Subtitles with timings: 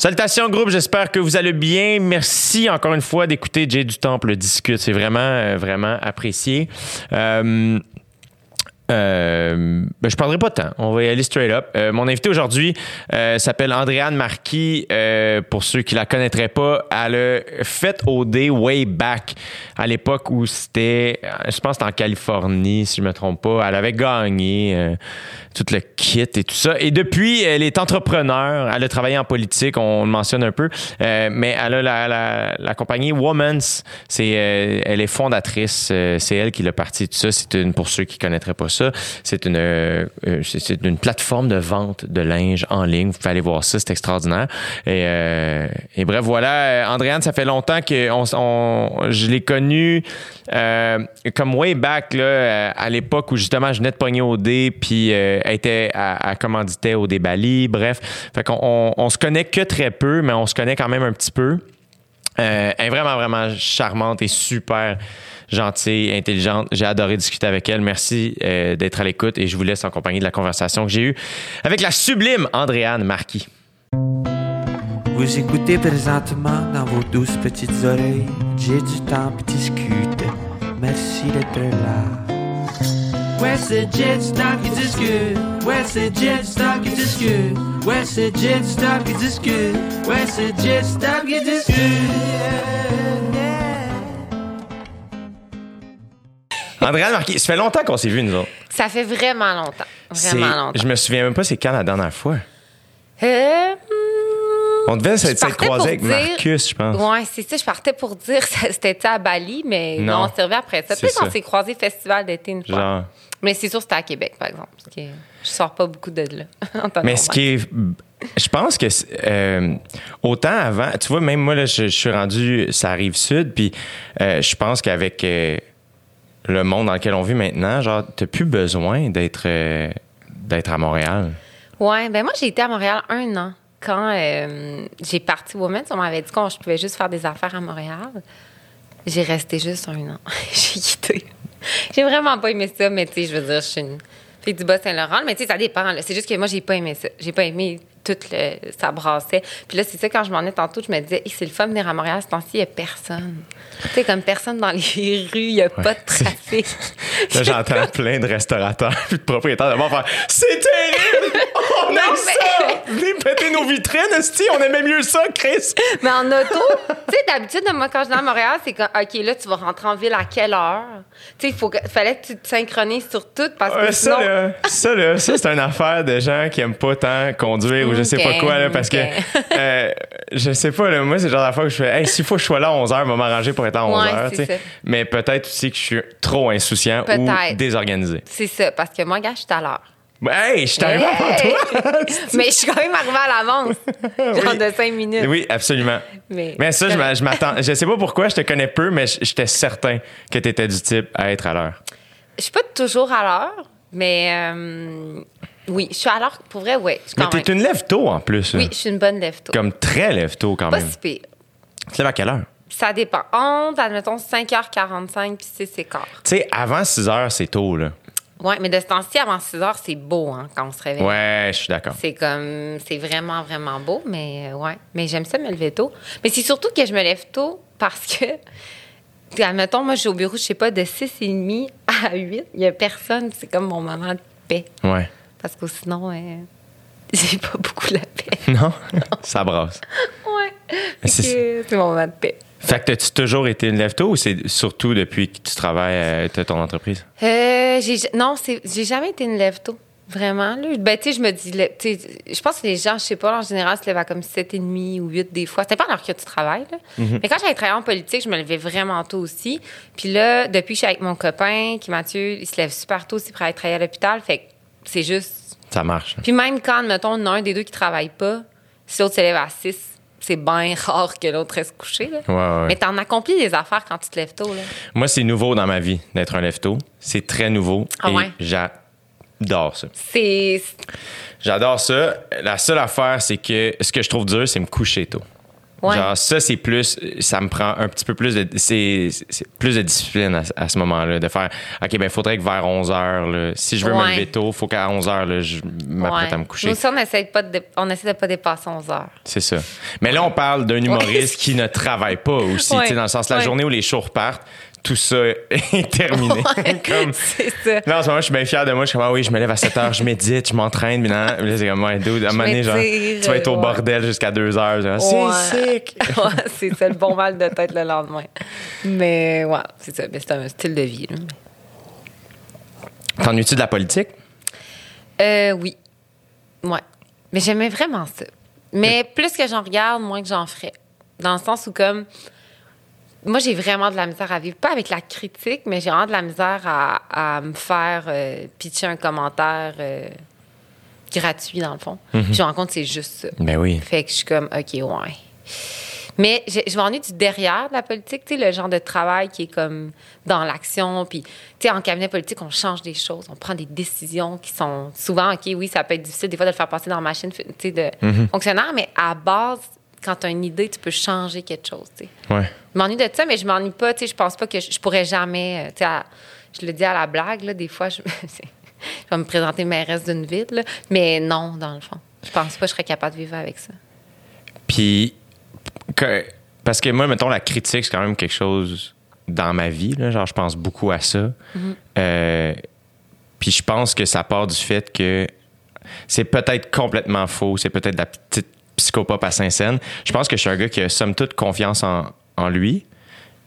[0.00, 1.98] Salutations groupe, j'espère que vous allez bien.
[2.00, 4.78] Merci encore une fois d'écouter Jay du Temple discute.
[4.78, 6.70] C'est vraiment, euh, vraiment apprécié.
[7.12, 7.78] Euh,
[8.90, 10.70] euh, ben, je pas de temps.
[10.78, 11.66] On va y aller straight up.
[11.76, 12.74] Euh, mon invité aujourd'hui
[13.12, 14.86] euh, s'appelle Andréane Marquis.
[15.50, 19.34] Pour ceux qui la connaîtraient pas, elle a fait OD way back
[19.76, 23.68] à l'époque où c'était, je pense, en Californie, si je me trompe pas.
[23.68, 24.96] Elle avait gagné
[25.54, 26.76] tout le kit et tout ça.
[26.78, 28.70] Et depuis, elle est entrepreneur.
[28.74, 30.68] Elle a travaillé en politique, on le mentionne un peu.
[31.02, 33.82] Euh, mais elle a la, la, la compagnie Woman's.
[34.08, 35.88] C'est, euh, elle est fondatrice.
[35.90, 37.32] Euh, c'est elle qui l'a parti tout ça.
[37.32, 38.92] C'est une, pour ceux qui connaîtraient pas ça,
[39.24, 40.06] c'est une, euh,
[40.42, 43.08] c'est c'est une plateforme de vente de linge en ligne.
[43.08, 44.46] Vous pouvez aller voir ça, c'est extraordinaire.
[44.86, 46.52] Et, euh, et bref, voilà.
[46.52, 50.02] Euh, Andréane, ça fait longtemps que on, je l'ai connue
[50.52, 50.98] euh,
[51.34, 54.70] comme way back là, euh, à l'époque où justement je venais de pogner au dé,
[54.70, 57.68] puis euh, était à, à commanditait au débali.
[57.68, 58.00] Bref,
[58.34, 61.02] fait qu'on on, on se connaît que très peu, mais on se connaît quand même
[61.02, 61.58] un petit peu.
[62.38, 64.98] Euh, elle est vraiment, vraiment charmante et super
[65.50, 66.68] gentille, intelligente.
[66.72, 67.80] J'ai adoré discuter avec elle.
[67.80, 70.92] Merci euh, d'être à l'écoute et je vous laisse en compagnie de la conversation que
[70.92, 71.14] j'ai eue
[71.64, 73.48] avec la sublime Andréane Marquis.
[75.16, 78.24] Vous écoutez présentement dans vos douces petites oreilles.
[78.56, 80.24] J'ai du temps puis discute.
[80.80, 82.29] Merci d'être là.
[83.40, 85.38] Ouais, c'est Jet Stop qui discute.
[85.66, 87.56] Ouais, c'est Jet Stop qui discute.
[87.86, 89.74] Ouais, c'est Jet Stop qui discute.
[90.06, 91.76] Ouais, c'est Jet Stop qui discute.
[96.82, 98.48] Andréane Marquis, ça fait longtemps qu'on s'est vus, nous autres.
[98.70, 99.84] Ça fait vraiment longtemps.
[100.10, 100.80] Vraiment longtemps.
[100.80, 102.36] Je me souviens même pas c'est quand la dernière fois.
[103.22, 103.74] Euh,
[104.88, 106.96] On devait s'être pour avec dire- Marcus, je pense.
[106.96, 107.56] Ouais, c'est ça.
[107.58, 110.20] Je partais pour dire que c'était à Bali, mais Non.
[110.20, 110.94] non, on s'est revu après ça.
[110.96, 112.76] C'est Peut-être qu'on s'est croisés festival d'été une fois.
[112.76, 113.04] Genre.
[113.42, 114.68] Mais c'est sûr que c'était à Québec, par exemple.
[114.76, 115.02] Parce que
[115.42, 116.44] je sors pas beaucoup de là.
[116.82, 117.70] en Mais ce qui est.
[118.36, 118.86] Je pense que
[119.26, 119.76] euh,
[120.22, 123.72] autant avant, tu vois, même moi, là, je, je suis rendu, ça arrive sud, puis
[124.20, 125.56] euh, je pense qu'avec euh,
[126.44, 129.48] le monde dans lequel on vit maintenant, genre, t'as plus besoin d'être
[130.28, 131.32] d'être à Montréal.
[131.78, 133.52] Ouais, ben moi, j'ai été à Montréal un an.
[133.80, 134.12] Quand
[135.02, 138.10] j'ai parti Women, on m'avait dit que je pouvais juste faire des affaires à Montréal.
[139.06, 140.18] J'ai resté juste un an.
[140.52, 141.24] j'ai quitté.
[141.94, 143.98] J'ai vraiment pas aimé ça, mais tu sais, je veux dire, je suis une
[144.42, 145.94] fille du Bas-Saint-Laurent, mais tu sais, ça dépend.
[146.00, 147.08] C'est juste que moi, j'ai pas aimé ça.
[147.18, 147.80] J'ai pas aimé
[148.14, 148.70] tout le.
[148.78, 149.42] Ça brassait.
[149.68, 151.50] Puis là, c'est ça, quand je m'en ai tantôt, je me disais, Hey, c'est le
[151.50, 153.36] fun de venir à Montréal, ce temps-ci, il y a personne.
[153.82, 154.80] Tu sais, comme personne dans les
[155.32, 156.66] rues, il y a pas de trafic.
[157.34, 161.46] Là, j'entends plein de restaurateurs puis de propriétaires de bars faire C'est terrible!
[161.88, 162.82] On Non, aime mais- ça!
[162.88, 164.42] Venez péter nos vitrines, esti!
[164.56, 165.74] On aimait mieux ça, Chris!
[166.02, 169.14] Mais en auto, tu sais, d'habitude, moi, quand je viens à Montréal, c'est comme, OK,
[169.24, 170.84] là, tu vas rentrer en ville à quelle heure?
[171.38, 174.16] Tu sais, il faut que- fallait que tu te synchronises sur tout parce que sinon.
[174.16, 177.88] ça, là, ça, là, ça, c'est une affaire de gens qui aiment pas tant conduire
[177.88, 178.96] ou je sais pas quoi, là, parce que,
[179.56, 179.92] euh,
[180.32, 182.34] je sais pas, là, moi, c'est le genre d'affaire que je fais, hey, s'il faut
[182.36, 184.36] que je sois là à 11h, je vais m'arranger pour être à 11h, Ouais, tu
[184.36, 184.52] c'est sais.
[184.56, 184.60] ça.
[184.84, 188.22] Mais peut-être aussi que je suis trop insouciant ou désorganisé.
[188.24, 189.82] C'est ça, parce que moi, gars, je suis à l'heure.
[190.22, 191.50] Ben, Hey, je suis arrivé avant Hey!
[191.50, 191.92] toi!
[192.34, 193.76] Mais je suis quand même arrivée à l'avance.
[194.42, 194.58] Genre Oui.
[194.58, 195.24] de cinq minutes.
[195.26, 195.98] Oui, absolument.
[196.28, 197.54] Mais- Mais, ça, je m'attends.
[197.56, 199.98] Je sais pas pourquoi, je te connais peu, mais j'étais certain
[200.30, 201.82] que tu étais du type à être à l'heure.
[202.36, 205.20] Je suis pas toujours à l'heure, mais euh,
[205.70, 206.38] oui, je suis l'heure.
[206.48, 206.94] Pour vrai, oui.
[207.16, 208.54] Mais quand t'es une lève-tôt en plus.
[208.54, 209.52] Oui, je suis une bonne lève-tôt.
[209.52, 210.90] Comme très lève-tôt quand Pas même.
[210.90, 211.20] si pire.
[211.86, 212.42] Tu te lèves à quelle heure?
[212.68, 213.22] Ça dépend.
[213.32, 216.06] Entre, admettons, 5h45 puis 6 h quart.
[216.24, 217.90] Tu sais, avant 6 heures, c'est tôt, là.
[218.42, 221.02] Oui, mais de ce temps-ci, avant 6 h, c'est beau hein, quand on se réveille.
[221.04, 221.94] Ouais, je suis d'accord.
[221.98, 224.78] C'est comme, c'est vraiment, vraiment beau, mais euh, ouais.
[224.94, 225.92] Mais j'aime ça me lever tôt.
[226.24, 228.24] Mais c'est surtout que je me lève tôt parce que,
[229.42, 231.68] admettons, moi, je suis au bureau, je sais pas, de 6h30
[232.06, 234.64] à 8, il y a personne, c'est comme mon moment de paix.
[234.84, 235.10] Ouais.
[235.42, 236.36] Parce que sinon, euh,
[237.12, 238.30] j'ai pas beaucoup la paix.
[238.48, 238.72] Non?
[239.22, 239.80] ça brasse.
[240.26, 240.78] Ouais.
[241.04, 242.36] C'est- mon moment de paix.
[242.58, 246.28] Fait que t'as-tu toujours été une lève-tôt ou c'est surtout depuis que tu travailles à
[246.28, 247.06] t'as ton entreprise?
[247.22, 247.80] Euh,
[248.12, 248.34] non,
[248.64, 249.78] j'ai jamais été une lève-tôt.
[250.08, 250.56] Vraiment.
[250.56, 250.76] Là.
[250.78, 253.42] Ben, tu sais, je me dis, je pense que les gens, je sais pas, en
[253.42, 255.62] général, se lèvent à comme 7h30 ou 8 des fois.
[255.62, 256.78] C'était pas l'heure que tu travailles, là.
[256.98, 259.60] Mais quand j'avais travaillé en politique, je me levais vraiment tôt aussi.
[259.96, 263.06] Puis là, depuis que je suis avec mon copain, qui Mathieu, il se lève super
[263.06, 264.20] tôt aussi pour aller travailler à l'hôpital.
[264.20, 264.42] Fait que
[264.84, 265.58] c'est juste.
[265.70, 266.16] Ça marche.
[266.22, 268.42] Puis même quand, mettons, il y en a un des deux qui travaille pas,
[268.86, 269.76] si l'autre se lève à 6,
[270.18, 272.18] c'est bien rare que l'autre reste couché, là.
[272.28, 272.66] Ouais, ouais.
[272.68, 274.62] Mais t'en accomplis des affaires quand tu te lèves tôt, là.
[274.94, 276.78] Moi, c'est nouveau dans ma vie d'être un lève-tôt.
[276.98, 277.86] C'est très nouveau.
[278.00, 278.32] Ah et ouais?
[278.40, 279.88] j'adore ça.
[279.92, 280.62] C'est.
[281.40, 282.14] J'adore ça.
[282.42, 285.22] La seule affaire, c'est que ce que je trouve dur, c'est me coucher tôt.
[285.82, 285.96] Ouais.
[285.96, 286.98] Genre, ça, c'est plus.
[287.20, 288.46] Ça me prend un petit peu plus de.
[288.56, 291.18] C'est c'est plus de discipline à, à ce moment-là.
[291.18, 291.48] De faire,
[291.82, 294.66] OK, ben, il faudrait que vers 11 h, si je veux me lever tôt, faut
[294.68, 295.56] qu'à 11 h, là, je
[295.88, 296.34] m'apprête Ouais.
[296.34, 296.66] à me coucher.
[296.68, 299.08] Nous aussi, on essaie, pas de, on essaie de pas dépasser 11 heures.
[299.24, 299.56] C'est ça.
[300.00, 302.82] Mais là, on parle d'un humoriste qui ne travaille pas aussi, Ouais.
[302.82, 304.42] tu sais, dans le sens, la journée où les shows repartent,
[304.82, 305.16] tout ça
[305.50, 306.42] est terminé.
[306.86, 307.80] Comme- C'est ça.
[307.86, 308.84] Là, en ce moment, je suis bien fier de moi.
[308.84, 311.02] Je suis comme, ah oui, je me lève à 7 h, je médite, je m'entraîne.
[311.02, 313.48] Puis là, là, c'est comme, ouais, dude, à un moment donné, genre, tu vas être
[313.48, 313.62] au ouais.
[313.62, 314.82] bordel jusqu'à 2 h.
[314.82, 314.98] Ouais.
[314.98, 315.96] C'est sick!
[316.16, 318.24] Ouais, c'est ça, le bon mal de tête le lendemain.
[318.84, 320.04] Mais ouais, c'est ça.
[320.12, 321.06] Mais c'est un style de vie.
[323.22, 324.08] T'ennuies-tu de la politique?
[325.20, 325.76] Euh, oui.
[326.62, 326.80] Ouais.
[327.32, 328.24] Mais j'aimais vraiment ça.
[328.72, 330.72] Mais plus que j'en regarde, moins que j'en ferais.
[331.18, 332.06] Dans le sens où, comme.
[333.24, 334.56] Moi, j'ai vraiment de la misère à vivre.
[334.56, 338.46] Pas avec la critique, mais j'ai vraiment de la misère à, à me faire euh,
[338.58, 340.08] pitcher un commentaire euh,
[341.14, 341.98] gratuit, dans le fond.
[342.12, 343.28] Puis je me rends compte que c'est juste ça.
[343.38, 343.78] Ben oui.
[343.78, 345.14] Fait que je suis comme, OK, ouais.
[346.18, 349.28] Mais je, je m'ennuie du derrière de la politique, tu sais, le genre de travail
[349.28, 349.90] qui est comme
[350.26, 351.06] dans l'action.
[351.06, 351.30] Puis, tu
[351.60, 355.32] sais, en cabinet politique, on change des choses, on prend des décisions qui sont souvent,
[355.32, 357.30] OK, oui, ça peut être difficile des fois de le faire passer dans la machine,
[357.32, 357.90] tu sais, de
[358.30, 359.60] fonctionnaire, mais à base,
[360.04, 362.34] quand tu as une idée, tu peux changer quelque chose, tu sais.
[362.34, 362.50] Ouais.
[362.74, 363.92] Je m'ennuie de ça, mais je m'ennuie pas.
[363.94, 365.70] Tu sais, je pense pas que je, je pourrais jamais.
[365.80, 366.04] euh, à-
[366.58, 370.04] je le dis à la blague, là, des fois, je, je vais me présenter mairesse
[370.04, 371.98] d'une ville, là, mais non, dans le fond.
[372.24, 373.72] Je pense pas que je serais capable de vivre avec ça.
[374.66, 375.14] Puis,
[375.96, 376.24] que-
[376.64, 378.94] parce que moi, mettons, la critique, c'est quand même quelque chose
[379.28, 379.94] dans ma vie.
[379.94, 381.32] Là, genre, je pense beaucoup à ça.
[381.98, 382.54] Euh,
[383.38, 385.26] puis je pense que ça part du fait que
[386.06, 387.56] c'est peut-être complètement faux.
[387.56, 388.48] C'est peut-être de la petite
[388.80, 389.78] psychopathe à Saint-Saëns.
[390.04, 392.06] Je pense que je suis un gars qui a somme toute confiance en,
[392.36, 392.86] en lui,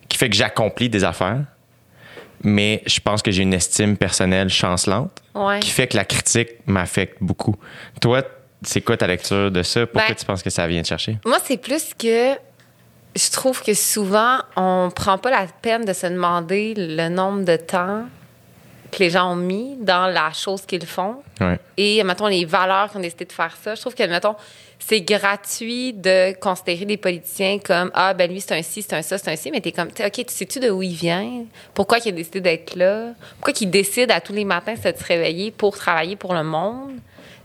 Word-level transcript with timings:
qui 0.10 0.18
fait 0.18 0.30
que 0.30 0.36
j'accomplis 0.36 0.90
des 0.90 1.04
affaires. 1.04 1.42
Mais 2.46 2.82
je 2.86 3.00
pense 3.00 3.22
que 3.22 3.32
j'ai 3.32 3.44
une 3.44 3.54
estime 3.54 3.96
personnelle 3.98 4.50
chancelante 4.50 5.22
Ouais. 5.34 5.60
qui 5.62 5.70
fait 5.70 5.88
que 5.88 5.96
la 5.96 6.04
critique 6.06 6.50
m'affecte 6.66 7.18
beaucoup. 7.22 7.56
Toi, 8.02 8.22
c'est 8.64 8.82
quoi 8.82 8.98
ta 8.98 9.08
lecture 9.08 9.50
de 9.50 9.64
ça? 9.64 9.86
Pourquoi 9.88 10.10
Ben- 10.10 10.16
tu 10.16 10.26
penses 10.26 10.44
que 10.44 10.50
ça 10.50 10.68
vient 10.68 10.82
te 10.82 10.88
chercher? 10.88 11.18
Moi, 11.26 11.38
c'est 11.44 11.58
plus 11.58 11.94
que 11.98 12.34
je 13.16 13.32
trouve 13.32 13.62
que 13.64 13.74
souvent, 13.74 14.40
on 14.58 14.90
prend 14.94 15.18
pas 15.18 15.32
la 15.32 15.46
peine 15.62 15.86
de 15.86 15.94
se 15.94 16.08
demander 16.08 16.74
le 16.76 17.08
nombre 17.10 17.46
de 17.46 17.56
temps 17.56 18.06
que 18.92 19.00
les 19.00 19.10
gens 19.10 19.32
ont 19.32 19.36
mis 19.38 19.76
dans 19.80 20.08
la 20.08 20.32
chose 20.34 20.66
qu'ils 20.66 20.86
font 20.86 21.24
Ouais. 21.42 21.58
et, 21.78 22.04
mettons, 22.04 22.28
les 22.28 22.46
valeurs 22.46 22.92
qui 22.92 22.98
ont 22.98 23.02
décidé 23.02 23.26
de 23.26 23.32
faire 23.32 23.56
ça. 23.64 23.74
Je 23.76 23.82
trouve 23.82 23.96
que, 23.96 24.04
mettons, 24.04 24.36
c'est 24.86 25.02
gratuit 25.02 25.94
de 25.94 26.38
considérer 26.40 26.86
des 26.86 26.98
politiciens 26.98 27.58
comme 27.60 27.90
Ah, 27.94 28.14
ben 28.14 28.30
lui, 28.30 28.42
c'est 28.42 28.54
un 28.54 28.62
ci, 28.62 28.82
c'est 28.82 28.94
un 28.94 29.02
ça, 29.02 29.18
c'est 29.18 29.32
un 29.32 29.36
ci, 29.36 29.50
mais 29.50 29.62
t'es 29.62 29.72
comme, 29.72 29.90
tu 29.90 30.04
sais, 30.04 30.08
OK, 30.08 30.26
tu 30.26 30.34
sais-tu 30.34 30.60
de 30.60 30.70
où 30.70 30.84
il 30.84 30.94
vient? 30.94 31.46
Pourquoi 31.74 32.00
il 32.04 32.10
a 32.10 32.12
décidé 32.12 32.42
d'être 32.42 32.76
là? 32.76 33.14
Pourquoi 33.40 33.54
il 33.62 33.70
décide 33.70 34.12
à 34.12 34.20
tous 34.20 34.34
les 34.34 34.44
matins 34.44 34.74
de 34.74 34.78
se 34.78 35.04
réveiller 35.06 35.52
pour 35.52 35.78
travailler 35.78 36.18
pour 36.18 36.34
le 36.34 36.44
monde? 36.44 36.96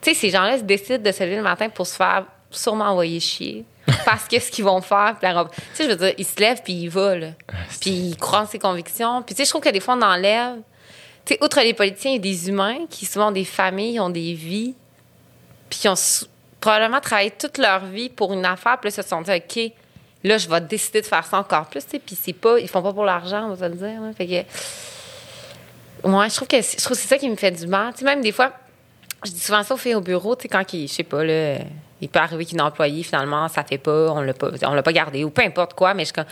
Tu 0.00 0.10
sais, 0.10 0.14
ces 0.14 0.30
gens-là 0.30 0.58
se 0.58 0.64
décident 0.64 1.02
de 1.02 1.12
se 1.12 1.22
lever 1.22 1.36
le 1.36 1.42
matin 1.42 1.68
pour 1.68 1.86
se 1.86 1.94
faire 1.94 2.24
sûrement 2.50 2.86
envoyer 2.86 3.20
chier. 3.20 3.64
Parce 4.04 4.26
que 4.26 4.40
ce 4.40 4.50
qu'ils 4.50 4.64
vont 4.64 4.80
faire, 4.80 5.16
puis 5.18 5.32
la 5.32 5.44
Tu 5.44 5.60
sais, 5.74 5.84
je 5.84 5.90
veux 5.90 5.96
dire, 5.96 6.14
ils 6.18 6.26
se 6.26 6.40
lèvent 6.40 6.62
puis 6.62 6.72
ils 6.72 6.90
vont, 6.90 7.16
là. 7.16 7.28
Puis 7.80 7.90
ils 7.90 8.16
croient 8.16 8.40
en 8.40 8.46
ses 8.46 8.58
convictions. 8.58 9.22
Puis 9.22 9.36
tu 9.36 9.42
sais, 9.42 9.44
je 9.44 9.50
trouve 9.50 9.62
que 9.62 9.70
des 9.70 9.80
fois, 9.80 9.94
on 9.96 10.02
enlève. 10.02 10.56
Tu 11.24 11.34
sais, 11.34 11.44
outre 11.44 11.60
les 11.60 11.74
politiciens, 11.74 12.10
il 12.10 12.14
y 12.14 12.18
a 12.18 12.20
des 12.20 12.48
humains 12.48 12.78
qui 12.90 13.06
souvent 13.06 13.28
ont 13.28 13.32
des 13.32 13.44
familles, 13.44 14.00
ont 14.00 14.10
des 14.10 14.34
vies, 14.34 14.74
puis 15.70 15.78
qui 15.78 15.88
ont 15.88 15.94
probablement 16.60 17.00
travaillé 17.00 17.30
toute 17.30 17.58
leur 17.58 17.84
vie 17.84 18.08
pour 18.08 18.32
une 18.32 18.44
affaire, 18.44 18.78
puis 18.80 18.90
là, 18.90 18.94
ils 18.96 19.02
se 19.02 19.08
sont 19.08 19.22
dit, 19.22 19.30
OK, 19.32 19.72
là, 20.24 20.38
je 20.38 20.48
vais 20.48 20.60
décider 20.60 21.00
de 21.00 21.06
faire 21.06 21.24
ça 21.24 21.38
encore 21.38 21.66
plus, 21.66 21.84
tu 21.84 21.90
sais, 21.92 21.98
puis 21.98 22.16
c'est 22.20 22.32
pas, 22.32 22.58
ils 22.58 22.68
font 22.68 22.82
pas 22.82 22.92
pour 22.92 23.04
l'argent, 23.04 23.46
on 23.50 23.54
va 23.54 23.56
se 23.68 23.70
le 23.72 23.76
dire. 23.76 24.00
là. 24.00 24.12
Fait 24.16 24.26
que, 24.26 24.32
ouais, 26.08 26.30
je 26.30 26.34
trouve 26.34 26.48
que 26.48 26.60
c'est- 26.62 26.78
je 26.78 26.84
trouve 26.84 26.96
c'est 26.96 27.08
ça 27.08 27.18
qui 27.18 27.28
me 27.28 27.36
fait 27.36 27.50
du 27.50 27.66
mal. 27.66 27.92
Tu 27.92 28.00
sais, 28.00 28.04
même 28.04 28.20
des 28.20 28.32
fois, 28.32 28.52
je 29.24 29.30
dis 29.30 29.40
souvent 29.40 29.62
ça 29.62 29.74
aux 29.74 29.78
filles 29.78 29.94
au 29.94 30.00
bureau, 30.00 30.34
tu 30.36 30.42
sais, 30.42 30.48
quand 30.48 30.72
ils, 30.72 30.88
je 30.88 30.92
sais 30.94 31.02
pas, 31.02 31.24
là, 31.24 31.58
il 32.00 32.08
peut 32.08 32.18
arriver 32.20 32.44
qu'une 32.46 32.60
employée, 32.60 33.02
finalement, 33.02 33.48
ça 33.48 33.64
fait 33.64 33.78
pas, 33.78 34.10
on 34.12 34.20
l'a 34.20 34.34
pas, 34.34 34.50
on 34.62 34.74
l'a 34.74 34.82
pas 34.82 34.92
gardé, 34.92 35.24
ou 35.24 35.30
peu 35.30 35.42
importe 35.42 35.74
quoi, 35.74 35.94
mais 35.94 36.04
je 36.04 36.12
comme, 36.12 36.24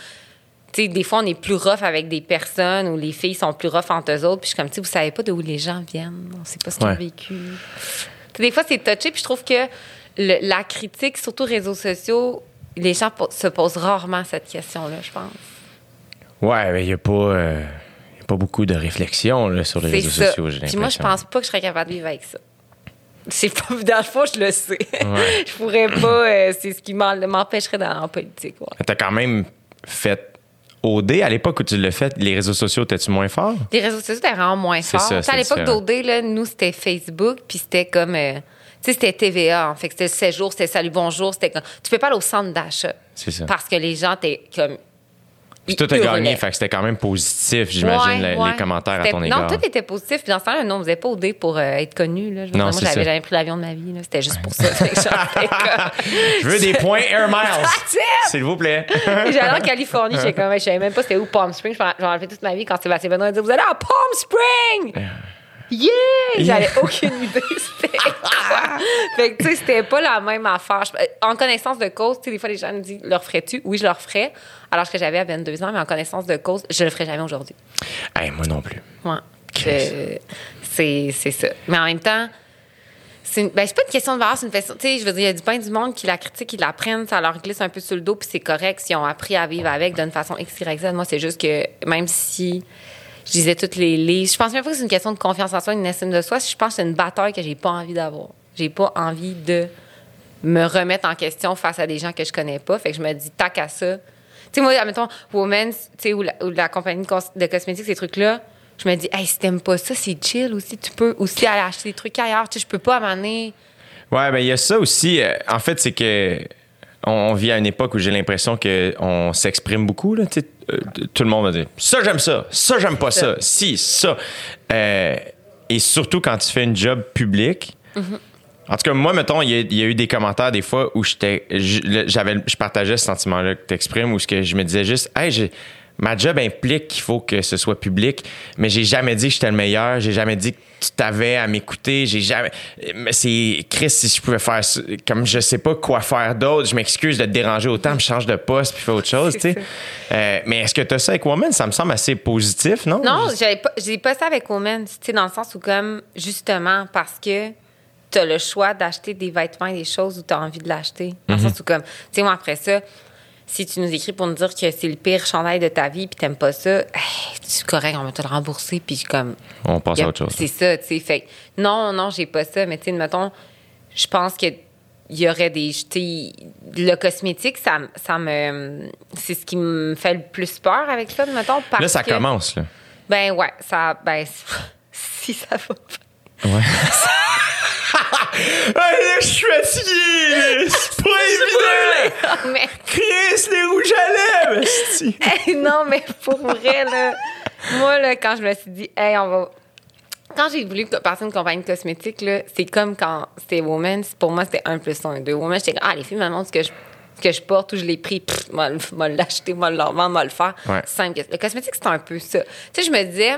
tu 0.73 0.81
sais, 0.83 0.87
des 0.89 1.03
fois, 1.03 1.19
on 1.19 1.25
est 1.25 1.33
plus 1.39 1.55
rough 1.55 1.81
avec 1.81 2.07
des 2.09 2.21
personnes 2.21 2.87
ou 2.89 2.97
les 2.97 3.11
filles 3.13 3.35
sont 3.35 3.53
plus 3.53 3.69
rough 3.69 3.89
entre 3.89 4.11
eux 4.11 4.25
autres. 4.25 4.41
Puis 4.41 4.47
je 4.49 4.53
suis 4.53 4.57
comme, 4.57 4.69
tu 4.69 4.75
sais, 4.75 4.81
vous 4.81 4.87
savez 4.87 5.11
pas 5.11 5.23
d'où 5.23 5.39
les 5.39 5.57
gens 5.57 5.81
viennent. 5.91 6.29
On 6.39 6.43
sait 6.45 6.57
pas 6.63 6.71
ce 6.71 6.77
qu'ils 6.77 6.87
Ouais. 6.87 6.93
ont 6.93 6.97
vécu. 6.97 7.33
Des 8.37 8.51
fois, 8.51 8.63
c'est 8.67 8.77
touché. 8.77 9.11
Puis 9.11 9.19
je 9.19 9.23
trouve 9.23 9.43
que 9.45 9.65
le- 10.17 10.39
la 10.47 10.63
critique, 10.63 11.17
surtout 11.17 11.43
réseaux 11.45 11.75
sociaux, 11.75 12.43
les 12.75 12.93
gens 12.93 13.09
po- 13.09 13.29
se 13.31 13.47
posent 13.47 13.77
rarement 13.77 14.23
cette 14.23 14.47
question-là, 14.47 14.97
je 15.01 15.11
pense. 15.11 15.31
Ouais, 16.41 16.71
mais 16.71 16.83
il 16.83 16.87
n'y 16.87 16.93
a 16.93 16.97
pas. 16.97 17.11
euh, 17.11 17.61
y 18.19 18.21
a 18.21 18.25
pas 18.25 18.35
beaucoup 18.35 18.65
de 18.65 18.75
réflexion 18.75 19.47
là, 19.49 19.63
sur 19.63 19.81
les 19.81 19.89
réseaux 19.91 20.09
ça. 20.09 20.27
sociaux, 20.27 20.49
j'ai 20.49 20.59
Puis 20.59 20.77
moi, 20.77 20.89
je 20.89 20.99
pense 20.99 21.23
pas 21.23 21.39
que 21.39 21.45
je 21.45 21.47
serais 21.47 21.61
capable 21.61 21.89
de 21.89 21.95
vivre 21.95 22.07
avec 22.07 22.23
ça. 22.23 22.37
C'est 23.29 23.49
pas, 23.49 23.75
dans 23.83 23.97
le 23.97 24.03
fond, 24.03 24.23
je 24.33 24.39
le 24.39 24.51
sais. 24.51 24.77
je 25.47 25.53
pourrais 25.53 25.87
pas, 25.87 26.27
euh, 26.29 26.53
c'est 26.59 26.73
ce 26.73 26.81
qui 26.81 26.93
m'empêcherait 26.93 27.77
d'aller 27.77 27.99
en 27.99 28.07
politique. 28.07 28.55
ouais. 28.61 28.67
T'as 28.85 28.95
quand 28.95 29.11
même 29.11 29.45
fait 29.85 30.33
OD 30.83 31.11
à 31.23 31.29
l'époque 31.29 31.59
où 31.59 31.63
tu 31.63 31.75
l'as 31.77 31.91
fait, 31.91 32.13
les 32.17 32.35
réseaux 32.35 32.53
sociaux, 32.53 32.83
étais-tu 32.83 33.09
moins 33.09 33.27
fort? 33.27 33.55
Les 33.73 33.81
réseaux 33.81 33.97
sociaux 33.99 34.15
étaient 34.15 34.31
vraiment 34.33 34.55
moins 34.55 34.81
forts. 34.83 35.01
ça, 35.01 35.21
Tu 35.21 35.31
à 35.31 35.35
l'époque 35.37 35.63
d'OD, 35.63 35.91
nous, 36.23 36.45
c'était 36.45 36.71
Facebook, 36.71 37.39
puis 37.47 37.57
c'était 37.57 37.85
comme. 37.87 38.13
euh, 38.15 38.33
tu 38.35 38.41
sais, 38.81 38.93
c'était 38.93 39.13
TVA, 39.13 39.69
en 39.71 39.75
fait. 39.75 39.89
C'était 39.89 40.05
le 40.05 40.09
séjour, 40.09 40.51
c'était 40.51 40.67
salut, 40.67 40.89
bonjour. 40.89 41.33
C'était 41.33 41.49
comme. 41.49 41.63
Tu 41.83 41.89
peux 41.89 41.97
pas 41.97 42.07
aller 42.07 42.15
au 42.17 42.21
centre 42.21 42.51
d'achat. 42.53 42.93
C'est 43.15 43.31
ça. 43.31 43.45
Parce 43.45 43.65
que 43.65 43.75
les 43.75 43.95
gens 43.95 44.13
étaient 44.13 44.41
comme. 44.55 44.77
Puis 45.65 45.75
toi, 45.75 45.85
t'as 45.85 45.99
gagné, 45.99 46.33
fait 46.37 46.47
que 46.47 46.53
c'était 46.53 46.69
quand 46.69 46.81
même 46.81 46.95
positif, 46.95 47.69
j'imagine, 47.69 48.21
Ouais, 48.23 48.35
le- 48.35 48.39
ouais. 48.41 48.51
les 48.51 48.55
commentaires 48.55 49.01
à 49.01 49.07
ton 49.09 49.21
égard. 49.21 49.41
Non, 49.41 49.47
tout 49.47 49.65
était 49.65 49.81
positif. 49.81 50.23
Puis 50.23 50.31
dans 50.31 50.39
ce 50.39 50.45
temps-là, 50.45 50.63
nous, 50.63 50.75
on 50.75 50.79
faisait 50.79 50.95
pas 50.95 51.09
OD 51.09 51.33
pour 51.33 51.57
euh, 51.57 51.61
être 51.61 51.93
connu. 51.93 52.33
Là. 52.33 52.45
Je 52.45 52.53
Non, 52.53 52.69
dire, 52.69 52.79
moi, 52.79 52.89
j'avais 52.89 53.03
jamais 53.03 53.19
pris 53.19 53.35
l'avion 53.35 53.57
de 53.57 53.61
ma 53.63 53.73
vie. 53.73 53.93
C'était 54.01 54.21
juste 54.21 54.41
pour 54.41 54.53
ça. 54.53 54.63
Je 56.41 56.47
veux 56.47 56.59
des 56.59 56.71
points 56.73 57.01
Air 57.09 57.27
Miles, 57.27 57.67
s'il 58.29 58.45
vous 58.45 58.55
plaît. 58.55 58.87
J'allais 59.05 59.49
en 59.57 59.59
Californie, 59.59 60.15
je 60.15 60.59
savais 60.59 60.79
même 60.79 60.93
pas 60.93 61.01
c'était 61.01 61.17
où 61.17 61.25
Palm 61.25 61.51
Springs. 61.51 61.75
J'en 61.99 62.13
ai 62.13 62.19
fait 62.19 62.27
toute 62.27 62.41
ma 62.43 62.55
vie 62.55 62.63
quand 62.63 62.81
Sébastien 62.81 63.09
Benoît 63.09 63.33
dit 63.33 63.39
Vous 63.41 63.51
allez 63.51 63.59
à 63.69 63.75
Palm 63.75 64.13
Springs! 64.13 65.05
Yeah! 65.69 65.89
J'avais 66.37 66.69
aucune 66.81 67.23
idée 67.23 67.41
c'était 67.79 67.97
quoi. 67.97 68.09
Fait 69.15 69.33
que, 69.35 69.43
tu 69.43 69.49
sais, 69.49 69.55
c'était 69.57 69.83
pas 69.83 70.01
la 70.01 70.19
même 70.21 70.45
affaire. 70.45 70.83
En 71.21 71.35
connaissance 71.35 71.77
de 71.77 71.89
cause, 71.89 72.17
tu 72.17 72.25
sais, 72.25 72.31
des 72.31 72.39
fois, 72.39 72.49
les 72.49 72.57
gens 72.57 72.71
me 72.73 72.79
disent 72.79 73.01
Leur 73.03 73.23
ferais-tu? 73.23 73.61
Oui, 73.65 73.77
je 73.77 73.83
le 73.83 73.89
referais. 73.89 74.31
Alors 74.71 74.89
que 74.89 74.97
j'avais 74.97 75.19
à 75.19 75.23
22 75.25 75.61
ans, 75.63 75.71
mais 75.71 75.79
en 75.79 75.85
connaissance 75.85 76.25
de 76.25 76.37
cause, 76.37 76.63
je 76.69 76.83
le 76.83 76.89
ferais 76.89 77.05
jamais 77.05 77.21
aujourd'hui. 77.23 77.55
Hey, 78.15 78.31
moi 78.31 78.45
non 78.47 78.61
plus. 78.61 78.81
Ouais. 79.05 79.17
Christ. 79.53 79.93
Je- 80.77 81.11
C'est 81.11 81.31
ça. 81.31 81.47
Mais 81.67 81.77
en 81.77 81.85
même 81.85 81.99
temps, 81.99 82.29
c'est 83.23 83.53
ben, 83.53 83.65
c'est 83.67 83.75
pas 83.75 83.81
une 83.85 83.91
question 83.91 84.13
de 84.15 84.19
valeur, 84.19 84.37
c'est 84.37 84.45
une 84.45 84.51
question. 84.51 84.75
Tu 84.75 84.87
sais, 84.87 84.99
je 84.99 85.05
veux 85.05 85.11
dire, 85.11 85.21
il 85.21 85.25
y 85.25 85.27
a 85.27 85.33
du 85.33 85.41
pain 85.41 85.57
du 85.57 85.69
monde 85.69 85.93
qui 85.95 86.07
la 86.07 86.17
critiquent, 86.17 86.49
qui 86.49 86.57
la 86.57 86.71
prennent, 86.71 87.07
ça 87.07 87.19
leur 87.19 87.41
glisse 87.41 87.59
un 87.61 87.69
peu 87.69 87.79
sur 87.81 87.95
le 87.95 88.01
dos, 88.01 88.15
puis 88.15 88.27
c'est 88.31 88.39
correct 88.39 88.79
s'ils 88.79 88.95
ont 88.95 89.03
appris 89.05 89.35
à 89.35 89.47
vivre 89.47 89.67
avec 89.67 89.95
d'une 89.95 90.11
façon 90.11 90.37
X, 90.37 90.61
Y, 90.61 90.79
Z. 90.79 90.93
Moi, 90.93 91.03
c'est 91.05 91.19
juste 91.19 91.41
que 91.41 91.63
même 91.85 92.07
si 92.07 92.63
je 93.27 93.31
disais 93.33 93.55
toutes 93.55 93.75
les 93.75 93.97
livres, 93.97 94.31
je 94.31 94.37
pense 94.37 94.53
même 94.53 94.63
pas 94.63 94.71
que 94.71 94.75
c'est 94.77 94.83
une 94.83 94.89
question 94.89 95.11
de 95.11 95.19
confiance 95.19 95.53
en 95.53 95.59
soi, 95.59 95.73
une 95.73 95.85
estime 95.85 96.11
de 96.11 96.21
soi. 96.21 96.39
Je 96.39 96.55
pense 96.55 96.69
que 96.69 96.73
c'est 96.75 96.81
une 96.83 96.93
bataille 96.93 97.33
que 97.33 97.41
j'ai 97.41 97.55
pas 97.55 97.69
envie 97.71 97.93
d'avoir. 97.93 98.29
J'ai 98.55 98.69
pas 98.69 98.91
envie 98.95 99.33
de 99.33 99.67
me 100.43 100.65
remettre 100.65 101.07
en 101.09 101.15
question 101.15 101.55
face 101.55 101.79
à 101.79 101.87
des 101.87 101.99
gens 101.99 102.11
que 102.13 102.23
je 102.23 102.31
connais 102.31 102.59
pas. 102.59 102.79
Fait 102.79 102.91
que 102.91 102.97
je 102.97 103.01
me 103.01 103.11
dis, 103.13 103.29
tac 103.31 103.57
à 103.57 103.67
ça. 103.67 103.97
Tu 103.97 104.01
sais, 104.53 104.61
moi, 104.61 104.71
admettons, 104.73 105.07
Women's, 105.33 105.89
tu 105.97 106.09
sais, 106.09 106.13
ou 106.13 106.23
la, 106.23 106.69
compagnie 106.69 107.01
de, 107.03 107.07
cos- 107.07 107.31
cosmétiques, 107.51 107.85
ces 107.85 107.95
trucs-là, 107.95 108.41
je 108.77 108.87
me 108.87 108.95
dis, 108.95 109.09
hey, 109.11 109.25
si 109.25 109.37
t'aimes 109.39 109.59
pas 109.61 109.77
ça, 109.77 109.93
c'est 109.93 110.17
chill 110.23 110.53
aussi. 110.53 110.77
Tu 110.77 110.91
peux 110.91 111.15
aussi 111.19 111.45
aller 111.45 111.61
acheter 111.61 111.89
des 111.89 111.93
trucs 111.93 112.17
ailleurs. 112.17 112.47
Tu 112.47 112.59
sais, 112.59 112.63
je 112.63 112.67
peux 112.67 112.79
pas 112.79 112.99
m'amener. 112.99 113.53
Ouais, 114.11 114.31
ben 114.31 114.37
il 114.37 114.45
y 114.45 114.51
a 114.53 114.57
ça 114.57 114.79
aussi. 114.79 115.21
euh, 115.21 115.33
en 115.49 115.59
fait, 115.59 115.79
c'est 115.81 115.91
que 115.91 116.39
on 117.05 117.33
vit 117.33 117.51
à 117.51 117.57
une 117.57 117.65
époque 117.65 117.93
où 117.93 117.99
j'ai 117.99 118.11
l'impression 118.11 118.57
qu'on 118.57 119.33
s'exprime 119.33 119.85
beaucoup. 119.85 120.15
Là, 120.15 120.25
euh, 120.71 120.77
tout 121.13 121.23
le 121.23 121.29
monde 121.29 121.45
va 121.45 121.51
dire 121.51 121.65
ça, 121.77 121.99
j'aime 122.03 122.19
ça, 122.19 122.45
ça, 122.51 122.79
j'aime 122.79 122.97
pas 122.97 123.11
ça, 123.11 123.35
si, 123.39 123.77
ça. 123.77 124.17
Euh, 124.71 125.15
et 125.69 125.79
surtout 125.79 126.21
quand 126.21 126.37
tu 126.37 126.49
fais 126.51 126.63
une 126.63 126.75
job 126.75 127.03
public. 127.13 127.75
En 128.69 128.75
tout 128.75 128.83
cas, 128.83 128.93
moi, 128.93 129.13
mettons, 129.13 129.41
il 129.41 129.49
y, 129.49 129.53
a- 129.55 129.59
il 129.61 129.73
y 129.73 129.81
a 129.81 129.85
eu 129.85 129.95
des 129.95 130.07
commentaires 130.07 130.51
des 130.51 130.61
fois 130.61 130.91
où 130.93 131.01
j'étais, 131.03 131.45
je- 131.49 132.03
j'avais, 132.07 132.35
je 132.45 132.55
partageais 132.57 132.97
ce 132.97 133.05
sentiment-là 133.05 133.55
que 133.55 133.61
tu 133.65 133.73
exprimes, 133.73 134.11
où 134.11 134.19
ce 134.19 134.27
que 134.27 134.41
je 134.41 134.55
me 134.57 134.63
disais 134.63 134.83
juste, 134.83 135.09
hey, 135.15 135.31
j'ai- 135.31 135.51
ma 135.99 136.15
job 136.17 136.37
implique 136.39 136.87
qu'il 136.89 137.01
faut 137.01 137.19
que 137.19 137.41
ce 137.41 137.57
soit 137.57 137.79
public, 137.79 138.23
mais 138.57 138.69
j'ai 138.69 138.83
jamais 138.83 139.15
dit 139.15 139.27
que 139.27 139.33
j'étais 139.33 139.49
le 139.51 139.57
meilleur, 139.57 139.99
j'ai 139.99 140.11
jamais 140.11 140.35
dit 140.35 140.53
que 140.53 140.57
tu 140.79 140.91
t'avais 140.91 141.37
à 141.37 141.47
m'écouter, 141.47 142.05
j'ai 142.05 142.21
jamais. 142.21 142.51
Mais 142.93 143.11
c'est 143.11 143.65
Chris, 143.67 143.89
si 143.89 144.07
je 144.07 144.21
pouvais 144.21 144.37
faire 144.37 144.61
comme 145.07 145.25
je 145.25 145.39
sais 145.39 145.57
pas 145.57 145.73
quoi 145.73 146.01
faire 146.01 146.35
d'autre, 146.35 146.69
je 146.69 146.75
m'excuse 146.75 147.17
de 147.17 147.25
te 147.25 147.29
déranger 147.31 147.67
autant, 147.67 147.97
je 147.97 148.05
change 148.05 148.27
de 148.27 148.35
poste 148.35 148.75
puis 148.75 148.83
fais 148.83 148.91
autre 148.91 149.07
chose, 149.07 149.33
tu 149.33 149.39
sais. 149.39 149.55
Euh, 150.11 150.39
mais 150.45 150.59
est-ce 150.59 150.75
que 150.75 150.81
tu 150.83 150.93
as 150.93 150.99
ça 150.99 151.13
avec 151.13 151.25
Woman? 151.25 151.51
Ça 151.51 151.65
me 151.65 151.71
semble 151.71 151.91
assez 151.93 152.15
positif, 152.15 152.85
non? 152.85 153.01
Non, 153.03 153.29
j'avais 153.37 153.55
pas, 153.55 153.71
j'ai 153.77 153.97
pas 153.97 154.13
ça 154.13 154.27
avec 154.27 154.47
Women, 154.49 154.85
tu 154.85 154.91
sais, 155.01 155.13
dans 155.13 155.23
le 155.25 155.31
sens 155.31 155.55
où, 155.55 155.59
comme, 155.59 156.03
justement, 156.15 156.85
parce 156.93 157.17
que 157.19 157.49
tu 158.11 158.19
as 158.19 158.25
le 158.25 158.37
choix 158.37 158.73
d'acheter 158.75 159.13
des 159.15 159.31
vêtements 159.31 159.65
et 159.65 159.73
des 159.73 159.83
choses 159.83 160.19
où 160.19 160.23
tu 160.25 160.33
as 160.33 160.39
envie 160.39 160.59
de 160.59 160.69
l'acheter. 160.69 161.15
Dans 161.27 161.35
Mhm. 161.35 161.43
le 161.43 161.49
sens 161.49 161.59
où, 161.59 161.63
comme, 161.63 161.81
tu 161.81 161.89
sais, 162.11 162.21
moi, 162.21 162.33
après 162.33 162.55
ça, 162.55 162.81
si 163.49 163.65
tu 163.65 163.79
nous 163.79 163.91
écris 163.93 164.11
pour 164.13 164.27
nous 164.27 164.33
dire 164.33 164.49
que 164.53 164.69
c'est 164.71 164.87
le 164.87 164.95
pire 164.95 165.25
chandail 165.25 165.57
de 165.59 165.67
ta 165.69 165.87
vie 165.89 166.05
puis 166.07 166.15
t'aimes 166.17 166.35
pas 166.35 166.51
ça, 166.51 166.79
hey, 166.81 166.85
c'est 167.41 167.65
correct, 167.65 167.95
on 167.99 168.03
va 168.03 168.11
te 168.11 168.21
le 168.21 168.27
rembourser 168.27 168.79
puis 168.79 169.01
comme. 169.09 169.35
On 169.65 169.79
passe 169.79 169.99
à 170.01 170.07
autre 170.07 170.19
chose. 170.19 170.33
C'est 170.37 170.47
ça, 170.47 170.77
tu 170.77 170.85
sais. 170.85 170.99
Fait 170.99 171.25
non, 171.57 171.91
non, 171.93 172.09
j'ai 172.09 172.25
pas 172.25 172.43
ça, 172.43 172.65
mais 172.65 172.77
tu 172.77 172.85
sais, 172.85 172.91
mettons, 172.91 173.31
je 173.95 174.05
pense 174.07 174.35
que 174.35 174.47
il 175.09 175.19
y 175.21 175.29
aurait 175.29 175.49
des. 175.49 175.71
tu 175.89 175.99
Le 176.75 176.95
cosmétique, 176.95 177.57
ça, 177.57 177.77
ça 177.95 178.19
me. 178.19 178.89
C'est 179.13 179.33
ce 179.35 179.45
qui 179.45 179.55
me 179.55 179.95
fait 179.95 180.13
le 180.15 180.21
plus 180.21 180.59
peur 180.59 180.89
avec 180.89 181.09
ça, 181.11 181.25
mettons. 181.25 181.61
Parce 181.71 181.81
Là, 181.81 181.87
ça 181.87 182.03
que- 182.03 182.11
commence, 182.11 182.55
là. 182.57 182.65
ben 183.09 183.31
ouais, 183.31 183.53
ça. 183.61 183.97
Ben, 184.05 184.25
si 184.91 185.33
ça 185.33 185.55
va. 185.55 185.75
Ouais. 186.45 186.61
je 189.21 189.25
suis 189.25 189.45
fatigué! 189.45 190.67
C'est 190.69 191.03
pas 191.03 191.09
évident! 191.29 192.53
mais 192.53 192.67
Chris, 192.85 193.49
les 193.51 193.63
rouges 193.65 193.93
à 193.93 194.51
lèvres! 194.51 194.67
hey, 195.47 195.55
non, 195.55 195.85
mais 195.89 196.03
pour 196.23 196.37
vrai, 196.37 196.85
là. 196.85 197.13
Moi, 197.79 197.99
là, 197.99 198.15
quand 198.15 198.35
je 198.37 198.43
me 198.43 198.53
suis 198.53 198.71
dit, 198.71 198.89
hey, 198.95 199.17
on 199.17 199.27
va. 199.27 199.51
Quand 200.35 200.49
j'ai 200.51 200.65
voulu 200.65 200.85
passer 200.85 201.25
une 201.25 201.31
compagnie 201.31 201.63
de 201.63 201.67
cosmétiques, 201.67 202.21
là, 202.21 202.41
c'est 202.55 202.65
comme 202.65 202.95
quand 202.95 203.25
c'était 203.37 203.61
Women's. 203.61 204.13
Pour 204.13 204.31
moi, 204.31 204.45
c'était 204.45 204.61
1 204.65 204.77
plus 204.77 205.03
1 205.03 205.21
2. 205.21 205.33
Women's, 205.33 205.65
j'étais 205.65 205.79
comme, 205.79 205.89
ah, 205.89 205.95
les 205.95 206.03
filles 206.03 206.17
me 206.17 206.29
montrent 206.29 206.47
ce 206.47 206.51
que 206.51 206.61
je, 206.63 206.69
que 207.21 207.31
je 207.31 207.41
porte 207.41 207.73
ou 207.73 207.77
je 207.77 207.85
l'ai 207.85 207.97
pris. 207.97 208.23
Moi 208.51 208.69
l'acheter, 209.09 209.55
moi 209.55 209.71
le 209.71 209.77
vendre, 209.77 210.09
moi 210.09 210.23
le 210.23 210.29
faire. 210.29 210.53
Ouais. 210.67 210.83
Simple. 210.85 211.23
Le 211.31 211.37
cosmétique, 211.37 211.73
c'est 211.73 211.87
un 211.87 211.97
peu 211.97 212.19
ça. 212.19 212.41
Tu 212.41 212.47
sais, 212.73 212.83
je 212.83 212.91
me 212.91 213.03
disais, 213.03 213.37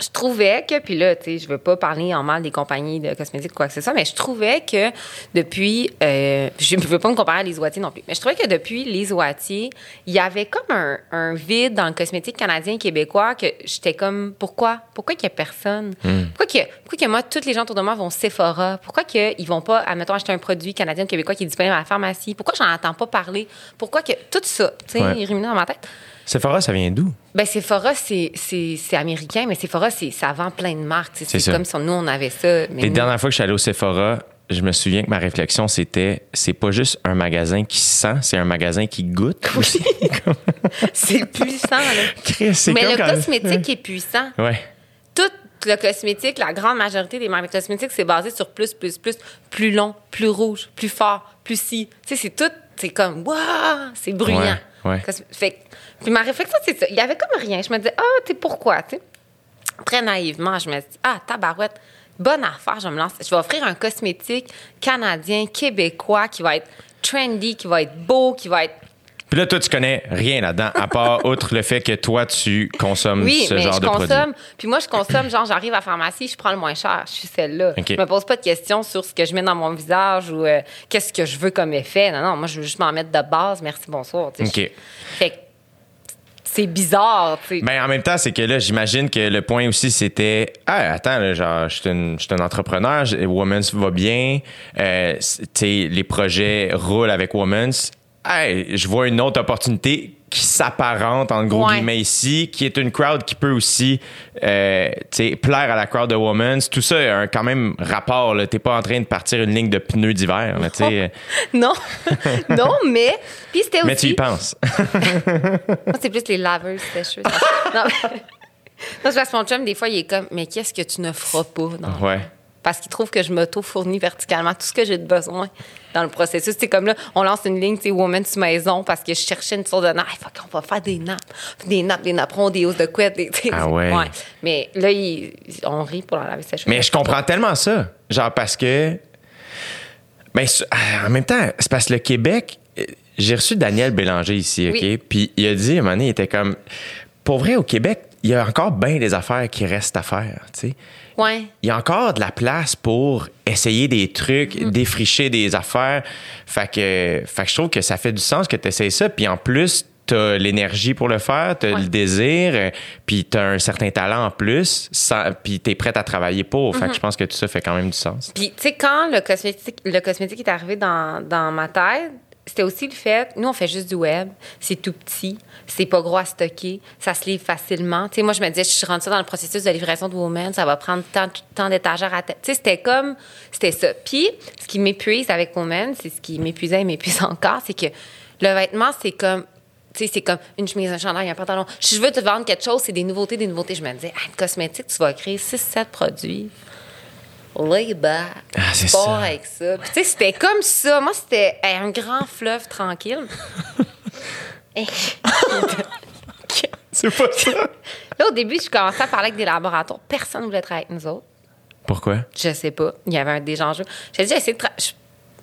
je 0.00 0.08
trouvais 0.10 0.64
que, 0.68 0.78
puis 0.80 0.96
là, 0.96 1.16
tu 1.16 1.24
sais, 1.24 1.38
je 1.38 1.48
veux 1.48 1.58
pas 1.58 1.76
parler 1.76 2.14
en 2.14 2.22
mal 2.22 2.42
des 2.42 2.50
compagnies 2.50 3.00
de 3.00 3.14
cosmétiques 3.14 3.52
ou 3.52 3.54
quoi 3.54 3.66
que 3.68 3.72
ce 3.74 3.80
soit, 3.80 3.92
mais 3.94 4.04
je 4.04 4.14
trouvais 4.14 4.60
que 4.60 4.90
depuis, 5.34 5.90
euh, 6.02 6.48
je 6.58 6.76
ne 6.76 6.80
veux 6.82 6.98
pas 6.98 7.08
me 7.10 7.14
comparer 7.14 7.40
à 7.40 7.42
les 7.42 7.58
Oitiers 7.58 7.82
non 7.82 7.90
plus, 7.90 8.02
mais 8.06 8.14
je 8.14 8.20
trouvais 8.20 8.34
que 8.36 8.46
depuis 8.46 8.84
les 8.84 9.12
Oitiers, 9.12 9.70
il 10.06 10.12
y 10.14 10.18
avait 10.18 10.46
comme 10.46 10.64
un, 10.76 10.98
un 11.12 11.34
vide 11.34 11.74
dans 11.74 11.86
le 11.86 11.92
cosmétique 11.92 12.36
canadien 12.36 12.74
et 12.74 12.78
québécois 12.78 13.34
que 13.34 13.46
j'étais 13.64 13.94
comme, 13.94 14.34
pourquoi? 14.38 14.80
Pourquoi 14.94 15.14
qu'il 15.14 15.24
y 15.24 15.26
a 15.26 15.30
personne? 15.30 15.94
Pourquoi 16.34 16.46
que, 16.46 16.68
pourquoi 16.84 16.98
que 17.06 17.10
moi, 17.10 17.22
tous 17.22 17.44
les 17.44 17.52
gens 17.52 17.62
autour 17.62 17.76
de 17.76 17.82
moi 17.82 17.94
vont 17.94 18.10
Sephora? 18.10 18.78
Pourquoi 18.82 19.04
qu'ils 19.04 19.46
vont 19.46 19.60
pas, 19.60 19.80
admettons, 19.80 20.14
acheter 20.14 20.32
un 20.32 20.38
produit 20.38 20.74
canadien 20.74 21.04
ou 21.04 21.06
québécois 21.06 21.34
qui 21.34 21.44
est 21.44 21.46
disponible 21.46 21.74
à 21.74 21.78
la 21.78 21.84
pharmacie? 21.84 22.34
Pourquoi 22.34 22.54
j'en 22.56 22.72
entends 22.72 22.94
pas 22.94 23.06
parler? 23.06 23.48
Pourquoi 23.76 24.02
que 24.02 24.12
tout 24.30 24.40
ça, 24.42 24.72
tu 24.86 24.92
sais, 24.92 25.02
Ouais. 25.02 25.14
il 25.16 25.26
ruminait 25.26 25.48
dans 25.48 25.54
ma 25.54 25.66
tête? 25.66 25.86
Sephora, 26.28 26.60
ça 26.60 26.72
vient 26.72 26.90
d'où? 26.90 27.12
Ben, 27.34 27.46
Sephora, 27.46 27.94
c'est, 27.94 28.30
américain, 28.92 29.46
mais 29.48 29.54
Sephora, 29.54 29.90
c'est, 29.90 30.10
ça 30.10 30.32
vend 30.32 30.50
plein 30.50 30.74
de 30.74 30.80
marques. 30.84 31.12
C'est 31.14 31.50
comme 31.50 31.64
si 31.64 31.76
nous, 31.78 31.92
on 31.92 32.06
avait 32.06 32.28
ça. 32.30 32.66
Mais 32.70 32.82
Les 32.82 32.88
nous- 32.88 32.94
dernières 32.94 33.18
fois 33.18 33.28
que 33.28 33.32
je 33.32 33.36
suis 33.36 33.42
allé 33.44 33.52
au 33.54 33.58
Sephora, 33.58 34.18
je 34.50 34.60
me 34.60 34.72
souviens 34.72 35.02
que 35.04 35.08
ma 35.10 35.16
réflexion, 35.18 35.68
c'était 35.68 36.22
c'est 36.34 36.52
pas 36.52 36.70
juste 36.70 36.98
un 37.04 37.14
magasin 37.14 37.64
qui 37.64 37.78
sent, 37.78 38.16
c'est 38.22 38.36
un 38.36 38.44
magasin 38.44 38.86
qui 38.86 39.04
goûte 39.04 39.48
aussi. 39.56 39.82
c'est 40.92 41.24
puissant. 41.26 41.76
Là. 41.78 42.40
Mais 42.40 42.46
le 42.82 42.96
quand- 42.96 43.10
cosmétique 43.14 43.68
est 43.70 43.76
puissant. 43.82 44.30
Ouais. 44.38 44.60
Tout 45.14 45.22
le 45.66 45.76
cosmétique, 45.76 46.38
la 46.38 46.52
grande 46.52 46.78
majorité 46.78 47.18
des 47.18 47.28
marques 47.28 47.46
de 47.46 47.52
cosmétiques, 47.52 47.90
c'est 47.90 48.04
basé 48.04 48.30
sur 48.30 48.48
plus, 48.50 48.74
plus, 48.74 48.96
plus, 48.98 49.16
plus 49.50 49.70
long, 49.72 49.94
plus 50.10 50.28
rouge, 50.28 50.68
plus 50.76 50.88
fort, 50.88 51.34
plus 51.42 51.60
si. 51.60 51.88
Tu 52.06 52.14
sais, 52.14 52.16
c'est 52.16 52.30
tout, 52.36 52.52
c'est 52.76 52.90
comme, 52.90 53.26
waouh, 53.26 53.36
c'est 53.94 54.12
bruyant. 54.12 54.40
Ouais, 54.40 54.60
Fait 55.30 55.58
puis 56.00 56.10
ma 56.10 56.22
réflexion, 56.22 56.58
c'est 56.64 56.78
ça. 56.78 56.86
Il 56.88 56.96
y 56.96 57.00
avait 57.00 57.16
comme 57.16 57.40
rien. 57.40 57.60
Je 57.62 57.72
me 57.72 57.78
disais, 57.78 57.94
ah, 57.96 58.20
tu 58.24 58.32
sais, 58.32 58.34
pourquoi, 58.34 58.82
tu? 58.82 58.98
Très 59.84 60.02
naïvement, 60.02 60.58
je 60.58 60.70
me 60.70 60.78
dis, 60.78 60.98
ah, 61.02 61.20
tabarouette, 61.26 61.80
bonne 62.18 62.44
affaire, 62.44 62.80
je 62.80 62.88
me 62.88 62.96
lancer. 62.96 63.16
Je 63.24 63.30
vais 63.30 63.36
offrir 63.36 63.64
un 63.64 63.74
cosmétique 63.74 64.52
canadien, 64.80 65.46
québécois, 65.46 66.28
qui 66.28 66.42
va 66.42 66.56
être 66.56 66.68
trendy, 67.02 67.56
qui 67.56 67.66
va 67.66 67.82
être 67.82 67.96
beau, 67.96 68.34
qui 68.34 68.48
va 68.48 68.64
être 68.64 68.74
Puis 69.30 69.38
là, 69.38 69.46
toi, 69.46 69.58
tu 69.60 69.68
connais 69.68 70.02
rien 70.10 70.40
là-dedans, 70.40 70.70
à 70.74 70.86
part, 70.88 71.24
outre 71.26 71.54
le 71.54 71.62
fait 71.62 71.80
que 71.82 71.92
toi, 71.94 72.24
tu 72.24 72.70
consommes 72.78 73.22
Oui, 73.24 73.44
ce 73.48 73.54
mais 73.54 73.60
genre 73.62 73.72
je 73.74 73.80
de 73.80 73.86
produit. 73.86 74.08
consomme. 74.08 74.32
Puis 74.56 74.68
moi, 74.68 74.78
je 74.80 74.88
consomme, 74.88 75.28
genre, 75.28 75.44
j'arrive 75.44 75.72
à 75.72 75.76
la 75.76 75.82
pharmacie, 75.82 76.28
je 76.28 76.36
prends 76.36 76.50
le 76.50 76.56
moins 76.56 76.74
cher. 76.74 77.04
Je 77.06 77.12
suis 77.12 77.28
celle-là. 77.28 77.74
OK. 77.76 77.84
Je 77.90 77.94
me 78.00 78.06
pose 78.06 78.24
pas 78.24 78.36
de 78.36 78.42
questions 78.42 78.82
sur 78.82 79.04
ce 79.04 79.12
que 79.14 79.24
je 79.26 79.34
mets 79.34 79.42
dans 79.42 79.54
mon 79.54 79.70
visage 79.74 80.30
ou 80.30 80.44
euh, 80.46 80.60
qu'est-ce 80.88 81.12
que 81.12 81.26
je 81.26 81.36
veux 81.38 81.50
comme 81.50 81.74
effet. 81.74 82.10
Non, 82.10 82.22
non, 82.22 82.36
moi, 82.36 82.46
je 82.46 82.56
veux 82.56 82.62
juste 82.62 82.78
m'en 82.78 82.90
mettre 82.92 83.10
de 83.10 83.30
base. 83.30 83.60
Merci, 83.60 83.84
bonsoir. 83.88 84.28
OK. 84.28 84.34
Je- 84.40 84.68
Fait 85.18 85.30
que 85.30 85.34
c'est 86.44 86.66
bizarre, 86.66 87.38
tu 87.46 87.58
sais. 87.58 87.62
Ben, 87.64 87.84
en 87.84 87.88
même 87.88 88.02
temps, 88.02 88.16
c'est 88.16 88.32
que 88.32 88.40
là, 88.40 88.58
j'imagine 88.58 89.10
que 89.10 89.20
le 89.20 89.42
point 89.42 89.68
aussi, 89.68 89.90
c'était 89.90 90.54
Ah, 90.66 90.92
attends, 90.94 91.18
là, 91.18 91.34
genre, 91.34 91.68
je 91.68 91.80
suis 91.80 91.90
une- 91.90 92.18
je 92.18 92.24
suis 92.24 92.32
un 92.34 92.42
entrepreneur, 92.42 93.04
Women's 93.26 93.74
va 93.74 93.90
bien, 93.90 94.38
euh, 94.80 95.16
c'est- 95.20 95.42
tu 95.42 95.48
sais, 95.54 95.88
les 95.90 96.04
projets 96.04 96.70
roulent 96.72 97.10
avec 97.10 97.34
Women's. 97.34 97.90
Hey, 98.24 98.76
je 98.76 98.88
vois 98.88 99.08
une 99.08 99.20
autre 99.20 99.40
opportunité 99.40 100.14
qui 100.30 100.40
s'apparente, 100.40 101.32
en 101.32 101.44
gros 101.44 101.66
Ouais. 101.66 101.76
guillemets, 101.76 101.98
ici, 101.98 102.50
qui 102.52 102.66
est 102.66 102.76
une 102.76 102.90
crowd 102.90 103.24
qui 103.24 103.34
peut 103.34 103.50
aussi 103.52 103.98
euh, 104.42 104.90
plaire 105.40 105.70
à 105.70 105.76
la 105.76 105.86
crowd 105.86 106.10
de 106.10 106.14
Women's. 106.16 106.68
Tout 106.68 106.82
ça 106.82 106.96
a 106.98 107.16
un 107.20 107.26
quand 107.28 107.42
même 107.42 107.74
rapport. 107.78 108.36
T'es 108.50 108.58
pas 108.58 108.76
en 108.76 108.82
train 108.82 109.00
de 109.00 109.06
partir 109.06 109.42
une 109.42 109.54
ligne 109.54 109.70
de 109.70 109.78
pneus 109.78 110.12
d'hiver. 110.12 110.58
sais. 110.74 111.10
non, 111.54 111.72
non, 112.50 112.72
mais. 112.86 113.16
Puis 113.52 113.62
c'était 113.64 113.78
aussi. 113.78 113.86
Mais 113.86 113.96
tu 113.96 114.06
y 114.08 114.14
penses. 114.14 114.54
Moi, 115.86 115.94
c'est 116.00 116.10
plus 116.10 116.24
les 116.28 116.36
laveuses 116.36 116.82
sécheuses. 116.92 117.24
non, 117.74 117.84
mais- 117.86 118.10
non, 119.04 119.10
parce 119.14 119.16
que 119.16 119.36
mon 119.36 119.44
chum, 119.44 119.64
des 119.64 119.74
fois, 119.74 119.88
il 119.88 119.98
est 119.98 120.04
comme, 120.04 120.26
mais 120.30 120.46
qu'est-ce 120.46 120.72
que 120.74 120.82
tu 120.82 121.00
ne 121.00 121.10
feras 121.12 121.42
pas? 121.44 121.70
dans- 121.80 122.06
ouais. 122.06 122.20
Parce 122.68 122.80
qu'il 122.80 122.90
trouve 122.90 123.08
que 123.08 123.22
je 123.22 123.32
m'auto-fournis 123.32 123.98
verticalement 123.98 124.52
tout 124.52 124.66
ce 124.66 124.74
que 124.74 124.84
j'ai 124.84 124.98
de 124.98 125.06
besoin 125.06 125.48
dans 125.94 126.02
le 126.02 126.10
processus. 126.10 126.54
C'est 126.60 126.68
comme 126.68 126.84
là, 126.84 126.94
on 127.14 127.22
lance 127.22 127.40
une 127.46 127.58
ligne, 127.58 127.76
tu 127.78 127.84
sais, 127.84 127.90
Woman's 127.90 128.36
Maison, 128.36 128.84
parce 128.84 129.00
que 129.02 129.14
je 129.14 129.20
cherchais 129.20 129.56
une 129.56 129.64
sorte 129.64 129.84
de 129.84 129.92
nappe. 129.94 130.06
Hey, 130.10 130.18
fuck, 130.20 130.32
on 130.44 130.48
va 130.54 130.60
faire 130.60 130.82
des 130.82 130.98
nappes. 130.98 131.18
Des 131.66 131.82
nappes, 131.82 132.02
des 132.02 132.12
napperons, 132.12 132.50
des 132.50 132.66
hausses 132.66 132.76
de 132.76 132.84
couette. 132.84 133.16
Des, 133.16 133.30
Ah 133.52 133.66
ouais. 133.66 133.90
Mais 134.42 134.68
là, 134.74 134.90
il- 134.90 135.32
on 135.64 135.82
rit 135.82 136.02
pour 136.02 136.18
la 136.18 136.24
laver 136.28 136.42
sécheuse. 136.42 136.66
Mais 136.66 136.82
je 136.82 136.92
comprends 136.92 137.22
tellement 137.22 137.54
ça. 137.54 137.90
Genre 138.10 138.34
parce 138.34 138.54
que. 138.54 138.98
Ben, 140.34 140.42
s- 140.42 140.62
en 141.06 141.08
même 141.08 141.24
temps, 141.24 141.48
c'est 141.58 141.70
parce 141.70 141.86
que 141.86 141.94
le 141.94 141.98
Québec. 142.00 142.58
euh, 142.78 142.84
J'ai 143.16 143.34
reçu 143.34 143.56
Daniel 143.56 143.92
Bélanger 143.92 144.36
ici, 144.36 144.68
OK? 144.68 144.78
Oui. 144.80 144.98
Puis 144.98 145.32
il 145.38 145.46
a 145.46 145.54
dit, 145.54 145.76
à 145.76 145.80
un 145.80 145.82
moment 145.82 145.92
donné, 145.92 146.06
il 146.08 146.10
était 146.10 146.28
comme. 146.28 146.54
Pour 147.24 147.38
vrai, 147.38 147.56
au 147.56 147.62
Québec, 147.62 148.02
il 148.22 148.30
y 148.30 148.34
a 148.34 148.44
encore 148.46 148.72
bien 148.72 148.98
des 148.98 149.14
affaires 149.14 149.48
qui 149.48 149.64
restent 149.66 149.96
à 149.96 150.02
faire, 150.02 150.46
tu 150.52 150.68
sais. 150.70 150.74
Ouais. 151.16 151.42
Il 151.62 151.68
y 151.68 151.70
a 151.70 151.76
encore 151.76 152.14
de 152.14 152.20
la 152.20 152.30
place 152.30 152.76
pour 152.76 153.28
essayer 153.46 153.88
des 153.88 154.12
trucs, 154.12 154.54
Mm. 154.60 154.70
défricher 154.70 155.30
des 155.30 155.54
affaires. 155.54 156.02
Fait 156.46 156.70
que, 156.70 157.22
fait 157.26 157.42
que 157.44 157.48
je 157.50 157.54
trouve 157.54 157.70
que 157.70 157.80
ça 157.80 157.96
fait 157.96 158.12
du 158.12 158.22
sens 158.22 158.46
que 158.46 158.56
tu 158.56 158.68
essayes 158.68 158.90
ça. 158.92 159.08
Puis 159.08 159.26
en 159.26 159.36
plus, 159.36 159.84
t'as 160.06 160.38
l'énergie 160.38 160.94
pour 160.94 161.08
le 161.08 161.18
faire, 161.18 161.58
t'as 161.58 161.72
Ouais. 161.74 161.80
le 161.82 161.88
désir, 161.88 162.52
euh, 162.54 162.70
puis 163.04 163.24
t'as 163.24 163.42
un 163.54 163.58
certain 163.58 163.90
talent 163.90 164.26
en 164.26 164.30
plus, 164.30 164.88
sans- 164.92 165.32
puis 165.42 165.60
t'es 165.60 165.74
prête 165.74 165.96
à 165.96 166.02
travailler 166.02 166.44
pour. 166.44 166.74
Mm-hmm. 166.74 166.78
Fait 166.78 166.88
que 166.88 166.94
je 166.94 167.00
pense 167.00 167.16
que 167.16 167.24
tout 167.24 167.36
ça 167.36 167.46
fait 167.48 167.60
quand 167.60 167.74
même 167.74 167.90
du 167.90 167.96
sens. 167.96 168.32
Puis, 168.34 168.48
tu 168.56 168.62
sais, 168.62 168.72
quand 168.74 169.10
le 169.12 169.20
cosmétique, 169.20 169.78
le 169.84 170.00
cosmétique 170.00 170.40
est 170.40 170.48
arrivé 170.48 170.76
dans, 170.76 171.20
dans 171.28 171.50
ma 171.52 171.68
tête, 171.68 172.12
c'était 172.48 172.62
aussi 172.62 172.86
le 172.86 172.94
fait, 172.94 173.36
nous, 173.36 173.48
on 173.48 173.52
fait 173.52 173.68
juste 173.68 173.88
du 173.88 173.94
web, 173.94 174.30
c'est 174.58 174.76
tout 174.76 174.92
petit, 174.92 175.36
c'est 175.66 175.84
pas 175.84 176.00
gros 176.00 176.16
à 176.16 176.24
stocker, 176.24 176.80
ça 176.98 177.12
se 177.12 177.26
livre 177.26 177.44
facilement. 177.44 178.08
Moi, 178.18 178.32
je 178.32 178.40
me 178.40 178.48
disais, 178.48 178.64
je 178.64 178.70
suis 178.70 178.86
rentrée 178.86 179.10
dans 179.10 179.18
le 179.18 179.24
processus 179.24 179.64
de 179.64 179.70
livraison 179.70 180.08
de 180.08 180.14
Women, 180.14 180.54
ça 180.54 180.64
va 180.64 180.76
prendre 180.76 181.02
tant, 181.12 181.28
tant 181.54 181.68
d'étagères 181.68 182.14
à 182.14 182.22
tête. 182.22 182.38
C'était 182.42 182.78
comme, 182.78 183.16
c'était 183.52 183.72
ça. 183.72 183.92
Puis, 183.92 184.30
ce 184.60 184.66
qui 184.66 184.78
m'épuise 184.78 185.28
avec 185.28 185.54
Women, 185.54 185.94
c'est 186.00 186.08
ce 186.08 186.20
qui 186.20 186.38
m'épuisait 186.38 186.80
et 186.80 186.84
m'épuise 186.84 187.22
encore, 187.22 187.60
c'est 187.64 187.74
que 187.74 187.86
le 188.40 188.54
vêtement, 188.54 188.90
c'est 189.00 189.12
comme, 189.12 189.44
c'est 189.94 190.22
comme 190.22 190.38
une 190.56 190.66
chemise, 190.66 190.90
un 190.90 190.98
chandail, 190.98 191.28
un 191.28 191.34
pantalon. 191.34 191.66
Si 191.80 191.96
je 191.96 192.00
veux 192.00 192.10
te 192.10 192.20
vendre 192.20 192.46
quelque 192.46 192.64
chose, 192.64 192.80
c'est 192.82 192.92
des 192.92 193.04
nouveautés, 193.04 193.36
des 193.36 193.46
nouveautés. 193.46 193.74
Je 193.74 193.82
me 193.82 193.92
disais, 193.92 194.12
ah, 194.16 194.30
cosmétique, 194.36 194.86
tu 194.86 194.96
vas 194.96 195.12
créer 195.12 195.36
6-7 195.36 195.86
produits. 195.86 196.50
Lay 197.56 197.94
back. 197.94 198.44
Ah, 198.56 198.72
c'est 198.72 198.88
ça. 198.88 199.18
avec 199.18 199.44
ça. 199.46 199.78
Puis, 199.78 199.88
tu 199.88 199.94
sais, 199.94 200.04
c'était 200.04 200.32
comme 200.32 200.62
ça. 200.62 201.00
Moi, 201.00 201.12
c'était 201.14 201.58
hey, 201.62 201.76
un 201.76 201.90
grand 201.90 202.26
fleuve 202.26 202.66
tranquille. 202.68 203.26
Hey. 204.76 204.86
C'est 206.92 207.10
pas 207.10 207.32
ça. 207.32 207.50
Là, 208.18 208.28
au 208.28 208.30
début, 208.32 208.58
je 208.62 208.68
commençais 208.68 209.02
à 209.02 209.06
parler 209.06 209.28
avec 209.28 209.36
des 209.36 209.44
laboratoires. 209.44 210.00
Personne 210.08 210.42
ne 210.42 210.46
voulait 210.46 210.60
travailler 210.60 210.86
avec 210.88 211.02
nous 211.02 211.10
autres. 211.10 211.24
Pourquoi? 211.86 212.18
Je 212.36 212.52
sais 212.52 212.70
pas. 212.70 212.92
Il 213.06 213.14
y 213.14 213.18
avait 213.18 213.30
un, 213.30 213.40
des 213.40 213.62
enjeux. 213.62 213.84
J'ai 214.12 214.24
dit, 214.24 214.34
essayé 214.34 214.52
de 214.52 214.58
travailler. 214.58 214.94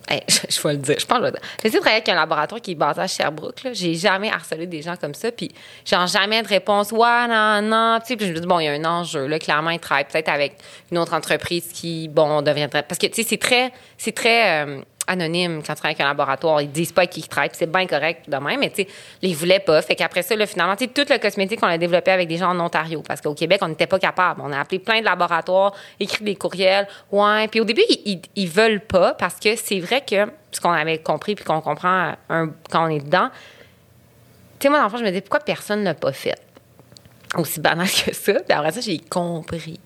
Je, 0.10 0.38
je 0.50 0.62
vais 0.62 0.74
le 0.74 0.80
dire, 0.80 0.96
je 1.00 1.06
pense 1.06 1.20
que 1.20 1.26
je 1.26 1.32
vais 1.32 1.38
le 1.64 1.70
dire. 1.70 1.80
Travailler 1.82 1.98
avec 1.98 2.10
un 2.10 2.16
laboratoire 2.16 2.62
qui 2.62 2.72
est 2.72 2.76
basé 2.76 3.02
à 3.02 3.08
Sherbrooke. 3.08 3.64
là. 3.64 3.74
J'ai 3.74 3.96
jamais 3.96 4.30
harcelé 4.30 4.68
des 4.68 4.82
gens 4.82 4.96
comme 4.96 5.14
ça. 5.14 5.32
Puis, 5.32 5.52
genre, 5.86 6.08
jamais 6.08 6.42
de 6.42 6.48
réponse. 6.48 6.92
Ouais, 6.92 7.28
non, 7.28 7.62
non. 7.62 8.00
Tu 8.02 8.08
sais, 8.08 8.16
puis 8.16 8.28
je 8.28 8.34
me 8.34 8.40
dis, 8.40 8.48
bon, 8.48 8.60
il 8.60 8.66
y 8.66 8.68
a 8.68 8.74
un 8.74 8.86
enjeu. 8.86 9.26
Là, 9.28 9.40
clairement, 9.40 9.72
ils 9.72 9.80
travaillent 9.80 10.06
peut-être 10.06 10.30
avec 10.30 10.58
une 10.92 10.98
autre 10.98 11.14
entreprise 11.14 11.72
qui, 11.74 12.08
bon, 12.08 12.42
deviendrait. 12.42 12.84
Parce 12.84 13.00
que, 13.00 13.08
tu 13.08 13.16
sais, 13.16 13.24
c'est 13.24 13.38
très, 13.38 13.72
c'est 13.98 14.14
très 14.14 14.66
euh, 14.66 14.82
anonyme 15.08 15.62
quand 15.66 15.74
tu 15.74 15.80
travailles 15.80 15.96
avec 15.96 16.02
un 16.02 16.08
laboratoire. 16.08 16.62
Ils 16.62 16.72
disent 16.72 16.92
pas 16.92 17.06
qui 17.08 17.20
ils 17.22 17.28
travaillent. 17.28 17.50
C'est 17.54 17.72
bien 17.72 17.86
correct 17.88 18.30
de 18.30 18.38
même. 18.38 18.60
Mais, 18.60 18.70
tu 18.70 18.84
sais, 18.84 18.88
ils 19.22 19.36
voulaient 19.36 19.60
pas. 19.60 19.82
Fait 19.82 19.96
qu'après 19.96 20.22
ça, 20.22 20.36
là, 20.36 20.46
finalement, 20.46 20.76
tu 20.76 20.86
sais, 20.86 20.92
tout 20.92 21.06
le 21.12 21.18
cosmétique, 21.20 21.60
on 21.62 21.68
l'a 21.68 21.78
développé 21.78 22.12
avec 22.12 22.28
des 22.28 22.38
gens 22.38 22.50
en 22.50 22.60
Ontario. 22.60 23.04
Parce 23.08 23.22
qu'au 23.22 23.34
Québec, 23.34 23.60
on 23.62 23.68
n'était 23.68 23.88
pas 23.88 24.00
capable. 24.00 24.42
On 24.44 24.52
a 24.52 24.60
appelé 24.60 24.80
plein 24.80 25.00
de 25.00 25.06
laboratoires, 25.06 25.74
écrit 26.00 26.24
des 26.24 26.36
courriels. 26.36 26.88
Ouais. 27.12 27.48
Puis 27.48 27.60
au 27.62 27.66
début, 27.66 27.84
ils, 27.90 28.02
ils, 28.06 28.22
ils 28.36 28.50
veulent 28.50 28.82
pas 28.82 29.14
parce 29.14 29.36
que 29.36 29.56
c'est 29.56 29.80
vrai 29.80 30.02
que, 30.02 30.28
ce 30.52 30.62
qu'on 30.62 30.72
avait 30.72 31.00
compris 31.00 31.36
puis 31.36 31.44
qu'on 31.44 31.62
comprend 31.62 32.14
un- 32.30 32.50
quand 32.72 32.86
on 32.86 32.90
est 32.90 33.00
dedans, 33.04 33.30
tu 34.58 34.64
sais, 34.64 34.70
moi, 34.70 34.80
dans 34.80 34.86
le 34.86 34.90
fond, 34.90 34.98
je 34.98 35.04
me 35.04 35.12
dis, 35.12 35.22
pourquoi 35.22 35.42
personne 35.42 35.80
ne 35.82 35.86
l'a 35.86 35.94
pas 35.94 36.14
fait? 36.14 36.40
Aussi 37.36 37.60
banal 37.60 37.88
que 37.88 38.14
ça. 38.16 38.34
Puis 38.34 38.54
après 38.58 38.72
ça, 38.72 38.80
j'ai 38.80 39.00
compris. 39.00 39.80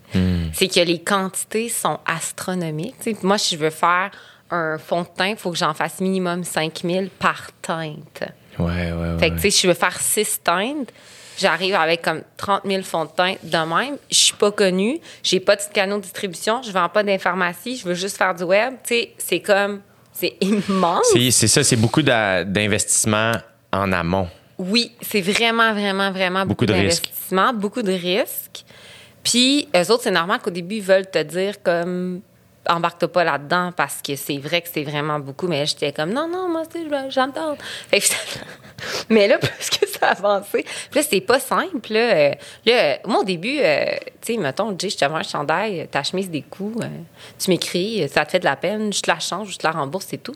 C'est 0.53 0.67
que 0.67 0.79
les 0.81 1.01
quantités 1.01 1.67
sont 1.69 1.99
astronomiques. 2.05 2.95
Tu 3.01 3.15
sais, 3.15 3.17
moi, 3.23 3.37
si 3.39 3.55
je 3.55 3.59
veux 3.59 3.71
faire 3.71 4.11
un 4.51 4.77
fond 4.77 5.01
de 5.01 5.07
teint, 5.15 5.27
il 5.29 5.37
faut 5.37 5.51
que 5.51 5.57
j'en 5.57 5.73
fasse 5.73 5.99
minimum 5.99 6.43
5000 6.43 7.09
par 7.19 7.49
teinte. 7.61 8.23
Ouais, 8.57 8.65
ouais, 8.67 8.91
ouais. 8.93 9.19
Fait 9.19 9.29
que, 9.29 9.35
tu 9.35 9.41
sais, 9.41 9.51
si 9.51 9.61
je 9.63 9.67
veux 9.67 9.73
faire 9.73 9.99
6 9.99 10.41
teintes, 10.43 10.89
j'arrive 11.37 11.75
avec 11.75 12.01
comme 12.01 12.21
30 12.37 12.63
000 12.65 12.83
fonds 12.83 13.05
de 13.05 13.11
teint 13.11 13.35
de 13.43 13.57
même. 13.57 13.97
Je 14.09 14.15
suis 14.17 14.33
pas 14.33 14.51
connue. 14.51 14.99
J'ai 15.23 15.39
pas 15.39 15.55
de 15.55 15.61
canaux 15.73 15.97
de 15.97 16.01
distribution. 16.03 16.61
Je 16.63 16.71
vends 16.71 16.89
pas 16.89 17.03
d'informatie. 17.03 17.77
Je 17.77 17.85
veux 17.87 17.93
juste 17.93 18.17
faire 18.17 18.35
du 18.35 18.43
web. 18.43 18.73
Tu 18.83 18.95
sais, 18.95 19.13
c'est 19.17 19.39
comme... 19.39 19.81
C'est 20.11 20.35
immense. 20.41 21.05
C'est- 21.13 21.47
ça, 21.47 21.63
c'est 21.63 21.77
beaucoup 21.77 22.01
d'investissement 22.01 23.31
en 23.71 23.91
amont. 23.93 24.27
Oui, 24.57 24.91
c'est 25.01 25.21
vraiment, 25.21 25.71
vraiment, 25.73 26.11
vraiment 26.11 26.39
Beaucoup 26.45 26.65
beaucoup, 26.65 26.65
d'investissement, 26.65 27.53
beaucoup 27.53 27.81
de 27.81 27.93
risques. 27.93 28.65
Puis, 29.23 29.69
eux 29.75 29.91
autres, 29.91 30.03
c'est 30.03 30.11
normal 30.11 30.39
qu'au 30.43 30.49
début, 30.49 30.75
ils 30.75 30.81
veulent 30.81 31.09
te 31.09 31.21
dire 31.23 31.61
comme 31.63 32.21
embarque-toi 32.69 33.11
pas 33.11 33.23
là-dedans 33.23 33.71
parce 33.75 34.01
que 34.01 34.15
c'est 34.15 34.37
vrai 34.37 34.61
que 34.61 34.69
c'est 34.71 34.83
vraiment 34.83 35.19
beaucoup. 35.19 35.47
Mais 35.47 35.65
j'étais 35.65 35.91
comme 35.91 36.11
non, 36.13 36.27
non, 36.27 36.47
moi, 36.47 36.63
j'entends. 37.09 37.57
Mais 39.09 39.27
là, 39.27 39.37
plus 39.37 39.69
que 39.69 39.87
ça 39.87 40.07
a 40.07 40.11
avancé, 40.11 40.65
là, 40.93 41.01
c'est 41.01 41.21
pas 41.21 41.39
simple. 41.39 41.91
Là, 41.91 41.99
Euh, 41.99 42.31
là 42.65 42.97
moi, 43.05 43.21
au 43.21 43.23
début, 43.23 43.57
euh, 43.59 43.85
tu 44.21 44.33
sais, 44.33 44.37
mettons, 44.37 44.75
Jay, 44.77 44.89
je 44.89 44.97
te 44.97 45.05
un 45.05 45.23
chandail, 45.23 45.87
ta 45.89 46.03
chemise 46.03 46.29
des 46.29 46.41
coups, 46.41 46.83
euh, 46.83 46.87
tu 47.37 47.49
m'écris, 47.49 48.07
ça 48.09 48.25
te 48.25 48.31
fait 48.31 48.39
de 48.39 48.45
la 48.45 48.55
peine, 48.55 48.93
je 48.93 49.01
te 49.01 49.09
la 49.09 49.19
change, 49.19 49.53
je 49.53 49.57
te 49.57 49.65
la 49.67 49.71
rembourse, 49.71 50.05
c'est 50.09 50.21
tout. 50.23 50.35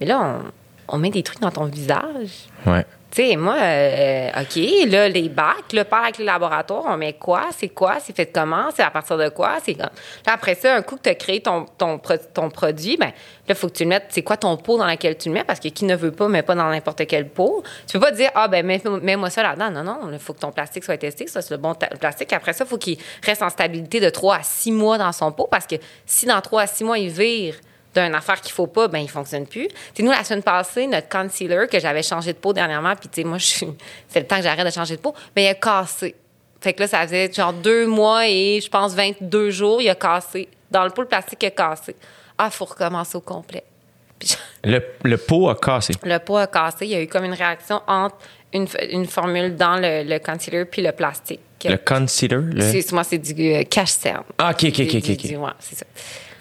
Mais 0.00 0.06
là, 0.06 0.40
on, 0.88 0.96
on 0.96 0.98
met 0.98 1.10
des 1.10 1.22
trucs 1.22 1.40
dans 1.40 1.50
ton 1.50 1.66
visage. 1.66 2.48
Ouais. 2.66 2.84
Tu 3.14 3.22
sais, 3.22 3.36
moi, 3.36 3.54
euh, 3.60 4.28
OK, 4.40 4.90
là, 4.90 5.08
les 5.08 5.28
bacs, 5.28 5.72
là, 5.72 5.84
part 5.84 6.02
avec 6.02 6.18
le 6.18 6.24
laboratoire, 6.24 6.82
on 6.88 6.96
met 6.96 7.12
quoi? 7.12 7.42
C'est 7.56 7.68
quoi? 7.68 7.98
C'est 8.00 8.16
fait 8.16 8.26
comment? 8.26 8.70
C'est 8.74 8.82
à 8.82 8.90
partir 8.90 9.16
de 9.16 9.28
quoi? 9.28 9.58
C'est 9.64 9.74
comme... 9.74 9.84
Là, 10.26 10.32
après 10.32 10.56
ça, 10.56 10.74
un 10.74 10.82
coup 10.82 10.96
que 10.96 11.02
tu 11.02 11.10
as 11.10 11.14
créé 11.14 11.40
ton, 11.40 11.64
ton, 11.78 11.98
pro- 11.98 12.16
ton 12.16 12.50
produit, 12.50 12.96
ben 12.96 13.06
là, 13.06 13.12
il 13.50 13.54
faut 13.54 13.68
que 13.68 13.74
tu 13.74 13.84
le 13.84 13.90
mettes, 13.90 14.06
c'est 14.08 14.22
quoi 14.22 14.36
ton 14.36 14.56
pot 14.56 14.78
dans 14.78 14.86
lequel 14.88 15.16
tu 15.16 15.28
le 15.28 15.34
mets? 15.34 15.44
Parce 15.44 15.60
que 15.60 15.68
qui 15.68 15.84
ne 15.84 15.94
veut 15.94 16.10
pas, 16.10 16.26
met 16.26 16.42
pas 16.42 16.56
dans 16.56 16.68
n'importe 16.68 17.06
quel 17.06 17.28
pot. 17.28 17.62
Tu 17.86 17.92
peux 17.92 18.04
pas 18.04 18.10
dire, 18.10 18.30
ah, 18.34 18.48
ben, 18.48 18.66
mets- 18.66 18.82
mets-moi 18.84 19.30
ça 19.30 19.44
là-dedans. 19.44 19.70
Non, 19.70 19.84
non, 19.84 19.98
il 20.12 20.18
faut 20.18 20.32
que 20.32 20.40
ton 20.40 20.50
plastique 20.50 20.82
soit 20.82 20.96
testé, 20.96 21.28
ça, 21.28 21.40
c'est 21.40 21.52
le 21.54 21.58
bon 21.58 21.74
plastique. 21.74 22.32
Après 22.32 22.52
ça, 22.52 22.64
il 22.64 22.68
faut 22.68 22.78
qu'il 22.78 22.98
reste 23.22 23.42
en 23.42 23.48
stabilité 23.48 24.00
de 24.00 24.10
3 24.10 24.38
à 24.38 24.42
6 24.42 24.72
mois 24.72 24.98
dans 24.98 25.12
son 25.12 25.30
pot, 25.30 25.46
parce 25.48 25.68
que 25.68 25.76
si 26.04 26.26
dans 26.26 26.40
3 26.40 26.62
à 26.62 26.66
6 26.66 26.82
mois, 26.82 26.98
il 26.98 27.10
vire 27.10 27.54
d'une 27.94 28.14
affaire 28.14 28.40
qu'il 28.40 28.52
faut 28.52 28.66
pas, 28.66 28.88
ben 28.88 28.98
il 28.98 29.08
fonctionne 29.08 29.46
plus. 29.46 29.68
Tu 29.94 30.02
nous, 30.02 30.10
la 30.10 30.24
semaine 30.24 30.42
passée, 30.42 30.86
notre 30.86 31.08
concealer, 31.08 31.68
que 31.68 31.78
j'avais 31.78 32.02
changé 32.02 32.32
de 32.32 32.38
peau 32.38 32.52
dernièrement, 32.52 32.94
puis 32.96 33.08
tu 33.08 33.22
sais, 33.22 33.26
moi, 33.26 33.38
je 33.38 33.64
c'est 34.08 34.20
le 34.20 34.26
temps 34.26 34.36
que 34.36 34.42
j'arrête 34.42 34.66
de 34.66 34.72
changer 34.72 34.96
de 34.96 35.00
peau, 35.00 35.14
mais 35.34 35.44
il 35.44 35.48
a 35.48 35.54
cassé. 35.54 36.14
Fait 36.60 36.72
que 36.72 36.80
là, 36.80 36.88
ça 36.88 37.02
faisait 37.02 37.30
genre 37.32 37.52
deux 37.52 37.86
mois 37.86 38.26
et 38.26 38.60
je 38.60 38.68
pense 38.68 38.94
22 38.94 39.50
jours, 39.50 39.82
il 39.82 39.88
a 39.90 39.94
cassé. 39.94 40.48
Dans 40.70 40.84
le 40.84 40.90
pot, 40.90 41.02
le 41.02 41.08
plastique 41.08 41.42
il 41.42 41.46
a 41.46 41.50
cassé. 41.50 41.94
Ah, 42.38 42.48
il 42.50 42.54
faut 42.54 42.64
recommencer 42.64 43.16
au 43.16 43.20
complet. 43.20 43.62
Puis 44.18 44.36
Le, 44.64 44.82
le 45.02 45.18
pot 45.18 45.50
a 45.50 45.56
cassé. 45.56 45.92
le 46.02 46.18
pot 46.18 46.38
a 46.38 46.46
cassé. 46.46 46.86
Il 46.86 46.92
y 46.92 46.94
a 46.94 47.02
eu 47.02 47.06
comme 47.06 47.24
une 47.24 47.34
réaction 47.34 47.82
entre 47.86 48.16
une, 48.54 48.66
une 48.90 49.06
formule 49.06 49.56
dans 49.56 49.76
le, 49.76 50.04
le 50.04 50.18
concealer 50.18 50.64
puis 50.64 50.80
le 50.80 50.92
plastique. 50.92 51.40
Le 51.64 51.76
concealer. 51.76 52.42
Le... 52.52 52.92
Moi, 52.92 53.04
c'est 53.04 53.18
du 53.18 53.52
euh, 53.52 53.62
cache 53.64 53.90
cerne. 53.90 54.24
Ah, 54.38 54.50
OK, 54.50 54.64
OK, 54.68 54.80
OK, 54.80 54.94
ouais, 54.98 55.50
c'est 55.58 55.76
ça. 55.76 55.86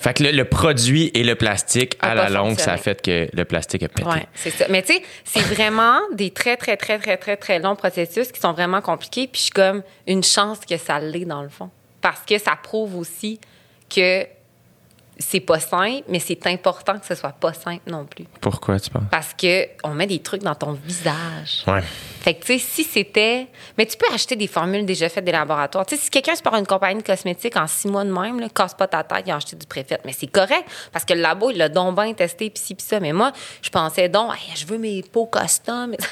Fait 0.03 0.13
que 0.13 0.23
le, 0.23 0.31
le 0.31 0.43
produit 0.43 1.11
et 1.13 1.23
le 1.23 1.35
plastique, 1.35 1.95
à 2.01 2.13
la 2.13 2.29
longue, 2.29 2.59
ça 2.59 2.73
a 2.73 2.77
fait 2.77 3.01
que 3.01 3.29
le 3.31 3.45
plastique 3.45 3.83
a 3.83 3.87
pété. 3.87 4.09
Oui, 4.09 4.19
c'est 4.33 4.49
ça. 4.49 4.65
Mais 4.69 4.81
tu 4.81 4.95
sais, 4.95 5.01
c'est 5.23 5.39
vraiment 5.39 5.97
des 6.11 6.29
très, 6.29 6.57
très, 6.57 6.75
très, 6.75 6.99
très, 6.99 7.15
très, 7.15 7.37
très 7.37 7.59
longs 7.59 7.77
processus 7.77 8.29
qui 8.29 8.41
sont 8.41 8.51
vraiment 8.51 8.81
compliqués. 8.81 9.27
Puis 9.27 9.39
je 9.39 9.43
suis 9.43 9.51
comme 9.51 9.81
une 10.05 10.21
chance 10.21 10.59
que 10.69 10.75
ça 10.75 10.99
l'est, 10.99 11.23
dans 11.23 11.41
le 11.41 11.47
fond. 11.47 11.69
Parce 12.01 12.19
que 12.27 12.37
ça 12.37 12.57
prouve 12.61 12.97
aussi 12.97 13.39
que 13.89 14.25
c'est 15.19 15.39
pas 15.39 15.59
simple, 15.59 16.03
mais 16.09 16.19
c'est 16.19 16.45
important 16.47 16.97
que 16.97 17.05
ce 17.05 17.15
soit 17.15 17.33
pas 17.33 17.53
simple 17.53 17.81
non 17.87 18.05
plus. 18.05 18.25
Pourquoi, 18.41 18.79
tu 18.79 18.89
penses? 18.89 19.03
Parce 19.11 19.33
que 19.33 19.67
on 19.83 19.89
met 19.93 20.07
des 20.07 20.19
trucs 20.19 20.41
dans 20.41 20.55
ton 20.55 20.73
visage. 20.73 21.63
Ouais. 21.67 21.81
Fait 22.21 22.33
que, 22.33 22.45
tu 22.45 22.53
sais, 22.53 22.59
si 22.59 22.83
c'était. 22.83 23.47
Mais 23.77 23.85
tu 23.85 23.95
peux 23.97 24.05
acheter 24.13 24.35
des 24.35 24.47
formules 24.47 24.85
déjà 24.85 25.09
faites 25.09 25.25
des 25.25 25.31
laboratoires. 25.31 25.85
Tu 25.85 25.95
sais, 25.95 26.01
si 26.01 26.09
quelqu'un 26.09 26.35
se 26.35 26.41
part 26.41 26.55
une 26.55 26.65
compagnie 26.65 27.01
de 27.01 27.05
cosmétiques 27.07 27.55
en 27.57 27.67
six 27.67 27.87
mois 27.87 28.03
de 28.03 28.11
même, 28.11 28.39
là, 28.39 28.47
casse 28.49 28.73
pas 28.73 28.87
ta 28.87 29.03
tête, 29.03 29.23
il 29.27 29.31
a 29.31 29.35
acheté 29.35 29.55
du 29.55 29.65
préfet. 29.67 29.99
Mais 30.05 30.13
c'est 30.13 30.27
correct, 30.27 30.65
parce 30.91 31.05
que 31.05 31.13
le 31.13 31.21
labo, 31.21 31.51
il 31.51 31.57
l'a 31.57 31.69
donc 31.69 31.95
bien 31.95 32.13
testé, 32.13 32.49
pis 32.49 32.61
ci, 32.61 32.75
pis 32.75 32.83
ça. 32.83 32.99
Mais 32.99 33.13
moi, 33.13 33.31
je 33.61 33.69
pensais 33.69 34.09
donc, 34.09 34.31
Hey, 34.33 34.55
je 34.55 34.65
veux 34.65 34.77
mes 34.77 35.03
peaux 35.03 35.27
custom. 35.27 35.95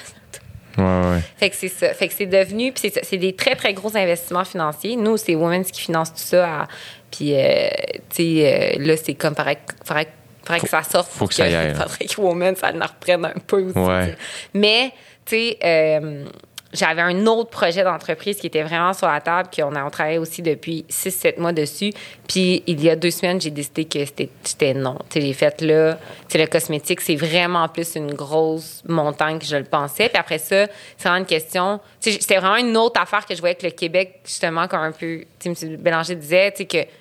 Ouais, 0.77 0.83
ouais. 0.85 1.19
fait 1.35 1.49
que 1.49 1.55
c'est 1.57 1.67
ça. 1.67 1.93
Fait 1.93 2.07
que 2.07 2.13
c'est 2.13 2.25
devenu. 2.27 2.71
Puis 2.71 2.89
c'est 3.03 3.17
des 3.17 3.35
très, 3.35 3.55
très 3.57 3.73
gros 3.73 3.95
investissements 3.97 4.45
financiers. 4.45 4.95
Nous, 4.95 5.17
c'est 5.17 5.35
Women's 5.35 5.69
qui 5.69 5.81
finance 5.81 6.11
tout 6.13 6.19
ça. 6.21 6.61
à- 6.61 6.67
Puis, 7.11 7.33
euh, 7.35 7.67
tu 8.09 8.23
sais, 8.39 8.77
euh, 8.77 8.85
là, 8.85 8.97
c'est 8.97 9.13
comme, 9.15 9.35
faudrait, 9.35 9.59
faudrait, 9.85 10.07
faudrait 10.43 10.59
que 10.61 10.69
ça 10.69 10.81
sorte. 10.83 11.11
faut 11.11 11.27
que 11.27 11.33
ça 11.33 11.47
y 11.47 11.53
aille, 11.53 11.67
là. 11.73 11.75
faudrait 11.75 12.05
que 12.05 12.21
Women's, 12.21 12.59
ça 12.59 12.71
en 12.73 12.85
reprenne 12.85 13.25
un 13.25 13.39
peu 13.45 13.63
aussi. 13.63 13.77
Ouais. 13.77 14.15
Mais, 14.53 14.93
tu 15.25 15.35
sais, 15.35 15.57
euh, 15.63 16.25
j'avais 16.73 17.01
un 17.01 17.25
autre 17.25 17.49
projet 17.49 17.83
d'entreprise 17.83 18.37
qui 18.37 18.47
était 18.47 18.63
vraiment 18.63 18.93
sur 18.93 19.07
la 19.07 19.19
table, 19.19 19.49
qu'on 19.53 19.75
a 19.75 19.83
on 19.83 19.89
travaillé 19.89 20.17
aussi 20.17 20.41
depuis 20.41 20.85
6-7 20.89 21.37
mois 21.37 21.51
dessus. 21.51 21.91
Puis, 22.27 22.63
il 22.65 22.81
y 22.81 22.89
a 22.89 22.95
deux 22.95 23.11
semaines, 23.11 23.41
j'ai 23.41 23.49
décidé 23.51 23.85
que 23.85 23.99
c'était 24.05 24.73
non. 24.73 24.97
Tu 25.09 25.19
sais, 25.19 25.27
j'ai 25.27 25.33
fait 25.33 25.61
là, 25.61 25.95
tu 25.95 25.99
sais, 26.29 26.37
le 26.37 26.47
cosmétique, 26.47 27.01
c'est 27.01 27.17
vraiment 27.17 27.67
plus 27.67 27.95
une 27.95 28.13
grosse 28.13 28.83
montagne 28.87 29.37
que 29.37 29.45
je 29.45 29.57
le 29.57 29.65
pensais. 29.65 30.07
Puis 30.07 30.17
après 30.17 30.37
ça, 30.37 30.67
c'est 30.97 31.09
vraiment 31.09 31.17
une 31.17 31.25
question. 31.25 31.81
C'était 31.99 32.37
vraiment 32.37 32.55
une 32.55 32.77
autre 32.77 33.01
affaire 33.01 33.25
que 33.25 33.35
je 33.35 33.41
voyais 33.41 33.55
que 33.55 33.65
le 33.65 33.73
Québec, 33.73 34.21
justement, 34.25 34.69
comme 34.69 34.79
un 34.81 34.93
peu, 34.93 35.25
M. 35.45 35.53
Bélanger 35.77 36.15
disait, 36.15 36.51
tu 36.51 36.59
sais, 36.59 36.65
que 36.65 37.00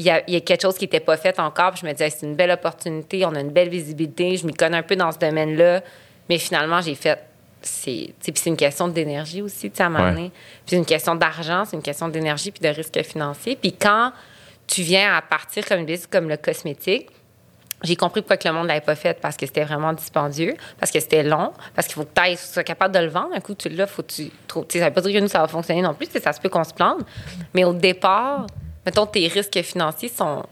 il 0.00 0.06
y, 0.06 0.10
a, 0.10 0.22
il 0.26 0.32
y 0.32 0.36
a 0.36 0.40
quelque 0.40 0.62
chose 0.62 0.78
qui 0.78 0.84
n'était 0.84 1.00
pas 1.00 1.18
fait 1.18 1.38
encore. 1.38 1.72
Puis 1.72 1.82
je 1.82 1.86
me 1.86 1.92
disais, 1.92 2.08
c'est 2.08 2.24
une 2.26 2.34
belle 2.34 2.50
opportunité, 2.50 3.24
on 3.26 3.34
a 3.34 3.40
une 3.40 3.50
belle 3.50 3.68
visibilité, 3.68 4.36
je 4.38 4.46
m'y 4.46 4.54
connais 4.54 4.78
un 4.78 4.82
peu 4.82 4.96
dans 4.96 5.12
ce 5.12 5.18
domaine-là. 5.18 5.82
Mais 6.28 6.38
finalement, 6.38 6.80
j'ai 6.80 6.94
fait. 6.94 7.18
C'est, 7.62 8.14
c'est 8.18 8.46
une 8.46 8.56
question 8.56 8.88
d'énergie 8.88 9.42
aussi, 9.42 9.70
à 9.78 9.84
un 9.84 9.88
moment 9.90 10.08
donné. 10.12 10.30
Puis 10.30 10.62
c'est 10.68 10.76
une 10.76 10.86
question 10.86 11.14
d'argent, 11.14 11.64
c'est 11.66 11.76
une 11.76 11.82
question 11.82 12.08
d'énergie 12.08 12.50
puis 12.50 12.62
de 12.62 12.74
risque 12.74 13.02
financier. 13.02 13.58
Puis 13.60 13.74
quand 13.74 14.12
tu 14.66 14.80
viens 14.80 15.14
à 15.14 15.20
partir 15.20 15.66
comme 15.66 15.80
une 15.80 15.84
business 15.84 16.06
comme 16.06 16.30
le 16.30 16.38
cosmétique, 16.38 17.10
j'ai 17.82 17.96
compris 17.96 18.22
pourquoi 18.22 18.38
que 18.38 18.48
le 18.48 18.54
monde 18.54 18.62
ne 18.64 18.68
l'avait 18.68 18.80
pas 18.80 18.94
fait 18.94 19.20
parce 19.20 19.36
que 19.36 19.44
c'était 19.44 19.64
vraiment 19.64 19.92
dispendieux, 19.92 20.54
parce 20.78 20.90
que 20.90 21.00
c'était 21.00 21.22
long, 21.22 21.52
parce 21.74 21.86
qu'il 21.86 21.96
faut 21.96 22.04
que 22.04 22.30
tu 22.30 22.36
sois 22.38 22.64
capable 22.64 22.94
de 22.94 23.00
le 23.00 23.08
vendre. 23.08 23.34
Un 23.34 23.40
coup, 23.40 23.54
tu 23.54 23.68
l'as, 23.68 23.86
faut 23.86 24.02
que 24.02 24.12
tu 24.12 24.30
trouves. 24.46 24.64
Ça 24.70 24.86
veut 24.86 24.94
pas 24.94 25.00
dire 25.02 25.12
que 25.12 25.18
nous, 25.18 25.28
ça 25.28 25.40
va 25.40 25.48
fonctionner 25.48 25.82
non 25.82 25.92
plus, 25.92 26.06
ça 26.06 26.32
se 26.32 26.40
peut 26.40 26.48
qu'on 26.48 26.64
se 26.64 26.72
plante. 26.72 27.00
Mais 27.52 27.64
au 27.64 27.74
départ, 27.74 28.46
mettons, 28.90 29.06
tes 29.06 29.26
risques 29.28 29.62
financiers 29.62 30.10
sont, 30.16 30.42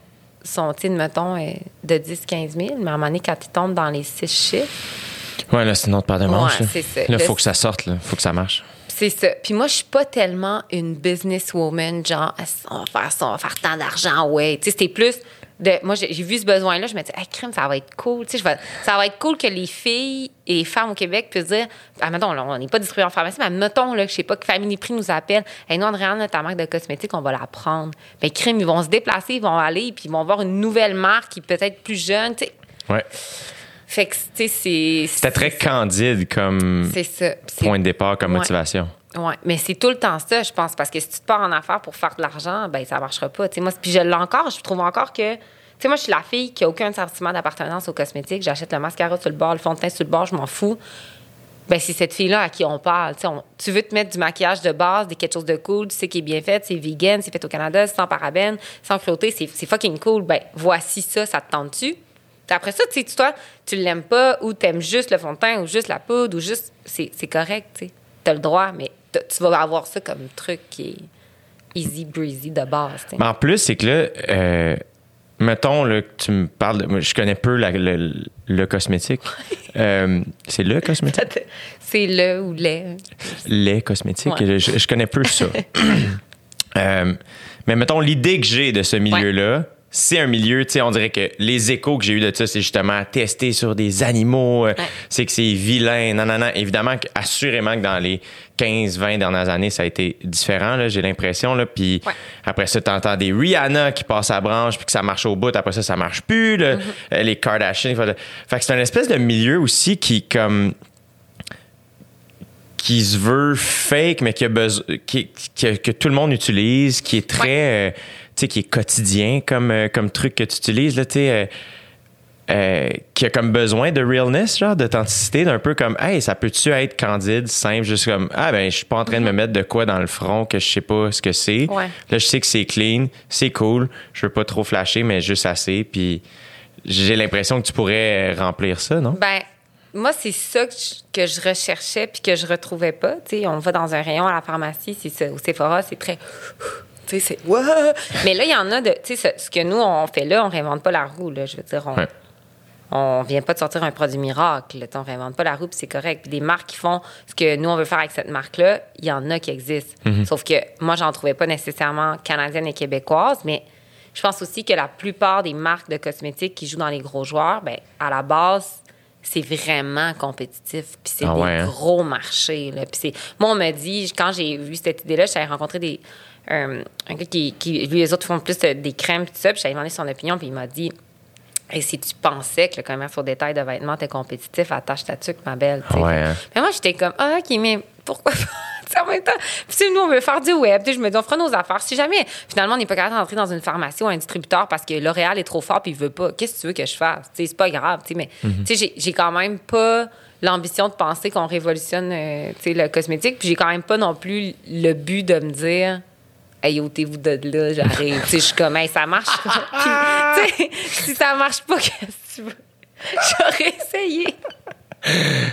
sont 0.43 0.73
mettons, 0.89 1.35
euh, 1.37 1.51
de 1.83 1.97
10 1.97 2.21
15 2.25 2.55
000, 2.57 2.75
mais 2.79 2.89
à 2.89 2.93
un 2.93 2.97
moment 2.97 3.07
donné, 3.07 3.19
quand 3.19 3.35
tu 3.35 3.49
tombes 3.49 3.73
dans 3.73 3.89
les 3.89 4.03
six 4.03 4.27
chiffres, 4.27 4.67
Ouais, 5.51 5.65
là, 5.65 5.73
c'est 5.73 5.87
une 5.87 5.95
autre 5.95 6.05
paire 6.05 6.19
de 6.19 6.27
manches. 6.27 6.59
Ouais, 6.59 6.67
là. 6.95 7.03
il 7.07 7.13
Le- 7.13 7.17
faut 7.19 7.33
que 7.33 7.41
ça 7.41 7.53
sorte, 7.55 7.85
là. 7.87 7.95
faut 8.01 8.15
que 8.15 8.21
ça 8.21 8.31
marche. 8.33 8.63
c'est 8.87 9.09
ça. 9.09 9.29
Puis 9.43 9.53
moi, 9.53 9.65
je 9.67 9.73
suis 9.75 9.83
pas 9.85 10.05
tellement 10.05 10.61
une 10.71 10.93
businesswoman, 10.95 12.05
genre, 12.05 12.35
on 12.69 12.79
va 12.79 12.85
faire 13.01 13.11
ça, 13.11 13.27
on 13.27 13.31
va 13.31 13.37
faire 13.39 13.55
tant 13.55 13.75
d'argent, 13.77 14.27
ouais. 14.29 14.57
Tu 14.61 14.65
sais, 14.65 14.71
c'était 14.71 14.89
plus 14.93 15.15
de, 15.59 15.73
moi, 15.83 15.95
j'ai 15.95 16.07
vu 16.23 16.37
ce 16.37 16.45
besoin-là, 16.45 16.87
je 16.87 16.95
me 16.95 17.01
dis, 17.01 17.11
hey, 17.17 17.27
crime, 17.27 17.51
ça 17.51 17.67
va 17.67 17.75
être 17.77 17.93
cool. 17.97 18.25
Tu 18.25 18.31
sais, 18.33 18.37
je 18.37 18.43
vais- 18.43 18.57
ça 18.83 18.95
va 18.95 19.05
être 19.05 19.17
cool 19.19 19.37
que 19.37 19.47
les 19.47 19.65
filles 19.67 20.31
et 20.47 20.55
les 20.55 20.63
femmes 20.65 20.91
au 20.91 20.93
Québec 20.93 21.27
puissent 21.29 21.47
dire, 21.47 21.67
ah, 21.99 22.09
mettons, 22.09 22.31
là, 22.31 22.45
on 22.45 22.57
n'est 22.57 22.67
pas 22.67 22.79
distribué 22.79 23.03
en 23.03 23.09
pharmacie, 23.09 23.37
mais 23.39 23.49
mettons, 23.49 23.93
là, 23.93 24.07
je 24.07 24.13
sais 24.13 24.23
pas, 24.23 24.37
que 24.37 24.45
Family 24.45 24.77
Prix 24.77 24.93
nous 24.93 25.11
appelle. 25.11 25.43
Hey, 25.67 25.77
nous, 25.77 25.85
Andréane, 25.85 26.25
ta 26.29 26.41
marque 26.41 26.55
de 26.57 26.65
cosmétiques, 26.65 27.13
on 27.13 27.21
va 27.21 27.33
la 27.33 27.45
prendre. 27.47 27.91
Ben, 28.21 28.31
crime, 28.31 28.59
ils 28.59 28.65
vont 28.65 28.81
se 28.83 28.87
déplacer, 28.87 29.33
ils 29.35 29.41
vont 29.41 29.57
aller, 29.57 29.91
puis 29.91 30.05
ils 30.05 30.11
vont 30.11 30.23
voir 30.23 30.41
une 30.41 30.61
nouvelle 30.61 30.93
marque 30.93 31.29
qui 31.33 31.39
est 31.39 31.43
peut-être 31.57 31.83
plus 31.83 32.03
jeune, 32.03 32.35
tu 32.35 32.45
sais. 32.45 32.53
Ouais. 32.89 33.03
Fait 33.85 34.05
que, 34.05 34.13
tu 34.15 34.19
sais, 34.35 34.47
c'est. 34.47 35.07
C'était 35.07 35.31
très 35.31 35.51
candide 35.51 36.27
comme 36.33 36.89
ça. 37.03 37.31
Point 37.59 37.79
de 37.79 37.83
départ, 37.83 38.17
comme 38.17 38.31
Ouais. 38.33 38.37
motivation. 38.39 38.87
Oui, 39.15 39.33
mais 39.43 39.57
c'est 39.57 39.75
tout 39.75 39.89
le 39.89 39.97
temps 39.97 40.19
ça, 40.19 40.43
je 40.43 40.53
pense, 40.53 40.75
parce 40.75 40.89
que 40.91 40.99
si 40.99 41.09
tu 41.09 41.19
te 41.19 41.25
pars 41.25 41.41
en 41.41 41.51
affaires 41.51 41.81
pour 41.81 41.95
faire 41.95 42.13
de 42.15 42.21
l'argent, 42.21 42.69
ben 42.69 42.85
ça 42.85 42.99
marchera 42.99 43.27
pas. 43.29 43.47
Moi, 43.57 43.71
puis 43.81 43.91
je 43.91 43.99
l'ai 43.99 44.13
encore, 44.13 44.49
je 44.51 44.61
trouve 44.61 44.79
encore 44.81 45.13
que. 45.13 45.35
Tu 45.35 45.41
sais, 45.79 45.87
moi, 45.87 45.95
je 45.95 46.03
suis 46.03 46.11
la 46.11 46.21
fille 46.21 46.53
qui 46.53 46.63
a 46.63 46.69
aucun 46.69 46.91
sentiment 46.91 47.31
d'appartenance 47.31 47.87
aux 47.87 47.93
cosmétiques. 47.93 48.43
J'achète 48.43 48.71
le 48.73 48.79
mascara 48.79 49.17
sur 49.17 49.29
le 49.29 49.35
bord, 49.35 49.53
le 49.53 49.59
fond 49.59 49.73
de 49.73 49.79
teint 49.79 49.89
sur 49.89 50.03
le 50.03 50.09
bord, 50.09 50.25
je 50.25 50.35
m'en 50.35 50.45
fous. 50.45 50.77
Ben, 51.69 51.79
c'est 51.79 51.93
cette 51.93 52.13
fille-là 52.13 52.41
à 52.41 52.49
qui 52.49 52.65
on 52.65 52.77
parle. 52.79 53.15
Tu 53.57 53.71
veux 53.71 53.81
te 53.81 53.93
mettre 53.93 54.11
du 54.11 54.17
maquillage 54.17 54.61
de 54.61 54.71
base, 54.71 55.07
de 55.07 55.13
quelque 55.13 55.33
chose 55.33 55.45
de 55.45 55.55
cool, 55.55 55.87
tu 55.87 55.95
sais 55.95 56.07
qui 56.07 56.17
est 56.17 56.21
bien 56.21 56.41
fait, 56.41 56.65
c'est 56.65 56.75
vegan, 56.75 57.21
c'est 57.21 57.31
fait 57.31 57.43
au 57.45 57.47
Canada, 57.47 57.87
sans 57.87 58.07
parabènes, 58.07 58.57
sans 58.83 58.99
cruauté, 58.99 59.31
c'est 59.31 59.65
fucking 59.65 59.99
cool. 59.99 60.23
Ben, 60.23 60.41
voici 60.53 61.01
ça, 61.01 61.25
ça 61.25 61.41
te 61.41 61.51
tente-tu? 61.51 61.95
Après 62.49 62.71
ça, 62.71 62.83
tu 62.91 63.01
sais, 63.01 63.15
toi, 63.15 63.33
tu 63.65 63.75
l'aimes 63.75 64.01
pas 64.01 64.37
ou 64.41 64.53
t'aimes 64.53 64.81
juste 64.81 65.11
le 65.11 65.17
fond 65.19 65.33
de 65.33 65.37
teint 65.37 65.61
ou 65.61 65.67
juste 65.67 65.87
la 65.87 65.99
poudre 65.99 66.37
ou 66.37 66.39
juste. 66.39 66.73
C'est 66.85 67.27
correct, 67.27 67.67
tu 67.75 67.85
sais. 67.85 67.93
T'as 68.23 68.33
le 68.33 68.39
droit, 68.39 68.71
mais 68.71 68.91
tu 69.11 69.43
vas 69.43 69.61
avoir 69.61 69.87
ça 69.87 69.99
comme 70.01 70.27
truc 70.35 70.59
qui 70.69 70.89
est 70.89 71.79
easy 71.79 72.05
breezy 72.05 72.51
de 72.51 72.63
base. 72.65 73.05
Mais 73.17 73.25
en 73.25 73.33
plus, 73.33 73.57
c'est 73.57 73.75
que 73.75 73.85
là, 73.85 74.07
euh, 74.29 74.75
mettons 75.39 75.83
là, 75.83 76.01
que 76.01 76.07
tu 76.17 76.31
me 76.31 76.47
parles, 76.47 76.85
de, 76.87 76.99
je 76.99 77.13
connais 77.13 77.35
peu 77.35 77.55
la- 77.55 77.71
le, 77.71 78.13
le 78.47 78.65
cosmétique. 78.67 79.21
Euh, 79.75 80.21
c'est 80.47 80.63
le 80.63 80.81
cosmétique? 80.81 81.39
C'est 81.79 82.05
le 82.05 82.41
ou 82.43 82.53
les. 82.53 82.97
Les 83.47 83.81
cosmétiques. 83.81 84.39
Ouais. 84.39 84.59
Je, 84.59 84.77
je 84.77 84.87
connais 84.87 85.07
peu 85.07 85.23
ça. 85.23 85.45
Euh, 86.77 87.13
mais 87.65 87.75
mettons, 87.75 87.99
l'idée 87.99 88.39
que 88.39 88.45
j'ai 88.45 88.71
de 88.71 88.83
ce 88.83 88.95
milieu-là, 88.95 89.65
c'est 89.89 90.19
un 90.19 90.27
milieu, 90.27 90.63
tu 90.65 90.73
sais, 90.73 90.81
on 90.81 90.91
dirait 90.91 91.09
que 91.09 91.31
les 91.39 91.71
échos 91.71 91.97
que 91.97 92.05
j'ai 92.05 92.13
eu 92.13 92.19
de 92.19 92.31
ça, 92.33 92.45
c'est 92.45 92.61
justement 92.61 93.03
tester 93.11 93.53
sur 93.53 93.73
des 93.75 94.03
animaux, 94.03 94.65
Ouais. 94.65 94.75
c'est 95.09 95.25
que 95.25 95.31
c'est 95.31 95.51
vilain, 95.53 96.13
non, 96.13 96.27
non, 96.27 96.37
non. 96.37 96.51
Évidemment, 96.53 96.93
assurément 97.15 97.73
que 97.75 97.81
dans 97.81 97.97
les 97.97 98.21
15, 98.59 98.97
20 98.99 99.17
dernières 99.19 99.47
années, 99.47 99.69
ça 99.69 99.83
a 99.83 99.85
été 99.85 100.17
différent, 100.21 100.75
là, 100.75 100.89
j'ai 100.89 101.01
l'impression, 101.01 101.55
là. 101.55 101.65
Puis 101.65 102.01
Ouais. 102.05 102.11
après 102.45 102.67
ça, 102.67 102.81
t'entends 102.81 103.15
des 103.15 103.31
Rihanna 103.31 103.93
qui 103.93 104.03
passent 104.03 104.31
à 104.31 104.35
la 104.35 104.41
branche, 104.41 104.75
puis 104.75 104.85
que 104.85 104.91
ça 104.91 105.01
marche 105.01 105.25
au 105.25 105.37
bout, 105.37 105.55
après 105.55 105.71
ça, 105.71 105.81
ça 105.81 105.95
marche 105.95 106.21
plus, 106.23 106.57
là. 106.57 106.75
Mm-hmm. 106.75 106.81
Euh, 107.13 107.23
les 107.23 107.35
Kardashians. 107.37 107.95
Fait 107.95 108.17
fait 108.49 108.59
que 108.59 108.65
c'est 108.65 108.73
une 108.73 108.79
espèce 108.81 109.07
de 109.07 109.15
milieu 109.15 109.59
aussi 109.61 109.95
qui, 109.95 110.23
comme, 110.23 110.73
qui 112.75 113.01
se 113.03 113.17
veut 113.17 113.55
fake, 113.55 114.19
mais 114.21 114.33
qui 114.33 114.43
a 114.43 114.49
besoin, 114.49 114.83
qui, 115.05 115.27
qui- 115.55 115.79
que 115.79 115.91
tout 115.91 116.09
le 116.09 116.15
monde 116.15 116.33
utilise, 116.33 116.99
qui 117.01 117.15
est 117.17 117.29
très, 117.29 117.89
euh, 117.89 117.91
tu 117.91 117.97
sais, 118.41 118.47
qui 118.49 118.59
est 118.59 118.63
quotidien 118.69 119.39
comme, 119.45 119.71
euh, 119.71 119.87
comme 119.87 120.09
truc 120.09 120.35
que 120.35 120.43
tu 120.43 120.57
utilises, 120.57 120.97
là, 120.97 121.05
tu 121.05 121.13
sais, 121.13 121.29
euh, 121.31 121.45
euh, 122.49 122.89
qui 123.13 123.25
a 123.25 123.29
comme 123.29 123.51
besoin 123.51 123.91
de 123.91 124.03
realness, 124.03 124.57
genre, 124.57 124.75
d'authenticité, 124.75 125.45
d'un 125.45 125.59
peu 125.59 125.75
comme, 125.75 125.95
hey, 125.99 126.21
ça 126.21 126.35
peut-tu 126.35 126.69
être 126.69 126.99
candide, 126.99 127.47
simple, 127.47 127.83
juste 127.83 128.05
comme, 128.05 128.29
ah, 128.33 128.51
ben, 128.51 128.71
je 128.71 128.77
suis 128.77 128.85
pas 128.85 128.97
en 128.97 129.05
train 129.05 129.19
de 129.19 129.25
me 129.25 129.31
mettre 129.31 129.53
de 129.53 129.61
quoi 129.61 129.85
dans 129.85 129.99
le 129.99 130.07
front 130.07 130.45
que 130.45 130.57
je 130.57 130.67
sais 130.67 130.81
pas 130.81 131.11
ce 131.11 131.21
que 131.21 131.31
c'est. 131.31 131.67
Ouais. 131.69 131.89
Là, 132.09 132.17
je 132.17 132.25
sais 132.25 132.39
que 132.39 132.47
c'est 132.47 132.65
clean, 132.65 133.07
c'est 133.29 133.51
cool, 133.51 133.89
je 134.13 134.25
veux 134.25 134.31
pas 134.31 134.45
trop 134.45 134.63
flasher, 134.63 135.03
mais 135.03 135.21
juste 135.21 135.45
assez, 135.45 135.83
puis 135.83 136.21
j'ai 136.85 137.15
l'impression 137.15 137.61
que 137.61 137.67
tu 137.67 137.73
pourrais 137.73 138.33
remplir 138.33 138.79
ça, 138.79 138.99
non? 138.99 139.11
Ben, 139.11 139.41
moi, 139.93 140.11
c'est 140.13 140.31
ça 140.31 140.65
que 140.65 140.73
je, 140.73 140.95
que 141.11 141.27
je 141.27 141.41
recherchais 141.47 142.07
puis 142.07 142.21
que 142.21 142.35
je 142.35 142.45
retrouvais 142.45 142.91
pas. 142.91 143.15
Tu 143.25 143.41
sais, 143.41 143.47
on 143.47 143.59
va 143.59 143.71
dans 143.71 143.93
un 143.93 144.01
rayon 144.01 144.25
à 144.27 144.33
la 144.33 144.41
pharmacie, 144.41 144.97
c'est 144.99 145.09
ça. 145.09 145.25
Au 145.31 145.37
Sephora, 145.37 145.81
c'est 145.81 145.97
très. 145.97 146.17
C'est. 147.07 147.39
Mais 148.25 148.35
là, 148.35 148.43
il 148.43 148.51
y 148.51 148.55
en 148.55 148.71
a 148.71 148.81
de. 148.81 148.91
Tu 149.03 149.15
sais, 149.15 149.33
ce, 149.37 149.45
ce 149.45 149.49
que 149.49 149.63
nous, 149.63 149.77
on 149.77 150.05
fait 150.07 150.25
là, 150.25 150.45
on 150.45 150.49
réinvente 150.49 150.83
pas 150.83 150.91
la 150.91 151.05
roue, 151.05 151.31
là. 151.31 151.45
Je 151.47 151.57
veux 151.57 151.63
dire, 151.63 151.83
on. 151.87 151.95
Ouais. 151.95 152.07
On 152.91 153.21
vient 153.21 153.41
pas 153.41 153.53
de 153.53 153.59
sortir 153.59 153.83
un 153.83 153.91
produit 153.91 154.17
miracle. 154.17 154.87
On 154.95 155.03
réinvente 155.03 155.35
pas 155.35 155.43
la 155.43 155.55
roue, 155.55 155.67
c'est 155.71 155.87
correct. 155.87 156.21
Puis 156.23 156.31
des 156.31 156.41
marques 156.41 156.67
qui 156.69 156.75
font 156.75 157.01
ce 157.27 157.35
que 157.35 157.55
nous, 157.55 157.69
on 157.69 157.75
veut 157.75 157.85
faire 157.85 157.99
avec 157.99 158.11
cette 158.11 158.29
marque-là, 158.29 158.81
il 158.97 159.05
y 159.05 159.11
en 159.11 159.29
a 159.29 159.39
qui 159.39 159.51
existent. 159.51 159.95
Sauf 160.25 160.43
que 160.43 160.55
moi, 160.81 160.95
j'en 160.95 161.11
trouvais 161.11 161.33
pas 161.35 161.45
nécessairement 161.47 162.17
canadiennes 162.23 162.67
et 162.67 162.73
québécoises, 162.73 163.39
mais 163.45 163.63
je 164.13 164.21
pense 164.21 164.41
aussi 164.41 164.65
que 164.65 164.73
la 164.73 164.87
plupart 164.87 165.43
des 165.43 165.53
marques 165.53 165.89
de 165.89 165.97
cosmétiques 165.97 166.55
qui 166.55 166.65
jouent 166.67 166.79
dans 166.79 166.89
les 166.89 166.99
gros 166.99 167.23
joueurs, 167.23 167.61
ben 167.61 167.77
à 167.99 168.09
la 168.09 168.23
base, 168.23 168.81
c'est 169.21 169.41
vraiment 169.41 170.13
compétitif. 170.15 170.97
Puis 171.03 171.13
c'est 171.15 171.25
Ah 171.25 171.33
des 171.35 171.41
ouais, 171.41 171.49
hein? 171.59 171.65
gros 171.65 172.03
marchés. 172.03 172.71
Là. 172.71 172.85
Puis 172.85 173.13
moi, 173.37 173.51
on 173.51 173.55
me 173.55 173.71
dit, 173.71 174.11
quand 174.17 174.31
j'ai 174.31 174.57
vu 174.57 174.75
cette 174.75 175.03
idée-là, 175.03 175.25
j'avais 175.27 175.45
rencontré 175.45 175.77
des, 175.77 175.99
un, 176.47 176.79
un 177.07 177.13
gars 177.13 177.25
qui, 177.25 177.53
qui, 177.53 177.85
lui, 177.85 177.99
les 177.99 178.13
autres 178.13 178.25
font 178.25 178.39
plus 178.39 178.57
euh, 178.63 178.73
des 178.73 178.93
crèmes, 178.93 179.25
tout 179.25 179.33
ça. 179.35 179.53
Puis 179.53 179.61
j'avais 179.61 179.75
demandé 179.75 179.89
son 179.91 180.07
opinion, 180.07 180.37
puis 180.37 180.47
il 180.47 180.53
m'a 180.53 180.65
dit, 180.67 180.91
et 181.71 181.81
si 181.81 181.99
tu 181.99 182.13
pensais 182.15 182.69
que 182.69 182.77
le 182.77 182.83
commerce 182.83 183.17
au 183.17 183.23
détail 183.23 183.53
de 183.53 183.61
vêtements 183.61 183.95
était 183.95 184.07
compétitif, 184.07 184.71
attache 184.71 185.05
ta 185.05 185.15
tuque, 185.15 185.37
ma 185.45 185.55
belle. 185.55 185.83
Ouais, 185.95 186.23
hein? 186.23 186.35
Mais 186.55 186.61
moi, 186.61 186.71
j'étais 186.71 186.93
comme, 186.93 187.13
ah, 187.17 187.37
OK, 187.39 187.57
mais 187.59 187.79
pourquoi 188.05 188.31
pas? 188.31 188.37
Tu 188.89 188.93
sais, 188.95 189.01
en 189.01 189.05
même 189.05 189.21
temps, 189.21 189.31
puis 189.67 189.85
nous, 189.93 189.99
on 190.01 190.07
veut 190.07 190.19
faire 190.19 190.41
du 190.41 190.51
web. 190.51 190.81
Tu 190.83 190.89
sais, 190.89 190.97
Je 190.97 190.99
me 190.99 191.11
dis, 191.11 191.15
on 191.15 191.21
fera 191.21 191.37
nos 191.37 191.53
affaires. 191.53 191.79
Si 191.79 191.95
jamais, 191.95 192.25
finalement, 192.47 192.73
on 192.73 192.77
n'est 192.79 192.87
pas 192.87 192.95
capable 192.95 193.17
d'entrer 193.17 193.35
dans 193.35 193.45
une 193.45 193.61
pharmacie 193.61 194.01
ou 194.01 194.07
un 194.07 194.17
distributeur 194.17 194.67
parce 194.67 194.83
que 194.83 194.95
L'Oréal 194.95 195.37
est 195.37 195.43
trop 195.43 195.61
fort 195.61 195.79
puis 195.83 195.91
il 195.91 195.97
veut 195.97 196.09
pas, 196.09 196.31
qu'est-ce 196.31 196.55
que 196.55 196.61
tu 196.61 196.67
veux 196.67 196.73
que 196.73 196.83
je 196.87 196.95
fasse? 196.95 197.29
C'est 197.35 197.55
pas 197.55 197.69
grave. 197.69 197.99
tu 198.03 198.15
sais, 198.15 198.15
Mais 198.15 198.29
tu 198.65 198.75
sais, 198.75 198.91
j'ai- 198.97 199.13
quand 199.13 199.31
même 199.31 199.59
pas 199.59 200.07
l'ambition 200.41 200.87
de 200.87 200.93
penser 200.93 201.29
qu'on 201.29 201.45
révolutionne 201.45 202.09
euh, 202.11 202.51
tu 202.55 202.61
sais, 202.63 202.73
le 202.73 202.87
cosmétique. 202.87 203.37
Puis 203.37 203.49
j'ai 203.49 203.55
quand 203.55 203.67
même 203.67 203.83
pas 203.83 203.97
non 203.97 204.15
plus 204.15 204.55
le 204.67 204.93
but 204.93 205.21
de 205.21 205.35
me 205.35 205.51
dire, 205.51 206.01
hey, 206.63 206.79
ôtez-vous 206.79 207.17
de 207.17 207.39
là, 207.43 207.73
j'arrive. 207.73 208.21
Tu 208.23 208.27
sais, 208.29 208.37
je 208.39 208.43
suis 208.45 208.55
comme, 208.55 208.75
hey, 208.77 208.87
ça 208.87 209.05
marche. 209.05 209.37
pas. 209.43 209.63
Puis, 210.35 210.47
tu 210.57 210.63
sais, 210.63 210.69
si 211.05 211.15
ça 211.15 211.35
marche 211.35 211.61
pas, 211.61 211.77
qu'est-ce 211.79 211.97
que 211.97 212.35
tu 212.35 212.41
veux? 212.43 212.55
J'aurais 213.13 213.73
essayé. 213.77 214.25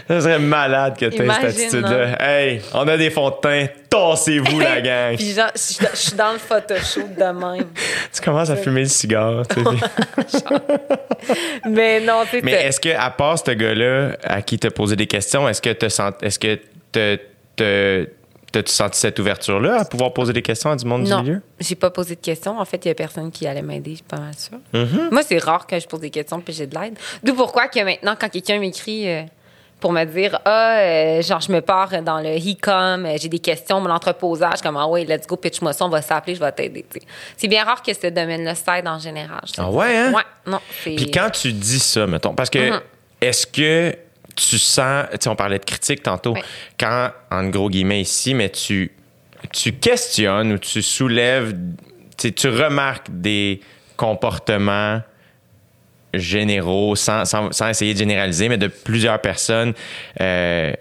Ça 0.09 0.21
serait 0.21 0.41
malade 0.41 0.99
que 0.99 1.07
tu 1.07 1.23
aies 1.23 1.29
cette 1.33 1.45
attitude-là. 1.45 2.21
Hey, 2.21 2.61
on 2.75 2.89
a 2.89 2.97
des 2.97 3.11
fonds 3.11 3.31
de 3.31 3.37
teint, 3.41 3.67
tassez-vous 3.89 4.59
la 4.59 4.81
gang. 4.83 5.17
Puis 5.17 5.33
genre, 5.35 5.51
je 5.55 5.61
suis 5.61 5.77
dans- 5.85 5.91
je 5.93 5.97
suis 5.97 6.17
dans 6.17 6.33
le 6.33 6.39
Photoshop 6.39 7.09
de 7.17 7.23
même. 7.57 7.67
tu 8.13 8.21
commences 8.21 8.51
à 8.51 8.57
fumer 8.57 8.81
le 8.81 8.89
cigare. 8.89 9.47
tu 9.47 9.63
sais. 9.63 10.41
Mais 11.69 12.01
non, 12.01 12.23
tu 12.25 12.31
sais, 12.31 12.41
Mais 12.43 12.53
est-ce 12.67 12.81
que, 12.81 12.89
à 12.89 13.11
part 13.11 13.39
ce 13.39 13.53
gars-là 13.53 14.17
à 14.25 14.43
qui 14.43 14.59
t'as 14.59 14.71
posé 14.71 14.97
des 14.97 15.07
questions, 15.07 15.49
est-ce 15.49 15.63
que 15.63 15.71
tu 15.73 15.91
sens, 15.91 16.13
est-ce 16.23 16.39
que 16.41 16.59
te- 16.91 17.19
te- 17.55 18.09
t'as-tu 18.57 18.73
senti 18.73 18.99
cette 18.99 19.19
ouverture-là 19.19 19.81
à 19.81 19.85
pouvoir 19.85 20.13
poser 20.13 20.33
des 20.33 20.43
questions 20.43 20.71
à 20.71 20.77
du 20.77 20.85
monde 20.87 21.07
non, 21.07 21.19
du 21.19 21.23
milieu? 21.31 21.43
j'ai 21.61 21.75
pas 21.75 21.91
posé 21.91 22.15
de 22.15 22.21
questions. 22.21 22.59
En 22.59 22.65
fait, 22.65 22.85
il 22.85 22.89
y 22.89 22.91
a 22.91 22.95
personne 22.95 23.31
qui 23.31 23.47
allait 23.47 23.63
m'aider, 23.63 23.91
je 23.91 23.97
suis 23.97 24.05
pas 24.05 24.19
mal 24.19 24.35
sûre. 24.37 24.59
Mm-hmm. 24.73 25.11
Moi, 25.13 25.23
c'est 25.23 25.39
rare 25.39 25.67
que 25.67 25.79
je 25.79 25.87
pose 25.87 26.01
des 26.01 26.11
questions 26.11 26.41
puis 26.41 26.55
j'ai 26.55 26.67
de 26.67 26.79
l'aide. 26.79 26.99
D'où 27.23 27.35
pourquoi 27.35 27.69
que 27.69 27.81
maintenant, 27.81 28.15
quand 28.19 28.29
quelqu'un 28.31 28.59
m'écrit 28.59 29.09
euh, 29.11 29.23
pour 29.79 29.93
me 29.93 30.05
dire 30.05 30.39
Ah, 30.47 30.79
euh, 30.79 31.23
genre, 31.23 31.41
je 31.41 31.53
me 31.53 31.61
pars 31.61 31.91
dans 32.03 32.19
le 32.21 32.37
e-com, 32.39 33.05
euh, 33.05 33.17
j'ai 33.21 33.29
des 33.29 33.39
questions, 33.41 33.79
mon 33.81 33.91
entreposage, 33.91 34.63
comme 34.63 34.77
Ah, 34.79 34.87
ouais, 34.89 35.05
let's 35.05 35.27
go, 35.27 35.37
pitch-moi 35.37 35.73
ça, 35.75 35.85
on 35.85 35.91
va 35.91 36.01
s'appeler, 36.01 36.35
je 36.35 36.41
vais 36.41 36.53
t'aider. 36.53 36.85
C'est 37.37 37.49
bien 37.49 37.63
rare 37.65 37.83
que 37.83 37.93
ce 37.93 38.07
domaine-là 38.07 38.55
s'aide 38.55 38.89
en 38.89 38.99
général. 38.99 39.43
Ah 39.59 39.71
ouais, 39.71 39.97
hein? 39.97 40.13
Ouais, 40.15 40.23
non. 40.47 40.61
Puis 40.83 41.11
quand 41.11 41.29
tu 41.31 41.53
dis 41.53 41.79
ça, 41.79 42.07
mettons, 42.07 42.35
parce 42.35 42.49
que 42.51 42.71
Mhm. 42.71 42.81
est-ce 43.21 43.47
que 43.47 43.95
tu 44.37 44.59
sens, 44.59 45.07
tu 45.11 45.17
sais, 45.21 45.29
on 45.29 45.37
parlait 45.37 45.59
de 45.59 45.65
critique 45.65 46.03
tantôt, 46.03 46.35
Oui. 46.35 46.41
quand, 46.79 47.11
en 47.31 47.49
gros 47.49 47.69
guillemets 47.71 48.03
ici, 48.03 48.35
mais 48.35 48.51
tu, 48.51 48.93
tu 49.53 49.73
questionnes 49.73 50.53
ou 50.53 50.59
tu 50.59 50.83
soulèves, 50.83 51.55
tu 52.17 52.49
remarques 52.49 53.09
des 53.11 53.61
comportements 53.97 55.01
généraux, 56.15 56.97
sans, 56.97 57.25
sans, 57.25 57.53
sans 57.53 57.69
essayer 57.69 57.93
de 57.95 57.99
généraliser, 57.99 58.49
mais 58.49 58.59
de 58.59 58.69
plusieurs 58.69 59.21
personnes 59.21 59.75
euh, 60.21 60.73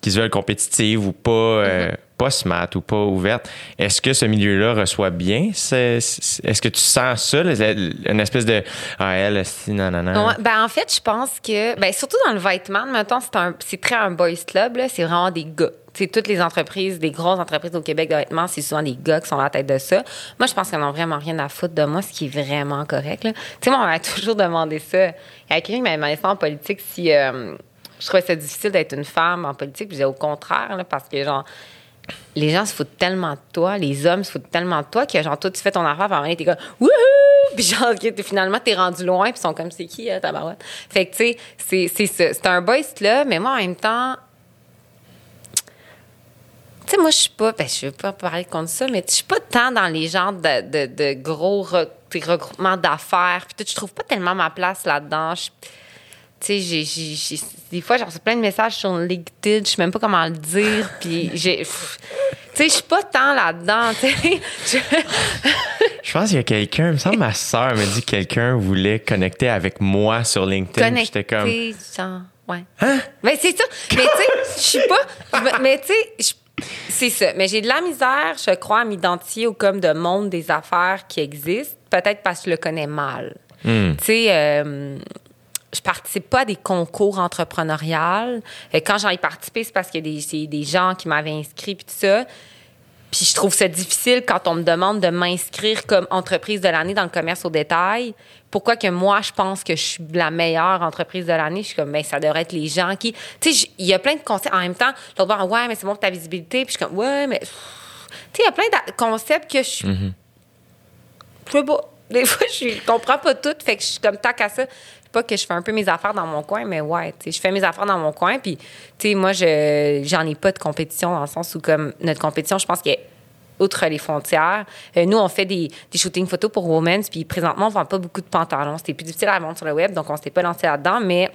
qui 0.00 0.10
se 0.10 0.20
veulent 0.20 0.30
compétitives 0.30 1.06
ou 1.06 1.12
pas, 1.12 1.30
euh, 1.30 1.90
pas 2.16 2.30
smart 2.30 2.68
ou 2.76 2.80
pas 2.80 2.96
ouvertes. 3.02 3.50
Est-ce 3.78 4.00
que 4.00 4.12
ce 4.12 4.24
milieu-là 4.24 4.74
reçoit 4.74 5.10
bien? 5.10 5.50
ce- 5.52 5.98
ce- 6.00 6.40
Est-ce 6.46 6.62
que 6.62 6.68
tu 6.68 6.80
sens 6.80 7.24
ça, 7.30 7.40
une 7.40 8.20
espèce 8.20 8.44
de 8.46 8.62
Ah, 8.98 9.14
elle, 9.14 9.44
si, 9.44 9.72
non, 9.72 9.90
non, 9.90 10.02
non. 10.02 10.28
Ben 10.38 10.64
en 10.64 10.68
fait, 10.68 10.94
je 10.94 11.00
pense 11.00 11.40
que, 11.40 11.78
ben 11.78 11.92
surtout 11.92 12.16
dans 12.26 12.32
le 12.32 12.38
vêtement, 12.38 12.86
mettons, 12.86 13.18
c'est 13.58 13.80
très 13.80 13.96
un 13.96 14.10
boys 14.12 14.30
club. 14.46 14.78
C'est 14.88 15.02
vraiment 15.04 15.30
des 15.30 15.44
gars. 15.44 15.70
Tu 15.92 16.04
sais, 16.04 16.10
toutes 16.10 16.26
les 16.26 16.40
entreprises, 16.42 16.98
des 16.98 17.12
grosses 17.12 17.38
entreprises 17.38 17.74
au 17.76 17.80
Québec 17.80 18.10
de 18.10 18.16
vêtements, 18.16 18.48
c'est 18.48 18.62
souvent 18.62 18.82
des 18.82 18.96
gars 19.00 19.20
qui 19.20 19.28
sont 19.28 19.38
à 19.38 19.44
la 19.44 19.50
tête 19.50 19.66
de 19.66 19.78
ça. 19.78 20.02
Moi, 20.40 20.48
je 20.48 20.52
pense 20.54 20.68
qu'ils 20.70 20.78
n'ont 20.80 20.90
vraiment 20.90 21.18
rien 21.18 21.38
à 21.38 21.48
foutre 21.48 21.74
de 21.74 21.84
moi, 21.84 22.02
ce 22.02 22.12
qui 22.12 22.26
est 22.26 22.28
vraiment 22.28 22.84
correct. 22.84 23.22
Tu 23.22 23.30
sais, 23.60 23.70
moi, 23.70 23.78
on 23.82 23.86
m'a 23.86 23.98
toujours 24.00 24.34
demandé 24.34 24.80
ça. 24.80 25.06
Il 25.08 25.10
y 25.50 25.52
a 25.52 25.60
quelqu'un 25.60 25.74
qui 25.76 25.82
m'a 25.82 25.94
demandé 25.96 26.18
en 26.24 26.34
politique 26.34 26.80
si 26.80 27.12
euh, 27.12 27.54
je 28.00 28.06
trouvais 28.06 28.22
ça 28.22 28.34
difficile 28.34 28.72
d'être 28.72 28.92
une 28.92 29.04
femme 29.04 29.44
en 29.44 29.54
politique. 29.54 29.86
Je 29.88 29.92
disais 29.92 30.04
au 30.04 30.12
contraire, 30.12 30.76
là, 30.76 30.82
parce 30.82 31.08
que 31.08 31.22
genre 31.22 31.44
les 32.36 32.50
gens 32.50 32.66
se 32.66 32.74
foutent 32.74 32.98
tellement 32.98 33.32
de 33.32 33.38
toi, 33.52 33.78
les 33.78 34.06
hommes 34.06 34.24
se 34.24 34.32
foutent 34.32 34.50
tellement 34.50 34.80
de 34.80 34.86
toi 34.90 35.06
que 35.06 35.22
genre 35.22 35.38
toi 35.38 35.50
tu 35.50 35.60
fais 35.60 35.70
ton 35.70 35.86
affaire, 35.86 36.08
donné, 36.08 36.36
t'es 36.36 36.44
comme 36.44 36.56
wouhou, 36.80 36.90
puis 37.54 37.64
genre, 37.64 37.94
finalement, 38.24 38.58
t'es 38.62 38.74
rendu 38.74 39.04
loin, 39.04 39.30
puis 39.30 39.38
ils 39.38 39.42
sont 39.42 39.54
comme, 39.54 39.70
c'est 39.70 39.86
qui, 39.86 40.10
euh, 40.10 40.20
tabarouette? 40.20 40.62
Fait 40.90 41.06
que, 41.06 41.12
tu 41.12 41.16
sais, 41.16 41.88
c'est, 41.88 42.06
c'est. 42.06 42.34
C'est 42.34 42.46
un 42.46 42.60
boys, 42.60 42.80
là, 43.00 43.24
mais 43.24 43.38
moi, 43.38 43.52
en 43.52 43.56
même 43.56 43.76
temps, 43.76 44.16
tu 46.84 46.90
sais, 46.90 46.96
moi, 46.98 47.10
je 47.10 47.16
suis 47.16 47.30
pas, 47.30 47.52
ben, 47.52 47.66
je 47.66 47.86
veux 47.86 47.92
pas 47.92 48.12
parler 48.12 48.44
contre 48.44 48.68
ça, 48.68 48.86
mais 48.88 49.02
je 49.06 49.14
suis 49.14 49.24
pas 49.24 49.40
tant 49.40 49.72
dans 49.72 49.88
les 49.88 50.08
genres 50.08 50.32
de, 50.32 50.86
de, 50.86 51.14
gros 51.14 51.62
regroupements 51.62 52.76
d'affaires. 52.76 53.46
Puis 53.56 53.66
je 53.66 53.74
trouve 53.74 53.92
pas 53.92 54.02
tellement 54.02 54.34
ma 54.34 54.50
place 54.50 54.84
là-dedans. 54.84 55.32
Tu 56.44 56.60
sais, 56.60 57.36
des 57.70 57.80
fois, 57.80 57.96
j'ai 57.96 58.04
reçu 58.04 58.18
plein 58.18 58.36
de 58.36 58.40
messages 58.40 58.74
sur 58.76 58.98
LinkedIn, 58.98 59.64
je 59.64 59.70
sais 59.70 59.76
même 59.78 59.90
pas 59.90 59.98
comment 59.98 60.24
le 60.24 60.32
dire. 60.32 60.90
Puis 61.00 61.30
j'ai. 61.34 61.62
Tu 61.62 62.62
sais, 62.62 62.68
je 62.68 62.72
suis 62.74 62.82
pas 62.82 63.02
tant 63.02 63.34
là-dedans, 63.34 63.90
tu 63.98 64.08
sais. 64.08 64.40
Je- 66.04 66.12
pense 66.12 66.28
qu'il 66.28 66.36
y 66.36 66.40
a 66.40 66.44
quelqu'un, 66.44 66.88
il 66.88 66.92
me 66.92 66.98
semble 66.98 67.16
ma 67.18 67.32
soeur 67.32 67.74
m'a 67.74 67.84
dit 67.84 68.00
que 68.02 68.10
quelqu'un 68.10 68.56
voulait 68.56 69.00
connecter 69.00 69.48
avec 69.48 69.80
moi 69.80 70.22
sur 70.22 70.46
LinkedIn. 70.46 70.94
J'étais 71.02 71.24
comme. 71.24 71.48
Genre, 71.48 72.20
ouais. 72.46 72.64
Hein? 72.80 73.00
Mais 73.22 73.36
c'est 73.40 73.56
ça. 73.56 73.64
Mais 73.96 74.02
tu 74.02 74.04
sais, 74.04 74.54
je 74.56 74.60
suis 74.60 74.88
pas. 74.88 75.60
Mais 75.60 75.80
tu 75.80 75.92
sais, 76.22 76.34
c'est 76.88 77.10
ça. 77.10 77.32
Mais 77.36 77.48
j'ai 77.48 77.60
de 77.60 77.66
la 77.68 77.80
misère, 77.80 78.36
je 78.36 78.54
crois, 78.54 78.80
à 78.80 78.84
m'identifier 78.84 79.46
au 79.48 79.52
comme 79.54 79.80
de 79.80 79.92
monde 79.92 80.30
des 80.30 80.50
affaires 80.50 81.06
qui 81.08 81.20
existent. 81.20 81.76
Peut-être 81.90 82.22
parce 82.22 82.40
que 82.40 82.44
je 82.46 82.50
le 82.50 82.56
connais 82.56 82.86
mal. 82.86 83.34
Hmm. 83.64 83.94
Tu 83.98 84.04
sais, 84.04 84.26
euh, 84.28 84.98
je 85.74 85.80
participe 85.80 86.30
pas 86.30 86.40
à 86.40 86.44
des 86.44 86.56
concours 86.56 87.18
entrepreneuriales. 87.18 88.42
Et 88.72 88.80
quand 88.80 88.98
j'en 88.98 89.08
ai 89.08 89.18
participé, 89.18 89.64
c'est 89.64 89.72
parce 89.72 89.90
qu'il 89.90 90.06
y 90.06 90.10
a 90.10 90.14
des, 90.14 90.20
c'est 90.20 90.46
des 90.46 90.62
gens 90.62 90.94
qui 90.94 91.08
m'avaient 91.08 91.32
inscrit 91.32 91.74
puis 91.74 91.84
tout 91.84 91.94
ça. 91.96 92.24
Puis 93.10 93.26
je 93.26 93.34
trouve 93.34 93.54
ça 93.54 93.68
difficile 93.68 94.24
quand 94.26 94.48
on 94.48 94.54
me 94.54 94.62
demande 94.62 95.00
de 95.00 95.08
m'inscrire 95.08 95.86
comme 95.86 96.06
entreprise 96.10 96.60
de 96.60 96.68
l'année 96.68 96.94
dans 96.94 97.04
le 97.04 97.08
commerce 97.08 97.44
au 97.44 97.50
détail. 97.50 98.12
Pourquoi 98.50 98.76
que 98.76 98.88
moi, 98.88 99.20
je 99.20 99.30
pense 99.30 99.62
que 99.62 99.76
je 99.76 99.82
suis 99.82 100.04
la 100.12 100.32
meilleure 100.32 100.82
entreprise 100.82 101.26
de 101.26 101.32
l'année? 101.32 101.62
Je 101.62 101.68
suis 101.68 101.76
comme, 101.76 101.92
ben, 101.92 102.02
ça 102.02 102.18
devrait 102.18 102.42
être 102.42 102.52
les 102.52 102.66
gens 102.66 102.96
qui. 102.96 103.12
Tu 103.40 103.52
sais, 103.52 103.68
il 103.78 103.86
y 103.86 103.94
a 103.94 104.00
plein 104.00 104.14
de 104.14 104.20
concepts. 104.20 104.54
En 104.54 104.58
même 104.58 104.74
temps, 104.74 104.92
l'autre 105.16 105.36
bord, 105.36 105.50
ouais, 105.50 105.68
mais 105.68 105.76
c'est 105.76 105.86
bon 105.86 105.92
pour 105.92 106.00
ta 106.00 106.10
visibilité. 106.10 106.64
Puis 106.64 106.74
je 106.74 106.78
suis 106.78 106.86
comme, 106.86 106.96
ouais, 106.96 107.28
mais. 107.28 107.38
Tu 107.38 107.46
sais, 107.46 108.42
il 108.42 108.44
y 108.44 108.48
a 108.48 108.52
plein 108.52 108.64
de 108.64 108.92
concepts 108.96 109.50
que 109.50 109.58
je 109.58 109.68
suis. 109.68 109.88
Sais 111.52 111.62
pas. 111.62 111.80
Des 112.10 112.24
fois, 112.24 112.46
je 112.48 112.84
comprends 112.84 113.18
pas 113.18 113.34
tout. 113.34 113.54
Fait 113.64 113.76
que 113.76 113.82
je 113.82 113.86
suis 113.86 114.00
comme, 114.00 114.16
tac 114.16 114.40
à 114.40 114.48
ça. 114.48 114.66
Pas 115.14 115.22
que 115.22 115.36
je 115.36 115.46
fais 115.46 115.54
un 115.54 115.62
peu 115.62 115.70
mes 115.70 115.88
affaires 115.88 116.12
dans 116.12 116.26
mon 116.26 116.42
coin, 116.42 116.64
mais 116.64 116.80
ouais, 116.80 117.14
je 117.24 117.38
fais 117.38 117.52
mes 117.52 117.62
affaires 117.62 117.86
dans 117.86 117.98
mon 117.98 118.10
coin. 118.10 118.40
Puis, 118.40 118.56
tu 118.56 118.64
sais, 118.98 119.14
moi, 119.14 119.32
je 119.32 120.02
j'en 120.04 120.26
ai 120.26 120.34
pas 120.34 120.50
de 120.50 120.58
compétition 120.58 121.14
dans 121.14 121.20
le 121.20 121.28
sens 121.28 121.54
où, 121.54 121.60
comme, 121.60 121.92
notre 122.00 122.20
compétition, 122.20 122.58
je 122.58 122.66
pense 122.66 122.82
qu'elle 122.82 122.98
outre 123.60 123.86
les 123.86 123.98
frontières. 123.98 124.64
Euh, 124.96 125.04
nous, 125.06 125.16
on 125.16 125.28
fait 125.28 125.44
des, 125.44 125.70
des 125.92 125.98
shootings 125.98 126.26
photos 126.26 126.50
pour 126.50 126.68
Women's, 126.68 127.08
puis 127.08 127.24
présentement, 127.24 127.66
on 127.66 127.70
vend 127.70 127.84
pas 127.84 127.98
beaucoup 127.98 128.20
de 128.20 128.26
pantalons. 128.26 128.76
C'était 128.78 128.94
plus 128.94 129.04
difficile 129.04 129.28
à 129.28 129.38
vendre 129.38 129.56
sur 129.56 129.66
le 129.66 129.72
web, 129.72 129.92
donc 129.92 130.10
on 130.10 130.16
s'était 130.16 130.30
pas 130.30 130.42
lancé 130.42 130.66
là-dedans, 130.66 130.98
mais 131.00 131.30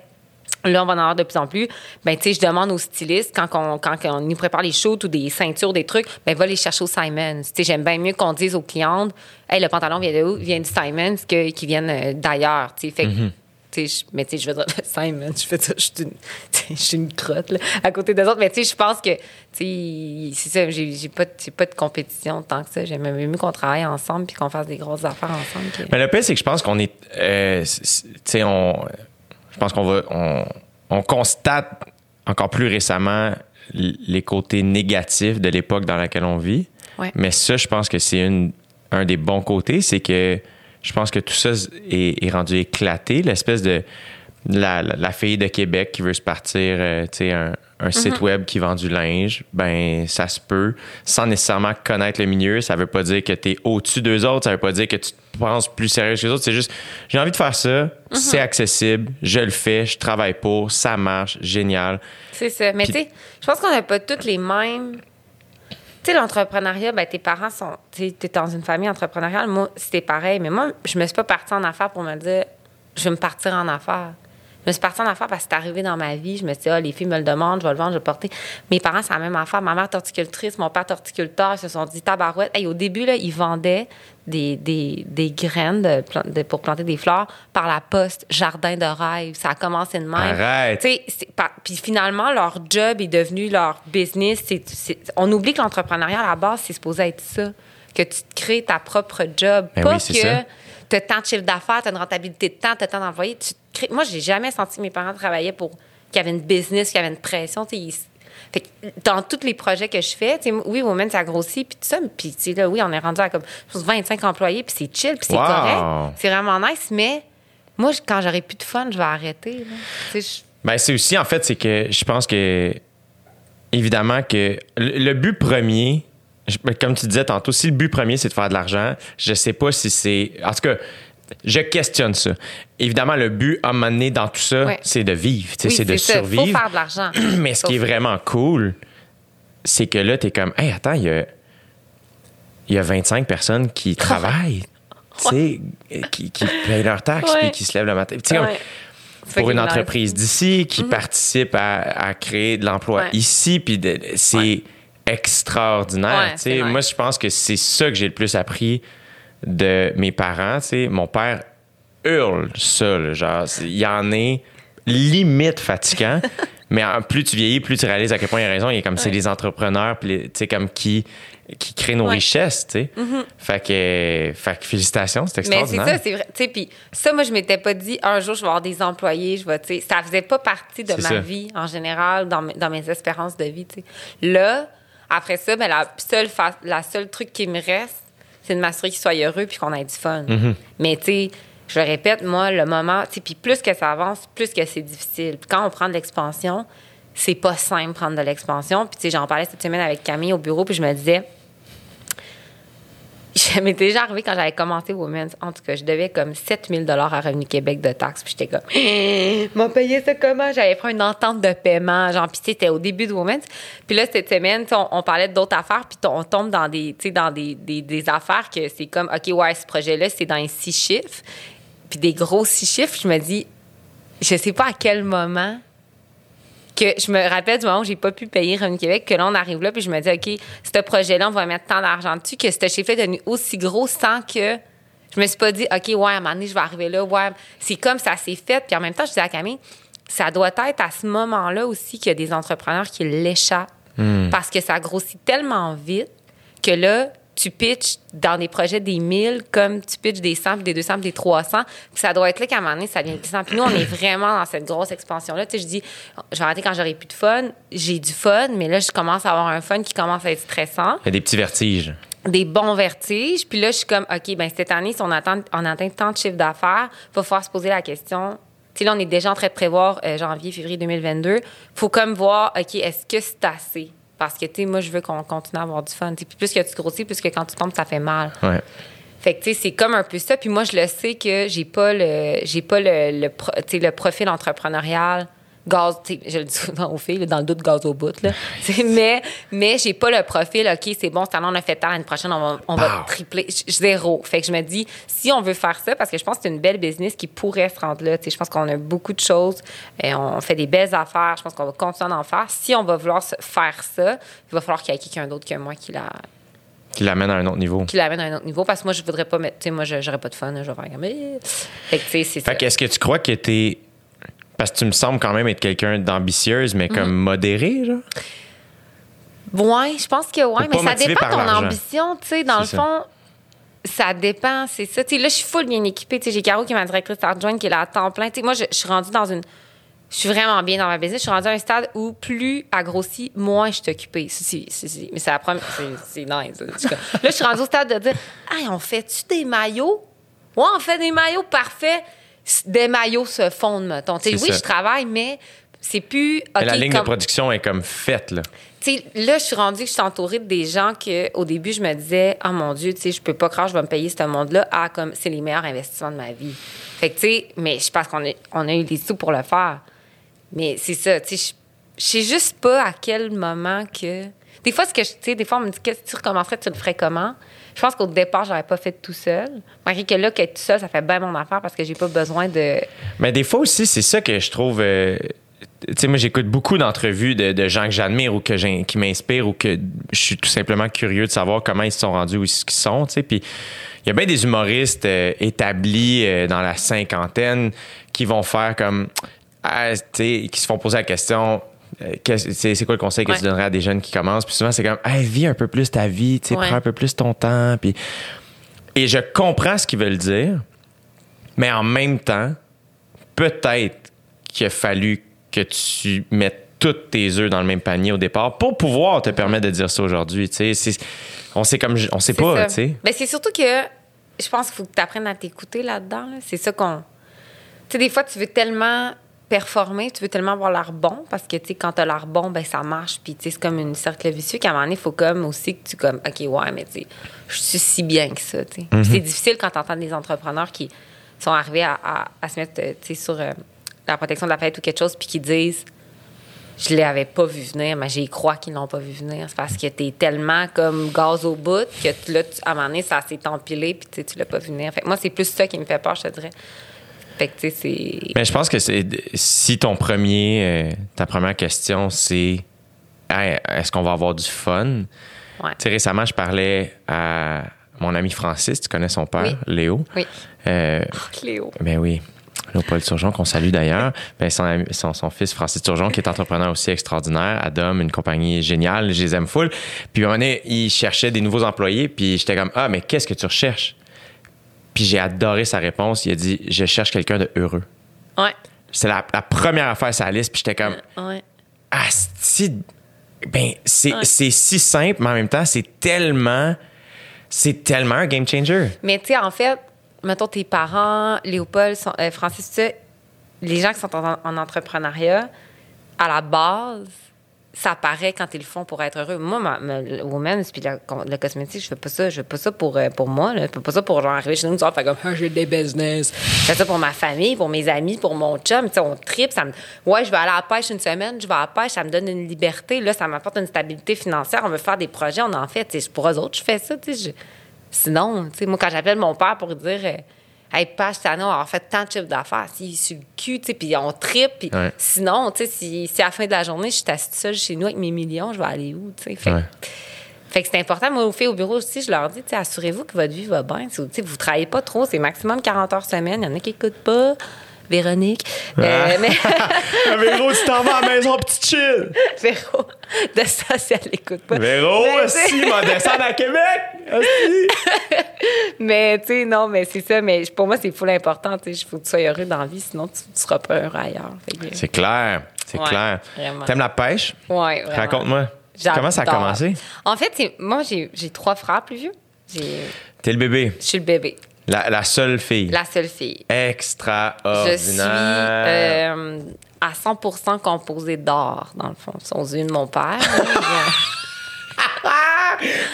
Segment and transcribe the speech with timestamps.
[0.66, 1.70] là, on va en avoir de plus en plus.
[2.04, 5.08] Ben, tu sais, je demande aux stylistes, quand on, quand nous prépare les shoots ou
[5.08, 7.42] des ceintures, des trucs, ben, va les chercher au Simons.
[7.56, 9.14] Tu j'aime bien mieux qu'on dise aux clientes,
[9.50, 10.36] hey, le pantalon vient de où?
[10.36, 12.76] Vient du Simons, que, qu'il vienne euh, d'ailleurs.
[12.76, 13.32] Tu sais, fait tu
[14.14, 16.12] mais tu sais, je veux dire, Simon, je fais ça, je suis une,
[16.72, 18.40] je suis une crotte, là, à côté des autres.
[18.40, 19.20] Mais tu sais, je pense que, tu
[19.54, 22.86] sais, c'est ça, j'ai, pas, pas de compétition tant que ça.
[22.86, 25.72] J'aime mieux qu'on travaille ensemble puis qu'on fasse des grosses affaires ensemble.
[25.78, 26.92] que- Mais le pire, c'est que je pense qu'on est.
[27.18, 28.86] euh, tu sais, on.
[29.52, 30.02] Je pense qu'on va.
[30.10, 30.46] On,
[30.90, 31.84] on constate
[32.26, 33.34] encore plus récemment
[33.74, 36.68] les côtés négatifs de l'époque dans laquelle on vit.
[36.98, 37.12] Ouais.
[37.16, 38.52] Mais ça, je pense que c'est une-
[38.92, 40.40] un des bons côtés, c'est que
[40.82, 41.52] je pense que tout ça
[41.90, 43.22] est, est rendu éclaté.
[43.22, 43.84] L'espèce de.
[44.48, 47.92] La, la- la fille de Québec qui veut se partir, euh, tu sais, un, un
[47.92, 52.62] site web qui vend du linge, ben ça se peut, sans nécessairement connaître le milieu.
[52.62, 54.96] Ça veut pas dire que tu es au-dessus d'eux autres, ça veut pas dire que
[54.96, 56.44] tu te penses plus sérieux que les autres.
[56.46, 56.72] C'est juste,
[57.10, 61.38] j'ai envie de faire ça, c'est accessible, je le fais, je travaille pour, ça marche,
[61.42, 62.00] génial.
[62.32, 62.72] C'est ça.
[62.72, 63.10] Mais tu sais,
[63.42, 64.94] je pense qu'on n'a pas toutes les mêmes.
[66.10, 67.78] Sais, l'entrepreneuriat, ben, tes parents sont.
[67.92, 69.48] Tu t'es dans une famille entrepreneuriale.
[69.48, 70.40] Moi, c'était pareil.
[70.40, 72.46] Mais moi, je me suis pas partie en affaires pour me dire,
[72.96, 74.14] je vais me partir en affaires.
[74.66, 76.38] Je me suis partie en affaires parce que c'est arrivé dans ma vie.
[76.38, 77.94] Je me suis dit, ah, les filles me le demandent, je vais le vendre, je
[77.96, 78.30] vais le porter.
[78.70, 79.62] Mes parents, c'est la même affaire.
[79.62, 81.54] Ma mère est horticultrice, mon père est horticulteur.
[81.54, 82.52] Ils se sont dit, tabarouette.
[82.54, 83.88] Hey, au début, là, ils vendaient
[84.28, 88.76] des, des, des graines de plan- de- pour planter des fleurs par la poste, jardin
[88.76, 89.36] de rêve.
[89.36, 90.14] Ça a commencé de même.
[90.42, 90.82] Arrête.
[91.64, 94.44] Puis finalement, leur job est devenu leur business.
[95.16, 97.44] On oublie que l'entrepreneuriat, à la base, c'est supposé être ça.
[97.96, 99.68] Que tu te crées ta propre job.
[99.76, 100.44] Ben pas oui, que ça.
[100.90, 103.00] Tu as tant de chiffre d'affaires, tu as une rentabilité de temps, tu as tant
[103.00, 103.38] d'employés.
[103.40, 106.42] Tu crées- Moi, j'ai jamais senti que mes parents travaillaient pour qu'il y avait une
[106.42, 107.66] business, qu'il y avait une pression.
[107.72, 107.94] ils-
[108.52, 108.68] Fait que
[109.04, 112.00] dans tous les projets que je fais, oui, Women, ça grossit, puis tout ça.
[112.18, 115.18] Puis, là, oui, on est rendu à comme je pense, 25 employés, puis c'est chill,
[115.18, 115.46] puis c'est Wow.
[115.46, 116.14] correct.
[116.18, 117.22] C'est vraiment nice, mais
[117.78, 119.66] moi, quand j'aurai plus de fun, je vais arrêter.
[120.16, 120.20] je-
[120.64, 122.74] Ben, c'est aussi, en fait, c'est que je pense que,
[123.72, 126.06] évidemment, que le, le but premier,
[126.80, 129.54] comme tu disais tantôt, si le but premier, c'est de faire de l'argent, je sais
[129.54, 130.32] pas si c'est.
[130.44, 130.76] En tout cas,
[131.46, 132.32] je questionne ça.
[132.80, 134.80] Évidemment, le but à un moment donné dans tout ça, Ouais.
[134.82, 136.14] c'est de vivre, Oui, c'est de ça.
[136.14, 136.46] survivre.
[136.46, 137.12] faut faire de l'argent.
[137.38, 138.74] Mais ce qui est vraiment cool,
[139.64, 141.26] c'est que là, tu es comme, hey, attends, il y a,
[142.68, 144.64] il y a 25 personnes qui travaillent,
[145.30, 145.62] qui,
[146.32, 147.40] qui payent leurs taxes, Ouais.
[147.42, 148.16] puis qui se lèvent le matin.
[148.28, 148.48] Comme,
[149.36, 153.80] pour une entreprise d'ici qui participe à, à créer de l'emploi ici, puis
[154.16, 154.64] c'est.
[155.14, 156.36] Extraordinaire.
[156.46, 156.64] Ouais.
[156.64, 158.82] Moi, je pense que c'est ça que j'ai le plus appris
[159.46, 160.60] de mes parents.
[160.60, 160.88] tu sais.
[160.90, 161.44] Mon père
[162.04, 164.42] hurle ça, là, genre, il y en est
[164.86, 166.22] limite fatigant.
[166.70, 168.70] mais en- plus tu vieillis, plus tu réalises à quel point il a raison.
[168.70, 171.06] Il est comme c'est les entrepreneurs, puis tu comme qui
[171.58, 172.14] qui créent nos Ouais.
[172.14, 172.92] Richesses, tu sais.
[173.40, 175.88] fait, que, fait que félicitations, c'est Mais c'est extraordinaire.
[175.88, 176.26] ça, c'est vrai.
[176.32, 178.84] Tu sais, puis ça, moi, je m'étais pas dit, un jour, je vais avoir des
[178.84, 181.20] employés, je vais, tu sais, ça faisait pas partie de ma ça.
[181.20, 183.84] vie en général, dans, mes- dans mes espérances de vie, tu sais.
[184.22, 184.68] Là,
[185.10, 188.04] après ça, ben, la seule, fa- la seule truc qui me reste,
[188.44, 190.24] c'est de m'assurer qu'ils soient heureux puis qu'on ait du fun.
[190.24, 190.56] Mm-hmm.
[190.80, 191.32] Mais, tu sais,
[191.68, 194.66] je le répète, moi, le moment, tu sais, puis plus que ça avance, plus que
[194.66, 195.38] c'est difficile.
[195.38, 196.66] Puis quand on prend de l'expansion,
[197.14, 198.88] c'est pas simple prendre de l'expansion.
[198.88, 201.24] Puis, tu sais, j'en parlais cette semaine avec Camille au bureau, puis je me disais,
[203.36, 205.36] Ça m'était déjà arrivé quand j'avais commencé Women's.
[205.40, 208.24] En tout cas, je devais comme 7000 dollars à Revenu Québec de taxes.
[208.24, 208.62] Puis j'étais comme,
[209.56, 210.52] m'a payé ça comment?
[210.52, 212.12] J'avais pris une entente de paiement.
[212.12, 213.46] Genre, puis c'était au début de Women's.
[213.86, 215.84] Puis là, cette semaine, on, on, parlait d'autres affaires.
[215.88, 219.54] Puis on tombe dans des, dans des, des, des affaires que c'est comme, OK, ouais,
[219.54, 221.22] ce projet-là, c'est dans les six chiffres.
[221.90, 222.98] Puis des gros six chiffres.
[223.02, 223.46] Je me dis,
[224.22, 225.60] je sais pas à quel moment
[226.80, 229.28] que je me rappelle du moment où j'ai pas pu payer Revenu Québec, que là,
[229.28, 232.16] on arrive là, puis je me dis, OK, ce projet-là, on va mettre tant d'argent
[232.16, 234.58] dessus, que ce chiffre est devenu aussi gros sans que
[235.14, 237.04] je me suis pas dit, OK, ouais, à un moment donné, je vais arriver là,
[237.04, 237.32] ouais.
[237.60, 238.64] C'est comme ça s'est fait.
[238.66, 239.58] Puis en même temps, je disais à Camille,
[240.08, 243.72] ça doit être à ce moment-là aussi qu'il y a des entrepreneurs qui l'échappent.
[244.32, 246.08] Parce que ça grossit tellement vite
[246.64, 250.74] que là, tu pitches dans des projets des 1000 comme tu pitches des 100, des
[250.74, 251.60] 200, des 300.
[251.94, 253.46] Puis ça doit être là qu'à un moment donné, ça devient glissant.
[253.46, 255.46] Puis nous, on est vraiment dans cette grosse expansion-là.
[255.46, 255.84] Tu sais, je dis,
[256.34, 257.44] je vais arrêter quand j'aurai plus de fun.
[257.72, 260.42] J'ai du fun, mais là, je commence à avoir un fun qui commence à être
[260.42, 260.98] stressant.
[261.04, 261.96] Il y a des petits vertiges.
[262.26, 263.48] Des bons vertiges.
[263.48, 266.12] Puis là, je suis comme, OK, ben cette année, si on atteint, on atteint tant
[266.12, 268.38] de chiffres d'affaires, il va falloir se poser la question
[268.76, 271.40] tu sais, là, on est déjà en train de prévoir euh, janvier, février 2022.
[271.76, 273.92] faut comme voir, OK, est-ce que c'est assez?
[274.20, 276.14] Parce que, tu sais, moi, je veux qu'on continue à avoir du fun.
[276.14, 278.32] Puis plus que tu grossis, plus que quand tu tombes, ça fait mal.
[278.44, 278.62] Ouais.
[279.22, 280.38] Fait que, tu sais, c'est comme un peu ça.
[280.38, 284.30] Puis moi, je le sais que j'ai pas le, j'ai pas le, le, le profil
[284.30, 285.28] entrepreneurial
[285.68, 288.32] gaz, je le dis souvent aux filles, là, dans le doute, gaz au bout, là.
[288.86, 291.90] Mais, mais j'ai pas le profil, OK, c'est bon, cette année, on a fait tant,
[291.90, 293.04] l'année prochaine, on va, on va Wow.
[293.08, 293.46] tripler.
[293.68, 294.22] Zéro.
[294.24, 296.44] Fait que je me dis, si on veut faire ça, parce que je pense que
[296.44, 298.78] c'est une belle business qui pourrait se rendre là, tu sais, je pense qu'on a
[298.78, 299.58] beaucoup de choses,
[300.02, 302.46] et on fait des belles affaires, je pense qu'on va continuer d'en faire.
[302.50, 305.56] Si on va vouloir faire ça, il va falloir qu'il y ait quelqu'un d'autre que
[305.56, 306.10] moi qui la,
[306.94, 307.86] Qui l'amène à un autre niveau.
[307.86, 309.72] qui l'amène à un autre niveau parce que moi je voudrais pas mettre tu sais
[309.72, 311.38] moi j'aurais pas de fun je vais faire comme Eh.
[311.90, 313.78] fait que tu sais c'est ça Fait que est-ce que tu crois que t'es.
[314.60, 318.02] Parce que tu me sembles quand même être quelqu'un d'ambitieuse, mais comme modéré, genre.
[319.54, 322.60] ouais je pense que ouais Ou mais ça dépend de ton ambition tu sais dans
[322.60, 322.78] le ça.
[322.78, 323.04] fond
[323.86, 326.42] ça dépend c'est ça tu sais là je suis full bien équipée tu sais j'ai
[326.44, 328.54] Caro qui est ma directrice adjointe qui est là à temps plein tu sais moi
[328.54, 329.42] je, je suis rendue dans une
[330.12, 331.20] je suis vraiment bien dans ma business.
[331.20, 334.28] Je suis rendue à un stade où plus elle grossit, moins je suis occupée.
[334.28, 335.08] Si, si, si, si.
[335.14, 335.62] Mais c'est la première.
[336.08, 336.60] C'est nice.
[336.60, 338.14] Là, je suis rendue au stade de dire
[338.52, 340.04] Hey, on fait-tu des maillots?
[340.58, 342.02] Ouais, on fait des maillots parfaits.
[342.66, 344.18] Des maillots se fondent, mettons.
[344.26, 344.54] Oui, ça.
[344.54, 345.40] je travaille, mais
[345.82, 346.42] c'est plus.
[346.56, 348.42] La ligne comme- de production est comme faite, là.
[348.82, 351.46] tu sais, là, je suis rendue que je suis entourée de des gens que, au
[351.46, 353.82] début, je me disais, ah mon Dieu, tu sais, je peux pas croire je vais
[353.82, 354.68] me payer ce monde-là.
[354.72, 356.54] Ah, comme c'est les meilleurs investissements de ma vie.
[357.00, 359.32] Fait que, tu sais, mais je pense qu'on a, on a eu les sous pour
[359.32, 359.82] le faire.
[360.54, 361.54] Mais c'est ça, tu sais,
[361.98, 364.26] je- je sais juste pas à quel moment que.
[364.64, 366.70] Des fois, ce que tu des fois, on me dit, qu'est-ce que tu recommencerais, tu
[366.70, 367.34] le ferais comment?
[367.76, 369.48] Je pense qu'au départ, j'aurais pas fait tout seul.
[369.86, 372.08] Malgré que là, qu'être tout seul, ça fait bien mon affaire parce que j'ai pas
[372.08, 372.80] besoin de.
[373.20, 374.82] Mais des fois aussi, c'est ça que je trouve.
[374.82, 375.18] euh,
[375.88, 379.48] tu sais, moi, j'écoute beaucoup d'entrevues de, gens que j'admire ou que j'ai- qui m'inspirent
[379.48, 379.78] ou que
[380.12, 383.06] je suis tout simplement curieux de savoir comment ils se sont rendus où ils sont.
[383.06, 383.24] tu sais.
[383.24, 383.42] Puis
[384.06, 387.72] il y a bien des humoristes euh, établis euh, dans la cinquantaine
[388.12, 389.08] qui vont faire comme.
[389.64, 391.62] Ah, tu sais, qui se font poser la question.
[392.02, 393.38] Euh, C'est quoi le conseil que Ouais.
[393.38, 394.46] tu donnerais à des jeunes qui commencent?
[394.46, 396.68] Puis souvent, c'est comme, hey, vis un peu plus ta vie, tu sais, Ouais.
[396.68, 397.76] prends un peu plus ton temps.
[397.80, 397.94] Puis...
[398.96, 400.62] Et je comprends ce qu'ils veulent dire,
[401.58, 402.54] mais en même temps,
[403.36, 404.12] peut-être
[404.52, 408.58] qu'il a fallu que tu mettes tous tes œufs dans le même panier au départ
[408.58, 410.50] pour pouvoir te permettre de dire ça aujourd'hui.
[410.50, 410.74] tu sais.
[410.74, 411.04] C'est-
[411.56, 412.96] On sait comme on sait pas, tu sais.
[413.04, 416.28] Ben, c'est surtout que je pense qu'il faut que tu apprennes à t'écouter là-dedans.
[416.28, 416.38] là.
[416.46, 416.98] C'est ça qu'on.
[417.90, 419.12] Tu sais, des fois, tu veux tellement
[419.50, 422.28] performer, tu veux tellement avoir l'air bon parce que, tu sais, quand tu as l'air
[422.28, 423.20] bon, ben ça marche.
[423.24, 425.44] Puis, tu sais, c'est comme une cercle vicieux qu'à un moment donné, il faut comme
[425.46, 427.08] aussi que tu, comme, OK, ouais, mais tu sais,
[427.48, 428.88] je suis si bien que ça, tu sais.
[428.90, 430.90] Puis c'est difficile quand tu entends des entrepreneurs qui
[431.40, 433.52] sont arrivés à, à- à se mettre, euh, tu sais, sur euh,
[434.08, 435.84] la protection de la planète ou quelque chose, puis qui disent
[436.78, 439.48] je l'avais pas vu venir, mais j'y crois qu'ils l'ont pas vu venir.
[439.50, 442.88] C'est parce que t'es tellement comme gaz au bout que là, tu- à un moment
[442.88, 444.94] donné, ça s'est empilé puis tu l'as pas vu venir.
[444.94, 446.52] Fait que moi, c'est plus ça qui me fait peur, je te dirais.
[447.40, 448.20] Fait que, tu sais, c'est...
[448.36, 452.64] Mais je pense que c'est si ton premier, euh, ta première question, c'est
[453.32, 455.04] Hey, est-ce qu'on va avoir du fun?
[455.64, 455.72] Ouais.
[455.72, 457.64] Tu sais, récemment, je parlais à
[458.00, 459.74] mon ami Francis, tu connais son père, Oui.
[459.76, 460.04] Léo?
[460.16, 460.26] Oui.
[460.68, 461.72] Euh, Cléo.
[461.80, 462.22] Ben oui.
[462.74, 464.14] Léopold Turgeon, qu'on salue d'ailleurs.
[464.40, 468.12] Ben son, ami- son, son fils, Francis Turgeon, qui est entrepreneur aussi extraordinaire, Adam, une
[468.12, 469.70] compagnie géniale, je les aime full.
[470.14, 473.34] Puis moment donné, il cherchait des nouveaux employés, puis j'étais comme Ah, mais qu'est-ce que
[473.34, 473.96] tu recherches?
[475.00, 476.26] Puis j'ai adoré sa réponse.
[476.26, 477.84] Il a dit Je cherche quelqu'un de heureux.
[478.38, 478.54] Ouais.
[478.92, 481.42] C'est la, la première affaire sur la liste, puis j'étais comme Ouais.
[481.90, 482.74] Ah, c'est.
[483.48, 484.26] Ben, c'est Ouais.
[484.26, 486.76] c'est si simple, mais en même temps, c'est tellement.
[487.48, 488.90] C'est tellement un game changer.
[489.04, 489.80] Mais tu sais, en fait,
[490.22, 492.98] mettons tes parents, Léopold, sont- euh, Francis, tu sais,
[493.62, 495.50] les gens qui sont en, en entrepreneuriat,
[496.18, 497.08] à la base,
[497.74, 499.38] ça paraît quand ils le font pour être heureux.
[499.38, 502.30] Moi, ma, women's puis le cosmétique, je fais pas ça.
[502.30, 503.54] Je fais pas ça pour, euh, pour moi.
[503.54, 503.68] Là.
[503.68, 506.34] Je fais pas ça pour genre arriver chez nous faire comme Ah, j'ai des business.
[506.36, 508.88] Je fais ça pour ma famille, pour mes amis, pour mon chum.
[508.88, 509.52] Tu sais, on tripe.
[510.06, 512.04] Ouais, je vais aller à la pêche une semaine, je vais à la pêche, ça
[512.04, 513.02] me donne une liberté.
[513.02, 514.62] Là, ça m'apporte une stabilité financière.
[514.66, 515.86] On veut faire des projets, on en fait.
[515.86, 516.96] Tu sais, pour eux autres, je fais ça.
[517.92, 520.00] Sinon, tu sais, moi, quand j'appelle mon père pour dire.
[520.04, 520.18] euh,
[520.72, 522.68] Hey, Page, cette année, on va fait tant de chiffres d'affaires.
[522.80, 524.52] Est sur le cul, tu sais, puis on tripe.
[524.60, 524.92] Puis Ouais.
[524.98, 527.56] sinon, tu sais, si, si à la fin de la journée, je suis assise seule
[527.56, 529.36] chez nous avec mes millions, je vais aller où, tu sais?
[529.36, 529.64] Fait, Ouais.
[530.50, 531.10] fait que c'est important.
[531.12, 533.46] Moi, aux filles au bureau aussi, je leur dis, tu sais, assurez-vous que votre vie
[533.46, 533.88] va bien.
[533.88, 536.44] Tu sais, vous travaillez pas trop, c'est maximum 40 heures semaine.
[536.44, 537.36] Il y en a qui écoutent pas.
[537.90, 538.46] Véronique.
[538.78, 539.30] Euh, mais
[540.18, 542.12] Véro, tu t'en vas à la maison, petit chill.
[542.42, 542.86] Véro,
[543.36, 544.58] de ça, si elle écoute pas.
[544.60, 546.82] Véro, si, m'a descendre à Québec.
[548.80, 550.22] Mais, tu sais, non, mais c'est ça.
[550.22, 551.58] Mais pour moi, c'est full important.
[551.58, 553.60] Tu sais, il faut que tu sois heureux dans la vie, sinon tu, tu seras
[553.60, 554.32] pas heureux ailleurs.
[554.48, 556.20] Que- C'est clair, c'est Ouais, clair.
[556.66, 557.34] T'aimes la pêche?
[557.50, 557.90] Vraiment.
[557.94, 558.48] Raconte-moi.
[558.96, 559.74] Comment ça a commencé?
[560.06, 562.14] En fait, moi, j'ai trois frères plus vieux.
[563.22, 564.38] T'es le bébé, Je suis le bébé,
[564.70, 565.70] la, la seule fille.
[565.70, 566.46] la seule fille.
[566.50, 567.74] Extraordinaire.
[567.74, 569.40] Je suis euh,
[569.82, 572.14] à 100% composée d'or, dans le fond,
[572.56, 573.18] yeux de mon père.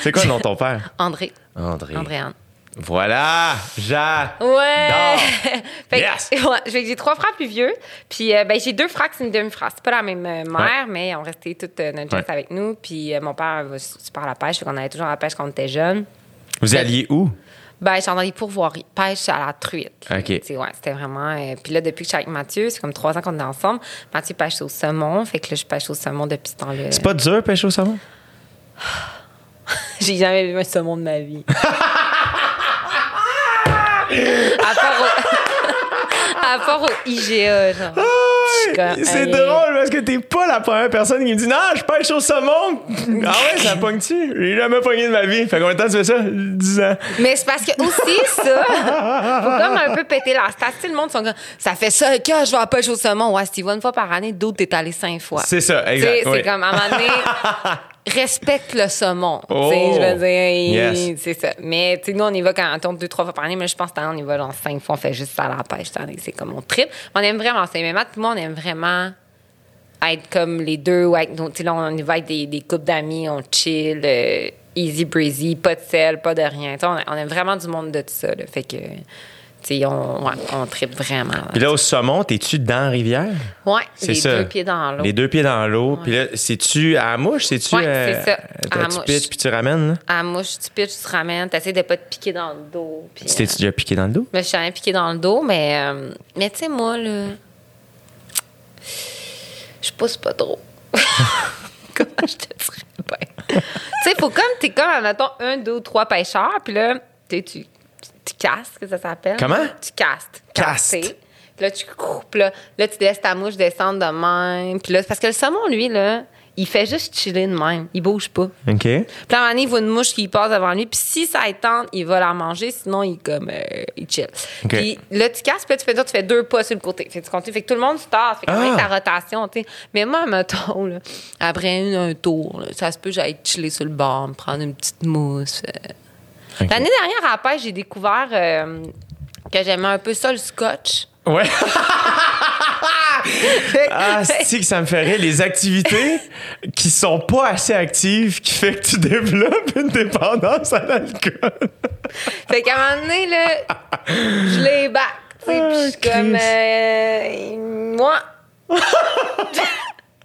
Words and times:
C'est 0.01 0.11
quoi 0.11 0.23
le 0.23 0.27
nom 0.29 0.37
de 0.37 0.43
ton 0.43 0.55
père? 0.55 0.91
André. 0.99 1.31
André. 1.55 1.95
Andréane. 1.95 2.33
Voilà, 2.77 3.53
Ja. 3.77 4.33
Ouais! 4.41 5.15
Fait, 5.89 6.01
que- 6.01 6.03
Yes! 6.03 6.29
ouais, 6.43 6.59
que 6.65 6.71
j'ai 6.71 6.95
trois 6.97 7.15
frères 7.15 7.31
plus 7.37 7.47
vieux. 7.47 7.73
Puis 8.09 8.35
euh, 8.35 8.43
ben, 8.43 8.59
j'ai 8.59 8.73
deux 8.73 8.89
frères 8.89 9.09
qui 9.09 9.17
sont 9.19 9.23
une 9.23 9.31
demi-frère. 9.31 9.69
C'est 9.73 9.81
pas 9.83 9.91
la 9.91 10.01
même 10.01 10.25
euh, 10.25 10.43
mère, 10.43 10.85
mais 10.87 11.09
ils 11.09 11.15
ont 11.15 11.23
resté 11.23 11.55
toute 11.55 11.79
euh, 11.79 11.93
notre 11.93 12.11
jeunesse 12.11 12.25
Ouais. 12.27 12.33
avec 12.33 12.51
nous. 12.51 12.75
Puis 12.75 13.13
mon 13.21 13.33
père 13.33 13.63
va 13.63 13.79
super 13.79 14.23
à 14.23 14.27
la 14.27 14.35
pêche. 14.35 14.57
Fait 14.59 14.65
qu'on 14.65 14.75
allait 14.75 14.89
toujours 14.89 15.07
à 15.07 15.11
la 15.11 15.17
pêche 15.17 15.35
quand 15.35 15.45
on 15.45 15.49
était 15.49 15.69
jeunes. 15.69 16.03
Vous 16.61 16.75
alliez 16.75 17.07
où? 17.09 17.29
Ben, 17.81 17.99
j'en 18.03 18.19
ai 18.19 18.31
pourvoiries. 18.31 18.85
Pêche 18.95 19.27
à 19.29 19.45
la 19.45 19.53
truite. 19.53 20.07
OK. 20.09 20.29
Ouais, 20.29 20.41
c'était 20.73 20.93
vraiment. 20.93 21.31
euh, 21.31 21.55
puis 21.61 21.73
là, 21.73 21.81
depuis 21.81 22.03
que 22.03 22.05
je 22.05 22.09
suis 22.09 22.15
avec 22.15 22.27
Mathieu, 22.27 22.69
c'est 22.69 22.79
comme 22.79 22.93
trois 22.93 23.17
ans 23.17 23.21
qu'on 23.21 23.37
est 23.37 23.43
ensemble. 23.43 23.79
Mathieu 24.13 24.33
pêche 24.35 24.61
au 24.61 24.69
saumon. 24.69 25.25
Fait 25.25 25.39
que 25.39 25.49
là, 25.51 25.55
je 25.55 25.65
pêche 25.65 25.89
au 25.89 25.93
saumon 25.93 26.25
depuis 26.27 26.51
ce 26.51 26.55
temps-là. 26.57 26.91
C'est 26.91 27.03
pas 27.03 27.13
dur 27.13 27.43
pêcher 27.43 27.67
au 27.67 27.71
saumon? 27.71 27.97
J'ai 29.99 30.17
jamais 30.17 30.51
vu 30.51 30.57
un 30.59 30.63
saumon 30.63 30.95
de 30.97 31.01
ma 31.03 31.19
vie. 31.19 31.43
à 31.49 31.53
part 34.75 35.01
au, 35.01 35.05
à 36.45 36.59
part 36.65 36.81
au 36.83 36.89
IGA, 37.05 37.73
genre. 37.73 37.93
C'est 39.03 39.27
drôle 39.27 39.73
parce 39.75 39.89
que 39.89 39.99
t'es 39.99 40.19
pas 40.19 40.47
la 40.47 40.59
première 40.59 40.89
personne 40.89 41.23
qui 41.25 41.33
me 41.33 41.37
dit 41.37 41.47
Non, 41.47 41.55
je 41.75 41.83
pêche 41.83 42.11
au 42.11 42.19
saumon. 42.19 42.81
ah 42.89 43.31
ouais, 43.31 43.57
ça 43.57 43.75
pogne-tu? 43.75 44.33
J'ai 44.37 44.57
jamais 44.57 44.81
pogné 44.81 45.07
de 45.07 45.11
ma 45.11 45.25
vie. 45.25 45.47
Fait 45.47 45.59
combien 45.59 45.73
de 45.73 45.79
temps 45.79 45.85
tu 45.89 45.97
fais 45.97 46.03
ça? 46.03 46.15
10 46.21 46.79
ans. 46.81 46.97
Mais 47.19 47.35
c'est 47.35 47.45
parce 47.45 47.63
que 47.63 47.71
aussi, 47.81 48.19
ça, 48.35 48.41
faut 49.43 49.63
comme 49.63 49.77
un 49.77 49.95
peu 49.95 50.03
péter 50.03 50.33
la 50.33 50.51
stat. 50.51 50.67
Tu 50.75 50.81
sais, 50.81 50.87
le 50.87 50.95
monde 50.95 51.11
sont 51.11 51.23
comme, 51.23 51.33
ça 51.57 51.75
fait 51.75 51.91
ça 51.91 52.17
que 52.17 52.45
je 52.45 52.51
vais 52.51 52.57
à 52.57 52.67
pêche 52.67 52.87
au 52.89 52.95
saumon. 52.95 53.33
Ouais, 53.35 53.45
si 53.45 53.51
tu 53.51 53.63
vas 53.63 53.73
une 53.73 53.81
fois 53.81 53.91
par 53.91 54.11
année, 54.11 54.31
d'autres, 54.31 54.57
t'es 54.57 54.73
allé 54.73 54.91
cinq 54.91 55.21
fois. 55.21 55.41
C'est 55.45 55.61
ça, 55.61 55.91
exact. 55.91 56.19
C'est 56.23 56.29
oui. 56.29 56.41
comme, 56.43 56.63
à 56.63 56.67
un 56.67 56.71
moment 56.71 56.89
donné, 56.91 57.09
respecte 58.07 58.73
le 58.73 58.87
saumon. 58.87 59.41
Tu 59.49 59.53
sais, 59.55 59.59
Oh. 59.59 59.93
je 59.95 59.99
veux 59.99 60.19
dire, 60.19 60.93
Yes. 60.93 61.19
c'est 61.19 61.33
ça. 61.33 61.49
Mais, 61.59 61.97
tu 62.03 62.11
sais, 62.11 62.17
nous, 62.17 62.23
on 62.23 62.33
y 62.33 62.41
va 62.41 62.53
quand 62.53 62.71
on 62.75 62.79
tourne 62.79 62.97
deux, 62.97 63.07
trois 63.07 63.25
fois 63.25 63.33
par 63.33 63.45
année, 63.45 63.55
mais 63.55 63.67
je 63.67 63.75
pense 63.75 63.91
que 63.91 63.99
on 64.01 64.15
y 64.17 64.21
va 64.21 64.37
genre 64.37 64.53
cinq 64.53 64.79
fois, 64.81 64.95
on 64.95 64.97
fait 64.97 65.13
juste 65.13 65.31
ça 65.35 65.43
à 65.45 65.49
la 65.57 65.63
pêche. 65.63 65.87
C'est 66.19 66.31
comme 66.31 66.53
on 66.55 66.61
trip. 66.61 66.87
On 67.15 67.19
aime 67.19 67.37
vraiment 67.37 67.65
ça. 67.65 67.71
Mais 67.75 67.93
tout 67.93 67.99
le 68.17 68.21
monde 68.21 68.37
aime 68.37 68.53
vraiment 68.53 69.11
être 70.07 70.29
comme 70.29 70.61
les 70.61 70.77
deux. 70.77 71.05
Ouais, 71.05 71.25
donc, 71.27 71.51
tu 71.53 71.57
sais, 71.57 71.63
là, 71.63 71.73
on 71.73 71.95
y 71.97 72.01
va 72.01 72.13
avec 72.13 72.25
des, 72.25 72.45
des 72.45 72.61
couples 72.61 72.83
d'amis, 72.85 73.27
on 73.29 73.41
chill, 73.51 74.01
euh, 74.03 74.49
easy 74.75 75.05
breezy, 75.05 75.55
pas 75.55 75.73
de 75.75 75.81
sel, 75.81 76.21
pas 76.21 76.35
de 76.35 76.41
rien. 76.43 76.73
Tu 76.73 76.81
sais, 76.81 76.85
on, 76.85 76.97
on 77.11 77.15
aime 77.15 77.27
vraiment 77.27 77.55
du 77.55 77.67
monde 77.67 77.91
de 77.91 78.01
tout 78.01 78.13
ça. 78.13 78.27
là. 78.35 78.45
Fait 78.51 78.63
que, 78.63 78.77
on, 79.85 80.65
tripe 80.69 80.95
vraiment. 80.95 81.33
Puis 81.51 81.59
là, 81.59 81.71
au 81.71 81.77
saumon, 81.77 82.23
t'es-tu 82.23 82.59
dans 82.59 82.85
la 82.85 82.89
rivière? 82.89 83.33
C'est 83.95 84.09
les 84.09 84.15
ça. 84.15 84.37
deux 84.37 84.47
pieds 84.47 84.63
dans 84.63 84.91
l'eau. 84.91 85.03
Les 85.03 85.13
deux 85.13 85.27
pieds 85.27 85.43
dans 85.43 85.67
l'eau. 85.67 85.97
Puis 86.01 86.11
là, 86.11 86.25
c'est-tu 86.33 86.97
à 86.97 87.11
la 87.11 87.17
mouche? 87.17 87.45
C'est-tu. 87.45 87.75
Ouais, 87.75 87.83
c'est 87.83 88.31
ça, 88.31 88.39
à 88.71 88.77
la 88.77 88.87
tu 88.87 88.95
mouche. 88.95 89.05
pitches 89.05 89.29
puis 89.29 89.37
tu 89.37 89.47
ramènes, 89.47 89.87
là? 89.89 89.93
À 90.07 90.17
la 90.17 90.23
mouche, 90.23 90.59
tu 90.59 90.69
pitches, 90.69 90.93
tu 91.01 91.07
ramènes, 91.07 91.49
t'essaies 91.49 91.73
de 91.73 91.81
pas 91.81 91.97
te 91.97 92.09
piquer 92.09 92.33
dans 92.33 92.49
le 92.49 92.71
dos. 92.71 93.09
puis, 93.13 93.25
Tu 93.25 93.35
t'es-tu 93.35 93.57
déjà 93.57 93.71
piqué 93.71 93.95
dans 93.95 94.07
le 94.07 94.13
dos? 94.13 94.27
Je 94.31 94.37
me 94.37 94.43
suis 94.43 94.51
jamais 94.51 94.71
piqué 94.71 94.91
dans 94.91 95.11
le 95.11 95.19
dos, 95.19 95.41
mais, 95.41 95.77
euh, 95.79 96.11
mais 96.35 96.49
tu 96.49 96.59
sais, 96.59 96.69
moi, 96.69 96.97
là, 96.97 97.27
je 99.81 99.91
pousse 99.91 100.17
pas 100.17 100.33
trop. 100.33 100.59
Comment 101.95 102.27
je 102.27 102.35
te 102.35 102.47
dirais? 102.47 102.81
Ben? 103.07 103.27
tu 103.47 103.55
sais, 104.03 104.15
faut 104.19 104.29
comme, 104.29 104.43
t'es 104.59 104.69
comme, 104.69 105.03
mettons, 105.03 105.29
un, 105.39 105.57
deux 105.57 105.73
ou 105.73 105.79
trois 105.79 106.05
pêcheurs, 106.05 106.59
puis 106.63 106.73
là, 106.73 106.95
sais, 107.29 107.43
tu, 107.43 107.65
tu 108.25 108.33
castes, 108.35 108.79
que 108.79 108.87
ça 108.87 108.97
s'appelle. 108.97 109.37
Comment? 109.39 109.65
Tu 109.81 109.91
castes. 109.95 110.43
Caste. 110.53 111.15
Là, 111.59 111.71
tu 111.71 111.85
coupes, 111.85 112.35
là, 112.35 112.51
là, 112.77 112.87
tu 112.87 112.97
laisses 112.99 113.21
ta 113.21 113.33
mouche 113.33 113.55
descendre 113.55 113.99
de 114.05 114.11
même. 114.69 114.81
Puis 114.81 114.91
là, 114.91 115.03
parce 115.03 115.19
que 115.21 115.27
le 115.27 115.33
saumon, 115.33 115.67
lui, 115.69 115.87
là, 115.87 116.23
il 116.57 116.67
fait 116.67 116.85
juste 116.85 117.15
chiller 117.17 117.47
de 117.47 117.57
même. 117.57 117.87
Il 117.93 118.01
bouge 118.01 118.27
pas. 118.29 118.49
OK. 118.67 118.79
Puis 118.79 119.05
à 119.29 119.35
un 119.35 119.39
moment 119.39 119.49
donné, 119.51 119.61
il 119.63 119.67
voit 119.69 119.79
une 119.79 119.87
mouche 119.87 120.13
qui 120.13 120.27
passe 120.27 120.51
devant 120.51 120.71
lui. 120.73 120.85
Puis 120.85 120.99
si 121.01 121.25
ça 121.27 121.47
est 121.47 121.59
tente, 121.61 121.87
il 121.93 122.05
va 122.05 122.19
la 122.19 122.33
manger. 122.33 122.71
Sinon, 122.71 123.03
il 123.03 123.17
comme 123.19 123.49
euh, 123.49 123.83
il 123.95 124.09
chill. 124.09 124.27
OK. 124.65 124.69
Puis 124.69 124.97
là, 125.11 125.29
tu 125.29 125.41
casses, 125.43 125.65
puis 125.65 125.75
là, 125.75 125.77
tu 125.77 125.85
fais, 125.85 125.93
tu 126.03 126.11
fais 126.11 126.23
deux 126.23 126.43
pas 126.43 126.63
sur 126.63 126.75
le 126.75 126.81
côté. 126.81 127.07
Fait 127.09 127.21
tu 127.21 127.29
continues. 127.29 127.53
Fait 127.53 127.61
que 127.61 127.67
tout 127.67 127.73
le 127.79 127.85
monde 127.85 127.99
se 127.99 128.07
tasse. 128.07 128.39
Fait 128.39 128.45
que 128.47 128.51
Ah! 128.51 128.59
même 128.59 128.75
ta 128.77 128.87
rotation, 128.87 129.47
tu 129.47 129.61
sais. 129.61 129.65
Mais 129.93 130.05
moi, 130.05 130.25
mettons, 130.25 130.85
là, 130.85 130.99
après 131.39 131.93
un, 131.93 132.09
un 132.09 132.13
tour, 132.13 132.59
là, 132.61 132.67
ça 132.73 132.91
se 132.91 132.97
peut 132.99 133.11
j'aille 133.11 133.37
chiller 133.43 133.69
sur 133.69 133.85
le 133.85 133.91
bord, 133.91 134.27
me 134.29 134.33
prendre 134.33 134.61
une 134.61 134.75
petite 134.75 135.03
mousse. 135.03 135.61
euh. 135.67 135.91
L'année 136.59 136.89
dernière, 136.99 137.25
à 137.25 137.31
la 137.31 137.37
pêche, 137.37 137.61
j'ai 137.63 137.71
découvert 137.71 138.27
euh, 138.31 138.83
que 139.51 139.63
j'aimais 139.63 139.87
un 139.87 139.97
peu 139.99 140.13
ça, 140.13 140.31
le 140.31 140.37
scotch. 140.37 141.07
Ouais. 141.25 141.43
Ah, 143.91 144.23
c'est 144.43 144.59
que 144.59 144.65
ça 144.65 144.81
me 144.81 144.85
ferait 144.85 145.17
les 145.17 145.41
activités 145.41 146.19
qui 146.75 146.89
sont 146.91 147.19
pas 147.19 147.47
assez 147.47 147.73
actives 147.73 148.39
qui 148.39 148.53
fait 148.53 148.75
que 148.75 148.85
tu 148.85 148.99
développes 148.99 149.71
une 149.75 149.87
dépendance 149.87 150.71
à 150.73 150.79
l'alcool. 150.85 151.51
Fait 152.49 152.61
qu'à 152.61 152.75
un 152.75 152.95
moment 152.95 153.01
donné, 153.07 153.25
là, 153.27 153.47
je 154.07 154.59
les 154.59 154.89
back. 154.89 155.01
Ah, 155.01 155.43
puis 155.47 155.55
je 155.55 155.89
suis 155.91 156.01
comme. 156.01 156.33
Christ. 156.33 156.45
euh, 156.45 157.95
moi. 157.97 158.19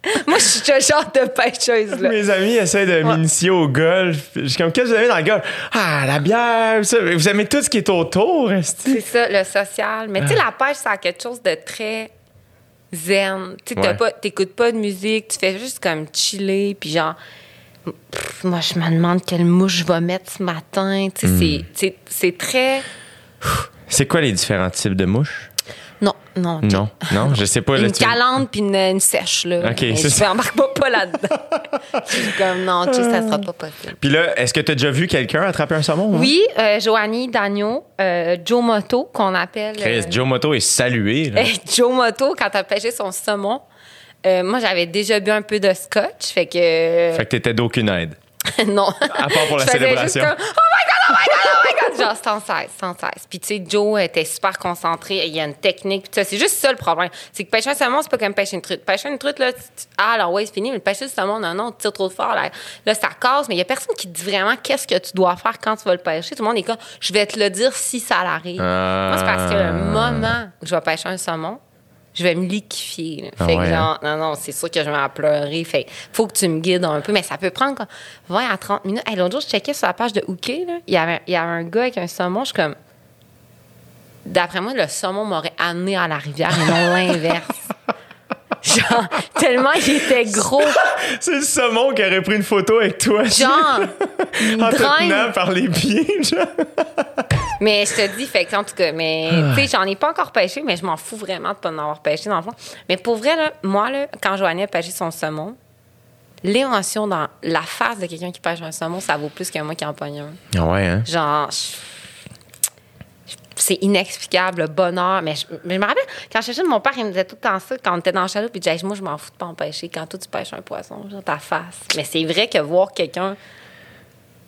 moi, 0.27 0.37
je 0.39 0.43
suis 0.43 0.59
ce 0.61 0.91
genre 0.91 1.11
de 1.13 1.27
pêcheuse, 1.29 1.99
là. 2.01 2.09
Mes 2.09 2.29
amis 2.29 2.55
essaient 2.55 2.85
de 2.87 3.03
m'initier 3.03 3.49
au 3.51 3.67
golf. 3.67 4.29
Je 4.35 4.45
suis 4.47 4.57
comme, 4.57 4.71
qu'est-ce 4.71 4.85
que 4.89 4.93
vous 4.93 4.99
aimez 4.99 5.07
dans 5.07 5.17
le 5.17 5.23
golf? 5.23 5.43
Ah, 5.73 6.05
la 6.07 6.19
bière, 6.19 6.83
ça. 6.83 6.97
Vous 7.13 7.29
aimez 7.29 7.45
tout 7.45 7.61
ce 7.61 7.69
qui 7.69 7.77
est 7.77 7.89
autour? 7.89 8.51
C'est 8.63 8.99
ça, 9.01 9.27
le 9.29 9.43
social. 9.43 10.07
Mais 10.09 10.21
tu 10.21 10.29
sais, 10.29 10.35
la 10.35 10.51
pêche, 10.51 10.77
ça 10.77 10.91
a 10.91 10.97
quelque 10.97 11.21
chose 11.21 11.41
de 11.43 11.55
très 11.63 12.09
zen. 12.91 13.55
Tu 13.63 13.75
Ouais. 13.79 13.93
pas- 13.95 14.11
t'écoutes 14.11 14.55
pas 14.55 14.71
de 14.71 14.77
musique, 14.77 15.27
tu 15.29 15.37
fais 15.39 15.57
juste 15.59 15.79
comme 15.81 16.07
chiller, 16.11 16.75
puis 16.79 16.89
genre. 16.91 17.15
pff, 18.11 18.43
moi, 18.43 18.59
je 18.61 18.79
me 18.79 18.89
demande 18.91 19.23
quelle 19.25 19.45
mouche 19.45 19.77
je 19.77 19.83
vais 19.85 20.01
mettre 20.01 20.31
ce 20.31 20.41
matin. 20.43 21.07
Tu 21.13 21.27
sais, 21.27 21.89
Hmm. 21.89 21.91
c'est 22.09 22.37
très. 22.37 22.81
C'est 23.87 24.05
quoi 24.07 24.21
les 24.21 24.31
différents 24.31 24.69
types 24.69 24.95
de 24.95 25.05
mouches? 25.05 25.50
Non, 26.35 26.61
non. 26.61 26.89
Non, 27.11 27.27
non, 27.29 27.33
je 27.35 27.43
sais 27.45 27.61
pas. 27.61 27.77
là, 27.77 27.87
Une 27.87 27.91
tu- 27.91 28.03
calante 28.03 28.49
puis 28.51 28.61
une, 28.61 28.75
une 28.75 28.99
sèche, 28.99 29.45
là. 29.45 29.69
Ok, 29.71 29.77
c'est 29.79 29.95
je 29.95 30.07
ça. 30.07 30.29
m'embarque 30.29 30.55
pas, 30.55 30.67
pas 30.69 30.89
là-dedans. 30.89 31.37
je 32.09 32.15
suis 32.15 32.31
comme, 32.37 32.63
non, 32.63 32.85
tu 32.85 32.93
sais, 32.93 33.03
ça 33.03 33.21
sera 33.21 33.37
pas 33.39 33.53
possible. 33.53 33.95
Puis 33.99 34.09
là, 34.09 34.39
est-ce 34.39 34.53
que 34.53 34.61
tu 34.61 34.71
as 34.71 34.75
déjà 34.75 34.91
vu 34.91 35.07
quelqu'un 35.07 35.41
attraper 35.43 35.75
un 35.75 35.81
saumon? 35.81 36.13
hein? 36.15 36.17
Oui, 36.19 36.41
euh, 36.57 36.79
Joanie 36.79 37.27
Dagno, 37.27 37.83
euh, 37.99 38.37
Joe 38.45 38.63
Moto, 38.63 39.09
qu'on 39.13 39.35
appelle. 39.35 39.75
Chris, 39.75 39.99
euh, 39.99 40.03
Joe 40.09 40.25
Moto 40.25 40.53
est 40.53 40.59
salué. 40.61 41.29
là. 41.31 41.43
Joe 41.75 41.91
Moto, 41.93 42.33
quand 42.37 42.49
t'as 42.49 42.63
pêché 42.63 42.91
son 42.91 43.11
saumon, 43.11 43.59
euh, 44.25 44.43
moi, 44.43 44.59
j'avais 44.59 44.85
déjà 44.85 45.19
bu 45.19 45.31
un 45.31 45.41
peu 45.41 45.59
de 45.59 45.73
scotch, 45.73 46.27
fait 46.33 46.45
que. 46.45 46.53
Fait 47.17 47.25
que 47.25 47.29
t'étais 47.29 47.53
d'aucune 47.53 47.89
aide. 47.89 48.13
non. 48.67 48.87
À 48.87 49.27
part 49.27 49.47
pour 49.47 49.57
la 49.57 49.67
célébration. 49.67 50.03
juste 50.03 50.19
comme, 50.19 50.35
oh 50.39 50.61
my 50.71 50.83
God, 50.85 51.09
oh 51.09 51.13
my 51.13 51.25
God, 51.25 51.51
oh 51.53 51.57
my 51.65 51.73
God! 51.73 51.81
genre 52.01 52.15
sans 52.15 52.39
cesse, 52.39 52.71
sans 52.79 52.93
cesse. 52.93 53.27
Puis 53.29 53.39
tu 53.39 53.47
sais, 53.47 53.63
Joe 53.67 54.01
était 54.01 54.25
super 54.25 54.57
concentré, 54.57 55.25
il 55.27 55.35
y 55.35 55.39
a 55.39 55.45
une 55.45 55.53
technique. 55.53 56.09
Puis 56.09 56.25
c'est 56.25 56.37
juste 56.37 56.57
ça 56.57 56.71
le 56.71 56.77
problème. 56.77 57.09
C'est 57.31 57.43
que 57.43 57.49
pêcher 57.49 57.69
un 57.69 57.75
saumon, 57.75 58.01
c'est 58.01 58.09
pas 58.09 58.17
comme 58.17 58.33
pêcher 58.33 58.55
une 58.55 58.61
truite. 58.61 58.83
Pêcher 58.85 59.09
une 59.09 59.17
truite, 59.17 59.39
là, 59.39 59.51
tu- 59.53 59.59
ah, 59.97 60.13
alors 60.13 60.31
ouais, 60.31 60.45
c'est 60.45 60.53
fini, 60.53 60.71
mais 60.71 60.79
pêcher 60.79 61.05
le 61.05 61.11
saumon, 61.11 61.39
non, 61.39 61.53
non, 61.53 61.71
tu 61.71 61.79
tires 61.79 61.93
trop 61.93 62.09
fort, 62.09 62.33
là, 62.33 62.49
là 62.85 62.93
ça 62.93 63.09
casse. 63.19 63.47
Mais 63.47 63.55
il 63.55 63.59
y 63.59 63.61
a 63.61 63.65
personne 63.65 63.95
qui 63.95 64.07
te 64.07 64.13
dit 64.13 64.23
vraiment 64.23 64.55
qu'est-ce 64.61 64.87
que 64.87 64.97
tu 64.97 65.11
dois 65.13 65.35
faire 65.35 65.59
quand 65.59 65.75
tu 65.75 65.83
vas 65.83 65.93
le 65.93 65.99
pêcher. 65.99 66.35
Tout 66.35 66.43
le 66.43 66.49
monde 66.49 66.57
est 66.57 66.63
comme, 66.63 66.77
je 66.99 67.13
vais 67.13 67.25
te 67.25 67.37
le 67.39 67.49
dire 67.49 67.73
si 67.73 67.99
ça 67.99 68.23
l'arrive. 68.23 68.61
Ah. 68.61 69.09
Moi, 69.09 69.17
c'est 69.19 69.25
parce 69.25 69.51
que 69.51 69.57
le 69.57 69.73
moment 69.73 70.49
où 70.61 70.65
je 70.65 70.73
vais 70.73 70.81
pêcher 70.81 71.09
un 71.09 71.17
saumon, 71.17 71.59
je 72.13 72.23
vais 72.23 72.35
me 72.35 72.45
liquéfier. 72.45 73.23
là. 73.23 73.29
Ah 73.39 73.45
Fait 73.45 73.55
ouais, 73.55 73.65
que 73.67 73.71
hein? 73.71 73.75
genre, 73.75 73.99
non, 74.03 74.17
non, 74.17 74.33
c'est 74.35 74.51
sûr 74.51 74.69
que 74.69 74.79
je 74.83 74.89
vais 74.89 74.95
en 74.97 75.09
pleurer. 75.09 75.63
Fait 75.63 75.85
faut 76.11 76.27
que 76.27 76.33
tu 76.33 76.47
me 76.47 76.59
guides 76.59 76.83
un 76.83 76.99
peu. 77.01 77.11
Mais 77.13 77.23
ça 77.23 77.37
peut 77.37 77.51
prendre 77.51 77.75
comme 77.77 77.87
20 78.29 78.49
à 78.51 78.57
30 78.57 78.85
minutes. 78.85 79.03
Hey, 79.07 79.15
L'autre 79.15 79.31
jour, 79.33 79.41
je 79.41 79.47
checkais 79.47 79.73
sur 79.73 79.87
la 79.87 79.93
page 79.93 80.13
de 80.13 80.23
Hooké. 80.27 80.65
Il 80.87 80.93
y 80.93 80.97
avait, 80.97 81.21
il 81.27 81.33
y 81.33 81.35
avait 81.37 81.47
un 81.51 81.63
gars 81.63 81.81
avec 81.83 81.97
un 81.97 82.07
saumon. 82.07 82.41
Je 82.41 82.45
suis 82.47 82.53
comme. 82.55 82.75
D'après 84.25 84.61
moi, 84.61 84.73
le 84.75 84.87
saumon 84.87 85.25
m'aurait 85.25 85.53
amené 85.57 85.95
à 85.97 86.07
la 86.07 86.17
rivière 86.17 86.51
et 86.55 86.65
non 86.65 86.93
l'inverse. 86.93 87.47
Genre, 88.61 89.05
tellement 89.39 89.71
il 89.71 89.95
était 89.95 90.23
gros. 90.25 90.61
C'est 91.19 91.33
le 91.35 91.41
saumon 91.41 91.93
qui 91.95 92.03
aurait 92.03 92.21
pris 92.21 92.35
une 92.35 92.43
photo 92.43 92.77
avec 92.79 92.99
toi. 92.99 93.23
Genre, 93.23 93.49
en 93.79 94.69
te 94.69 94.75
tenant 94.75 95.31
par 95.33 95.51
les 95.51 95.67
pieds, 95.67 96.21
genre. 96.21 96.45
Mais 97.61 97.85
je 97.85 97.93
te 97.95 98.17
dis, 98.17 98.25
fait 98.25 98.43
que, 98.45 98.55
en 98.55 98.63
tout 98.63 98.75
cas, 98.75 98.91
mais 98.91 99.29
Ah. 99.31 99.53
tu 99.55 99.61
sais, 99.61 99.77
j'en 99.77 99.83
ai 99.83 99.95
pas 99.95 100.09
encore 100.09 100.31
pêché, 100.31 100.61
mais 100.65 100.75
je 100.75 100.83
m'en 100.85 100.97
fous 100.97 101.15
vraiment 101.15 101.49
de 101.49 101.55
pas 101.55 101.69
en 101.69 101.77
avoir 101.77 101.99
pêché 102.01 102.29
dans 102.29 102.37
le 102.37 102.41
fond. 102.41 102.51
Mais 102.89 102.97
pour 102.97 103.15
vrai, 103.15 103.35
là, 103.37 103.51
moi, 103.63 103.89
là, 103.91 104.07
quand 104.21 104.35
Joanie 104.35 104.63
a 104.63 104.67
pêché 104.67 104.91
son 104.91 105.11
saumon, 105.11 105.55
l'émotion 106.43 107.07
dans 107.07 107.27
la 107.43 107.61
face 107.61 107.99
de 107.99 108.07
quelqu'un 108.07 108.31
qui 108.31 108.39
pêche 108.41 108.61
un 108.63 108.71
saumon, 108.71 108.99
ça 108.99 109.15
vaut 109.15 109.29
plus 109.29 109.49
que 109.51 109.59
moi 109.59 109.75
qui 109.75 109.85
en 109.85 109.93
pogne 109.93 110.19
un. 110.21 110.29
Ah 110.57 110.65
ouais, 110.65 110.87
hein? 110.87 111.03
Genre, 111.05 111.49
c'est 113.55 113.77
inexplicable, 113.81 114.61
le 114.63 114.67
bonheur. 114.67 115.21
Mais 115.21 115.35
je, 115.35 115.45
mais 115.63 115.75
je 115.75 115.79
me 115.79 115.85
rappelle, 115.85 116.03
quand 116.33 116.41
je 116.41 116.51
jeune, 116.53 116.67
mon 116.67 116.79
père, 116.79 116.93
il 116.97 117.03
me 117.05 117.09
disait 117.09 117.25
tout 117.25 117.35
le 117.35 117.47
temps 117.47 117.59
ça, 117.59 117.77
quand 117.77 117.93
on 117.93 117.99
était 117.99 118.11
dans 118.11 118.23
le 118.23 118.27
chaloupe, 118.27 118.51
puis 118.51 118.59
il 118.59 118.71
disait, 118.71 118.83
moi, 118.87 118.95
je 118.95 119.03
m'en 119.03 119.17
fous 119.19 119.29
de 119.31 119.35
pas 119.35 119.45
en 119.45 119.53
pêcher. 119.53 119.87
Quand 119.89 120.07
toi, 120.07 120.17
tu 120.19 120.27
pêches 120.27 120.51
un 120.53 120.61
poisson, 120.61 121.07
genre 121.11 121.23
ta 121.23 121.37
face. 121.37 121.77
Mais 121.95 122.03
c'est 122.05 122.23
vrai 122.25 122.47
que 122.47 122.57
voir 122.57 122.91
quelqu'un. 122.91 123.35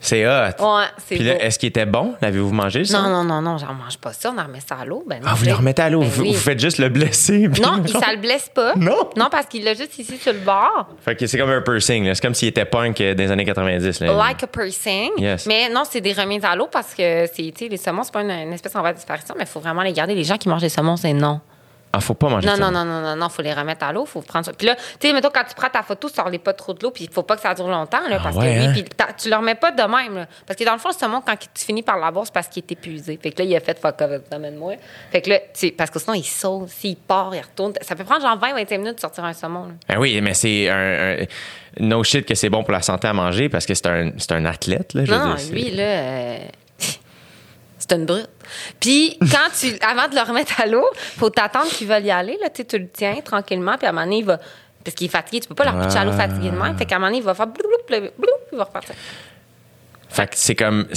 C'est 0.04 0.28
hot. 0.28 0.32
Ouais, 0.60 0.84
c'est 0.98 1.16
Puis 1.16 1.24
là, 1.24 1.42
est-ce 1.42 1.58
qu'il 1.58 1.70
était 1.70 1.86
bon? 1.86 2.14
L'avez-vous 2.22 2.52
mangé, 2.52 2.84
ça? 2.84 3.02
Non, 3.02 3.10
non, 3.10 3.24
non, 3.24 3.42
non, 3.42 3.58
j'en 3.58 3.74
mange 3.74 3.98
pas 3.98 4.12
ça, 4.12 4.34
on 4.36 4.38
en 4.40 4.44
remet 4.44 4.60
ça 4.60 4.76
à 4.82 4.84
l'eau. 4.86 5.02
Ben, 5.08 5.22
non, 5.22 5.28
Ah, 5.30 5.34
vous 5.34 5.46
le 5.46 5.54
remettez 5.54 5.82
à 5.82 5.90
l'eau. 5.90 6.02
Ben 6.02 6.10
vous, 6.10 6.22
oui. 6.24 6.34
vous 6.34 6.40
faites 6.40 6.60
juste 6.60 6.78
le 6.78 6.90
blesser. 6.90 7.48
Non, 7.62 7.82
il, 7.86 7.90
ça 7.90 8.12
le 8.12 8.18
blesse 8.20 8.50
pas. 8.54 8.74
Non? 8.76 9.10
Non, 9.16 9.28
parce 9.32 9.46
qu'il 9.46 9.64
l'a 9.64 9.74
juste 9.74 9.98
ici 9.98 10.18
sur 10.18 10.34
le 10.34 10.40
bord. 10.40 10.90
Fait 11.00 11.16
que 11.16 11.26
c'est 11.26 11.38
comme 11.38 11.50
un 11.52 11.62
piercing. 11.62 12.14
C'est 12.14 12.22
comme 12.22 12.34
s'il 12.34 12.50
était 12.50 12.66
punk 12.66 13.00
euh, 13.00 13.14
des 13.14 13.32
années 13.32 13.46
90. 13.46 14.02
Là. 14.02 14.14
Like 14.14 14.44
a 14.44 14.48
piercing. 14.48 15.12
Yes. 15.18 15.46
Mais 15.46 15.70
non, 15.70 15.84
c'est 15.90 16.02
des 16.02 16.12
remises 16.12 16.44
à 16.44 16.54
l'eau 16.56 16.68
parce 16.70 16.94
que 16.94 17.26
c'est, 17.34 17.54
les 17.70 17.78
saumons, 17.78 18.04
c'est 18.04 18.12
pas 18.14 18.22
une, 18.24 18.32
une 18.32 18.52
espèce 18.54 18.76
en 18.76 18.82
voie 18.82 18.92
de 18.92 18.98
disparition, 18.98 19.36
mais 19.38 19.46
il 19.46 19.50
faut 19.50 19.62
vraiment 19.62 19.84
les 19.84 19.94
garder. 19.94 20.16
Les 20.16 20.26
gens 20.26 20.38
qui 20.38 20.50
mangent 20.50 20.62
des 20.62 20.70
saumons, 20.70 20.98
c'est 20.98 21.14
non. 21.14 21.40
Ah, 21.96 22.00
faut 22.00 22.16
pas 22.16 22.28
manger 22.28 22.48
Non, 22.48 22.56
ça. 22.56 22.62
non, 22.62 22.72
non, 22.72 22.86
non, 22.86 23.02
non, 23.02 23.16
non, 23.16 23.30
faut 23.30 23.44
les 23.44 23.54
remettre 23.54 23.86
à 23.86 23.94
l'eau, 23.94 24.06
faut 24.08 24.22
prendre 24.22 24.44
ça. 24.46 24.52
Puis 24.54 24.66
là, 24.66 24.76
tu 24.76 24.82
sais, 25.08 25.14
mettons, 25.14 25.30
quand 25.32 25.44
tu 25.48 25.54
prends 25.56 25.70
ta 25.70 25.84
photo, 25.84 26.10
sors-les 26.10 26.40
pas 26.40 26.54
trop 26.54 26.74
de 26.74 26.80
l'eau, 26.82 26.90
puis 26.90 27.04
il 27.04 27.14
faut 27.14 27.22
pas 27.22 27.36
que 27.36 27.42
ça 27.44 27.54
dure 27.54 27.68
longtemps, 27.68 28.08
là, 28.10 28.20
parce 28.20 28.36
ouais, 28.36 28.46
que 28.46 28.60
oui, 28.60 28.66
hein? 28.66 28.72
puis 28.74 28.84
tu 29.22 29.30
le 29.30 29.36
remets 29.36 29.54
pas 29.54 29.70
de 29.72 29.84
même, 29.84 30.16
là. 30.16 30.26
Parce 30.48 30.58
que 30.58 30.64
dans 30.64 30.74
le 30.74 30.80
fond, 30.80 30.90
le 30.90 30.96
saumon, 30.96 31.22
quand 31.26 31.36
tu 31.38 31.64
finis 31.66 31.84
par 31.84 32.00
l'avoir, 32.00 32.26
c'est 32.26 32.34
parce 32.34 32.48
qu'il 32.48 32.64
est 32.64 32.72
épuisé. 32.72 33.20
Fait 33.22 33.30
que 33.32 33.44
là, 33.44 33.48
il 33.48 33.56
a 33.56 33.60
fait 33.60 33.80
fuck 33.80 34.02
off, 34.02 34.22
amène-moi. 34.32 34.74
Fait 35.12 35.22
que 35.22 35.30
là, 35.30 35.38
tu 35.40 35.46
sais, 35.54 35.72
parce 35.72 35.92
que 35.92 36.00
sinon, 36.00 36.16
il 36.16 36.24
saute, 36.26 36.70
s'il 36.70 36.96
part, 36.98 37.34
il 37.36 37.42
retourne. 37.42 37.74
Ça 37.82 37.96
peut 37.96 38.04
prendre 38.06 38.22
genre 38.22 38.40
20-25 38.40 38.78
minutes 38.80 38.96
de 38.96 39.00
sortir 39.00 39.24
un 39.24 39.34
saumon, 39.34 39.66
là. 39.68 39.74
Ah 39.88 40.00
oui, 40.00 40.20
mais 40.22 40.34
c'est 40.34 40.70
un, 40.70 41.22
un- 41.22 41.26
No 41.80 42.04
shit 42.04 42.26
que 42.28 42.34
c'est 42.36 42.50
bon 42.50 42.64
pour 42.64 42.72
la 42.74 42.82
santé 42.82 43.08
à 43.08 43.14
manger 43.14 43.50
parce 43.50 43.66
que 43.68 43.74
c'est 43.76 43.88
un, 43.88 44.12
un 44.32 44.46
athlète. 44.46 44.94
Là, 44.96 45.06
je 45.06 45.12
veux 45.12 45.18
Non, 45.18 45.36
dire, 45.36 45.54
lui, 45.54 45.70
là, 45.72 45.84
euh, 45.84 46.38
c'est 47.78 47.94
une 47.94 48.06
brute. 48.06 48.30
Puis, 48.80 49.18
quand 49.20 49.50
tu, 49.60 49.74
avant 49.82 50.08
de 50.08 50.16
le 50.16 50.22
remettre 50.22 50.60
à 50.62 50.66
l'eau, 50.66 50.86
faut 51.18 51.30
t'attendre 51.30 51.68
qu'il 51.70 51.88
veuille 51.88 52.06
y 52.06 52.12
aller. 52.12 52.38
Là, 52.42 52.50
tu 52.50 52.64
le 52.78 52.88
tiens 52.90 53.16
tranquillement, 53.24 53.78
puis 53.78 53.88
à 53.88 53.90
un 53.90 53.94
moment 53.94 54.06
donné, 54.06 54.18
il 54.20 54.26
va. 54.26 54.40
Parce 54.84 54.96
qu'il 54.96 55.08
est 55.08 55.10
fatigué, 55.10 55.40
tu 55.40 55.48
peux 55.48 55.56
pas 55.56 55.64
le 55.64 55.72
repitcher 55.78 56.00
à 56.00 56.06
l'eau 56.06 56.12
fatigué 56.12 56.50
de 56.52 56.58
même. 56.58 56.78
Fait 56.78 56.86
qu'à 56.86 56.96
un 56.96 57.00
moment 57.00 57.08
donné, 57.10 57.20
il 57.20 57.24
va 57.24 57.34
faire 57.34 57.48
bloup, 57.48 57.64
bloup, 57.88 58.00
bloup, 58.00 58.10
bloup, 58.18 58.28
il 58.52 58.58
va 58.58 58.66
repartir. 58.66 58.96
Fait 60.10 60.28
que 60.28 60.34
c'est 60.36 60.56
comme. 60.56 60.88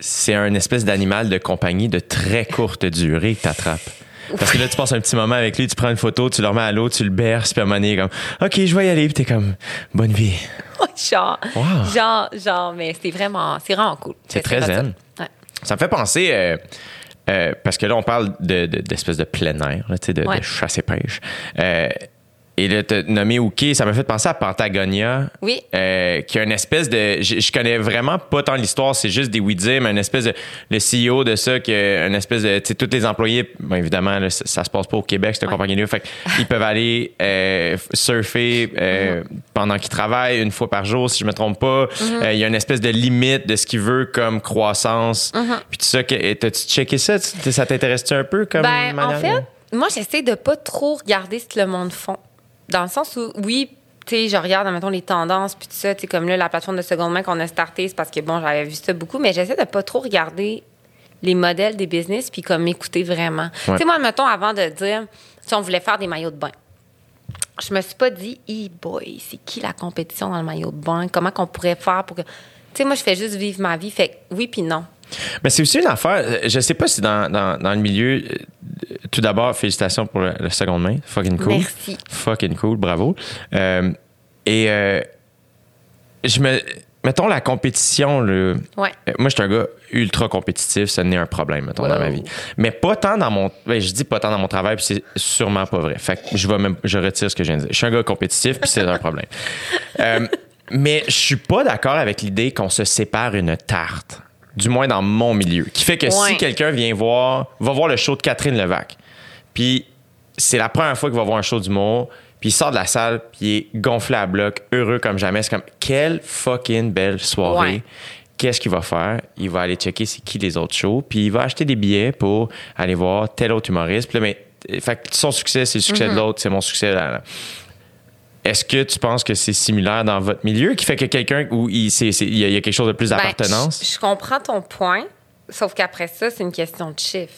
c'est- 0.00 0.34
un 0.34 0.54
espèce 0.54 0.84
d'animal 0.84 1.28
de 1.28 1.38
compagnie 1.38 1.88
de 1.88 1.98
très 2.00 2.44
courte 2.44 2.84
durée 2.86 3.34
que 3.34 3.42
t'attrapes. 3.42 3.80
Parce 4.38 4.50
que 4.50 4.58
là, 4.58 4.66
tu 4.66 4.76
passes 4.76 4.90
un 4.90 5.00
petit 5.00 5.14
moment 5.14 5.36
avec 5.36 5.56
lui, 5.56 5.68
tu 5.68 5.76
prends 5.76 5.88
une 5.90 5.96
photo, 5.96 6.28
tu 6.28 6.42
le 6.42 6.48
remets 6.48 6.62
à 6.62 6.72
l'eau, 6.72 6.88
tu 6.88 7.04
le 7.04 7.10
berces, 7.10 7.52
puis 7.52 7.60
à 7.60 7.62
un 7.62 7.66
moment 7.66 7.76
donné, 7.76 7.92
il 7.92 7.98
est 7.98 8.02
comme, 8.02 8.10
OK, 8.44 8.60
je 8.64 8.74
vais 8.76 8.86
y 8.86 8.88
aller, 8.88 9.04
puis 9.04 9.14
t'es 9.14 9.24
comme, 9.24 9.54
bonne 9.94 10.10
vie. 10.12 10.34
genre, 11.10 11.38
Wow. 11.54 11.62
genre, 11.94 12.28
genre, 12.32 12.72
mais 12.72 12.92
c'est 13.00 13.12
vraiment, 13.12 13.58
c'est 13.64 13.74
vraiment 13.76 13.94
cool. 13.94 14.14
C'est 14.26 14.40
très 14.42 14.62
zen. 14.62 14.94
Ouais. 15.20 15.26
Ça 15.62 15.74
me 15.74 15.78
fait 15.78 15.88
penser, 15.88 16.30
euh, 16.32 16.56
euh, 17.30 17.52
parce 17.64 17.76
que 17.78 17.86
là, 17.86 17.96
on 17.96 18.02
parle 18.02 18.34
de, 18.40 18.66
de- 18.66 18.80
d'espèce 18.80 19.16
de 19.16 19.24
plein 19.24 19.58
air, 19.60 19.84
là, 19.88 19.98
tu 19.98 20.06
sais, 20.06 20.12
de, 20.12 20.24
Ouais. 20.26 20.38
de 20.38 20.42
chasse 20.44 20.78
et 20.78 20.82
pêche. 20.82 21.20
Euh, 21.58 21.88
et 22.56 22.68
là, 22.68 22.82
t'as 22.82 23.02
nommé 23.02 23.38
Ouké, 23.38 23.74
ça 23.74 23.84
m'a 23.84 23.92
fait 23.92 24.02
penser 24.04 24.28
à 24.28 24.34
Pentagonia. 24.34 25.30
Oui. 25.42 25.60
euh, 25.74 26.22
qui 26.22 26.38
a 26.38 26.42
une 26.42 26.52
espèce 26.52 26.88
de. 26.88 27.20
Je, 27.20 27.38
je 27.40 27.52
connais 27.52 27.78
vraiment 27.78 28.18
pas 28.18 28.42
tant 28.42 28.54
l'histoire, 28.54 28.94
c'est 28.96 29.10
juste 29.10 29.30
des 29.30 29.40
oui-dire, 29.40 29.80
mais 29.82 29.90
une 29.90 29.98
espèce 29.98 30.24
de. 30.24 30.32
Le 30.70 30.78
CEO 30.78 31.24
de 31.24 31.36
ça, 31.36 31.60
qui 31.60 31.72
a 31.74 32.06
une 32.06 32.14
espèce 32.14 32.42
de. 32.42 32.58
Tu 32.58 32.68
sais, 32.68 32.74
tous 32.74 32.88
les 32.90 33.04
employés, 33.04 33.50
bon, 33.60 33.76
évidemment, 33.76 34.18
là, 34.18 34.30
ça, 34.30 34.44
ça 34.46 34.64
se 34.64 34.70
passe 34.70 34.86
pas 34.86 34.96
au 34.96 35.02
Québec, 35.02 35.34
cette 35.34 35.44
Ouais. 35.44 35.50
compagnie-là. 35.52 35.86
Fait 35.86 36.02
qu'ils 36.36 36.46
peuvent 36.46 36.62
aller 36.62 37.12
euh, 37.22 37.76
surfer 37.92 38.72
euh, 38.78 38.96
Mm-hmm. 39.22 39.24
pendant 39.54 39.78
qu'ils 39.78 39.88
travaillent 39.90 40.40
une 40.40 40.50
fois 40.50 40.68
par 40.70 40.84
jour, 40.84 41.08
si 41.10 41.18
je 41.20 41.24
me 41.24 41.32
trompe 41.32 41.58
pas. 41.60 41.84
Mm-hmm. 41.86 42.22
Euh, 42.24 42.32
Il 42.32 42.38
y 42.38 42.44
a 42.44 42.48
une 42.48 42.54
espèce 42.54 42.80
de 42.80 42.88
limite 42.88 43.46
de 43.46 43.56
ce 43.56 43.66
qu'il 43.66 43.80
veut 43.80 44.06
comme 44.06 44.40
croissance. 44.40 45.32
Mm-hmm. 45.34 45.58
Puis 45.68 45.78
tout 45.78 45.84
ça, 45.84 46.02
que- 46.02 46.32
t'as-tu 46.34 46.62
checké 46.66 46.98
ça? 46.98 47.18
Ça 47.18 47.66
t'intéresse-tu 47.66 48.14
un 48.14 48.24
peu 48.24 48.46
comme 48.46 48.62
Ben, 48.62 48.90
en 48.92 48.94
manière 48.94 49.20
de- 49.20 49.26
fait, 49.26 49.76
moi, 49.76 49.88
j'essaie 49.94 50.22
de 50.22 50.34
pas 50.34 50.56
trop 50.56 50.94
regarder 50.96 51.38
ce 51.38 51.46
que 51.46 51.58
le 51.60 51.66
monde 51.66 51.92
font. 51.92 52.16
Dans 52.68 52.82
le 52.82 52.88
sens 52.88 53.16
où, 53.16 53.32
oui, 53.44 53.70
tu 54.06 54.14
sais, 54.16 54.28
je 54.28 54.36
regarde, 54.36 54.68
mettons, 54.72 54.88
les 54.88 55.02
tendances, 55.02 55.54
puis 55.54 55.66
tout 55.68 55.74
ça, 55.74 55.94
tu 55.94 56.02
sais, 56.02 56.06
comme 56.06 56.28
là, 56.28 56.36
la 56.36 56.48
plateforme 56.48 56.76
de 56.76 56.82
seconde 56.82 57.12
main 57.12 57.22
qu'on 57.22 57.38
a 57.40 57.46
startée, 57.46 57.88
c'est 57.88 57.94
parce 57.94 58.10
que, 58.10 58.20
bon, 58.20 58.40
j'avais 58.40 58.64
vu 58.64 58.72
ça 58.74 58.92
beaucoup, 58.92 59.18
mais 59.18 59.32
j'essaie 59.32 59.56
de 59.56 59.64
pas 59.64 59.82
trop 59.82 60.00
regarder 60.00 60.62
les 61.22 61.34
modèles 61.34 61.76
des 61.76 61.86
business, 61.86 62.30
puis 62.30 62.42
comme 62.42 62.66
écouter 62.68 63.02
vraiment. 63.02 63.50
Ouais. 63.68 63.74
Tu 63.74 63.78
sais, 63.78 63.84
moi, 63.84 63.98
mettons, 63.98 64.26
avant 64.26 64.52
de 64.52 64.68
dire 64.68 65.06
si 65.44 65.54
on 65.54 65.60
voulait 65.60 65.80
faire 65.80 65.98
des 65.98 66.06
maillots 66.06 66.30
de 66.30 66.36
bain, 66.36 66.50
je 67.66 67.72
me 67.72 67.80
suis 67.80 67.94
pas 67.94 68.10
dit, 68.10 68.38
hey 68.46 68.68
boy, 68.82 69.18
c'est 69.26 69.38
qui 69.44 69.60
la 69.60 69.72
compétition 69.72 70.28
dans 70.28 70.36
le 70.38 70.44
maillot 70.44 70.70
de 70.70 70.76
bain? 70.76 71.08
Comment 71.08 71.30
qu'on 71.30 71.46
pourrait 71.46 71.74
faire 71.76 72.04
pour 72.04 72.16
que. 72.16 72.22
Tu 72.22 72.28
sais, 72.74 72.84
moi, 72.84 72.94
je 72.96 73.02
fais 73.02 73.16
juste 73.16 73.34
vivre 73.36 73.60
ma 73.62 73.78
vie. 73.78 73.90
Fait 73.90 74.18
oui, 74.30 74.46
puis 74.46 74.60
non. 74.60 74.84
Mais 75.42 75.48
c'est 75.48 75.62
aussi 75.62 75.78
une 75.78 75.86
affaire. 75.86 76.22
euh, 76.22 76.40
Je 76.46 76.60
sais 76.60 76.74
pas 76.74 76.86
si 76.86 77.00
dans, 77.00 77.32
dans, 77.32 77.58
dans 77.58 77.70
le 77.70 77.80
milieu. 77.80 78.22
Tout 79.10 79.20
d'abord, 79.20 79.56
félicitations 79.56 80.06
pour 80.06 80.20
le, 80.20 80.34
le 80.38 80.50
seconde 80.50 80.82
main. 80.82 80.96
Fucking 81.04 81.38
cool. 81.38 81.58
Merci. 81.58 81.96
Fucking 82.10 82.54
cool, 82.56 82.76
bravo. 82.76 83.16
Euh, 83.54 83.90
et 84.44 84.66
euh, 84.70 85.00
je 86.24 86.40
me. 86.40 86.60
Mettons 87.04 87.28
la 87.28 87.40
compétition. 87.40 88.18
Ouais. 88.76 88.90
Euh, 89.08 89.12
Moi, 89.18 89.28
je 89.28 89.34
suis 89.36 89.42
un 89.42 89.48
gars 89.48 89.66
ultra 89.92 90.28
compétitif, 90.28 90.86
ça 90.86 91.04
n'est 91.04 91.16
un 91.16 91.26
problème, 91.26 91.66
mettons, 91.66 91.86
dans 91.86 91.98
ma 92.00 92.10
vie. 92.10 92.24
Mais 92.56 92.72
pas 92.72 92.96
tant 92.96 93.16
dans 93.16 93.30
mon. 93.30 93.50
ben, 93.64 93.80
je 93.80 93.92
dis 93.92 94.02
pas 94.04 94.18
tant 94.18 94.30
dans 94.30 94.38
mon 94.38 94.48
travail, 94.48 94.74
puis 94.76 94.84
c'est 94.84 95.04
sûrement 95.14 95.66
pas 95.66 95.78
vrai. 95.78 95.96
Fait 95.98 96.16
que 96.16 96.36
je 96.36 96.48
vais 96.48 96.58
même. 96.58 96.76
Je 96.82 96.98
retire 96.98 97.30
ce 97.30 97.36
que 97.36 97.44
je 97.44 97.48
viens 97.52 97.56
de 97.58 97.62
dire. 97.62 97.70
Je 97.72 97.76
suis 97.76 97.86
un 97.86 97.90
gars 97.92 98.02
compétitif, 98.02 98.60
puis 98.60 98.68
c'est 98.68 98.82
un 98.82 98.98
problème. 98.98 99.26
Euh, 100.00 100.26
mais 100.72 101.04
je 101.06 101.12
suis 101.12 101.36
pas 101.36 101.62
d'accord 101.62 101.94
avec 101.94 102.22
l'idée 102.22 102.50
qu'on 102.52 102.68
se 102.68 102.82
sépare 102.84 103.36
une 103.36 103.56
tarte. 103.56 104.20
Du 104.56 104.68
moins 104.68 104.88
dans 104.88 105.02
mon 105.02 105.34
milieu. 105.34 105.64
Qui 105.64 105.84
fait 105.84 105.98
que 105.98 106.08
si 106.10 106.36
quelqu'un 106.36 106.70
vient 106.70 106.94
voir, 106.94 107.46
va 107.60 107.72
voir 107.72 107.88
le 107.88 107.96
show 107.96 108.16
de 108.16 108.22
Catherine 108.22 108.56
Levac, 108.56 108.96
puis 109.52 109.84
c'est 110.38 110.58
la 110.58 110.68
première 110.68 110.96
fois 110.96 111.10
qu'il 111.10 111.18
va 111.18 111.24
voir 111.24 111.38
un 111.38 111.42
show 111.42 111.60
d'humour, 111.60 112.08
puis 112.40 112.50
il 112.50 112.52
sort 112.52 112.70
de 112.70 112.76
la 112.76 112.86
salle, 112.86 113.20
puis 113.32 113.40
il 113.40 113.56
est 113.56 113.66
gonflé 113.80 114.16
à 114.16 114.26
bloc, 114.26 114.62
heureux 114.72 114.98
comme 114.98 115.18
jamais. 115.18 115.42
C'est 115.42 115.50
comme, 115.50 115.62
quelle 115.80 116.20
fucking 116.22 116.92
belle 116.92 117.18
soirée. 117.18 117.70
Ouais. 117.76 117.82
Qu'est-ce 118.38 118.60
qu'il 118.60 118.70
va 118.70 118.82
faire? 118.82 119.20
Il 119.38 119.48
va 119.48 119.62
aller 119.62 119.76
checker 119.76 120.04
c'est 120.04 120.22
qui 120.22 120.38
les 120.38 120.58
autres 120.58 120.74
shows, 120.74 121.02
puis 121.08 121.26
il 121.26 121.30
va 121.30 121.42
acheter 121.42 121.64
des 121.64 121.76
billets 121.76 122.12
pour 122.12 122.50
aller 122.76 122.94
voir 122.94 123.34
tel 123.34 123.52
autre 123.52 123.70
humoriste. 123.70 124.10
Puis 124.10 124.18
là, 124.18 124.22
mais, 124.22 124.80
fait 124.80 124.96
que 124.96 125.16
son 125.16 125.30
succès, 125.30 125.64
c'est 125.64 125.78
le 125.78 125.82
succès 125.82 126.06
Mm-hmm. 126.06 126.10
de 126.10 126.16
l'autre, 126.16 126.42
c'est 126.42 126.50
mon 126.50 126.60
succès. 126.60 126.92
là, 126.92 127.10
là. 127.12 127.22
Est-ce 128.46 128.64
que 128.64 128.82
tu 128.84 128.98
penses 128.98 129.24
que 129.24 129.34
c'est 129.34 129.52
similaire 129.52 130.04
dans 130.04 130.20
votre 130.20 130.44
milieu, 130.44 130.74
qui 130.74 130.84
fait 130.84 130.96
que 130.96 131.04
quelqu'un 131.06 131.46
où 131.50 131.68
il, 131.68 131.90
c'est- 131.90 132.12
c'est- 132.12 132.24
il 132.26 132.38
y, 132.38 132.44
a, 132.44 132.48
il 132.48 132.52
y 132.54 132.56
a 132.56 132.60
quelque 132.60 132.74
chose 132.74 132.86
de 132.86 132.92
plus 132.92 133.10
Ben, 133.10 133.16
d'appartenance? 133.16 133.80
je, 133.84 133.92
je 133.94 133.98
comprends 133.98 134.38
ton 134.40 134.62
point, 134.62 135.04
sauf 135.48 135.74
qu'après 135.74 136.06
ça, 136.08 136.30
c'est 136.30 136.42
une 136.44 136.52
question 136.52 136.90
de 136.92 136.98
chiffre. 136.98 137.32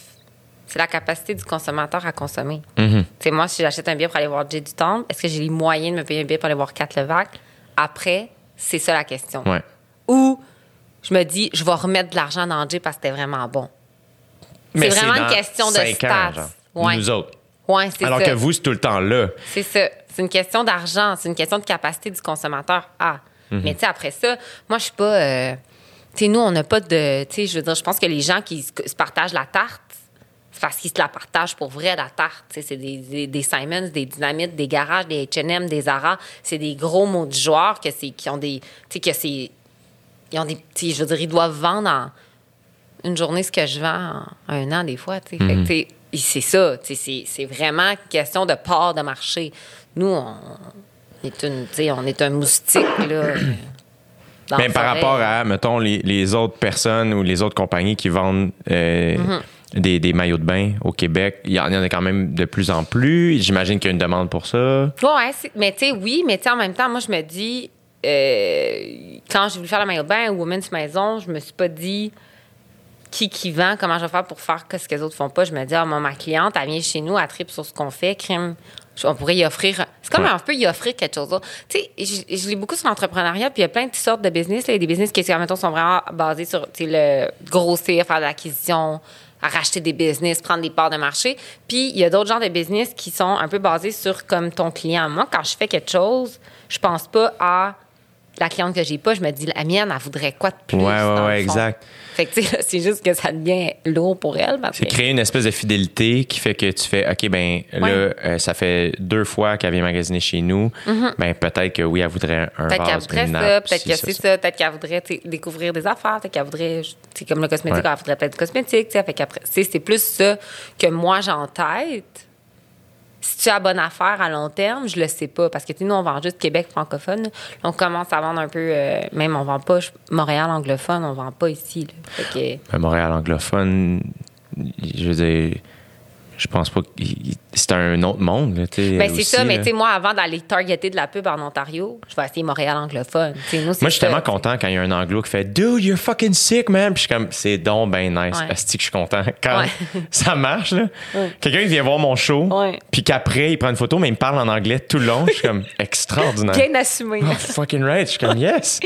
C'est 0.66 0.78
la 0.78 0.86
capacité 0.86 1.34
du 1.34 1.44
consommateur 1.44 2.04
à 2.04 2.12
consommer. 2.12 2.61
Tu 2.76 2.84
sais, 3.20 3.30
moi, 3.30 3.48
si 3.48 3.62
j'achète 3.62 3.88
un 3.88 3.94
billet 3.94 4.09
pour 4.09 4.18
aller 4.18 4.26
voir 4.26 4.44
Jay 4.50 4.61
du 4.61 4.72
Temple, 4.74 5.06
est-ce 5.09 5.22
que 5.22 5.28
j'ai 5.28 5.40
les 5.40 5.48
moyens 5.48 5.92
de 5.96 6.00
me 6.00 6.04
payer 6.04 6.20
un 6.20 6.24
billet 6.24 6.36
pour 6.36 6.44
aller 6.44 6.54
voir 6.54 6.74
Kat 6.74 6.88
Levac? 6.94 7.28
Après, 7.74 8.28
c'est 8.54 8.78
ça 8.78 8.92
la 8.92 9.04
question. 9.04 9.42
Ouais. 9.48 9.62
Ou 10.09 10.38
je 11.02 11.14
me 11.14 11.22
dis, 11.24 11.48
je 11.54 11.64
vais 11.64 11.72
remettre 11.72 12.11
de 12.11 12.16
l'argent 12.16 12.46
dans 12.46 12.68
Jay 12.68 12.80
parce 12.80 12.96
que 12.96 13.02
c'était 13.04 13.14
vraiment 13.16 13.48
bon. 13.48 13.68
Mais 14.74 14.90
vraiment 14.90 15.14
une 15.14 15.34
question 15.34 15.70
de 15.70 15.76
stats. 15.94 16.32
ans. 16.36 16.50
Ouais. 16.74 16.96
Nous 16.96 17.09
autres. 17.09 17.30
Ouais, 17.68 17.90
c'est 17.96 18.04
Alors 18.06 18.18
ça. 18.20 18.24
que 18.24 18.30
vous, 18.32 18.52
c'est 18.52 18.60
tout 18.62 18.70
le 18.70 18.80
temps 18.80 18.98
là. 19.00 19.28
C'est 19.52 19.62
ça. 19.62 19.88
C'est 20.12 20.22
une 20.22 20.28
question 20.28 20.64
d'argent. 20.64 21.14
C'est 21.18 21.28
une 21.28 21.34
question 21.34 21.58
de 21.58 21.64
capacité 21.64 22.10
du 22.10 22.20
consommateur. 22.20 22.88
Mhm. 23.50 23.60
Mais 23.62 23.74
tu 23.74 23.80
sais, 23.80 23.86
après 23.86 24.10
ça, 24.10 24.36
moi, 24.68 24.78
je 24.78 24.84
suis 24.84 24.92
pas. 24.92 25.14
euh, 25.14 25.54
tu 26.14 26.24
sais, 26.24 26.28
nous, 26.28 26.40
on 26.40 26.50
n'a 26.50 26.64
pas 26.64 26.80
de. 26.80 27.24
Tu 27.24 27.34
sais, 27.34 27.46
je 27.46 27.56
veux 27.58 27.62
dire, 27.62 27.74
je 27.74 27.82
pense 27.82 27.98
que 27.98 28.06
les 28.06 28.20
gens 28.20 28.40
qui 28.42 28.62
se 28.62 28.94
partagent 28.96 29.32
la 29.34 29.44
tarte, 29.46 29.80
c'est 30.50 30.60
parce 30.60 30.76
qu'ils 30.78 30.90
se 30.90 30.98
la 30.98 31.08
partagent 31.08 31.54
pour 31.54 31.68
vrai, 31.68 31.94
la 31.94 32.08
tarte. 32.10 32.44
Tu 32.48 32.54
sais, 32.54 32.62
c'est 32.68 32.76
des, 32.76 32.96
des, 32.98 33.26
des 33.26 33.42
Simons, 33.42 33.90
des 33.92 34.06
Dynamites, 34.06 34.56
des 34.56 34.66
Garages, 34.66 35.06
des 35.06 35.26
HM, 35.32 35.66
des 35.68 35.82
Zara. 35.82 36.18
C'est 36.42 36.58
des 36.58 36.74
gros 36.74 37.06
mots 37.06 37.26
de 37.26 37.34
joueurs 37.34 37.78
que 37.80 37.90
c'est, 37.90 38.10
qui 38.10 38.28
ont 38.28 38.38
des. 38.38 38.60
Tu 38.88 38.94
sais, 38.94 39.00
que 39.00 39.12
c'est. 39.12 39.50
Ils 40.32 40.38
ont 40.38 40.44
des. 40.44 40.56
Tu 40.74 40.88
sais, 40.88 40.90
je 40.94 41.00
veux 41.04 41.06
dire, 41.06 41.20
ils 41.20 41.28
doivent 41.28 41.52
vendre 41.58 41.88
en 41.88 42.10
une 43.04 43.16
journée 43.16 43.42
ce 43.44 43.52
que 43.52 43.64
je 43.66 43.78
vends 43.80 44.22
en 44.48 44.54
un 44.54 44.72
an, 44.80 44.84
des 44.84 44.96
fois. 44.96 45.20
Sais. 45.30 45.36
Tu 45.38 45.66
sais, 45.66 45.88
c'est 46.16 46.40
ça. 46.40 46.76
C'est, 46.82 47.24
c'est 47.26 47.44
vraiment 47.44 47.92
question 48.09 48.46
de 48.46 48.54
part 48.54 48.94
de 48.94 49.02
marché. 49.02 49.52
Nous, 49.96 50.06
on 50.06 50.34
est, 51.24 51.42
une, 51.42 51.66
on 51.92 52.06
est 52.06 52.22
un 52.22 52.30
moustique, 52.30 52.86
là. 53.09 53.34
dans 54.48 54.56
Mais 54.56 54.68
par 54.70 54.94
rapport 54.94 55.18
à, 55.20 55.44
mettons, 55.44 55.78
les, 55.78 55.98
les 55.98 56.34
autres 56.34 56.56
personnes 56.59 57.12
ou 57.12 57.22
les 57.22 57.42
autres 57.42 57.54
compagnies 57.54 57.96
qui 57.96 58.09
vendent 58.09 58.50
euh, 58.70 59.16
Mm-hmm. 59.16 59.80
des, 59.80 60.00
des 60.00 60.12
maillots 60.14 60.38
de 60.38 60.44
bain 60.44 60.72
au 60.82 60.92
Québec, 60.92 61.40
il 61.44 61.52
y 61.52 61.61
en 61.61 61.66
il 61.68 61.74
y 61.74 61.76
en 61.76 61.82
a 61.82 61.88
quand 61.90 62.00
même 62.00 62.34
de 62.34 62.46
plus 62.46 62.70
en 62.70 62.84
plus. 62.84 63.38
J'imagine 63.42 63.78
qu'il 63.78 63.88
y 63.88 63.90
a 63.90 63.92
une 63.92 63.98
demande 63.98 64.30
pour 64.30 64.46
ça. 64.46 64.84
Ouais, 65.02 65.30
c'est- 65.34 65.50
mais 65.54 65.72
tu 65.72 65.80
sais, 65.86 65.92
oui, 65.92 66.24
mais 66.26 66.38
tu 66.38 66.48
en 66.48 66.56
même 66.56 66.72
temps, 66.72 66.88
moi, 66.88 67.00
je 67.00 67.12
me 67.12 67.20
dis, 67.20 67.68
euh, 68.06 69.18
quand 69.30 69.48
j'ai 69.50 69.56
voulu 69.56 69.68
faire 69.68 69.80
le 69.80 69.86
maillot 69.86 70.04
de 70.04 70.09
bain 70.09 70.30
ou 70.30 70.38
Women's 70.40 70.72
Maison, 70.72 71.18
je 71.18 71.30
me 71.30 71.38
suis 71.40 71.52
pas 71.52 71.68
dit 71.68 72.12
qui 73.11 73.28
qui 73.28 73.50
vend, 73.52 73.76
comment 73.78 73.98
je 73.98 74.04
vais 74.04 74.09
faire 74.11 74.24
pour 74.24 74.40
faire 74.40 74.64
ce 74.70 74.86
que 74.88 74.94
les 74.94 75.02
autres 75.02 75.16
font 75.16 75.30
pas. 75.30 75.44
Je 75.44 75.52
me 75.52 75.64
dis, 75.64 75.74
ah, 75.74 75.84
moi, 75.84 76.00
ma 76.00 76.14
cliente, 76.14 76.54
elle 76.61 76.68
vient 76.70 76.80
chez 76.80 77.00
nous, 77.00 77.18
elle 77.18 77.28
tripe 77.28 77.50
sur 77.50 77.64
ce 77.64 77.72
qu'on 77.72 77.90
fait, 77.90 78.14
crime. 78.14 78.54
On 79.04 79.14
pourrait 79.14 79.36
y 79.36 79.44
offrir. 79.44 79.86
C'est 80.02 80.12
comme 80.12 80.24
Ouais. 80.24 80.30
un 80.30 80.40
peu 80.40 80.52
y 80.54 80.66
offrir 80.66 80.96
quelque 80.96 81.14
chose 81.14 81.28
d'autre. 81.28 81.46
Tu 81.68 81.78
sais, 81.78 81.90
je, 81.96 82.36
je 82.36 82.48
lis 82.48 82.56
beaucoup 82.56 82.74
sur 82.74 82.88
l'entrepreneuriat, 82.88 83.50
puis 83.50 83.61
il 83.61 83.62
y 83.62 83.64
a 83.64 83.68
plein 83.68 83.86
de 83.86 83.94
sortes 83.94 84.22
de 84.22 84.28
business. 84.28 84.66
Là. 84.66 84.72
Il 84.74 84.76
y 84.76 84.78
a 84.78 84.80
des 84.80 84.86
business 84.88 85.12
qui, 85.12 85.24
mettons, 85.38 85.54
sont 85.54 85.70
vraiment 85.70 86.02
basés 86.12 86.44
sur 86.46 86.66
le 86.80 87.28
grossir, 87.48 88.04
faire 88.04 88.16
de 88.16 88.22
l'acquisition, 88.22 89.00
racheter 89.40 89.80
des 89.80 89.92
business, 89.92 90.42
prendre 90.42 90.62
des 90.62 90.70
parts 90.70 90.90
de 90.90 90.96
marché. 90.96 91.36
Puis 91.68 91.90
il 91.90 91.98
y 91.98 92.04
a 92.04 92.11
d'autres 92.11 92.28
genres 92.28 92.40
de 92.40 92.48
business 92.48 92.92
qui 92.96 93.12
sont 93.12 93.36
un 93.38 93.46
peu 93.46 93.59
basés 93.59 93.92
sur 93.92 94.26
comme 94.26 94.50
ton 94.50 94.72
client. 94.72 95.09
Moi, 95.09 95.28
quand 95.30 95.44
je 95.44 95.56
fais 95.56 95.68
quelque 95.68 95.90
chose, 95.92 96.40
je 96.68 96.78
pense 96.80 97.06
pas 97.06 97.32
à 97.38 97.74
la 98.40 98.48
cliente 98.48 98.74
que 98.74 98.82
j'ai 98.82 98.98
pas. 98.98 99.14
Je 99.14 99.20
me 99.20 99.30
dis, 99.30 99.46
la 99.46 99.62
mienne, 99.62 99.92
elle 99.94 100.02
voudrait 100.02 100.32
quoi 100.32 100.50
de 100.50 100.56
plus? 100.66 100.76
Ouais, 100.78 100.84
ouais, 100.86 100.98
dans 101.04 101.20
le 101.20 101.26
ouais, 101.26 101.40
exact. 101.40 101.84
Fait 102.18 102.26
que, 102.26 102.34
tu 102.34 102.42
sais, 102.42 102.56
là, 102.56 102.62
c'est 102.66 102.80
juste 102.80 103.04
que 103.04 103.14
ça 103.14 103.30
devient 103.30 103.70
lourd 103.86 104.18
pour 104.18 104.36
elle. 104.36 104.58
C'est 104.72 104.86
que- 104.86 104.90
créer 104.90 105.10
une 105.10 105.20
espèce 105.20 105.44
de 105.44 105.52
fidélité 105.52 106.24
qui 106.24 106.40
fait 106.40 106.52
que 106.56 106.68
tu 106.72 106.82
fais, 106.88 107.08
OK, 107.08 107.28
ben 107.30 107.62
là, 107.72 107.86
euh, 107.86 108.38
ça 108.38 108.54
fait 108.54 108.92
deux 108.98 109.22
fois 109.22 109.56
qu'elle 109.56 109.72
vient 109.72 109.82
magasiner 109.82 110.18
chez 110.18 110.40
nous. 110.40 110.72
Ben 111.16 111.32
peut-être 111.34 111.72
que 111.72 111.82
oui, 111.82 112.00
elle 112.00 112.08
voudrait 112.08 112.50
un. 112.58 112.66
Peut-être 112.66 112.84
qu'elle 112.84 112.94
vase, 112.94 113.02
voudrait 113.08 113.26
ça, 113.28 113.60
peut-être 113.60 113.84
que 113.84 113.90
ça, 113.94 113.96
c'est 114.04 114.12
ça. 114.14 114.36
peut-être 114.38 114.56
qu'elle 114.56 114.72
voudrait 114.72 115.02
découvrir 115.24 115.72
des 115.72 115.86
affaires, 115.86 116.18
peut-être 116.20 116.32
qu'elle 116.34 116.42
voudrait, 116.42 116.82
c'est 117.14 117.28
comme 117.28 117.40
le 117.40 117.46
cosmétique, 117.46 117.84
Ouais. 117.84 117.90
elle 117.92 117.98
voudrait 117.98 118.16
peut-être 118.16 118.32
du 118.32 118.38
cosmétique, 118.38 118.88
tu 118.88 118.92
sais, 118.98 119.04
fait 119.04 119.14
qu'après, 119.14 119.40
tu 119.40 119.46
sais, 119.52 119.68
c'est 119.70 119.78
plus 119.78 120.02
ça 120.02 120.36
que 120.76 120.88
moi 120.88 121.20
j'ai 121.20 121.30
en 121.30 121.46
tête. 121.46 122.26
Si 123.20 123.38
tu 123.38 123.48
as 123.48 123.58
bonne 123.58 123.78
affaire 123.78 124.20
à 124.20 124.28
long 124.30 124.48
terme, 124.48 124.88
je 124.88 124.98
le 125.00 125.08
sais 125.08 125.26
pas, 125.26 125.50
parce 125.50 125.64
que 125.64 125.72
tu 125.72 125.80
sais, 125.80 125.84
nous 125.84 125.94
on 125.94 126.02
vend 126.02 126.22
juste 126.22 126.38
Québec 126.38 126.68
francophone, 126.70 127.28
on 127.64 127.72
commence 127.72 128.12
à 128.12 128.20
vendre 128.20 128.40
un 128.40 128.48
peu, 128.48 128.70
euh, 128.72 129.00
même 129.12 129.34
on 129.36 129.44
vend 129.44 129.60
pas 129.60 129.80
Montréal 130.10 130.50
anglophone, 130.50 131.04
on 131.04 131.12
vend 131.12 131.32
pas 131.32 131.50
ici. 131.50 131.86
Là. 131.86 132.78
Montréal 132.78 133.12
anglophone, 133.12 134.02
je 134.56 135.08
veux 135.08 135.14
dire, 135.14 135.56
je 136.39 136.47
pense 136.47 136.70
pas 136.70 136.80
que 136.82 136.86
c'est 137.53 137.72
un 137.72 138.01
autre 138.05 138.20
monde. 138.20 138.57
Là, 138.57 138.64
Ben, 138.76 139.12
c'est 139.14 139.24
ça, 139.24 139.45
mais 139.45 139.59
tu 139.59 139.64
sais, 139.64 139.72
moi, 139.72 139.89
avant 139.91 140.14
d'aller 140.14 140.41
targeter 140.41 140.89
de 140.89 140.97
la 140.97 141.07
pub 141.09 141.26
en 141.26 141.39
Ontario, 141.47 142.01
je 142.09 142.14
vais 142.14 142.24
essayer 142.24 142.43
Montréal 142.45 142.76
anglophone. 142.76 143.34
Nous, 143.53 143.64
Moi, 143.64 143.74
je 143.82 143.89
suis 143.89 144.01
tellement 144.01 144.20
content 144.20 144.57
quand 144.59 144.68
il 144.68 144.74
y 144.74 144.76
a 144.76 144.82
un 144.82 144.91
anglo 144.93 145.20
qui 145.22 145.30
fait 145.30 145.45
Dude, 145.45 145.82
you're 145.82 145.99
fucking 145.99 146.32
sick, 146.32 146.68
man. 146.68 146.95
Puis 146.95 147.03
je 147.03 147.09
suis 147.09 147.14
comme, 147.14 147.28
c'est 147.30 147.59
donc 147.59 147.91
ben 147.91 148.09
nice. 148.14 148.39
Ouais. 148.39 148.51
Asti 148.53 148.78
que 148.78 148.82
je 148.82 148.84
suis 148.86 148.93
content. 148.93 149.22
Quand 149.43 149.59
Ouais. 149.61 149.66
ça 150.11 150.34
marche, 150.36 150.70
là, 150.70 150.84
quelqu'un 151.41 151.64
vient 151.64 151.82
voir 151.82 151.99
mon 151.99 152.14
show, 152.16 152.49
puis 152.93 153.03
qu'après, 153.03 153.53
il 153.53 153.59
prend 153.59 153.70
une 153.70 153.76
photo, 153.76 153.99
mais 153.99 154.09
il 154.09 154.12
me 154.12 154.16
parle 154.16 154.39
en 154.39 154.49
anglais 154.49 154.78
tout 154.78 154.99
le 154.99 155.07
long. 155.07 155.26
Je 155.26 155.32
suis 155.32 155.43
comme, 155.43 155.64
extraordinaire. 155.78 156.55
Bien 156.55 156.74
assumé. 156.80 157.20
Oh, 157.24 157.34
fucking 157.34 157.82
right. 157.82 158.07
Je 158.07 158.11
suis 158.12 158.18
comme, 158.18 158.39
yes. 158.39 158.78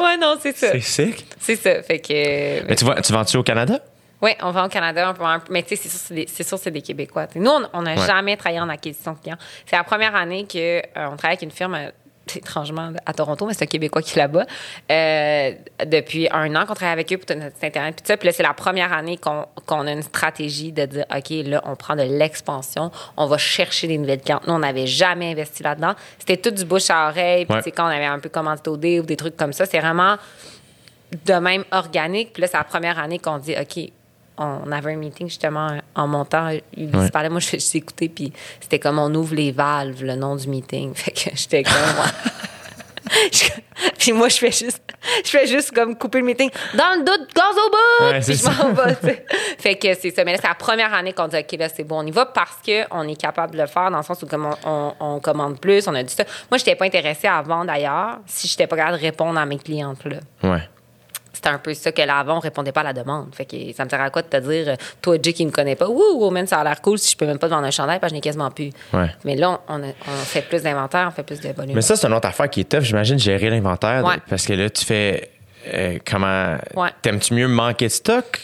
ouais, 0.00 0.16
non, 0.20 0.36
c'est 0.40 0.56
ça. 0.56 0.72
C'est 0.72 0.80
sick. 0.80 1.24
C'est 1.38 1.56
ça. 1.56 1.82
Fait 1.82 2.00
que. 2.00 2.66
Mais 2.66 2.74
tu, 2.74 2.84
vas, 2.84 3.00
tu 3.00 3.12
vends-tu 3.12 3.36
au 3.36 3.42
Canada? 3.44 3.78
Oui, 4.26 4.32
on 4.42 4.50
va 4.50 4.64
au 4.64 4.68
Canada, 4.68 5.08
on 5.08 5.14
peut 5.14 5.22
mais 5.50 5.62
tu 5.62 5.76
sais, 5.76 5.88
c'est 6.26 6.42
sûr, 6.42 6.58
c'est 6.58 6.70
des- 6.72 6.80
des 6.80 6.82
Québécois. 6.82 7.28
T'sais, 7.28 7.38
nous, 7.38 7.52
on 7.72 7.82
n'a 7.82 7.94
Ouais. 7.94 8.06
jamais 8.08 8.36
travaillé 8.36 8.60
en 8.60 8.68
acquisition 8.68 9.14
client. 9.14 9.36
C'est 9.64 9.76
la 9.76 9.84
première 9.84 10.16
année 10.16 10.44
qu'on 10.50 10.80
on 11.12 11.16
travaille 11.16 11.36
avec 11.36 11.42
une 11.42 11.52
firme, 11.52 11.76
euh, 11.76 11.90
étrangement, 12.34 12.90
à 13.06 13.12
Toronto, 13.12 13.46
mais 13.46 13.54
c'est 13.54 13.62
un 13.62 13.68
Québécois 13.68 14.02
qui 14.02 14.14
est 14.14 14.22
là-bas. 14.22 14.44
Euh, 14.90 15.52
depuis 15.86 16.26
un 16.32 16.52
an 16.56 16.66
qu'on 16.66 16.74
travaille 16.74 16.94
avec 16.94 17.12
eux 17.12 17.18
pour 17.18 17.36
notre 17.36 17.54
site 17.54 17.64
Internet. 17.66 17.94
Puis, 17.94 18.04
ça, 18.04 18.16
puis 18.16 18.26
là, 18.26 18.32
c'est 18.32 18.42
la 18.42 18.52
première 18.52 18.92
année 18.92 19.16
qu'on 19.16 19.86
a 19.86 19.92
une 19.92 20.02
stratégie 20.02 20.72
de 20.72 20.86
dire, 20.86 21.04
OK, 21.14 21.30
là, 21.44 21.62
on 21.64 21.76
prend 21.76 21.94
de 21.94 22.02
l'expansion, 22.02 22.90
on 23.16 23.26
va 23.26 23.38
chercher 23.38 23.86
des 23.86 23.96
nouvelles 23.96 24.20
clientes. 24.22 24.44
Nous, 24.48 24.54
on 24.54 24.58
n'avait 24.58 24.88
jamais 24.88 25.30
investi 25.30 25.62
là-dedans. 25.62 25.94
C'était 26.18 26.36
tout 26.36 26.50
du 26.50 26.64
bouche 26.64 26.90
à 26.90 27.10
oreille. 27.10 27.44
Puis, 27.44 27.54
Ouais. 27.54 27.60
tu 27.60 27.66
sais, 27.66 27.70
quand 27.70 27.84
on 27.84 27.94
avait 27.94 28.04
un 28.06 28.18
peu 28.18 28.28
commandité 28.28 28.70
au 28.70 28.76
dé 28.76 28.98
ou 28.98 29.04
des 29.04 29.16
trucs 29.16 29.36
comme 29.36 29.52
ça, 29.52 29.66
c'est 29.66 29.78
vraiment 29.78 30.16
de 31.24 31.34
même 31.34 31.62
organique. 31.70 32.32
Puis 32.32 32.40
là, 32.42 32.48
c'est 32.48 32.56
la 32.58 32.64
première 32.64 32.98
année 32.98 33.20
qu'on 33.20 33.38
dit, 33.38 33.54
OK, 33.56 33.92
on 34.38 34.70
avait 34.72 34.92
un 34.92 34.96
meeting 34.96 35.28
justement 35.28 35.78
en 35.94 36.06
montant. 36.06 36.50
Il 36.76 36.94
Ouais. 36.96 37.06
se 37.06 37.10
parlait, 37.12 37.28
moi, 37.28 37.40
je 37.40 37.48
juste 37.50 37.74
écouter, 37.74 38.08
puis 38.08 38.32
c'était 38.60 38.78
comme 38.78 38.98
on 38.98 39.14
ouvre 39.14 39.34
les 39.34 39.52
valves, 39.52 40.02
le 40.04 40.14
nom 40.16 40.36
du 40.36 40.48
meeting. 40.48 40.94
Fait 40.94 41.10
que 41.12 41.30
j'étais 41.34 41.62
comme. 41.62 41.72
Je- 43.32 43.50
puis 44.00 44.12
moi, 44.12 44.28
je 44.28 44.36
fais 44.36 44.50
juste, 44.50 44.82
je 45.24 45.30
fais 45.30 45.46
juste 45.46 45.70
comme 45.72 45.96
couper 45.96 46.18
le 46.18 46.24
meeting. 46.24 46.50
Dans 46.74 46.98
le 46.98 47.04
doute, 47.04 47.28
gaz 47.34 47.54
au 47.54 47.70
bout! 47.70 48.04
Ouais, 48.12 48.20
c'est 48.20 48.32
puis 48.32 48.42
je 48.42 48.62
m'en 48.62 48.72
vais. 48.72 49.24
Fait 49.58 49.76
que 49.76 49.94
c'est 49.94 50.10
ça. 50.10 50.24
Mais 50.24 50.32
là, 50.32 50.38
c'est 50.42 50.48
la 50.48 50.54
première 50.56 50.92
année 50.92 51.12
qu'on 51.12 51.28
dit, 51.28 51.36
OK, 51.36 51.52
là, 51.56 51.68
c'est 51.68 51.84
bon, 51.84 52.00
on 52.02 52.06
y 52.06 52.10
va 52.10 52.26
parce 52.26 52.56
qu'on 52.66 53.02
est 53.06 53.14
capable 53.20 53.54
de 53.54 53.60
le 53.60 53.66
faire 53.68 53.92
dans 53.92 53.98
le 53.98 54.02
sens 54.02 54.20
où 54.22 54.26
comme 54.26 54.46
on, 54.46 54.68
on- 54.68 54.94
on 54.98 55.20
commande 55.20 55.60
plus, 55.60 55.86
on 55.86 55.94
a 55.94 56.02
dit 56.02 56.12
ça. 56.12 56.24
Moi, 56.50 56.58
je 56.58 56.62
n'étais 56.64 56.74
pas 56.74 56.84
intéressée 56.86 57.28
à 57.28 57.40
vendre 57.42 57.70
ailleurs 57.70 58.18
si 58.26 58.48
je 58.48 58.54
n'étais 58.54 58.66
pas 58.66 58.76
capable 58.76 58.96
de 58.98 59.02
répondre 59.02 59.38
à 59.38 59.46
mes 59.46 59.58
clientes, 59.58 60.04
là 60.04 60.16
Ouais. 60.42 60.68
C'était 61.36 61.48
un 61.50 61.58
peu 61.58 61.72
ça 61.74 61.92
que 61.92 62.02
là, 62.02 62.18
avant, 62.18 62.36
on 62.36 62.40
répondait 62.40 62.72
pas 62.72 62.80
à 62.80 62.84
la 62.84 62.92
demande. 62.92 63.34
Fait 63.34 63.44
que 63.44 63.56
ça 63.74 63.84
me 63.84 63.88
sert 63.90 64.00
à 64.00 64.10
quoi 64.10 64.22
de 64.22 64.26
te 64.28 64.36
dire, 64.38 64.68
euh, 64.68 64.76
toi, 65.00 65.16
Jay, 65.22 65.32
qui 65.32 65.46
me 65.46 65.50
connaît 65.50 65.76
pas, 65.76 65.88
ouh, 65.88 66.18
Woman, 66.18 66.46
ça 66.46 66.58
a 66.60 66.64
l'air 66.64 66.80
cool 66.80 66.98
si 66.98 67.12
je 67.12 67.16
peux 67.16 67.26
même 67.26 67.38
pas 67.38 67.46
te 67.48 67.52
vendre 67.54 67.66
un 67.66 67.70
chandail 67.70 68.00
parce 68.00 68.10
que 68.10 68.14
je 68.14 68.18
n'ai 68.18 68.20
quasiment 68.22 68.50
plus. 68.50 68.70
Ouais. 68.92 69.10
Mais 69.24 69.36
là, 69.36 69.60
on, 69.68 69.82
a- 69.82 69.86
on 69.86 70.16
fait 70.24 70.42
plus 70.42 70.62
d'inventaire, 70.62 71.06
on 71.08 71.14
fait 71.14 71.22
plus 71.22 71.40
de 71.40 71.48
volume. 71.52 71.74
Mais 71.74 71.82
ça, 71.82 71.94
c'est 71.96 72.06
une 72.06 72.14
autre 72.14 72.28
affaire 72.28 72.48
qui 72.50 72.60
est 72.60 72.68
tough, 72.68 72.80
j'imagine, 72.82 73.18
gérer 73.18 73.50
l'inventaire. 73.50 74.04
Ouais. 74.04 74.16
Parce 74.28 74.46
que 74.46 74.54
là, 74.54 74.68
tu 74.70 74.84
fais. 74.84 75.30
euh, 75.72 75.98
comment. 76.10 76.56
Ouais. 76.74 76.90
T'aimes-tu 77.02 77.34
mieux 77.34 77.48
manquer 77.48 77.86
de 77.86 77.92
stock? 77.92 78.40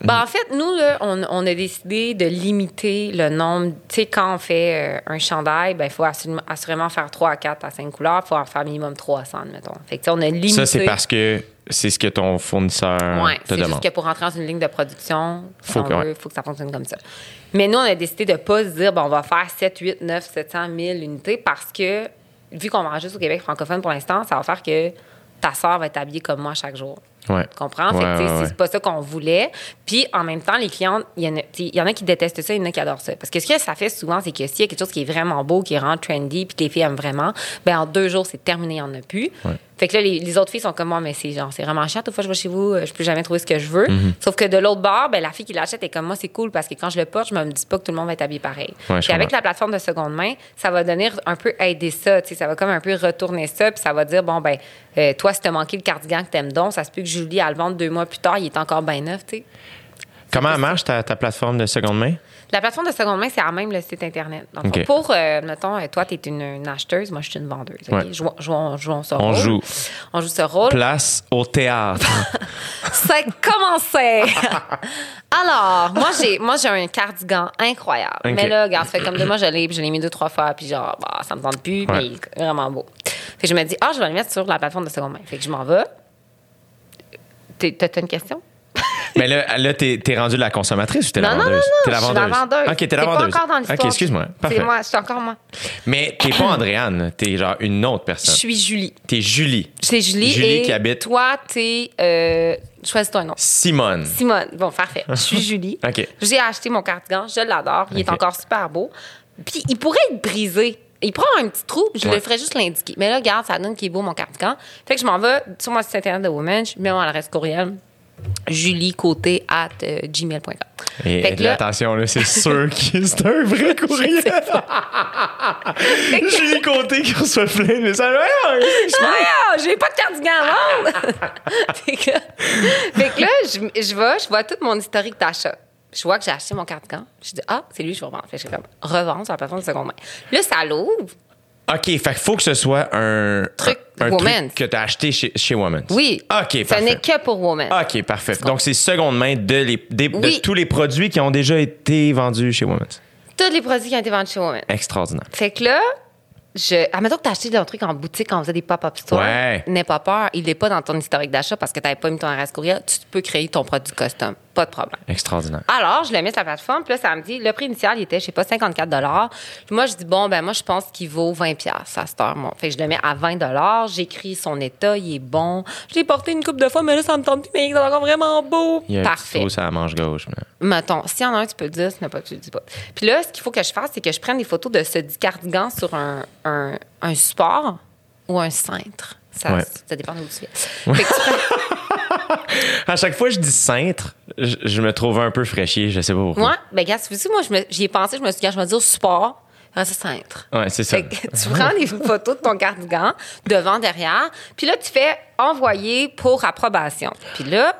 Ben, 0.00 0.22
en 0.22 0.26
fait, 0.26 0.54
nous, 0.54 0.76
là, 0.76 0.96
on, 1.00 1.24
on 1.28 1.44
a 1.44 1.54
décidé 1.56 2.14
de 2.14 2.24
limiter 2.24 3.10
le 3.12 3.30
nombre. 3.30 3.72
Tu 3.88 3.96
sais, 3.96 4.06
quand 4.06 4.32
on 4.36 4.38
fait 4.38 4.96
euh, 4.96 5.12
un 5.12 5.18
chandail, 5.18 5.74
ben, 5.74 5.86
il 5.86 5.90
faut 5.90 6.04
assurément, 6.04 6.88
faire 6.88 7.10
3 7.10 7.30
à 7.30 7.36
4 7.36 7.64
à 7.64 7.70
5 7.70 7.90
couleurs. 7.90 8.20
Il 8.24 8.28
faut 8.28 8.36
en 8.36 8.44
faire 8.44 8.64
minimum 8.64 8.94
300, 8.94 9.38
mettons. 9.52 9.72
Fait 9.86 9.98
que, 9.98 10.08
on 10.10 10.20
a 10.20 10.26
limité. 10.26 10.48
Ça, 10.50 10.66
c'est 10.66 10.84
parce 10.84 11.04
que 11.04 11.42
c'est 11.70 11.90
ce 11.90 11.98
que 11.98 12.06
ton 12.08 12.38
fournisseur 12.38 12.98
Ouais, 13.22 13.36
te 13.38 13.40
c'est 13.48 13.54
juste 13.56 13.66
demande. 13.68 13.82
que 13.82 13.88
pour 13.88 14.04
rentrer 14.04 14.26
dans 14.26 14.30
une 14.36 14.46
ligne 14.46 14.58
de 14.58 14.66
production, 14.66 15.44
Faut 15.62 15.80
ouais. 15.82 16.14
faut 16.14 16.28
que 16.28 16.34
ça 16.34 16.42
fonctionne 16.42 16.70
comme 16.72 16.84
ça. 16.84 16.96
Mais 17.52 17.66
nous, 17.68 17.78
on 17.78 17.82
a 17.82 17.94
décidé 17.94 18.24
de 18.24 18.32
ne 18.32 18.36
pas 18.38 18.64
se 18.64 18.68
dire, 18.70 18.92
bon, 18.92 19.02
on 19.02 19.08
va 19.08 19.22
faire 19.22 19.48
7, 19.48 19.78
8, 19.78 20.00
9, 20.02 20.24
700, 20.32 20.68
1000 20.68 21.02
unités 21.02 21.36
parce 21.36 21.72
que, 21.72 22.08
vu 22.52 22.70
qu'on 22.70 22.82
vend 22.82 22.98
juste 22.98 23.16
au 23.16 23.18
Québec 23.18 23.40
francophone 23.42 23.80
pour 23.82 23.90
l'instant, 23.90 24.22
ça 24.24 24.36
va 24.36 24.42
faire 24.42 24.62
que 24.62 24.90
ta 25.40 25.54
soeur 25.54 25.78
va 25.78 25.86
être 25.86 25.96
habillée 25.96 26.20
comme 26.20 26.40
moi 26.40 26.54
chaque 26.54 26.76
jour. 26.76 26.98
Ouais. 27.28 27.44
Tu 27.44 27.56
comprends? 27.58 27.92
Ouais, 27.92 28.16
fait 28.16 28.24
ouais, 28.24 28.46
c'est 28.46 28.56
pas 28.56 28.66
ça 28.66 28.80
qu'on 28.80 29.00
voulait. 29.00 29.52
Puis, 29.84 30.06
en 30.14 30.24
même 30.24 30.40
temps, 30.40 30.56
les 30.56 30.68
clientes, 30.68 31.04
il 31.16 31.24
y, 31.24 31.28
en 31.28 31.36
a- 31.36 31.42
tu 31.42 31.46
sais, 31.52 31.62
il 31.64 31.76
y 31.76 31.80
en 31.80 31.86
a 31.86 31.92
qui 31.92 32.02
détestent 32.04 32.40
ça, 32.42 32.54
il 32.54 32.58
y 32.58 32.62
en 32.62 32.64
a 32.64 32.72
qui 32.72 32.80
adorent 32.80 33.00
ça. 33.02 33.14
Parce 33.16 33.28
que 33.30 33.38
ce 33.38 33.46
que 33.46 33.60
ça 33.60 33.74
fait 33.74 33.90
souvent, 33.90 34.20
c'est 34.20 34.32
que 34.32 34.46
s'il 34.46 34.60
y 34.60 34.62
a 34.62 34.66
quelque 34.66 34.78
chose 34.78 34.90
qui 34.90 35.02
est 35.02 35.04
vraiment 35.04 35.44
beau, 35.44 35.62
qui 35.62 35.78
rend 35.78 35.96
trendy, 35.98 36.46
puis 36.46 36.56
que 36.56 36.64
les 36.64 36.70
filles 36.70 36.82
aiment 36.82 36.96
vraiment, 36.96 37.32
ben 37.66 37.80
en 37.80 37.86
deux 37.86 38.08
jours, 38.08 38.24
c'est 38.26 38.42
terminé, 38.42 38.74
il 38.74 38.76
n'y 38.76 38.82
en 38.82 38.94
a 38.94 39.02
plus. 39.02 39.30
Fait 39.78 39.86
que 39.86 39.96
là, 39.96 40.02
les, 40.02 40.18
les 40.18 40.38
autres 40.38 40.50
filles 40.50 40.60
sont 40.60 40.72
comme 40.72 40.88
moi, 40.88 41.00
mais 41.00 41.14
c'est 41.14 41.30
genre, 41.30 41.52
c'est 41.52 41.62
vraiment 41.62 41.86
chiant. 41.86 42.02
Toute 42.02 42.14
fois 42.14 42.24
je 42.24 42.28
vais 42.28 42.34
chez 42.34 42.48
vous, 42.48 42.72
euh, 42.72 42.84
je 42.84 42.92
peux 42.92 43.04
jamais 43.04 43.22
trouver 43.22 43.38
ce 43.38 43.46
que 43.46 43.58
je 43.58 43.68
veux. 43.68 43.86
Mm-hmm. 43.86 44.12
Sauf 44.20 44.34
que 44.34 44.44
de 44.44 44.58
l'autre 44.58 44.80
bord, 44.80 45.08
ben, 45.10 45.22
la 45.22 45.30
fille 45.30 45.46
qui 45.46 45.52
l'achète 45.52 45.82
est 45.84 45.88
comme 45.88 46.06
moi, 46.06 46.16
c'est 46.16 46.28
cool 46.28 46.50
parce 46.50 46.66
que 46.66 46.74
quand 46.74 46.90
je 46.90 46.98
le 46.98 47.04
porte, 47.04 47.28
je 47.28 47.34
me 47.34 47.44
dis 47.44 47.64
pas 47.64 47.78
que 47.78 47.84
tout 47.84 47.92
le 47.92 47.96
monde 47.96 48.06
va 48.06 48.14
être 48.14 48.22
habillé 48.22 48.40
pareil. 48.40 48.74
Ouais, 48.90 49.00
Puis 49.00 49.12
avec 49.12 49.30
la 49.30 49.40
plateforme 49.40 49.72
de 49.72 49.78
seconde 49.78 50.14
main, 50.14 50.34
ça 50.56 50.70
va 50.70 50.82
donner 50.82 51.10
un 51.26 51.36
peu 51.36 51.54
aider 51.60 51.90
ça. 51.90 52.20
tu 52.22 52.30
sais, 52.30 52.34
Ça 52.34 52.46
va 52.48 52.56
comme 52.56 52.70
un 52.70 52.80
peu 52.80 52.94
retourner 52.94 53.46
ça. 53.46 53.70
Puis 53.70 53.80
ça 53.80 53.92
va 53.92 54.04
dire, 54.04 54.22
bon, 54.22 54.40
ben, 54.40 54.56
euh, 54.96 55.12
toi, 55.14 55.32
si 55.32 55.40
t'as 55.40 55.52
manqué 55.52 55.76
le 55.76 55.82
cardigan 55.82 56.24
que 56.24 56.30
t'aimes 56.30 56.52
donc, 56.52 56.72
ça 56.72 56.82
se 56.82 56.90
peut 56.90 57.02
que 57.02 57.08
Julie, 57.08 57.38
elle 57.38 57.50
le 57.50 57.54
vende 57.54 57.76
deux 57.76 57.90
mois 57.90 58.06
plus 58.06 58.18
tard, 58.18 58.38
il 58.38 58.46
est 58.46 58.56
encore 58.56 58.82
bien 58.82 59.00
neuf, 59.00 59.24
tu 59.26 59.36
sais. 59.38 59.44
Comment 60.32 60.58
marche 60.58 60.84
ta, 60.84 61.02
ta 61.02 61.16
plateforme 61.16 61.56
de 61.56 61.66
seconde 61.66 61.98
main? 61.98 62.14
La 62.50 62.60
plateforme 62.60 62.86
de 62.86 62.92
seconde 62.92 63.20
main, 63.20 63.28
c'est 63.28 63.42
à 63.42 63.52
même 63.52 63.70
le 63.70 63.80
site 63.82 64.02
Internet. 64.02 64.48
OK. 64.64 64.84
Pour, 64.86 65.10
euh, 65.10 65.42
mettons, 65.42 65.76
euh, 65.76 65.86
toi, 65.92 66.06
tu 66.06 66.14
es 66.14 66.20
une, 66.26 66.40
une 66.40 66.66
acheteuse, 66.68 67.10
moi, 67.10 67.20
je 67.20 67.28
suis 67.30 67.38
une 67.38 67.46
vendeuse. 67.46 67.76
Ouais. 67.90 68.10
Jouons, 68.12 68.34
jouons- 68.38 68.76
jouons 68.78 69.02
ce 69.02 69.14
On 69.14 69.18
rôle. 69.32 69.34
joue. 69.36 69.60
On 70.14 70.20
joue 70.22 70.28
ce 70.28 70.42
rôle. 70.42 70.70
Place 70.70 71.24
au 71.30 71.44
théâtre. 71.44 72.06
C'est 72.92 73.26
commencé! 73.42 74.22
Alors, 75.30 75.92
moi, 75.94 76.08
j'ai, 76.18 76.38
moi, 76.38 76.56
j'ai 76.56 76.68
un 76.68 76.86
cardigan 76.86 77.50
incroyable. 77.58 78.16
Mais 78.24 78.48
là, 78.48 78.64
regarde, 78.64 78.86
ça 78.86 78.98
fait 78.98 79.04
comme 79.04 79.18
deux 79.18 79.26
mois, 79.26 79.36
je 79.36 79.44
l'ai, 79.44 79.66
puis 79.68 79.76
je 79.76 79.82
l'ai 79.82 79.90
mis 79.90 80.00
deux, 80.00 80.08
trois 80.10 80.30
fois, 80.30 80.54
puis 80.54 80.66
genre, 80.68 80.96
bah, 81.00 81.20
ça 81.22 81.36
me 81.36 81.42
tente 81.42 81.58
plus, 81.62 81.86
mais 81.86 82.06
il 82.06 82.12
est 82.14 82.38
vraiment 82.38 82.70
beau. 82.70 82.86
Fait 83.04 83.42
que 83.42 83.48
je 83.48 83.54
me 83.54 83.62
dis, 83.64 83.76
ah, 83.82 83.90
je 83.94 83.98
vais 83.98 84.08
le 84.08 84.14
mettre 84.14 84.32
sur 84.32 84.46
la 84.46 84.58
plateforme 84.58 84.86
de 84.86 84.90
seconde 84.90 85.12
main. 85.12 85.20
Fait 85.26 85.36
que 85.36 85.42
je 85.44 85.50
m'en 85.50 85.64
vais. 85.64 85.84
T'as 87.58 88.00
une 88.00 88.08
question? 88.08 88.40
Mais 89.16 89.26
là, 89.26 89.58
là 89.58 89.74
t'es 89.74 90.00
es 90.06 90.18
rendu 90.18 90.36
la 90.36 90.50
consommatrice 90.50 91.08
ou 91.08 91.12
t'es 91.12 91.20
la 91.20 91.30
non, 91.30 91.36
non, 91.38 91.44
non, 91.44 91.50
vendeuse? 91.50 91.64
non, 91.66 91.72
T'es 91.84 91.90
la 91.90 91.96
je 91.98 92.04
suis 92.04 92.14
vendeuse. 92.14 92.30
la 92.30 92.38
vendeuse. 92.38 92.68
Ok, 92.72 92.88
t'es 92.88 92.96
la 92.96 93.04
vendeuse. 93.04 93.34
encore 93.34 93.46
dans 93.48 93.58
l'histoire. 93.58 93.78
Ok, 93.80 93.84
excuse-moi. 93.86 94.26
Parfait. 94.40 94.56
C'est 94.58 94.64
moi, 94.64 94.78
je 94.82 94.86
suis 94.88 94.96
encore 94.96 95.20
moi. 95.20 95.36
Mais 95.86 96.16
t'es 96.20 96.30
pas 96.30 96.44
Andréane, 96.44 97.12
t'es 97.16 97.36
genre 97.36 97.56
une 97.60 97.84
autre 97.84 98.02
Je 98.02 98.06
personne. 98.06 98.34
suis 98.34 98.56
Julie. 98.56 98.94
T'es 99.06 99.20
Julie. 99.20 99.70
C'est 99.80 100.00
Julie. 100.00 100.30
Julie 100.30 100.46
et 100.58 100.62
qui 100.62 100.72
habite- 100.72 101.00
Toi, 101.00 101.36
t'es. 101.48 101.90
Euh, 102.00 102.54
Choisis-toi 102.84 103.22
un 103.22 103.24
nom. 103.24 103.34
Simone. 103.36 104.04
Simone. 104.06 104.46
Bon, 104.52 104.70
parfait. 104.70 105.04
Je 105.08 105.14
suis 105.16 105.40
Julie. 105.42 105.78
OK. 105.86 106.06
J'ai 106.22 106.38
acheté 106.38 106.70
mon 106.70 106.82
cardigan. 106.82 107.26
Je 107.26 107.40
l'adore. 107.46 107.86
Il 107.92 107.98
est 107.98 108.08
encore 108.10 108.36
super 108.36 108.68
beau. 108.70 108.90
Puis, 109.44 109.62
il 109.68 109.76
pourrait 109.78 109.98
être 110.12 110.22
brisé. 110.22 110.78
Il 111.02 111.12
prend 111.12 111.26
un 111.40 111.46
petit 111.48 111.62
trou, 111.64 111.88
je 111.94 112.08
Ouais. 112.08 112.14
le 112.16 112.20
ferais 112.20 112.38
juste 112.38 112.54
l'indiquer. 112.54 112.94
Mais 112.96 113.08
là, 113.08 113.16
regarde, 113.16 113.46
ça 113.46 113.56
donne 113.58 113.76
qu'il 113.76 113.86
est 113.86 113.90
beau, 113.90 114.02
mon 114.02 114.14
cardigan. 114.14 114.56
Fait 114.86 114.96
que 114.96 115.00
je 115.00 115.06
m'en 115.06 115.16
vais 115.18 115.42
sur 115.60 115.70
mon 115.70 115.80
site 115.82 115.94
internet 115.94 116.22
de 116.22 116.28
Woman, 116.28 116.64
je 116.66 116.72
mets 116.80 116.90
mon 116.90 116.98
adresse 116.98 117.28
courriel, 117.28 117.74
juliecoté 118.48 119.44
at 119.48 119.68
euh, 119.82 120.00
gmail.com. 120.08 120.54
Et, 121.04 121.22
Fait 121.22 121.32
et 121.32 121.36
que 121.36 121.42
là- 121.42 121.52
attention, 121.54 121.94
là, 121.94 122.06
c'est 122.06 122.24
sûr 122.40 122.68
que 122.70 123.04
c'est 123.06 123.26
un 123.26 123.44
vrai 123.44 123.74
courrier. 123.76 124.20
Julie 126.30 126.60
Côté 126.62 127.02
qui 127.02 127.12
reçoit 127.14 127.46
plein 127.46 127.66
de 127.66 127.82
messages. 127.82 128.16
J'ai 129.62 129.76
pas 129.76 129.88
de 129.90 129.94
cardigan 129.94 130.30
à 130.40 130.90
vendre! 130.90 130.98
fait, 131.84 131.96
que, 131.96 132.10
fait 133.00 133.10
que 133.14 133.20
là, 133.20 133.28
je, 133.44 133.58
je 133.82 133.94
vais, 133.94 134.18
je 134.18 134.28
vois 134.28 134.44
tout 134.44 134.56
mon 134.60 134.76
historique 134.76 135.18
d'achat. 135.18 135.56
Je 135.92 136.02
vois 136.02 136.18
que 136.18 136.24
j'ai 136.24 136.30
acheté 136.30 136.54
mon 136.54 136.64
cardigan. 136.64 137.04
Je 137.22 137.30
dis, 137.32 137.40
ah, 137.48 137.64
c'est 137.74 137.82
lui, 137.82 137.94
je 137.94 138.00
vais 138.00 138.06
revendre. 138.06 138.24
Fait 138.30 138.36
que 138.36 138.42
je 138.42 138.48
fais 138.48 138.54
comme, 138.54 138.64
revendre 138.82 139.24
sur 139.24 139.32
la 139.32 139.38
plateforme 139.38 139.60
de 139.60 139.66
seconde 139.66 139.86
main. 139.86 139.94
Là, 140.32 140.42
ça 140.42 140.64
l'ouvre. 140.64 141.14
OK, 141.72 141.84
fait 141.84 141.98
qu'il 141.98 142.14
faut 142.14 142.36
que 142.36 142.42
ce 142.42 142.54
soit 142.54 142.88
un 142.94 143.46
Truc 143.56 143.78
un, 144.00 144.06
un 144.06 144.10
Woman's. 144.10 144.36
truc 144.38 144.54
que 144.54 144.64
tu 144.64 144.76
as 144.76 144.82
acheté 144.82 145.12
chez, 145.12 145.32
chez 145.36 145.54
Woman's. 145.54 145.84
Oui. 145.90 146.20
OK, 146.30 146.52
Ça 146.52 146.76
parfait. 146.76 146.80
n'est 146.84 146.96
que 146.96 147.18
pour 147.20 147.40
Woman. 147.40 147.68
OK, 147.72 148.02
parfait. 148.04 148.36
Donc, 148.44 148.60
c'est 148.60 148.74
seconde 148.74 149.18
main 149.18 149.34
de, 149.36 149.54
les, 149.56 149.86
des- 149.90 150.08
de 150.08 150.16
Oui. 150.16 150.40
tous 150.42 150.54
les 150.54 150.66
produits 150.66 151.10
qui 151.10 151.20
ont 151.20 151.30
déjà 151.30 151.58
été 151.58 152.12
vendus 152.12 152.52
chez 152.52 152.64
Woman's. 152.64 153.02
Tous 153.36 153.52
les 153.52 153.60
produits 153.62 153.88
qui 153.88 153.94
ont 153.94 154.00
été 154.00 154.10
vendus 154.10 154.32
chez 154.32 154.40
Woman. 154.40 154.62
Extraordinaire. 154.68 155.26
Fait 155.32 155.50
que 155.50 155.64
là, 155.64 155.80
je. 156.54 156.86
Admettons 156.92 157.16
que 157.18 157.22
t'as 157.22 157.30
acheté 157.32 157.54
un 157.56 157.64
truc 157.64 157.82
en 157.82 157.92
boutique 157.94 158.28
quand 158.30 158.38
on 158.38 158.42
faisait 158.42 158.52
des 158.54 158.62
pop-up 158.62 158.96
stores. 158.96 159.20
Ouais. 159.20 159.62
N'aie 159.66 159.84
pas 159.84 159.98
peur. 159.98 160.30
Il 160.32 160.44
n'est 160.44 160.54
pas 160.54 160.68
dans 160.68 160.80
ton 160.82 160.98
historique 160.98 161.30
d'achat 161.30 161.56
parce 161.56 161.72
que 161.72 161.80
t'avais 161.80 161.94
pas 161.96 162.08
mis 162.10 162.18
ton 162.18 162.26
adresse 162.28 162.50
courriel. 162.50 162.82
Tu 162.86 162.98
peux 163.10 163.20
créer 163.20 163.48
ton 163.48 163.62
produit 163.64 163.94
custom. 163.94 164.34
Pas 164.58 164.66
de 164.66 164.70
problème. 164.72 164.98
Extraordinaire. 165.06 165.60
Alors, 165.68 166.02
je 166.02 166.12
le 166.12 166.20
mets 166.20 166.30
sur 166.32 166.40
la 166.40 166.44
plateforme, 166.46 166.82
puis 166.82 166.92
là, 166.94 166.98
ça 167.00 167.14
me 167.14 167.22
dit, 167.22 167.38
le 167.38 167.52
prix 167.52 167.66
initial, 167.66 167.96
il 167.96 168.02
était, 168.02 168.18
je 168.18 168.24
sais 168.24 168.32
pas, 168.32 168.42
54 168.42 169.30
Puis 169.66 169.76
moi, 169.76 169.86
je 169.86 169.94
dis, 169.94 170.04
bon, 170.04 170.28
ben 170.28 170.42
moi, 170.42 170.52
je 170.52 170.64
pense 170.64 170.86
qu'il 170.92 171.08
vaut 171.08 171.32
20 171.32 171.54
à 171.68 171.84
cette 171.84 172.20
heure. 172.20 172.34
Moi. 172.34 172.52
Fait 172.58 172.68
que 172.70 172.74
je 172.74 172.78
le 172.82 172.88
mets 172.88 172.98
à 173.00 173.14
20 173.14 173.36
J'écris 173.86 174.34
son 174.34 174.60
état, 174.60 174.98
il 174.98 175.14
est 175.14 175.18
bon. 175.20 175.62
Je 175.88 175.94
l'ai 175.94 176.02
porté 176.02 176.32
une 176.32 176.42
coupe 176.42 176.58
de 176.60 176.68
fois, 176.68 176.82
mais 176.82 176.96
là, 176.96 177.02
ça 177.04 177.16
me 177.16 177.22
tente 177.22 177.42
plus, 177.42 177.50
mais 177.54 177.68
il 177.68 177.70
est 177.76 177.78
encore 177.78 178.00
vraiment 178.00 178.42
beau. 178.42 178.82
Il 178.88 178.96
y 178.96 178.98
a 178.98 179.02
un 179.02 179.04
Parfait. 179.04 179.38
trou 179.38 179.48
sur 179.48 179.62
la 179.62 179.70
manche 179.70 179.94
gauche. 179.94 180.26
mais- 180.28 180.68
Mettons, 180.68 181.06
s'il 181.06 181.24
y 181.24 181.28
en 181.28 181.34
a 181.34 181.38
un, 181.38 181.46
tu 181.46 181.54
peux 181.54 181.66
le 181.66 181.70
dire, 181.70 181.90
a 182.02 182.08
pas, 182.08 182.20
tu 182.20 182.34
le 182.34 182.40
dis 182.40 182.50
pas. 182.50 182.62
Puis 182.96 183.06
là, 183.06 183.22
ce 183.22 183.28
qu'il 183.28 183.44
faut 183.44 183.52
que 183.52 183.62
je 183.62 183.72
fasse, 183.72 183.90
c'est 183.94 184.00
que 184.00 184.10
je 184.10 184.18
prenne 184.18 184.38
des 184.38 184.44
photos 184.44 184.72
de 184.72 184.82
ce 184.82 184.98
cardigan 185.18 185.70
sur 185.70 185.94
un, 185.94 186.24
un, 186.44 186.72
un 187.00 187.14
support 187.14 187.78
ou 188.26 188.40
un 188.40 188.50
cintre. 188.50 189.14
Ça, 189.30 189.52
Ouais. 189.54 189.62
ça 189.88 189.94
dépend 189.94 190.14
d'où 190.14 190.24
tu 190.24 190.40
viens. 190.40 190.94
Que 190.94 191.02
prends- 191.04 191.32
À 192.88 192.96
chaque 192.96 193.14
fois 193.14 193.28
que 193.28 193.34
je 193.34 193.40
dis 193.40 193.52
cintre, 193.52 194.14
je, 194.38 194.56
je 194.64 194.80
me 194.82 194.92
trouve 194.92 195.18
un 195.20 195.30
peu 195.30 195.44
fraîchier. 195.44 195.90
Je 195.90 196.00
sais 196.00 196.12
pas 196.14 196.20
pourquoi. 196.20 196.56
Ben, 196.72 196.84
gars, 196.84 196.98
tu 196.98 197.14
vois, 197.14 197.32
moi, 197.32 197.42
je 197.48 197.52
me- 197.54 197.64
j'y 197.70 197.84
ai 197.84 197.88
pensé, 197.88 198.16
je 198.18 198.22
me 198.22 198.30
suis 198.30 198.40
dit, 198.40 198.48
je 198.50 198.56
vais 198.58 198.66
dire 198.66 198.80
support, 198.80 199.42
ah, 199.74 199.84
c'est 199.84 199.94
cintre. 199.94 200.48
Ouais, 200.52 200.68
c'est 200.70 200.84
ça. 200.84 200.96
Fait 200.96 201.04
que 201.04 201.16
tu 201.26 201.48
prends 201.50 201.70
des 201.78 201.86
photos 202.06 202.36
de 202.36 202.40
ton 202.42 202.56
cardigan, 202.56 203.12
devant, 203.46 203.78
derrière, 203.78 204.30
puis 204.56 204.66
là, 204.66 204.74
tu 204.82 204.90
fais 204.90 205.16
envoyer 205.38 206.08
pour 206.08 206.44
approbation. 206.44 207.12
Puis 207.34 207.44
là, 207.44 207.74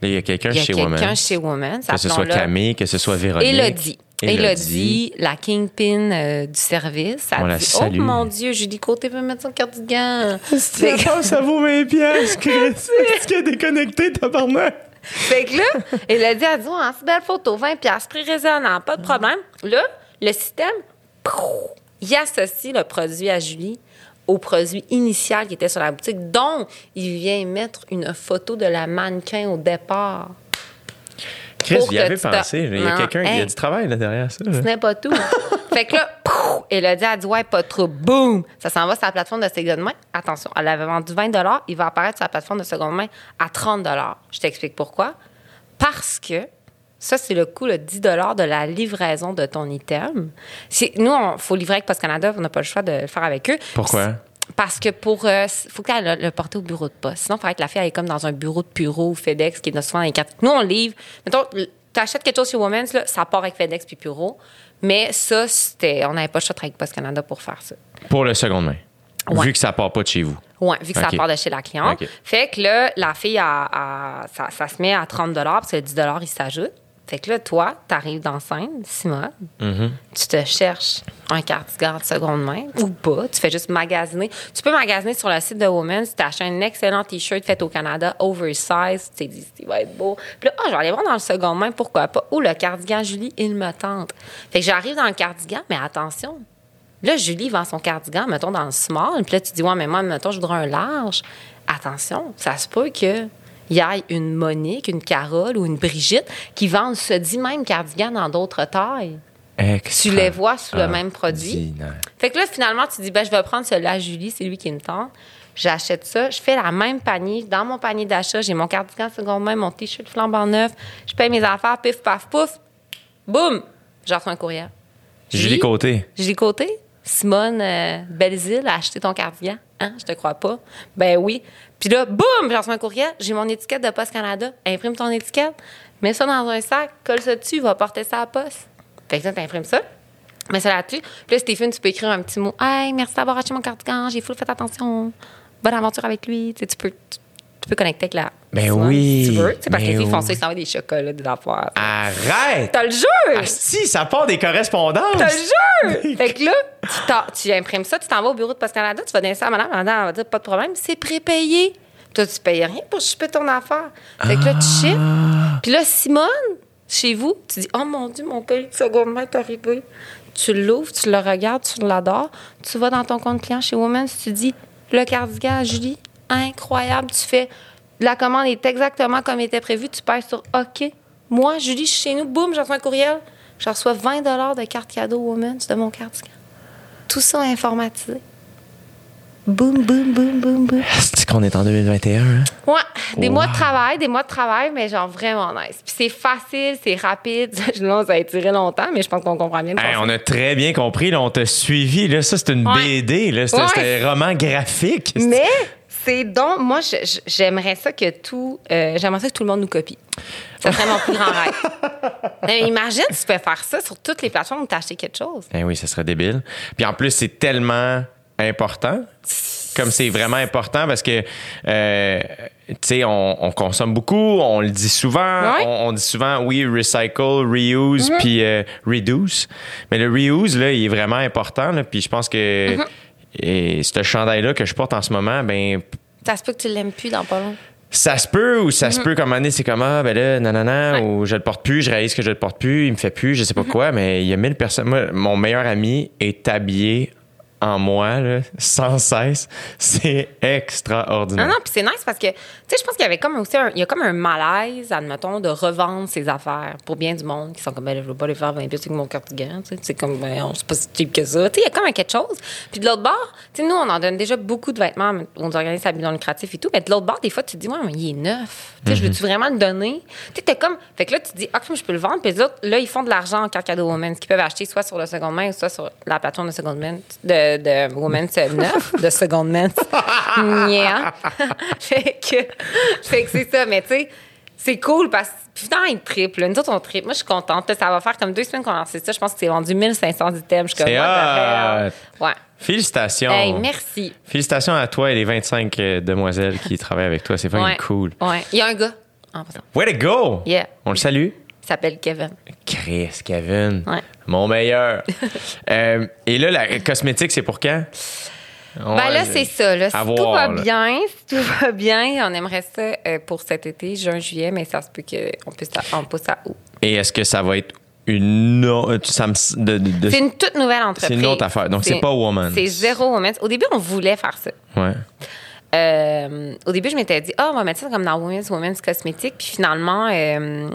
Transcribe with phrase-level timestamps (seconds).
[0.00, 1.26] Là, il y a quelqu'un il y a chez quelqu'un Woman's.
[1.28, 3.48] chez Woman, Que ce soit Camille, que ce soit Véronique.
[3.48, 3.98] Élodie.
[4.20, 7.28] Élodie, la kingpin euh, du service.
[7.32, 7.98] Elle On la dit, salue.
[8.00, 10.38] Oh mon Dieu, Julie Côté veut mettre son cardigan.
[10.50, 12.50] que, Attends, ça vaut 20 pièces, Chris.
[12.52, 14.74] Est-ce qu'il est déconnecté, tabarnak?
[15.02, 15.64] Fait que là,
[16.08, 19.38] Élodie a dit oh, c'est belle photo, 20 pièces, prix raisonnable, pas de problème.
[19.62, 19.82] Là,
[20.20, 20.70] le système,
[22.00, 23.78] il associe le produit à Julie
[24.26, 28.66] au produit initial qui était sur la boutique, dont il vient mettre une photo de
[28.66, 30.30] la mannequin au départ.
[31.58, 32.58] Chris, Pour il y que avait tu te- pensé.
[32.60, 33.46] Il y a quelqu'un, il y a hey.
[33.46, 34.38] du travail là, derrière ça.
[34.44, 35.12] Ce n'est pas tout.
[35.72, 37.86] fait que là, pouf, Elodie a dit Ouais, pas trop.
[37.86, 38.44] Boum!
[38.58, 39.92] Ça s'en va sur la plateforme de seconde main.
[40.12, 41.30] Attention, elle avait vendu 20
[41.68, 43.06] il va apparaître sur la plateforme de seconde main
[43.38, 43.86] à 30
[44.30, 45.14] Je t'explique pourquoi.
[45.78, 46.46] Parce que
[46.98, 50.30] ça, c'est le coût, le 10 de la livraison de ton item.
[50.96, 53.24] Nous, il faut livrer avec Post Canada, on n'a pas le choix de le faire
[53.24, 53.58] avec eux.
[53.74, 54.14] Pourquoi?
[54.54, 55.24] Parce que pour.
[55.24, 57.24] euh, faut qu'elle le, le porter au bureau de poste.
[57.24, 59.60] Sinon, il faudrait que la fille aille comme dans un bureau de bureau ou FedEx
[59.60, 60.32] qui est souvent dans les quatre.
[60.42, 60.94] Nous, on livre.
[61.26, 64.38] Mettons, tu achètes quelque chose chez Women's, là, ça part avec FedEx puis bureau.
[64.82, 66.04] Mais ça, c'était.
[66.06, 67.76] On n'avait pas de travailler avec Post Canada pour faire ça.
[68.08, 68.76] Pour le seconde main.
[69.30, 69.46] Ouais.
[69.46, 70.36] Vu que ça part pas de chez vous.
[70.60, 72.02] Oui, vu que ça part de chez la cliente.
[72.24, 73.68] Fait que là, la fille, a,
[74.22, 76.72] a- ça, ça se met à 30 parce que le 10 il s'ajoute.
[77.06, 79.30] Fait que là, toi, tu arrives dans scène, Simone,
[79.60, 79.90] Mm-hmm.
[80.14, 81.00] tu te cherches
[81.30, 83.28] un cardigan de seconde main ou pas.
[83.28, 84.30] Tu fais juste magasiner.
[84.54, 87.60] Tu peux magasiner sur le site de Women si tu achètes un excellent T-shirt fait
[87.62, 89.10] au Canada, oversize.
[89.10, 90.16] Tu t'es dit, il va être beau.
[90.40, 92.24] Puis là, ah, je vais aller voir dans le second main, pourquoi pas.
[92.30, 94.10] Ou le cardigan Julie, il me tente.
[94.50, 96.38] Fait que j'arrive dans le cardigan, mais attention,
[97.04, 99.24] Là, Julie vend son cardigan, mettons, dans le small.
[99.24, 101.22] Puis là, tu dis, ouais, mais moi, mettons, je voudrais un large.
[101.66, 102.90] Attention, ça se peut
[103.72, 107.64] qu'il y ait une Monique, une Carole ou une Brigitte qui vendent ce dit même
[107.64, 109.18] cardigan dans d'autres tailles.
[109.84, 111.74] Tu les vois sous le même produit.
[112.18, 114.58] Fait que là, finalement, tu dis, ben, je vais prendre celui-là à Julie, c'est lui
[114.58, 115.10] qui me tente.
[115.54, 117.44] J'achète ça, je fais la même panier.
[117.44, 120.72] Dans mon panier d'achat, j'ai mon cardigan seconde main, mon t-shirt flambant neuf.
[121.06, 122.58] Je paye mes affaires, pif, paf, pouf.
[123.28, 123.62] Boum!
[124.04, 124.70] J'ai reçu un courriel.
[125.30, 126.06] Julie Côté.
[126.16, 126.68] Julie Côté,
[127.02, 129.56] Simone euh, Belzile a acheté ton cardigan.
[129.78, 129.92] Hein?
[129.98, 130.58] Je te crois pas.
[130.96, 131.42] Ben oui.
[131.82, 133.10] Puis là, boum, j'ai reçu un courriel.
[133.18, 134.52] J'ai mon étiquette de Poste Canada.
[134.64, 135.52] Imprime ton étiquette.
[136.00, 136.92] Mets ça dans un sac.
[137.02, 137.58] Colle ça dessus.
[137.58, 138.68] Va porter ça à poste.
[139.08, 139.82] Fait que ça, t'imprimes ça.
[140.52, 141.00] Mets ça là-dessus.
[141.00, 142.54] Puis là, Stéphane, tu peux écrire un petit mot.
[142.60, 144.08] Hey, merci d'avoir acheté mon cardigan.
[144.10, 145.10] J'ai full fait attention.
[145.60, 146.54] Bonne aventure avec lui.
[146.54, 146.92] Tu, sais, tu peux,
[147.62, 148.32] tu peux connecter avec la.
[148.52, 149.24] Ben Simone, oui.
[149.24, 149.56] Si tu veux.
[149.60, 151.70] Sais, parce que Ben les filles font ça, ils s'envoient des chocolats, des affaires.
[151.74, 152.72] Arrête!
[152.72, 153.06] T'as le jeu!
[153.36, 155.16] Ah, si, ça part des correspondances!
[155.16, 156.16] T'as le jeu!
[156.16, 156.52] fait que là,
[156.82, 159.34] tu, tu imprimes ça, tu t'en vas au bureau de Post Canada, tu vas donner
[159.34, 161.72] ça à madame, madame elle va dire pas de problème, c'est prépayé.
[162.14, 163.90] Toi, tu payes rien pour shipper ton affaire.
[164.20, 165.62] Fait que là, tu shippes.
[165.62, 166.26] Puis là, Simone,
[166.86, 169.82] chez vous, tu dis Oh mon Dieu, mon colis de seconde main est arrivé.
[170.34, 172.30] Tu l'ouvres, tu le regardes, tu l'adores.
[172.62, 174.54] Tu vas dans ton compte client chez Women's, tu dis
[174.92, 175.98] Le cardigan à Julie,
[176.32, 177.08] incroyable.
[177.10, 177.48] Tu fais
[178.00, 179.88] La commande est exactement comme était prévu.
[179.88, 180.90] Tu payes sur OK.
[181.30, 182.24] Moi, Julie, je suis chez nous.
[182.24, 183.18] Boum, je reçois un courriel.
[183.58, 186.20] Je reçois 20 de carte cadeau Women's de mon carte
[187.08, 188.20] Tout ça informatisé.
[189.46, 190.82] Boum, boum, boum, boum, boum.
[191.00, 192.20] C'est qu'on est en 2021.
[192.22, 192.44] Hein?
[192.66, 192.74] Ouais,
[193.16, 193.34] des Wow.
[193.34, 195.80] mois de travail, des mois de travail, mais genre vraiment nice.
[195.84, 197.50] Puis c'est facile, c'est rapide.
[197.80, 200.18] Là, ça a duré longtemps, mais je pense qu'on comprend bien le Hey, on a
[200.20, 202.06] très bien compris, là, on t'a suivi.
[202.06, 203.00] Là, ça, c'est une Ouais.
[203.02, 203.32] BD.
[203.32, 203.66] Là, c'est Ouais.
[203.74, 205.12] c'est un roman graphique.
[205.16, 205.42] Mais
[206.04, 206.80] c'est donc, moi,
[207.26, 209.98] j'aimerais ça que tout, euh, j'aimerais ça que tout le monde nous copie.
[210.58, 211.62] Ça serait mon plus grand rêve.
[212.46, 215.46] Mais imagine, tu peux faire ça sur toutes les plateformes où tu acheté quelque chose.
[215.54, 216.42] Eh oui, ça serait débile.
[216.76, 218.04] Puis en plus, c'est tellement
[218.38, 219.04] important.
[219.74, 221.24] Comme c'est vraiment important parce que,
[221.66, 222.20] euh,
[222.68, 225.54] tu sais, on, on consomme beaucoup, on le dit souvent.
[225.64, 229.48] On, on dit souvent, oui, recycle, reuse, puis euh, reduce.
[229.90, 231.72] Mais le reuse, là, il est vraiment important.
[231.72, 232.76] Là, puis je pense que
[233.38, 235.80] et ce chandail-là que je porte en ce moment, ben
[236.26, 237.54] Ça se peut que tu l'aimes plus dans pas long.
[237.90, 240.94] ça se peut ou ça se peut comme année c'est comme ah ben là nanana
[240.94, 241.00] Ouais.
[241.02, 243.10] ou je le porte plus je réalise que je le porte plus il me fait
[243.10, 246.10] plus je sais pas quoi mais il y a mille personnes moi mon meilleur ami
[246.20, 247.12] est habillé
[247.60, 249.46] en moi là, sans cesse
[249.78, 252.26] c'est extraordinaire Non, non, puis c'est nice parce que,
[252.72, 254.92] sais, je pense qu'il y avait comme aussi un, il y a comme un malaise,
[254.92, 258.14] admettons, de revendre ses affaires pour bien du monde qui sont comme, ben, je veux
[258.14, 260.66] pas les faire 20 pièces avec mon cardigan, tu sais, c'est comme, ben, on c'est
[260.66, 261.50] pas si cheap que ça.
[261.50, 262.36] Tu sais, il y a comme un quelque chose.
[262.70, 265.56] Puis de l'autre bord, tu sais, nous, on en donne déjà beaucoup de vêtements aux
[265.56, 267.60] organismes à but non lucratif et tout, mais de l'autre bord, des fois, tu te
[267.60, 268.74] dis, ouais, mais il est neuf.
[268.84, 270.02] Tu sais, je veux-tu vraiment le donner?
[270.06, 271.98] Tu sais, t'es comme, fait que là, tu te dis, ah, comme je peux le
[271.98, 274.40] vendre, puis les autres, là, ils font de l'argent en carte cadeau Women's qu'ils peuvent
[274.40, 277.56] acheter soit sur le seconde main ou soit sur la plateforme de seconde main, de,
[277.58, 279.68] de Women's neuf, de seconde main.
[280.68, 281.12] Nya.
[281.78, 282.36] fait que,
[283.02, 284.08] fait que c'est ça, mais tu sais,
[284.56, 286.44] c'est cool parce que putain, il triple.
[286.46, 287.06] Nous autres, on triple.
[287.06, 287.70] Moi, je suis contente.
[287.78, 289.10] Ça va faire comme deux semaines qu'on a lancé ça.
[289.12, 290.70] Je pense que c'est vendu 1500 items.
[290.70, 292.26] Je suis comme?
[292.26, 292.32] Ouais.
[292.58, 294.12] félicitations Hey, merci.
[294.24, 297.76] félicitations à toi et les 25 euh, demoiselles qui travaillent avec toi c'est vraiment Ouais.
[297.76, 298.44] cool Ouais.
[298.52, 298.92] Il y a un gars,
[299.34, 299.60] en passant.
[299.74, 300.66] way to go Yeah.
[300.84, 301.30] on le salue?
[301.64, 302.30] Il s'appelle Kevin.
[302.64, 304.00] Chris Kevin Ouais.
[304.28, 305.02] mon meilleur
[305.70, 307.82] Euh, et là la cosmétique c'est pour quand?
[308.76, 309.76] Ben là, c'est ça.
[309.76, 309.90] Là.
[309.90, 310.62] Si tout voir, va là.
[310.62, 310.98] bien,
[311.28, 314.82] si tout va bien, on aimerait ça euh, pour cet été, juin, juillet, mais ça
[314.82, 316.56] se peut qu'on puisse on pousse à août.
[316.80, 317.74] Et est-ce que ça va être
[318.06, 319.08] une autre.
[319.08, 321.08] Ça me, de, de- C'est une toute nouvelle entreprise.
[321.08, 321.68] C'est une autre affaire.
[321.68, 322.52] Donc, c'est pas Woman's.
[322.54, 323.36] C'est zéro Woman's.
[323.40, 324.50] Au début, on voulait faire ça.
[324.76, 324.94] Ouais.
[325.74, 328.80] Euh, au début, je m'étais dit, ah, on va mettre ça comme dans Women's, Women's
[328.80, 329.34] Cosmétique.
[329.38, 330.68] Puis finalement, euh,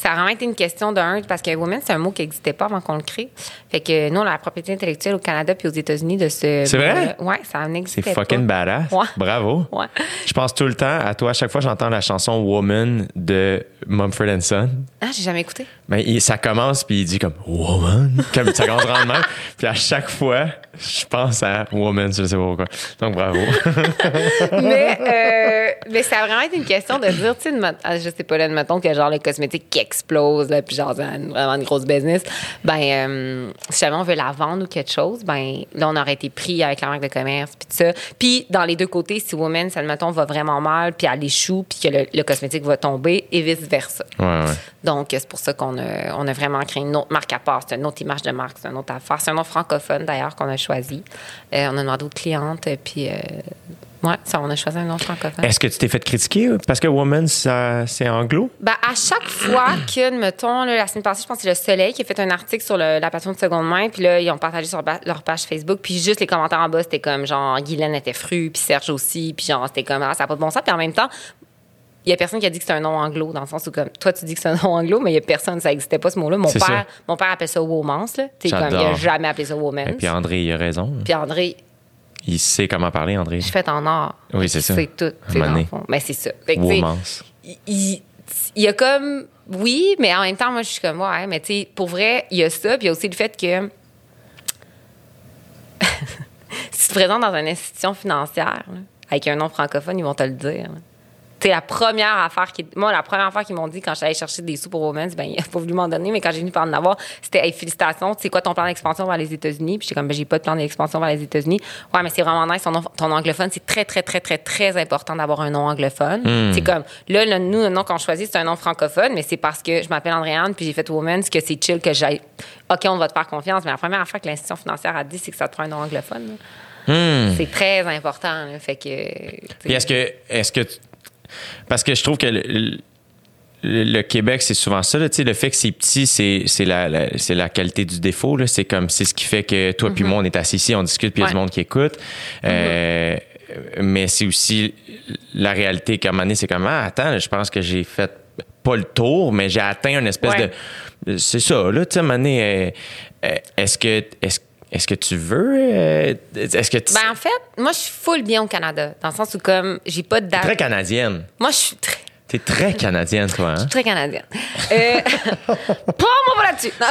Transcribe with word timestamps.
ça 0.00 0.10
a 0.10 0.14
vraiment 0.14 0.28
été 0.28 0.44
une 0.44 0.54
question 0.54 0.92
d'un, 0.92 1.20
parce 1.22 1.42
que 1.42 1.54
Women's, 1.54 1.82
c'est 1.86 1.92
un 1.92 1.98
mot 1.98 2.10
qui 2.10 2.22
n'existait 2.22 2.52
pas 2.52 2.64
avant 2.66 2.80
qu'on 2.80 2.96
le 2.96 3.02
crée. 3.02 3.28
Fait 3.70 3.80
que 3.80 4.08
nous, 4.10 4.18
on 4.20 4.22
a 4.22 4.30
la 4.30 4.38
propriété 4.38 4.72
intellectuelle 4.72 5.14
au 5.14 5.18
Canada 5.18 5.54
puis 5.54 5.68
aux 5.68 5.72
États-Unis 5.72 6.16
de 6.16 6.28
ce. 6.28 6.64
C'est 6.66 6.76
vrai? 6.76 7.16
Ouais, 7.18 7.40
ça 7.44 7.60
C'est 7.64 7.68
n'existait 7.68 8.02
pas. 8.14 8.22
fucking 8.22 8.46
badass. 8.46 8.90
Ouais. 8.92 9.06
Bravo. 9.16 9.66
Ouais. 9.72 9.86
Je 10.26 10.32
pense 10.32 10.54
tout 10.54 10.66
le 10.66 10.74
temps 10.74 10.98
à 11.04 11.14
toi. 11.14 11.30
À 11.30 11.32
chaque 11.32 11.50
fois, 11.50 11.60
j'entends 11.60 11.88
la 11.88 12.00
chanson 12.00 12.40
Woman 12.40 13.06
de 13.14 13.64
Mumford 13.86 14.40
Son. 14.42 14.68
Ah, 15.00 15.06
j'ai 15.14 15.22
jamais 15.22 15.40
écouté. 15.40 15.66
Mais 15.88 16.02
il- 16.04 16.20
ça 16.20 16.38
commence, 16.38 16.84
puis 16.84 17.00
il 17.00 17.04
dit 17.04 17.18
comme 17.18 17.34
Woman? 17.46 18.12
Comme 18.34 18.52
ça 18.52 18.66
commence 18.66 18.84
vraiment. 18.86 19.14
Puis 19.56 19.66
à 19.66 19.74
chaque 19.74 20.08
fois, 20.08 20.46
je 20.78 21.04
pense 21.06 21.42
à 21.42 21.66
Woman, 21.72 22.12
je 22.12 22.24
sais 22.24 22.36
pas 22.36 22.42
pourquoi. 22.42 22.66
Donc 23.00 23.14
bravo. 23.14 23.38
mais, 24.52 24.98
euh, 25.00 25.90
mais 25.90 26.02
ça 26.02 26.20
a 26.20 26.26
vraiment 26.26 26.42
été 26.42 26.56
une 26.56 26.64
question 26.64 26.98
de 26.98 27.08
dire, 27.08 27.36
tu 27.36 27.50
sais, 27.50 27.60
ah, 27.82 27.98
je 27.98 28.10
sais 28.10 28.22
pas, 28.22 28.38
là, 28.38 28.48
mettons 28.48 28.80
que 28.80 28.92
genre 28.94 29.10
le 29.10 29.18
cosmétique 29.18 29.68
qui 29.68 29.80
explose, 29.80 30.48
là, 30.48 30.62
puis 30.62 30.76
genre 30.76 30.94
vraiment 30.94 31.54
une 31.54 31.64
grosse 31.64 31.84
business, 31.84 32.22
ben, 32.64 32.80
euh, 32.80 33.52
si 33.68 33.80
jamais 33.80 33.96
on 33.96 34.02
veut 34.04 34.14
la 34.14 34.32
vendre 34.32 34.64
ou 34.64 34.66
quelque 34.66 34.90
chose, 34.90 35.24
ben, 35.24 35.62
là, 35.74 35.88
on 35.88 35.96
aurait 35.96 36.12
été 36.12 36.30
pris 36.30 36.62
avec 36.62 36.80
la 36.80 36.88
marque 36.88 37.02
de 37.02 37.08
commerce, 37.08 37.52
puis 37.58 37.66
tout 37.68 37.76
ça. 37.76 37.92
Puis 38.18 38.46
dans 38.50 38.64
les 38.64 38.76
deux 38.76 38.86
côtés, 38.86 39.20
si 39.20 39.34
Woman, 39.34 39.70
ça, 39.70 39.82
mettons, 39.82 40.10
va 40.10 40.24
vraiment 40.24 40.60
mal, 40.60 40.92
puis 40.92 41.08
elle 41.12 41.24
échoue, 41.24 41.64
puis 41.68 41.80
que 41.80 41.88
le, 41.88 42.06
le 42.14 42.22
cosmétique 42.22 42.64
va 42.64 42.76
tomber, 42.76 43.26
et 43.32 43.42
vice-versa. 43.42 44.04
Ouais, 44.18 44.26
ouais. 44.26 44.54
Donc, 44.84 45.08
c'est 45.10 45.28
pour 45.28 45.38
ça 45.38 45.52
qu'on 45.52 45.76
a, 45.78 46.14
on 46.16 46.26
a 46.26 46.32
vraiment 46.32 46.60
créé 46.60 46.82
une 46.82 46.96
autre 46.96 47.12
marque 47.12 47.32
à 47.32 47.38
part. 47.38 47.60
C'est 47.66 47.76
une 47.76 47.84
autre 47.84 48.00
image 48.00 48.22
de 48.22 48.30
marque, 48.30 48.56
c'est 48.60 48.68
une 48.68 48.76
autre 48.76 48.94
affaire. 48.94 49.20
C'est 49.20 49.30
un 49.30 49.34
nom 49.34 49.44
francophone, 49.44 50.04
d'ailleurs, 50.04 50.34
qu'on 50.34 50.48
a 50.48 50.56
choisi. 50.60 51.02
Euh, 51.54 51.68
on 51.72 51.76
a 51.78 51.82
demandé 51.82 52.04
aux 52.04 52.08
clientes, 52.08 52.68
puis, 52.84 53.08
euh, 53.08 53.12
ouais, 54.02 54.14
ça, 54.24 54.40
on 54.40 54.48
a 54.50 54.56
choisi 54.56 54.78
un 54.78 54.84
nom 54.84 54.98
francophone. 54.98 55.44
Est-ce 55.44 55.58
que 55.60 55.66
tu 55.66 55.78
t'es 55.78 55.88
fait 55.88 56.02
critiquer 56.04 56.50
parce 56.66 56.80
que 56.80 56.88
Woman, 56.88 57.26
c'est 57.28 58.08
anglo? 58.08 58.50
Ben, 58.60 58.72
à 58.88 58.94
chaque 58.94 59.28
fois 59.28 59.66
que, 59.94 60.10
mettons, 60.10 60.64
là, 60.64 60.76
la 60.76 60.86
semaine 60.86 61.02
passée, 61.02 61.22
je 61.22 61.28
pense 61.28 61.38
que 61.38 61.42
c'est 61.42 61.48
Le 61.48 61.54
Soleil 61.54 61.92
qui 61.92 62.02
a 62.02 62.04
fait 62.04 62.18
un 62.20 62.30
article 62.30 62.62
sur 62.64 62.76
le- 62.76 62.98
la 63.00 63.10
plateforme 63.10 63.34
de 63.34 63.40
seconde 63.40 63.68
main, 63.68 63.88
puis 63.88 64.02
là, 64.02 64.20
ils 64.20 64.30
ont 64.30 64.38
partagé 64.38 64.66
sur 64.66 64.82
leur 65.04 65.22
page 65.22 65.42
Facebook, 65.42 65.80
puis 65.82 65.98
juste 65.98 66.20
les 66.20 66.26
commentaires 66.26 66.60
en 66.60 66.68
bas, 66.68 66.82
c'était 66.82 67.00
comme, 67.00 67.26
genre, 67.26 67.60
Guylaine 67.60 67.94
était 67.94 68.12
fru, 68.12 68.50
puis 68.52 68.62
Serge 68.62 68.90
aussi, 68.90 69.34
puis 69.36 69.46
genre, 69.46 69.66
c'était 69.66 69.84
comme, 69.84 70.02
ah, 70.02 70.14
ça 70.14 70.24
n'a 70.24 70.28
pas 70.28 70.34
de 70.36 70.40
bon 70.40 70.50
sens, 70.50 70.62
puis 70.64 70.72
en 70.74 70.78
même 70.78 70.92
temps, 70.92 71.08
il 72.06 72.10
y 72.10 72.12
a 72.12 72.16
personne 72.16 72.40
qui 72.40 72.46
a 72.46 72.50
dit 72.50 72.58
que 72.58 72.64
c'est 72.64 72.72
un 72.72 72.80
nom 72.80 72.96
anglo, 72.96 73.32
dans 73.32 73.42
le 73.42 73.46
sens 73.46 73.66
où, 73.66 73.70
comme, 73.70 73.90
toi, 73.90 74.12
tu 74.12 74.24
dis 74.24 74.34
que 74.34 74.40
c'est 74.40 74.48
un 74.48 74.54
nom 74.62 74.74
anglo, 74.74 75.00
mais 75.00 75.12
il 75.12 75.14
y 75.14 75.18
a 75.18 75.20
personne, 75.20 75.60
ça 75.60 75.68
n'existait 75.68 75.98
pas, 75.98 76.10
ce 76.10 76.18
mot-là. 76.18 76.38
Mon 76.38 76.50
père, 76.50 76.62
ça. 76.62 76.86
mon 77.06 77.16
père 77.16 77.30
appelle 77.30 77.48
ça 77.48 77.62
womance, 77.62 78.16
là. 78.16 78.28
Sais, 78.38 78.50
comme, 78.50 78.68
il 78.70 78.76
a 78.76 78.94
jamais 78.94 79.28
appelé 79.28 79.44
ça 79.44 79.56
woman. 79.56 79.88
Et 79.88 79.92
puis 79.92 80.08
André, 80.08 80.42
il 80.42 80.52
a 80.52 80.56
raison. 80.56 80.92
Puis 81.04 81.14
André, 81.14 81.56
Il 82.26 82.38
sait 82.38 82.68
comment 82.68 82.90
parler, 82.90 83.18
André. 83.18 83.40
je 83.40 83.50
fais 83.50 83.68
en 83.68 83.86
or. 83.86 84.14
Oui, 84.32 84.48
c'est 84.48 84.60
ça. 84.62 84.74
C'est 84.74 84.96
tout. 84.96 85.12
Mais 85.88 86.00
c'est 86.00 86.14
ça. 86.14 86.30
Fait 86.46 86.56
que, 86.56 86.60
Womance. 86.60 87.22
il, 87.66 88.00
y 88.56 88.66
a 88.66 88.72
comme 88.72 89.26
oui, 89.48 89.96
mais 89.98 90.14
en 90.14 90.22
même 90.22 90.36
temps, 90.36 90.52
moi, 90.52 90.62
je 90.62 90.68
suis 90.68 90.80
comme 90.80 91.00
ouais, 91.00 91.26
mais 91.26 91.40
tu 91.40 91.46
sais, 91.46 91.68
pour 91.74 91.88
vrai, 91.88 92.26
il 92.30 92.38
y 92.38 92.44
a 92.44 92.50
ça, 92.50 92.78
puis 92.78 92.84
il 92.84 92.86
y 92.86 92.88
a 92.88 92.92
aussi 92.92 93.08
le 93.08 93.14
fait 93.14 93.36
que 93.36 93.68
si 96.70 96.86
tu 96.86 96.88
te 96.88 96.94
présentes 96.94 97.20
dans 97.20 97.34
une 97.34 97.48
institution 97.48 97.94
financière 97.94 98.64
là, 98.68 98.78
avec 99.10 99.26
un 99.26 99.36
nom 99.36 99.48
francophone, 99.48 99.98
ils 99.98 100.04
vont 100.04 100.14
te 100.14 100.22
le 100.22 100.30
dire. 100.30 100.62
là. 100.62 100.78
Sais, 101.42 101.48
la 101.48 101.60
première 101.62 102.18
affaire 102.18 102.52
qui. 102.52 102.66
Moi, 102.76 102.92
la 102.92 103.02
première 103.02 103.26
affaire 103.28 103.44
qu'ils 103.44 103.56
m'ont 103.56 103.66
dit 103.68 103.80
quand 103.80 103.94
j'allais 103.94 104.12
chercher 104.14 104.42
des 104.42 104.56
sous 104.56 104.68
pour 104.68 104.82
Women's, 104.82 105.16
ben, 105.16 105.24
il 105.28 105.38
a 105.40 105.42
pas 105.42 105.58
voulu 105.58 105.72
m'en 105.72 105.88
donner, 105.88 106.10
mais 106.12 106.20
quand 106.20 106.30
j'ai 106.32 106.40
venu 106.40 106.50
par 106.50 106.64
en 106.64 106.72
avoir, 106.72 106.96
c'était 107.22 107.46
hey, 107.46 107.52
félicitations, 107.52 108.14
c'est 108.18 108.28
quoi 108.28 108.42
ton 108.42 108.52
plan 108.52 108.66
d'expansion 108.66 109.06
vers 109.06 109.16
les 109.16 109.32
États-Unis? 109.32 109.78
Puis 109.78 109.88
j'étais 109.88 109.98
comme, 109.98 110.08
ben, 110.08 110.14
j'ai 110.14 110.24
pas 110.26 110.38
de 110.38 110.42
plan 110.42 110.54
d'expansion 110.56 111.00
vers 111.00 111.08
les 111.08 111.22
États-Unis. 111.22 111.58
Ouais, 111.94 112.02
mais 112.02 112.10
c'est 112.10 112.22
vraiment 112.22 112.46
nice, 112.46 112.62
ton, 112.62 112.72
ton 112.72 113.10
anglophone, 113.10 113.48
c'est 113.50 113.64
très, 113.64 113.84
très, 113.86 114.02
très, 114.02 114.20
très, 114.20 114.36
très 114.38 114.76
important 114.80 115.16
d'avoir 115.16 115.40
un 115.40 115.50
nom 115.50 115.66
anglophone. 115.68 116.22
C'est 116.54 116.62
comme, 116.62 116.82
là, 117.08 117.24
le- 117.24 117.38
nous, 117.38 117.60
le 117.62 117.68
nom 117.70 117.84
qu'on 117.84 117.96
choisit, 117.98 118.30
c'est 118.30 118.38
un 118.38 118.44
nom 118.44 118.56
francophone, 118.56 119.12
mais 119.14 119.22
c'est 119.22 119.36
parce 119.38 119.62
que 119.62 119.82
je 119.82 119.88
m'appelle 119.88 120.12
Andréane, 120.12 120.54
puis 120.54 120.66
j'ai 120.66 120.72
fait 120.74 120.88
Women's, 120.90 121.30
que 121.30 121.40
c'est 121.40 121.62
chill 121.64 121.80
que 121.80 121.92
j'ai. 121.94 122.20
OK, 122.70 122.80
on 122.84 122.98
va 122.98 123.08
te 123.08 123.14
faire 123.14 123.26
confiance, 123.26 123.64
mais 123.64 123.70
la 123.70 123.78
première 123.78 124.00
affaire 124.02 124.20
que 124.20 124.26
l'institution 124.28 124.56
financière 124.56 124.94
a 124.96 125.04
dit, 125.04 125.18
c'est 125.18 125.30
que 125.30 125.36
ça 125.36 125.48
te 125.48 125.54
prend 125.54 125.62
un 125.64 125.68
nom 125.68 125.78
anglophone. 125.78 126.26
là. 126.28 126.34
C'est 127.36 127.50
très 127.50 127.80
important, 127.86 128.46
là. 128.46 128.58
Fait 128.58 128.76
que. 128.76 128.88
Puis 129.60 129.72
est-ce 129.72 129.86
que, 129.86 130.12
est-ce 130.28 130.50
que, 130.52 130.60
parce 131.68 131.82
que 131.84 131.94
je 131.94 132.02
trouve 132.02 132.18
que 132.18 132.26
le, 132.26 132.42
le- 132.42 132.78
le 133.62 134.00
Québec, 134.02 134.40
c'est 134.40 134.54
souvent 134.54 134.82
ça. 134.82 134.98
Là, 134.98 135.08
le 135.18 135.32
fait 135.34 135.50
que 135.50 135.56
c'est 135.56 135.70
petit, 135.72 136.06
c'est, 136.06 136.44
c'est, 136.46 136.64
la, 136.64 136.88
la- 136.88 137.18
c'est 137.18 137.34
la 137.34 137.50
qualité 137.50 137.84
du 137.84 138.00
défaut. 138.00 138.36
Là. 138.38 138.46
C'est 138.46 138.64
comme 138.64 138.88
c'est 138.88 139.04
ce 139.04 139.12
qui 139.12 139.24
fait 139.24 139.42
que 139.42 139.72
toi 139.72 139.90
puis 139.94 140.02
moi, 140.02 140.18
on 140.20 140.24
est 140.24 140.34
assis 140.36 140.56
ici, 140.56 140.74
on 140.74 140.82
discute, 140.82 141.12
puis 141.12 141.22
il 141.22 141.26
y 141.26 141.28
a 141.28 141.30
du 141.30 141.36
monde 141.36 141.50
qui 141.50 141.60
écoute. 141.60 141.92
Euh, 142.44 143.16
mais 143.80 144.06
c'est 144.08 144.26
aussi 144.26 144.72
la 145.34 145.52
réalité 145.52 145.98
qu'à 145.98 146.08
un 146.08 146.12
moment 146.12 146.22
donné, 146.22 146.36
c'est 146.36 146.46
comme, 146.46 146.66
ah, 146.66 146.84
attends, 146.84 147.18
je 147.18 147.28
pense 147.28 147.50
que 147.50 147.60
j'ai 147.60 147.84
fait 147.84 148.10
pas 148.62 148.76
le 148.76 148.84
tour, 148.84 149.30
mais 149.32 149.48
j'ai 149.50 149.60
atteint 149.60 149.98
une 149.98 150.06
espèce 150.06 150.32
Ouais. 150.34 150.50
de. 151.06 151.16
C'est 151.18 151.40
ça, 151.40 151.70
là, 151.70 151.84
tu 151.84 151.94
sais, 151.94 151.98
à 151.98 152.02
un 152.02 152.06
moment 152.06 152.18
donné, 152.18 152.42
euh, 152.42 152.70
euh, 153.26 153.36
est-ce 153.56 153.76
que. 153.76 154.04
Est-ce 154.22 154.40
est-ce 154.72 154.86
que 154.86 154.94
tu 154.94 155.16
veux. 155.16 155.56
euh, 155.58 156.14
est-ce 156.36 156.70
que 156.70 156.78
tu. 156.78 156.94
Ben, 156.94 157.10
en 157.10 157.14
fait, 157.14 157.28
moi, 157.58 157.72
je 157.72 157.78
suis 157.78 157.92
full 157.92 158.22
bien 158.22 158.42
au 158.42 158.46
Canada. 158.46 158.94
Dans 159.02 159.08
le 159.08 159.14
sens 159.14 159.34
où, 159.34 159.38
comme, 159.38 159.80
j'ai 159.86 160.02
pas 160.02 160.20
de 160.20 160.26
date. 160.28 160.42
très 160.42 160.56
canadienne. 160.56 161.24
Moi, 161.38 161.50
je 161.50 161.56
suis 161.56 161.76
très, 161.76 161.96
T'es 162.28 162.38
très 162.38 162.74
canadienne, 162.74 163.28
toi, 163.28 163.54
hein? 163.58 163.66
très 163.68 163.82
canadienne. 163.82 164.22
Euh, 164.70 165.00
pas 165.56 166.06
moi 166.36 166.44
là-dessus. 166.44 166.72
Non. 166.80 166.86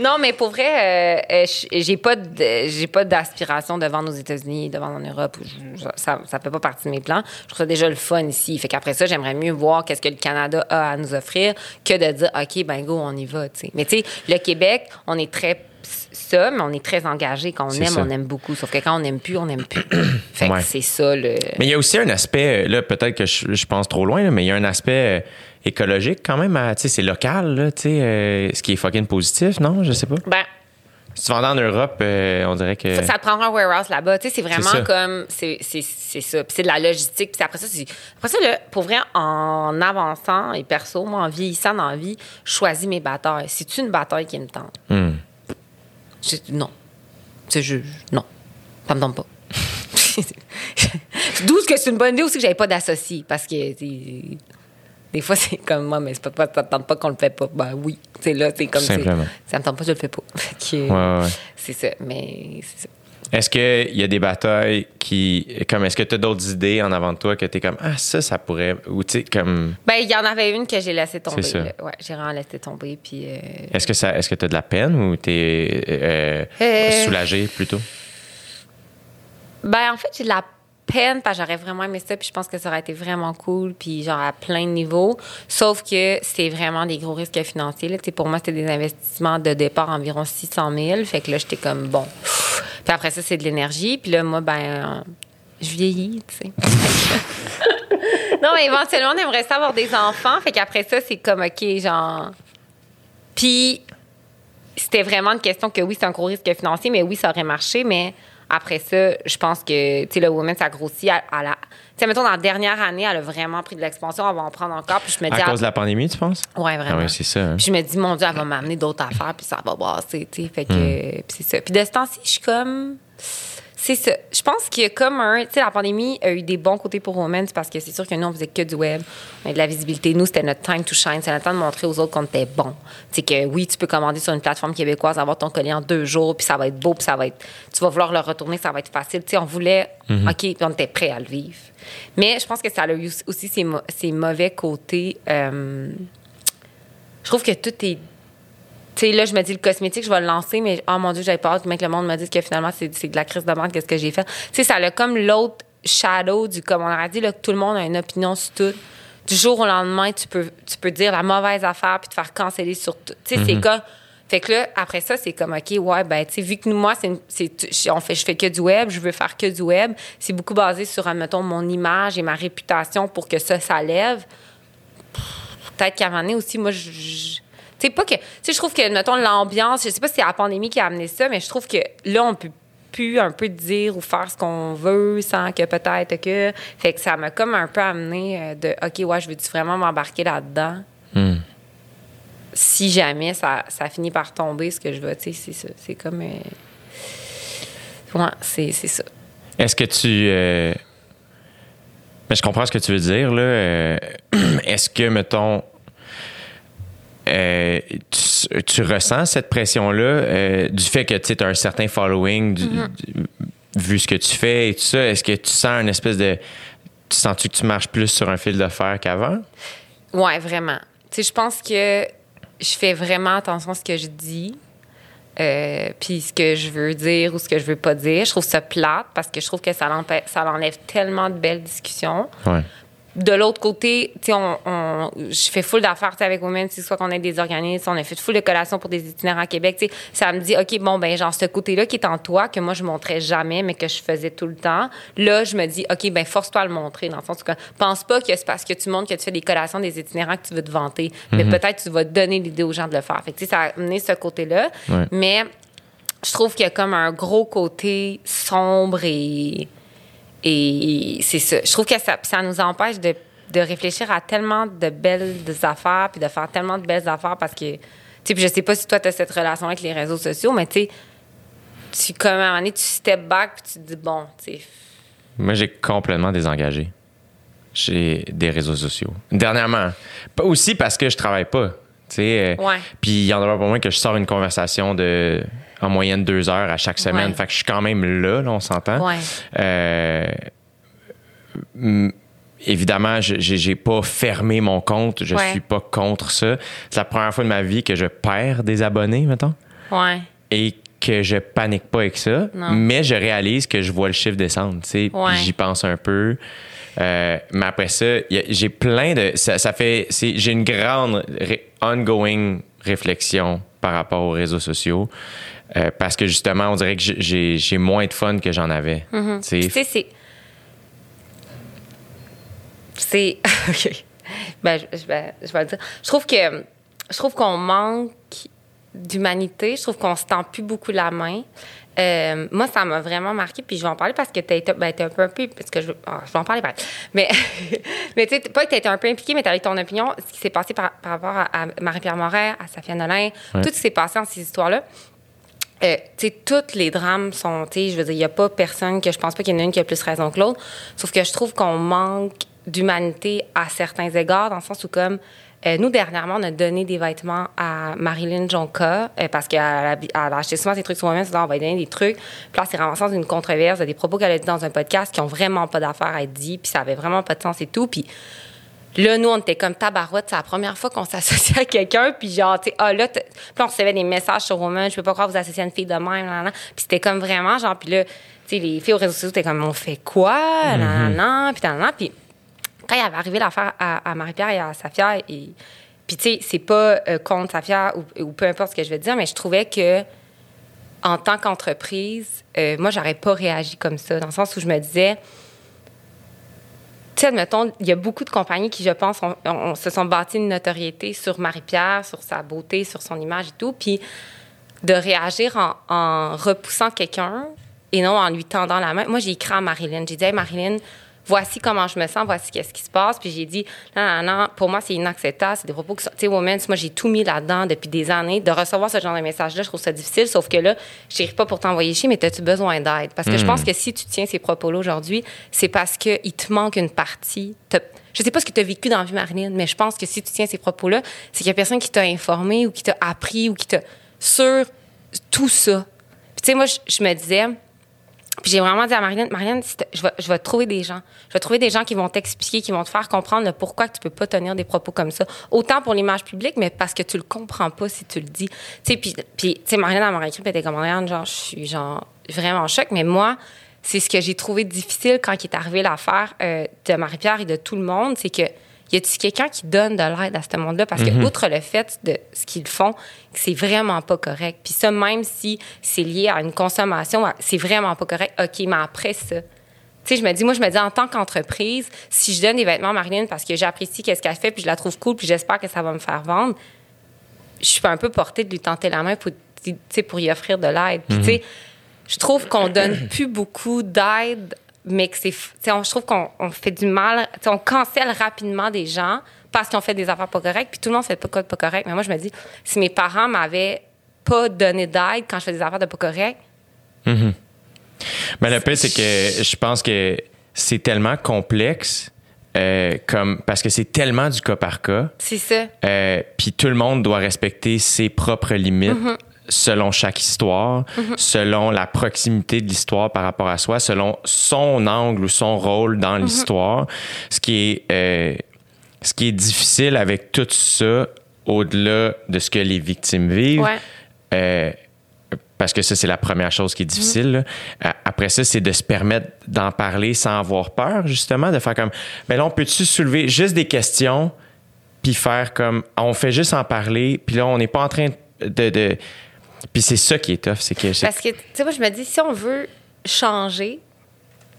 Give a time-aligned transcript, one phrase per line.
[0.10, 4.70] non, mais pour vrai, euh, je- j'ai pas j'ai pas d'aspiration de vendre aux États-Unis,
[4.70, 5.36] de vendre en Europe.
[5.44, 7.22] Je- je- ça, ça fait pas partie de mes plans.
[7.42, 8.58] Je trouve ça déjà le fun ici.
[8.58, 11.54] Fait qu'après ça, j'aimerais mieux voir qu'est-ce que le Canada a à nous offrir
[11.84, 13.44] que de dire, OK, ben go, on y va.
[13.74, 17.52] Mais tu sais, le Québec, on est très ça, mais on est très engagé.
[17.52, 18.02] Quand on aime, ça.
[18.06, 18.54] on aime beaucoup.
[18.54, 19.82] Sauf que quand on n'aime plus, on n'aime plus.
[20.34, 20.58] fait Ouais.
[20.58, 21.34] que c'est ça, le...
[21.58, 24.22] Mais il y a aussi un aspect, là, peut-être que je, je pense trop loin,
[24.22, 25.28] là, mais il y a un aspect euh,
[25.64, 26.54] écologique quand même.
[26.76, 29.82] Tu sais, c'est local, là, tu sais, euh, ce qui est fucking positif, non?
[29.84, 30.16] Je sais pas.
[30.26, 30.44] Ben,
[31.14, 32.94] Si tu vendais en Europe, euh, on dirait que.
[32.94, 34.18] Ça, ça te prendra un warehouse là-bas.
[34.18, 35.24] Tu sais, c'est vraiment comme.
[35.28, 36.44] C'est ça.
[36.44, 37.32] Puis c'est de la logistique.
[37.32, 37.86] Puis après ça, c'est.
[38.18, 42.16] Après ça, là, pour vrai, en avançant et perso, moi, en vieillissant dans la vie,
[42.44, 43.46] je choisis mes batailles.
[43.48, 44.74] C'est une bataille qui me tente?
[44.90, 45.12] Hmm.
[46.50, 46.70] Non.
[47.48, 47.76] C'est je,
[48.12, 48.24] non.
[48.86, 49.26] Ça me tente pas.
[51.46, 53.24] D'où que c'est une bonne idée aussi que j'avais pas d'associé.
[53.26, 53.74] Parce que.
[55.10, 57.16] Des fois, c'est comme moi, mais c'est pas, pas, ça te tente pas qu'on le
[57.18, 57.48] fait pas.
[57.52, 57.98] Ben oui.
[58.20, 59.24] C'est là, c'est comme Simplement.
[59.46, 60.22] Ça me tente pas, je le fais pas.
[60.34, 61.30] Fait que, Ouais, ouais, ouais.
[61.56, 61.88] C'est ça.
[62.00, 62.88] Mais c'est ça.
[63.30, 65.46] Est-ce qu'il y a des batailles qui.
[65.68, 67.76] Comme, est-ce que tu as d'autres idées en avant de toi que tu es comme,
[67.80, 68.76] ah, ça, ça pourrait.
[68.88, 69.74] Ou, tu sais, comme.
[69.86, 71.42] Ben, il y en avait une que j'ai laissé tomber.
[71.42, 71.84] C'est ça.
[71.84, 72.98] Ouais, j'ai vraiment laissé tomber.
[73.02, 73.36] Puis, euh,
[73.72, 77.04] Est-ce que ça, est-ce que tu as de la peine ou tu es Euh.
[77.04, 77.80] soulagé plutôt?
[79.62, 80.44] ben, en fait, j'ai de la
[80.92, 82.16] peine j'aurais vraiment aimé ça.
[82.16, 83.74] Puis, je pense que ça aurait été vraiment cool.
[83.74, 85.16] Puis, genre, à plein de niveaux.
[85.46, 87.98] Sauf que c'est vraiment des gros risques financiers.
[88.14, 91.04] Pour moi, c'était des investissements de départ environ 600 000.
[91.04, 92.06] Fait que là, j'étais comme, bon.
[92.84, 93.98] Puis après ça, c'est de l'énergie.
[93.98, 95.04] Puis là, moi, ben,
[95.60, 96.52] je vieillis, tu sais.
[98.42, 100.40] non, mais éventuellement, on aimerait ça avoir des enfants.
[100.40, 102.30] Fait qu'après ça, c'est comme, OK, genre.
[103.34, 103.82] Puis,
[104.76, 107.44] c'était vraiment une question que oui, c'est un gros risque financier, mais oui, ça aurait
[107.44, 107.84] marché.
[107.84, 108.14] Mais
[108.50, 111.50] après ça, je pense que, tu sais, le Women, ça grossit à, à la.
[111.50, 114.28] Tu sais, mettons, dans la dernière année, elle a vraiment pris de l'expansion.
[114.28, 115.00] Elle va en prendre encore.
[115.00, 115.40] Puis je me dis.
[115.40, 116.42] À ah, cause de la pandémie, tu penses?
[116.56, 116.98] Ouais, vraiment.
[117.00, 117.40] Ah oui, c'est ça.
[117.40, 117.56] hein.
[117.56, 120.26] Puis je me dis, mon Dieu, elle va m'amener d'autres affaires, puis ça va brasser,
[120.30, 120.48] tu sais.
[120.48, 121.60] Fait que, puis c'est ça.
[121.60, 122.96] Puis de ce temps-ci, je suis comme.
[123.80, 124.10] C'est ça.
[124.32, 125.44] Je pense qu'il y a comme un.
[125.46, 127.92] Tu sais, la pandémie a eu des bons côtés pour Women, c'est parce que c'est
[127.92, 129.00] sûr que nous, on faisait que du web.
[129.44, 130.14] On de la visibilité.
[130.14, 131.20] Nous, c'était notre time to shine.
[131.22, 132.74] C'est notre temps de montrer aux autres qu'on était bon.
[133.12, 135.80] Tu sais, que oui, tu peux commander sur une plateforme québécoise, avoir ton collier en
[135.80, 137.36] deux jours, puis ça va être beau, puis ça va être.
[137.72, 139.22] Tu vas vouloir le retourner, ça va être facile.
[139.22, 139.88] Tu sais, on voulait.
[140.28, 141.54] OK, puis on était prêt à le vivre.
[142.16, 145.18] Mais je pense que ça a eu aussi ses, mo- ses mauvais côtés.
[145.30, 145.92] euh,
[147.22, 147.98] je trouve que tout est.
[148.98, 151.12] Tu sais, là, je me dis le cosmétique, je vais le lancer, mais oh mon
[151.12, 153.44] Dieu, j'avais peur que le monde me dise que finalement, c'est c'est de la crise
[153.44, 154.24] de merde, qu'est-ce que j'ai fait.
[154.24, 157.52] Tu sais, ça a comme l'autre shadow du, comme on a dit, là, que tout
[157.52, 158.72] le monde a une opinion sur tout.
[159.26, 162.32] Du jour au lendemain, tu peux, tu peux dire la mauvaise affaire puis te faire
[162.34, 163.14] canceller sur tout.
[163.24, 163.80] Tu sais, c'est comme.
[164.28, 166.76] Fait que là, après ça, c'est comme, OK, ouais, ben, tu sais, vu que nous,
[166.76, 169.46] moi, c'est, une- c'est, on fait, je fais que du web, je veux faire que
[169.46, 173.58] du web, c'est beaucoup basé sur, admettons, mon image et ma réputation pour que ça,
[173.60, 174.24] ça lève
[175.76, 177.38] peut-être qu'à un moment donné aussi, moi, je.
[177.78, 178.14] Tu sais, pas que.
[178.14, 180.80] Tu sais, je trouve que, mettons, l'ambiance, je sais pas si c'est la pandémie qui
[180.80, 182.50] a amené ça, mais je trouve que là, on peut
[182.90, 186.52] plus un peu dire ou faire ce qu'on veut sans que peut-être que.
[186.78, 189.76] Fait que ça m'a comme un peu amené euh, de OK, ouais, je veux-tu vraiment
[189.78, 190.82] m'embarquer là-dedans?
[191.14, 191.36] Hmm.
[192.52, 195.68] Si jamais ça, ça finit par tomber, ce que je veux, tu sais, c'est ça.
[195.76, 196.22] C'est comme.
[196.22, 196.26] euh,
[198.14, 199.04] Ouais, c'est c'est ça.
[199.58, 200.08] Est-ce que tu.
[200.08, 200.72] euh,
[202.28, 203.42] ben, je comprends ce que tu veux dire, là.
[203.42, 203.98] Euh,
[204.64, 205.62] Est-ce que, mettons.
[207.28, 212.54] Euh, tu, tu ressens cette pression-là euh, du fait que tu as un certain following,
[212.54, 213.26] du- Mm-hmm.
[213.76, 216.36] vu ce que tu fais et tout ça, est-ce que tu sens une espèce de.
[217.08, 219.38] Tu sens-tu que tu marches plus sur un fil de fer qu'avant?
[220.12, 220.78] Ouais, vraiment.
[221.10, 222.06] Tu sais, je pense que
[222.60, 224.54] je fais vraiment attention à ce que je dis.
[225.40, 228.24] euh, puis ce que je veux dire ou ce que je veux pas dire.
[228.24, 232.28] Je trouve ça plate parce que je trouve que ça l'enlève tellement de belles discussions.
[232.44, 232.62] Ouais.
[233.18, 236.70] De l'autre côté, tu sais, on, on- je fais full d'affaires tu sais, avec Women,
[236.70, 239.46] soit qu'on ait des organismes, on a fait full de collations pour des itinérants à
[239.46, 239.76] Québec.
[239.78, 239.92] tu sais.
[240.12, 242.74] Ça me dit, OK, bon, ben genre, ce côté-là qui est en toi, que moi,
[242.74, 246.10] je montrais jamais, mais que je faisais tout le temps, là, je me dis, OK,
[246.10, 247.08] ben force-toi à le montrer.
[247.08, 249.30] Dans le sens que pense pas que c'est parce que tu montres que tu fais
[249.32, 251.10] des collations des itinérants que tu veux te vanter.
[251.32, 253.20] Mais peut-être tu vas donner l'idée aux gens de le faire.
[253.24, 254.70] Fait que, tu sais, ça a amené ce côté-là.
[254.88, 255.04] Ouais.
[255.10, 255.44] Mais
[256.24, 259.66] je trouve qu'il y a comme un gros côté sombre et.
[260.44, 261.56] Et c'est ça.
[261.64, 263.14] Je trouve que ça, ça nous empêche de,
[263.52, 267.54] de réfléchir à tellement de belles affaires puis de faire tellement de belles affaires parce
[267.54, 267.72] que.
[267.74, 267.80] Tu
[268.24, 270.52] sais, puis je sais pas si toi, tu as cette relation avec les réseaux sociaux,
[270.52, 270.88] mais tu sais,
[271.92, 274.52] tu, comme à un moment donné, tu step back puis tu te dis, bon, tu
[274.52, 274.60] sais,
[275.38, 276.90] Moi, j'ai complètement désengagé.
[277.74, 279.12] J'ai des réseaux sociaux.
[279.30, 279.90] Dernièrement.
[280.34, 281.68] Pas aussi parce que je travaille pas.
[282.08, 282.56] tu sais.
[282.58, 282.78] euh, Ouais.
[283.00, 285.42] Puis il y en aura pas moins que je sors une conversation de
[285.80, 287.30] en moyenne deux heures à chaque semaine.
[287.30, 287.36] Ouais.
[287.36, 289.06] Fait que je suis quand même là, là on s'entend.
[289.06, 289.16] Ouais.
[289.58, 290.26] Euh,
[291.74, 292.10] mm,
[292.66, 295.24] évidemment, je- j'ai pas fermé mon compte.
[295.24, 295.50] Je Ouais.
[295.50, 296.56] suis pas contre ça.
[296.90, 299.54] C'est la première fois de ma vie que je perds des abonnés, mettons
[299.90, 300.18] Ouais.
[300.50, 302.70] et que je panique pas avec ça, Non.
[302.72, 305.36] mais je réalise que je vois le chiffre descendre, tu sais, puis Ouais.
[305.36, 306.36] j'y pense un peu.
[307.00, 308.16] Euh, mais après ça,
[308.48, 314.30] j'ai plein de ça, ça fait j'ai une grande ré- ongoing réflexion par rapport aux
[314.32, 315.08] réseaux sociaux
[315.76, 319.06] euh, parce que justement, on dirait que j'ai- moins de fun que j'en avais.
[319.10, 319.58] Tu sais.
[319.60, 320.06] Puis, Tu sais, c'est.
[322.96, 323.38] C'est.
[323.68, 324.04] OK.
[324.62, 325.78] Ben, je, je vais, je vais le dire.
[326.02, 326.64] Je trouve que.
[327.10, 328.12] Je trouve qu'on manque
[328.94, 329.76] d'humanité.
[329.76, 331.42] Je trouve qu'on se tend plus beaucoup la main.
[331.98, 334.72] Euh, moi, ça m'a vraiment marqué, puis je vais en parler parce que tu été,
[334.72, 336.62] ben, un peu, un peu, parce que je, ah, je vais en parler,
[337.12, 337.28] mais,
[338.16, 340.12] mais tu sais, pas que tu été un peu impliqué, mais tu avec ton opinion,
[340.24, 343.62] ce qui s'est passé par, par rapport à, à Marie-Pierre Moret, à Safia Nolin, Ouais.
[343.62, 344.84] tout ce qui s'est passé dans ces histoires-là.
[345.84, 348.28] Euh, tu sais, tous les drames sont, tu sais, je veux dire, il n'y a
[348.28, 350.30] pas personne que je pense pas qu'il y en a une qui a plus raison
[350.30, 350.60] que l'autre.
[350.96, 352.32] Sauf que je trouve qu'on manque
[352.66, 355.18] d'humanité à certains égards, dans le sens où, comme,
[355.66, 360.36] euh, nous, dernièrement, on a donné des vêtements à Marilyn Jonka, euh, parce qu'elle a,
[360.36, 362.16] acheté souvent ses trucs sur moi-même, on va donner des trucs.
[362.16, 362.24] Puis
[362.56, 365.12] là, c'est ramassé dans une controverse, de des propos qu'elle a dit dans un podcast
[365.12, 367.60] qui ont vraiment pas d'affaire à être dit, puis ça avait vraiment pas de sens
[367.60, 367.88] et tout.
[367.88, 368.06] Puis
[368.98, 370.26] Là, nous, on était comme tabarouette.
[370.28, 372.12] C'est la première fois qu'on s'associe à quelqu'un.
[372.12, 373.22] Puis genre, tu sais, ah là, puis
[373.60, 374.90] on recevait des messages sur Woman.
[374.90, 376.26] Je peux pas croire que vous associez à une fille de même.
[376.26, 376.50] Là, là.
[376.50, 378.10] Puis c'était comme vraiment, genre, puis là, tu
[378.46, 380.36] sais, les filles aux réseaux sociaux, c'était comme, on fait quoi?
[380.76, 381.52] Là, là, là.
[381.52, 381.92] Puis, là, là.
[381.96, 382.10] Puis
[382.88, 385.50] quand il avait arrivé l'affaire à, à Marie-Pierre et à Safia, et,
[386.06, 388.90] puis tu sais, c'est pas euh, contre Safia ou, ou peu importe ce que je
[388.90, 390.02] veux dire, mais je trouvais que
[391.02, 394.66] en tant qu'entreprise, euh, moi, j'aurais pas réagi comme ça, dans le sens où je
[394.66, 395.16] me disais,
[397.18, 399.18] tu sais, admettons, il y a beaucoup de compagnies qui, je pense,
[399.74, 403.72] se sont bâties une notoriété sur Marie-Pierre, sur sa beauté, sur son image et tout.
[403.72, 403.98] Puis
[404.84, 407.46] de réagir en, en repoussant quelqu'un
[407.90, 409.04] et non en lui tendant la main.
[409.08, 410.04] Moi, j'ai écrit à Marilyn.
[410.08, 410.76] J'ai dit, hey, Marilyn,
[411.28, 413.18] voici comment je me sens, voici qu'est-ce qui se passe.
[413.18, 413.64] Puis j'ai dit,
[413.94, 415.58] non, non, non, pour moi, c'est inacceptable.
[415.60, 416.10] C'est des propos qui sont.
[416.10, 418.40] Tu sais, Women, moi, j'ai tout mis là-dedans depuis des années.
[418.40, 420.26] De recevoir ce genre de message-là, je trouve ça difficile.
[420.26, 420.74] Sauf que là,
[421.08, 423.12] je n'arrive pas pour t'envoyer chier, mais as-tu besoin d'aide?
[423.14, 425.22] Parce que je pense que si tu tiens ces propos-là aujourd'hui,
[425.52, 427.54] c'est parce qu'il te manque une partie.
[428.14, 429.96] Je sais pas ce que tu as vécu dans la vie, Marilyn, mais je pense
[429.96, 432.72] que si tu tiens ces propos-là, c'est qu'il y a personne qui t'a informé ou
[432.72, 433.80] qui t'a appris ou qui t'a.
[434.18, 434.64] sur
[435.30, 435.86] tout ça.
[436.34, 437.46] Puis, tu sais, moi, je me disais.
[438.42, 439.00] Puis j'ai vraiment dit à
[439.62, 441.00] si t'as- je vais, je vais trouver des gens.
[441.28, 443.94] Je vais trouver des gens qui vont t'expliquer, qui vont te faire comprendre pourquoi que
[443.94, 445.26] tu peux pas tenir des propos comme ça.
[445.50, 448.48] Autant pour l'image publique, mais parce que tu le comprends pas si tu le dis.
[448.48, 451.24] Tu sais, puis, puis tu sais, Marilyn, elle m'a écrit, elle était comme, Marianne, genre,
[451.24, 452.88] je suis, genre, vraiment en choc.
[452.90, 453.36] Mais moi,
[453.82, 457.44] c'est ce que j'ai trouvé difficile quand il est arrivé l'affaire euh, de Marie-Pierre et
[457.44, 458.42] de tout le monde, c'est que
[458.92, 460.86] y a-t-il quelqu'un qui donne de l'aide à ce monde-là?
[460.86, 462.94] Parce que, outre le fait de ce qu'ils font,
[463.34, 464.60] c'est vraiment pas correct.
[464.64, 468.34] Puis ça, même si c'est lié à une consommation, c'est vraiment pas correct.
[468.40, 469.42] OK, mais après ça,
[470.08, 472.56] tu sais, je me dis, moi, je me dis, en tant qu'entreprise, si je donne
[472.56, 475.16] des vêtements à Marilyn parce que j'apprécie qu'est-ce qu'elle fait, puis je la trouve cool,
[475.16, 476.54] puis j'espère que ça va me faire vendre,
[477.60, 479.32] je suis un peu portée de lui tenter la main pour,
[480.08, 481.02] pour y offrir de l'aide.
[481.06, 481.42] Puis, tu sais,
[482.06, 484.54] je trouve qu'on donne plus beaucoup d'aide,
[484.90, 485.32] mais que c'est.
[485.70, 487.28] on- Je trouve qu'on on fait du mal.
[487.46, 489.20] On cancelle rapidement des gens
[489.52, 491.42] parce qu'ils ont fait des affaires pas correctes, puis tout le monde fait pas quoi
[491.42, 491.86] de pas correct.
[491.86, 492.30] Mais moi, je me dis,
[492.64, 493.82] si mes parents m'avaient
[494.24, 496.40] pas donné d'aide quand je fais des affaires de pas correctes,
[497.06, 500.16] Mais le pire, c'est que je pense que
[500.54, 502.10] c'est tellement complexe
[502.56, 505.08] euh, comme parce que c'est tellement du cas par cas.
[505.18, 505.66] c'est ça.
[505.84, 508.96] Euh, Puis tout le monde doit respecter ses propres limites
[509.48, 510.84] selon chaque histoire,
[511.16, 515.98] selon la proximité de l'histoire par rapport à soi, selon son angle ou son rôle
[515.98, 516.86] dans l'histoire.
[517.30, 518.36] Ce qui est euh,
[519.02, 521.06] ce qui est difficile avec tout ça,
[521.46, 523.60] au-delà de ce que les victimes vivent.
[523.62, 523.78] Ouais.
[524.34, 524.72] euh,
[525.56, 527.32] parce que ça, c'est la première chose qui est difficile.
[527.32, 527.44] là.
[527.82, 531.74] A- Après ça, c'est de se permettre d'en parler sans avoir peur, justement, de faire
[531.74, 531.90] comme,
[532.28, 534.30] ben là, on peut-tu soulever juste des questions,
[535.02, 538.06] puis faire comme, on fait juste en parler, puis là, on n'est pas en train
[538.40, 538.70] de...
[538.70, 538.96] de-
[539.72, 541.00] Puis c'est ça qui est tough, c'est que...
[541.00, 542.68] Parce que, tu sais, moi, je me dis, si on veut
[543.04, 543.80] changer,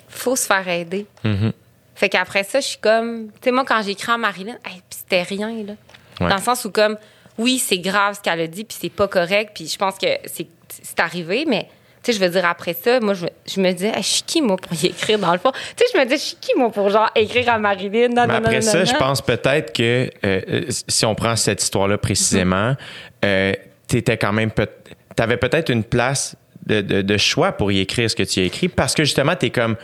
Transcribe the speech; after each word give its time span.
faut 0.07 0.35
se 0.35 0.45
faire 0.45 0.67
aider. 0.67 1.05
Mhm. 1.23 1.53
Fait 1.95 2.09
qu'après 2.09 2.43
ça, 2.43 2.61
je 2.61 2.67
suis 2.67 2.77
comme. 2.77 3.27
Tu 3.27 3.45
sais, 3.45 3.51
moi, 3.51 3.65
quand 3.65 3.81
j'ai 3.83 3.91
écrit 3.91 4.11
à 4.11 4.17
Marilyn, 4.17 4.57
hey, 4.65 4.81
c'était 4.89 5.23
rien, 5.23 5.49
là. 5.49 5.73
Ouais. 6.21 6.29
Dans 6.29 6.35
le 6.35 6.41
sens 6.41 6.63
où, 6.65 6.71
comme, 6.71 6.97
oui, 7.37 7.59
c'est 7.59 7.79
grave 7.79 8.15
ce 8.15 8.21
qu'elle 8.21 8.39
a 8.39 8.47
dit, 8.47 8.63
puis 8.63 8.77
c'est 8.79 8.89
pas 8.89 9.07
correct, 9.07 9.51
puis 9.53 9.67
je 9.67 9.77
pense 9.77 9.97
que 9.97 10.07
c'est 10.25 10.99
arrivé, 10.99 11.45
mais. 11.47 11.67
Tu 12.01 12.13
sais, 12.13 12.17
je 12.17 12.23
veux 12.23 12.31
dire, 12.31 12.45
après 12.45 12.73
ça, 12.73 13.01
moi, 13.01 13.13
je, 13.13 13.25
je 13.45 13.59
me 13.59 13.73
disais, 13.73 13.89
Hey, 13.89 14.01
je 14.01 14.07
suis 14.07 14.23
qui, 14.23 14.41
moi, 14.41 14.55
pour 14.55 14.73
y 14.73 14.85
écrire, 14.85 15.19
dans 15.19 15.33
le 15.33 15.37
fond? 15.37 15.51
Tu 15.51 15.83
sais, 15.83 15.91
je 15.93 15.99
me 15.99 16.05
disais, 16.05 16.15
je 16.15 16.23
suis 16.23 16.37
qui, 16.39 16.53
moi, 16.55 16.71
pour, 16.71 16.89
genre, 16.89 17.09
écrire 17.13 17.49
à 17.49 17.59
Marilyn? 17.59 18.07
Non, 18.07 18.25
Mais 18.25 18.27
non, 18.27 18.33
après 18.35 18.55
non, 18.55 18.61
ça, 18.61 18.79
non, 18.79 18.85
je 18.85 18.93
non. 18.93 18.99
pense 18.99 19.21
peut-être 19.21 19.73
que 19.73 20.09
euh, 20.23 20.41
euh, 20.47 20.61
si 20.87 21.05
on 21.05 21.13
prend 21.13 21.35
cette 21.35 21.61
histoire-là 21.61 21.97
précisément, 21.97 22.77
euh, 23.25 23.51
t'étais 23.85 24.15
quand 24.17 24.31
même 24.31 24.51
peut 25.25 25.37
t'avais 25.37 25.37
peut-être 25.37 25.69
une 25.69 25.83
place 25.83 26.35
de, 26.65 26.81
de- 26.81 27.01
de 27.01 27.17
choix 27.17 27.51
pour 27.53 27.71
y 27.71 27.79
écrire 27.79 28.09
ce 28.09 28.15
que 28.15 28.23
tu 28.23 28.39
as 28.39 28.43
écrit 28.43 28.67
parce 28.67 28.93
que 28.95 29.03
justement 29.03 29.35
t'es 29.35 29.49
comme 29.49 29.75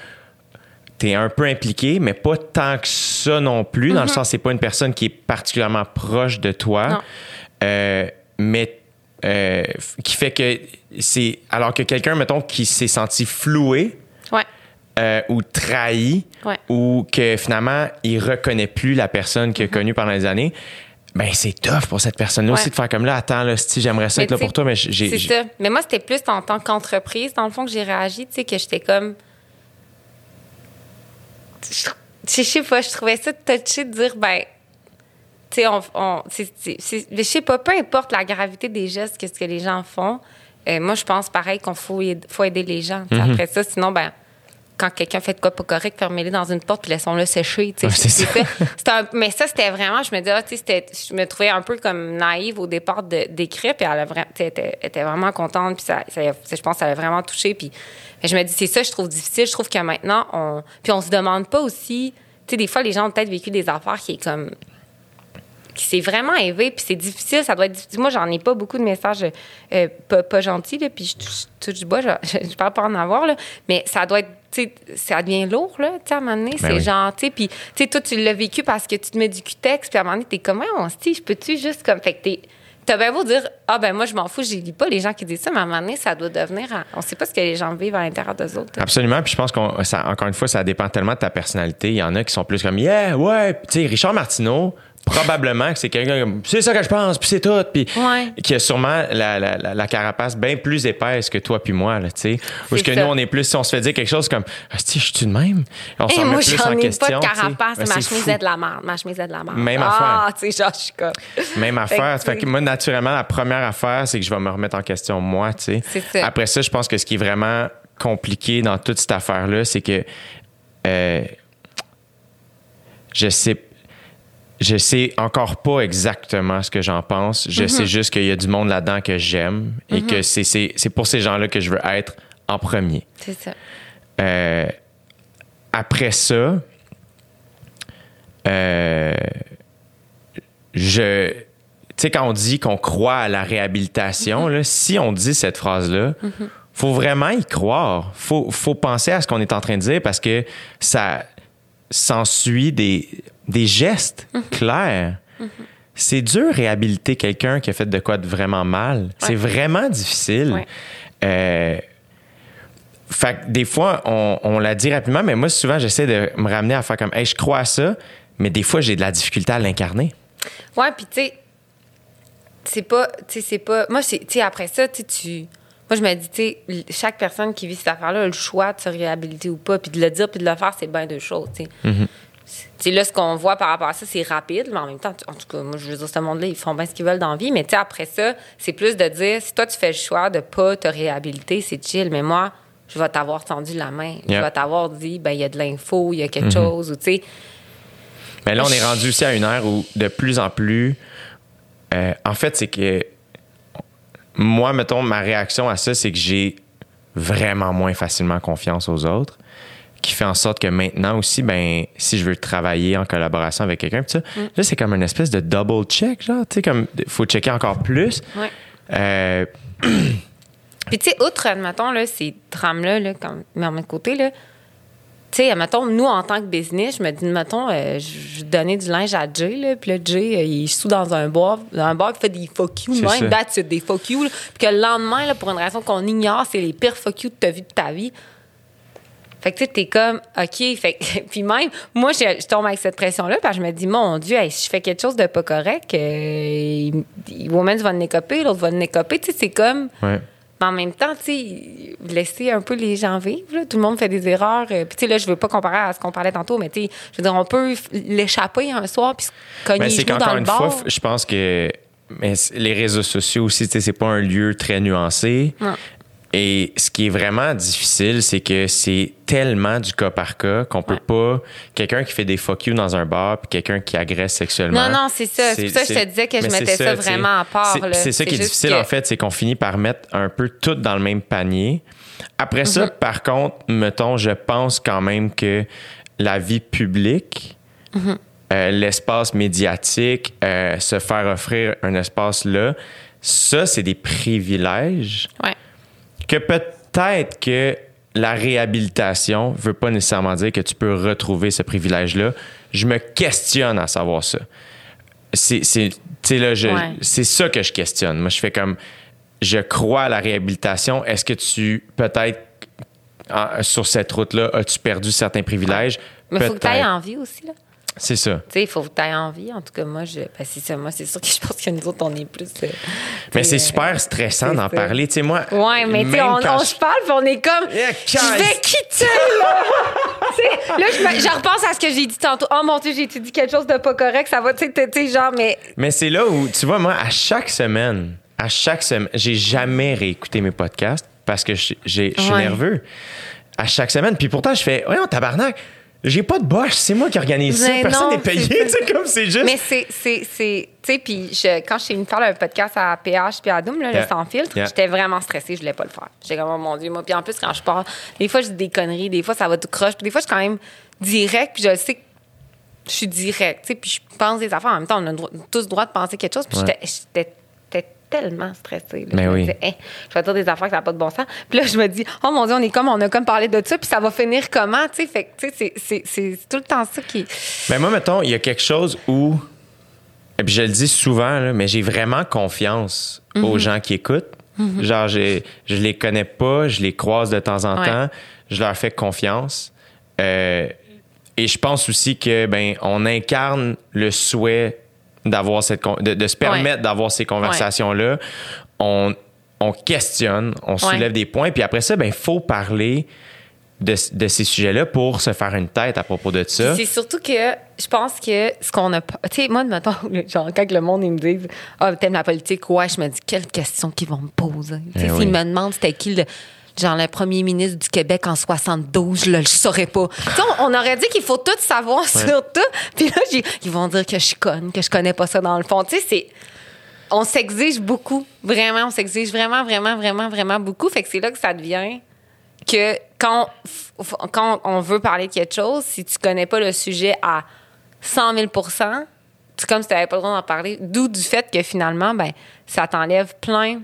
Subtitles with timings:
[0.97, 4.29] tu es un peu impliqué, mais pas tant que ça non plus, dans le sens
[4.29, 7.01] c'est pas une personne qui est particulièrement proche de toi.
[7.63, 8.07] Euh,
[8.37, 8.79] mais
[9.25, 9.63] euh,
[10.03, 10.59] qui fait que
[10.99, 11.39] c'est...
[11.49, 13.97] Alors que quelqu'un, mettons, qui s'est senti floué
[14.31, 14.43] Ouais.
[14.99, 16.57] euh, ou trahi, Ouais.
[16.69, 20.53] ou que finalement, il reconnaît plus la personne qu'il a connue pendant les années,
[21.15, 22.59] ben c'est tough pour cette personne-là Ouais.
[22.59, 24.65] aussi de faire comme là, attends, là, si j'aimerais ça Mais être là pour toi,
[24.65, 25.17] mais j'ai...
[25.17, 25.43] C'est ça.
[25.59, 28.43] Mais moi, c'était plus en tant qu'entreprise, dans le fond, que j'ai réagi, tu sais,
[28.43, 29.15] que j'étais comme.
[32.27, 34.41] Je sais pas, je trouvais ça touché de dire, ben.
[35.49, 35.81] Tu sais, on.
[35.93, 40.19] on je sais pas, peu importe la gravité des gestes, qu'est-ce que les gens font,
[40.67, 43.05] euh, moi, je pense pareil qu'on faut, faut aider les gens.
[43.11, 44.11] Sais, Après ça, sinon, ben.
[44.77, 47.73] Quand quelqu'un fait de quoi pas correct, fermez-les dans une porte puis laissons-le sécher.
[47.77, 48.25] tu sais.
[48.35, 48.43] Ouais,
[48.77, 51.25] c'est un- mais ça, c'était vraiment, je me disais, ah, tu sais, c'était- je me
[51.25, 55.75] trouvais un peu comme naïve au départ de- d'écrire, puis elle, a était, vraiment contente,
[55.77, 57.53] puis ça, ça- je pense que ça l'a vraiment touché.
[57.53, 57.71] Puis
[58.23, 59.47] je me dis, c'est ça, je trouve difficile.
[59.47, 60.63] Je trouve que maintenant, on.
[60.83, 62.13] Puis on se demande pas aussi.
[62.45, 64.51] Tu sais, des fois, les gens ont peut-être vécu des affaires qui est comme.
[65.73, 67.99] qui s'est vraiment élevé, puis c'est difficile, ça doit être difficile.
[67.99, 69.25] Moi, j'en ai pas beaucoup de messages
[69.73, 71.17] euh, pas, pas gentils, là, puis je
[71.59, 72.07] touche, du bois, je,
[72.49, 73.35] je, parle pas en avoir, là,
[73.67, 74.29] mais ça doit être,
[74.61, 76.79] sais, ça devient lourd, là, tu sais, à un moment donné, c'est oui.
[76.81, 79.29] genre, tu sais, puis, tu sais, toi, tu l'as vécu parce que tu te mets
[79.29, 81.83] du cutex, puis à un moment donné, t'es comme, on se dit, je peux-tu juste
[81.85, 82.39] comme, fait que t'es,
[82.85, 85.13] t'as bien beau dire, ah, ben moi, je m'en fous, je lis pas les gens
[85.13, 87.25] qui disent ça, mais à un moment donné, ça doit devenir, à- on sait pas
[87.25, 88.73] ce que les gens vivent à l'intérieur d'eux autres.
[88.77, 89.21] Absolument.
[89.23, 91.89] Puis je pense qu'on, ça, encore une fois, ça dépend tellement de ta personnalité.
[91.89, 93.53] Il y en a qui sont plus comme, yeah, ouais.
[93.71, 94.75] Tu sais, Richard Martineau,
[95.05, 97.63] probablement que c'est quelqu'un comme, c'est ça que je pense, puis c'est tout.
[97.73, 98.33] Puis Ouais.
[98.43, 101.99] qui a sûrement la, la, la, la carapace bien plus épaisse que toi puis moi,
[101.99, 102.31] là, tu sais.
[102.71, 103.01] Est-ce que ça.
[103.03, 105.13] nous, on est plus, si on se fait dire quelque chose comme, ah, si, je
[105.15, 105.63] suis de même?
[105.99, 107.07] On s'en moi, remet plus j'en en ai question.
[107.07, 107.41] pas de tu sais.
[107.41, 107.77] carapace.
[107.77, 108.83] Ben, ma chemise est de la merde.
[108.83, 109.57] Ma chemise est de la merde.
[109.57, 111.13] Même ah, tu sais, genre, je suis comme.
[111.57, 112.21] Même affaire.
[112.21, 115.21] Fait que, moi, naturellement, la première affaire, c'est que je vais me remettre en question
[115.21, 116.21] moi, tu sais.
[116.21, 117.67] Après ça, je pense que ce qui est vraiment
[117.99, 120.03] compliqué dans toute cette affaire-là, c'est que
[120.87, 121.23] euh,
[123.13, 123.55] je sais
[124.61, 127.47] je sais encore pas exactement ce que j'en pense.
[127.49, 127.67] Je Mm-hmm.
[127.67, 130.89] sais juste qu'il y a du monde là-dedans que j'aime et que c'est- c'est c'est
[130.89, 132.15] pour ces gens-là que je veux être
[132.47, 133.05] en premier.
[133.17, 133.53] C'est ça.
[134.21, 134.67] Euh,
[135.73, 136.61] après ça,
[138.47, 139.13] euh,
[140.73, 141.31] je.
[141.97, 145.57] Tu sais, quand on dit qu'on croit à la réhabilitation, là, si on dit cette
[145.57, 146.13] phrase-là,
[146.73, 148.11] faut vraiment y croire.
[148.15, 150.43] Faut, faut penser à ce qu'on est en train de dire parce que
[150.81, 151.25] ça
[151.91, 153.09] s'ensuit des,
[153.47, 155.17] des gestes clairs.
[155.93, 159.09] C'est dur réhabiliter quelqu'un qui a fait de quoi de vraiment mal.
[159.19, 160.51] C'est vraiment difficile.
[160.53, 160.67] Ouais.
[161.23, 161.77] Euh,
[163.09, 166.49] fait que des fois, on, on l'a dit rapidement, mais moi, souvent, j'essaie de me
[166.49, 167.95] ramener à faire comme, hey, je crois à ça,
[168.39, 170.13] mais des fois, j'ai de la difficulté à l'incarner.
[170.75, 171.37] Ouais, puis tu sais,
[172.65, 173.85] c'est pas, c'est pas.
[173.89, 175.45] Moi, tu sais, après ça, tu.
[175.89, 176.35] Moi, je me dis, tu
[176.73, 179.77] sais, chaque personne qui vit cette affaire-là a le choix de se réhabiliter ou pas,
[179.77, 181.69] puis de le dire, puis de le faire, c'est bien deux choses, tu sais.
[182.45, 184.99] Tu sais, là, ce qu'on voit par rapport à ça, c'est rapide, mais en même
[184.99, 187.05] temps, en tout cas, moi, je veux dire, ce monde-là, ils font bien ce qu'ils
[187.05, 189.65] veulent dans la vie, mais tu sais, après ça, c'est plus de dire, si toi,
[189.67, 192.51] tu fais le choix de pas te réhabiliter, c'est chill, mais moi,
[192.87, 194.17] je vais t'avoir tendu la main.
[194.29, 196.53] Je vais t'avoir dit, ben, il y a de l'info, il y a quelque Mm-hmm.
[196.53, 197.23] chose, ou tu sais.
[198.45, 200.95] Mais là, on est rendu aussi à une ère où de plus en plus.
[201.95, 203.01] euh, en fait, c'est que
[204.37, 206.55] moi, mettons, ma réaction à ça, c'est que j'ai
[207.15, 209.37] vraiment moins facilement confiance aux autres,
[210.01, 213.79] qui fait en sorte que maintenant aussi, ben, si je veux travailler en collaboration avec
[213.79, 214.19] quelqu'un, ça,
[214.55, 217.81] là, c'est comme une espèce de double check, genre, tu sais, comme, faut checker encore
[217.81, 218.21] plus.
[218.35, 218.51] Ouais.
[218.93, 219.45] Euh,
[220.87, 224.29] Puis, tu sais, outre, admettons, là, ces drames-là, là, quand mais de côté, là,
[225.31, 228.77] tu sais, admettons, nous, en tant que business, je me dis, admettons, euh, je donnais
[228.77, 231.59] du linge à Jay, là, puis là, Jay, euh, il est sous dans un bar,
[231.73, 234.21] dans un bar qui fait des fuck you, même, that's it, des fuck you.
[234.21, 237.29] Puis que le lendemain, là, pour une raison qu'on ignore, c'est les pires fuck you
[237.29, 238.13] que t'as vu de ta vie.
[239.41, 240.77] Fait que tu sais, t'es comme, OK.
[240.77, 240.97] Fait
[241.29, 244.17] puis même, moi, je, je tombe avec cette pression-là, parce que je me dis, mon
[244.17, 246.91] Dieu, hey, si je fais quelque chose de pas correct, euh,
[247.49, 249.19] Woman va le nécoper, l'autre va le nécoper.
[249.19, 249.89] Tu sais, c'est comme.
[250.01, 250.21] ouais.
[250.61, 253.53] Mais en même temps, tu sais, laisser un peu les gens vivre.
[253.53, 253.65] là.
[253.65, 254.67] Tout le monde fait des erreurs.
[254.71, 256.69] Euh, Puis, tu sais, là, je veux pas comparer à ce qu'on parlait tantôt, mais
[256.69, 259.27] tu sais, je veux dire, on peut l'échapper un soir puis
[259.65, 261.69] cogner Mais les c'est genoux qu'encore dans le une fois, je pense que
[262.09, 265.55] mais les réseaux sociaux aussi, tu sais, c'est pas un lieu très nuancé.
[266.37, 270.81] Et ce qui est vraiment difficile, c'est que c'est tellement du cas par cas qu'on
[270.83, 271.41] peut pas.
[271.73, 274.89] Quelqu'un qui fait des fuck you dans un bar puis quelqu'un qui agresse sexuellement.
[274.89, 275.53] Non, non, c'est ça.
[275.55, 278.11] C'est pour ça que je te disais que je mettais ça vraiment à part, C'est-
[278.11, 280.75] ça qui est difficile, que- en fait, c'est qu'on finit par mettre un peu tout
[280.75, 281.81] dans le même panier.
[282.37, 282.65] Après Mhm.
[282.65, 285.63] ça, par contre, mettons, je pense quand même que
[286.19, 287.57] la vie publique,
[287.93, 288.17] Mhm.
[288.51, 292.73] euh, l'espace médiatique, euh, se faire offrir un espace là,
[293.21, 295.55] ça, c'est des privilèges Ouais.
[296.27, 297.77] Que peut-être que
[298.15, 302.31] la réhabilitation veut pas nécessairement dire que tu peux retrouver ce privilège-là.
[302.71, 304.39] Je me questionne à savoir ça.
[305.33, 305.61] C'est,
[306.73, 306.93] Ouais.
[307.01, 308.19] ça que je questionne.
[308.19, 308.77] Moi, je fais comme,
[309.41, 311.03] je crois à la réhabilitation.
[311.03, 312.39] Est-ce que tu, peut-être,
[313.61, 315.99] sur cette route-là, as-tu perdu certains privilèges?
[316.31, 316.87] Mais il faut que tu Peut-être.
[316.87, 317.53] envie aussi, là.
[317.97, 318.41] C'est ça.
[318.49, 319.53] Tu sais, il faut que tu ailles envie.
[319.53, 320.75] En tout cas, moi, je, ben, c'est ça.
[320.75, 322.49] Moi, c'est sûr que je pense que nous autres, on est plus.
[322.63, 322.67] euh,
[323.33, 325.07] Mais c'est sais, super stressant d'en parler.
[325.07, 325.45] Tu sais, moi.
[325.51, 327.69] Ouais, mais tu sais, on, on se parle, puis on est comme.
[327.71, 329.05] Yeah, Je vais quitter,
[329.41, 329.63] là!
[330.77, 332.47] Là, je, repense à ce que j'ai dit tantôt.
[332.51, 334.27] Oh mon Dieu, j'ai dit quelque chose de pas correct.
[334.27, 335.57] Ça va, tu sais, tu sais, genre, mais.
[335.77, 339.93] Mais c'est là où, tu vois, moi, à chaque semaine, à chaque semaine, j'ai jamais
[339.93, 342.39] réécouté mes podcasts parce que je, suis Ouais.
[342.43, 342.83] nerveux.
[343.57, 344.17] À chaque semaine.
[344.17, 345.55] Puis pourtant, je fais, voyons, tabarnak,
[346.09, 347.69] j'ai pas de boss, c'est moi qui organise ça.
[347.69, 348.41] Mais Personne n'est payé.
[348.41, 349.45] c'est- Tu sais, comme c'est juste.
[349.45, 352.73] Mais c'est, c'est, c'est, tu sais, puis je- quand je suis venue faire le podcast
[352.77, 354.01] à PH puis à Doom, là, Yeah.
[354.01, 354.65] le sans filtre, Yeah.
[354.67, 356.09] j'étais vraiment stressée, je voulais pas le faire.
[356.21, 357.03] J'étais comme, oh mon Dieu, moi.
[357.03, 357.83] Puis en plus, quand je pars,
[358.19, 360.21] des fois, je dis des conneries, des fois, ça va tout croche, puis des fois,
[360.21, 360.57] je suis quand même
[361.01, 361.99] direct, puis je sais que
[362.87, 364.71] je suis direct, tu sais, puis je pense des affaires.
[364.71, 365.13] En même temps, on a
[365.49, 366.77] tous le droit de penser quelque chose, puis Ouais.
[366.83, 367.33] j'étais
[368.21, 369.05] tellement stressée.
[369.05, 369.11] là.
[369.13, 369.39] Mais je me oui.
[369.41, 369.71] disais, Hein,
[370.09, 371.25] je vais dire des affaires que ça n'a pas de bon sens.
[371.49, 373.47] Puis là, je me dis, oh mon Dieu, on est comme, on a comme parlé
[373.47, 375.07] de ça, puis ça va finir comment, tu sais?
[375.07, 377.25] Fait tu sais, c'est, tout le temps ça qui.
[377.69, 379.35] Mais moi, mettons, il y a quelque chose où.
[380.37, 383.43] Et puis je le dis souvent, là, mais j'ai vraiment confiance Mhm.
[383.45, 384.25] aux gens qui écoutent.
[384.79, 387.85] Genre, j'ai- je les connais pas, je les croise de temps en Ouais.
[387.87, 388.07] temps,
[388.49, 389.73] je leur fais confiance.
[390.21, 390.69] Euh,
[391.35, 394.77] et je pense aussi que ben on incarne le souhait
[395.25, 398.17] d'avoir cette de, de se permettre d'avoir ces conversations là.
[398.79, 399.13] On,
[399.59, 403.07] on questionne, on soulève des points, puis après ça, ben il faut parler
[403.81, 406.75] de, de ces sujets-là pour se faire une tête à propos de ça.
[406.75, 407.33] C'est surtout que
[407.77, 409.19] je pense que ce qu'on a pas.
[409.29, 409.91] Tu sais, moi, mettons,
[410.27, 411.47] genre, quand le monde, ils me disent
[411.79, 414.77] Ah, t'aimes la politique, ouais, je me dis quelles questions qu'ils vont me poser.
[414.93, 415.25] Tu sais, Eh s'ils oui.
[415.27, 416.23] me demandent c'était qui le.
[416.77, 420.07] Genre, le premier ministre du Québec en 72, je le, le saurais pas.
[420.07, 422.69] Tu on, on aurait dit qu'il faut tout savoir sur tout.
[422.95, 425.57] Puis là, ils vont dire que je suis conne, que je connais pas ça dans
[425.57, 425.83] le fond.
[425.83, 426.27] Tu sais, c'est.
[427.11, 428.25] On s'exige beaucoup.
[428.43, 430.89] Vraiment, on s'exige vraiment, vraiment, vraiment, vraiment beaucoup.
[430.89, 431.99] Fait que c'est là que ça devient
[432.67, 433.47] que quand,
[434.31, 437.43] quand on veut parler de quelque chose, si tu connais pas le sujet à
[438.01, 439.05] 100 000%
[439.57, 440.77] c'est comme si tu n'avais pas le droit d'en parler.
[440.79, 442.31] D'où du fait que finalement, ben,
[442.65, 443.81] ça t'enlève plein,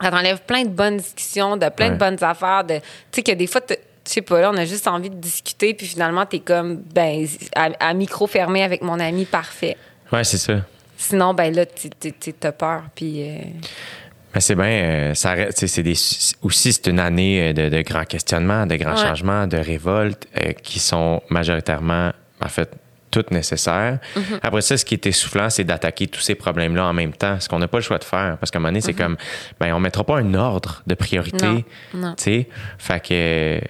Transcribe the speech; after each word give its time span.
ça 0.00 0.10
t'enlève 0.10 0.40
plein 0.42 0.62
de 0.62 0.68
bonnes 0.70 0.98
discussions, 0.98 1.56
de 1.56 1.68
plein 1.68 1.86
Ouais. 1.86 1.92
de 1.94 1.98
bonnes 1.98 2.22
affaires. 2.24 2.64
De, 2.64 2.74
tu 2.76 2.82
sais, 3.12 3.22
que 3.22 3.32
des 3.32 3.46
fois, 3.46 3.60
tu 3.60 3.74
sais 4.04 4.22
pas, 4.22 4.40
là, 4.40 4.50
on 4.52 4.56
a 4.56 4.64
juste 4.64 4.86
envie 4.86 5.10
de 5.10 5.16
discuter, 5.16 5.74
puis 5.74 5.86
finalement, 5.86 6.24
tu 6.26 6.36
es 6.36 6.40
comme, 6.40 6.76
ben, 6.94 7.26
à, 7.54 7.70
à 7.80 7.94
micro 7.94 8.26
fermé 8.26 8.62
avec 8.62 8.82
mon 8.82 8.98
ami, 9.00 9.24
parfait. 9.24 9.76
Ouais, 10.12 10.24
c'est 10.24 10.38
ça. 10.38 10.54
Sinon, 10.96 11.34
ben 11.34 11.54
là, 11.54 11.64
tu 11.66 11.90
as 12.42 12.52
peur, 12.52 12.82
puis. 12.94 13.22
euh, 13.28 13.38
Mais 14.34 14.40
c'est 14.40 14.54
bien, 14.56 14.66
euh, 14.66 15.14
ça 15.14 15.34
c'est 15.52 15.82
des, 15.82 15.94
aussi 16.42 16.72
c'est 16.72 16.86
une 16.88 16.98
année 17.00 17.48
euh, 17.48 17.52
de, 17.52 17.68
de 17.68 17.82
grands 17.82 18.04
questionnements, 18.04 18.66
de 18.66 18.76
grands 18.76 18.96
Ouais. 18.96 19.06
changements, 19.06 19.46
de 19.46 19.56
révoltes 19.58 20.26
euh, 20.38 20.52
qui 20.52 20.78
sont 20.80 21.22
majoritairement, 21.30 22.12
en 22.44 22.48
fait, 22.48 22.70
toutes 23.10 23.30
nécessaires. 23.30 23.98
Mm-hmm. 24.16 24.38
Après 24.42 24.60
ça, 24.62 24.76
ce 24.76 24.84
qui 24.84 24.94
est 24.94 25.06
essoufflant, 25.06 25.50
c'est 25.50 25.64
d'attaquer 25.64 26.06
tous 26.06 26.20
ces 26.20 26.34
problèmes-là 26.34 26.86
en 26.86 26.92
même 26.92 27.12
temps, 27.12 27.38
ce 27.40 27.48
qu'on 27.48 27.58
n'a 27.58 27.68
pas 27.68 27.78
le 27.78 27.82
choix 27.82 27.98
de 27.98 28.04
faire. 28.04 28.36
Parce 28.38 28.50
qu'à 28.50 28.58
un 28.58 28.60
moment 28.60 28.70
donné, 28.70 28.80
c'est 28.80 28.94
comme, 28.94 29.16
ben, 29.60 29.72
on 29.74 29.80
mettra 29.80 30.04
pas 30.04 30.18
un 30.18 30.34
ordre 30.34 30.82
de 30.86 30.94
priorité. 30.94 31.64
Tu 31.92 31.98
sais, 32.16 32.48
fait 32.78 33.00
que. 33.06 33.60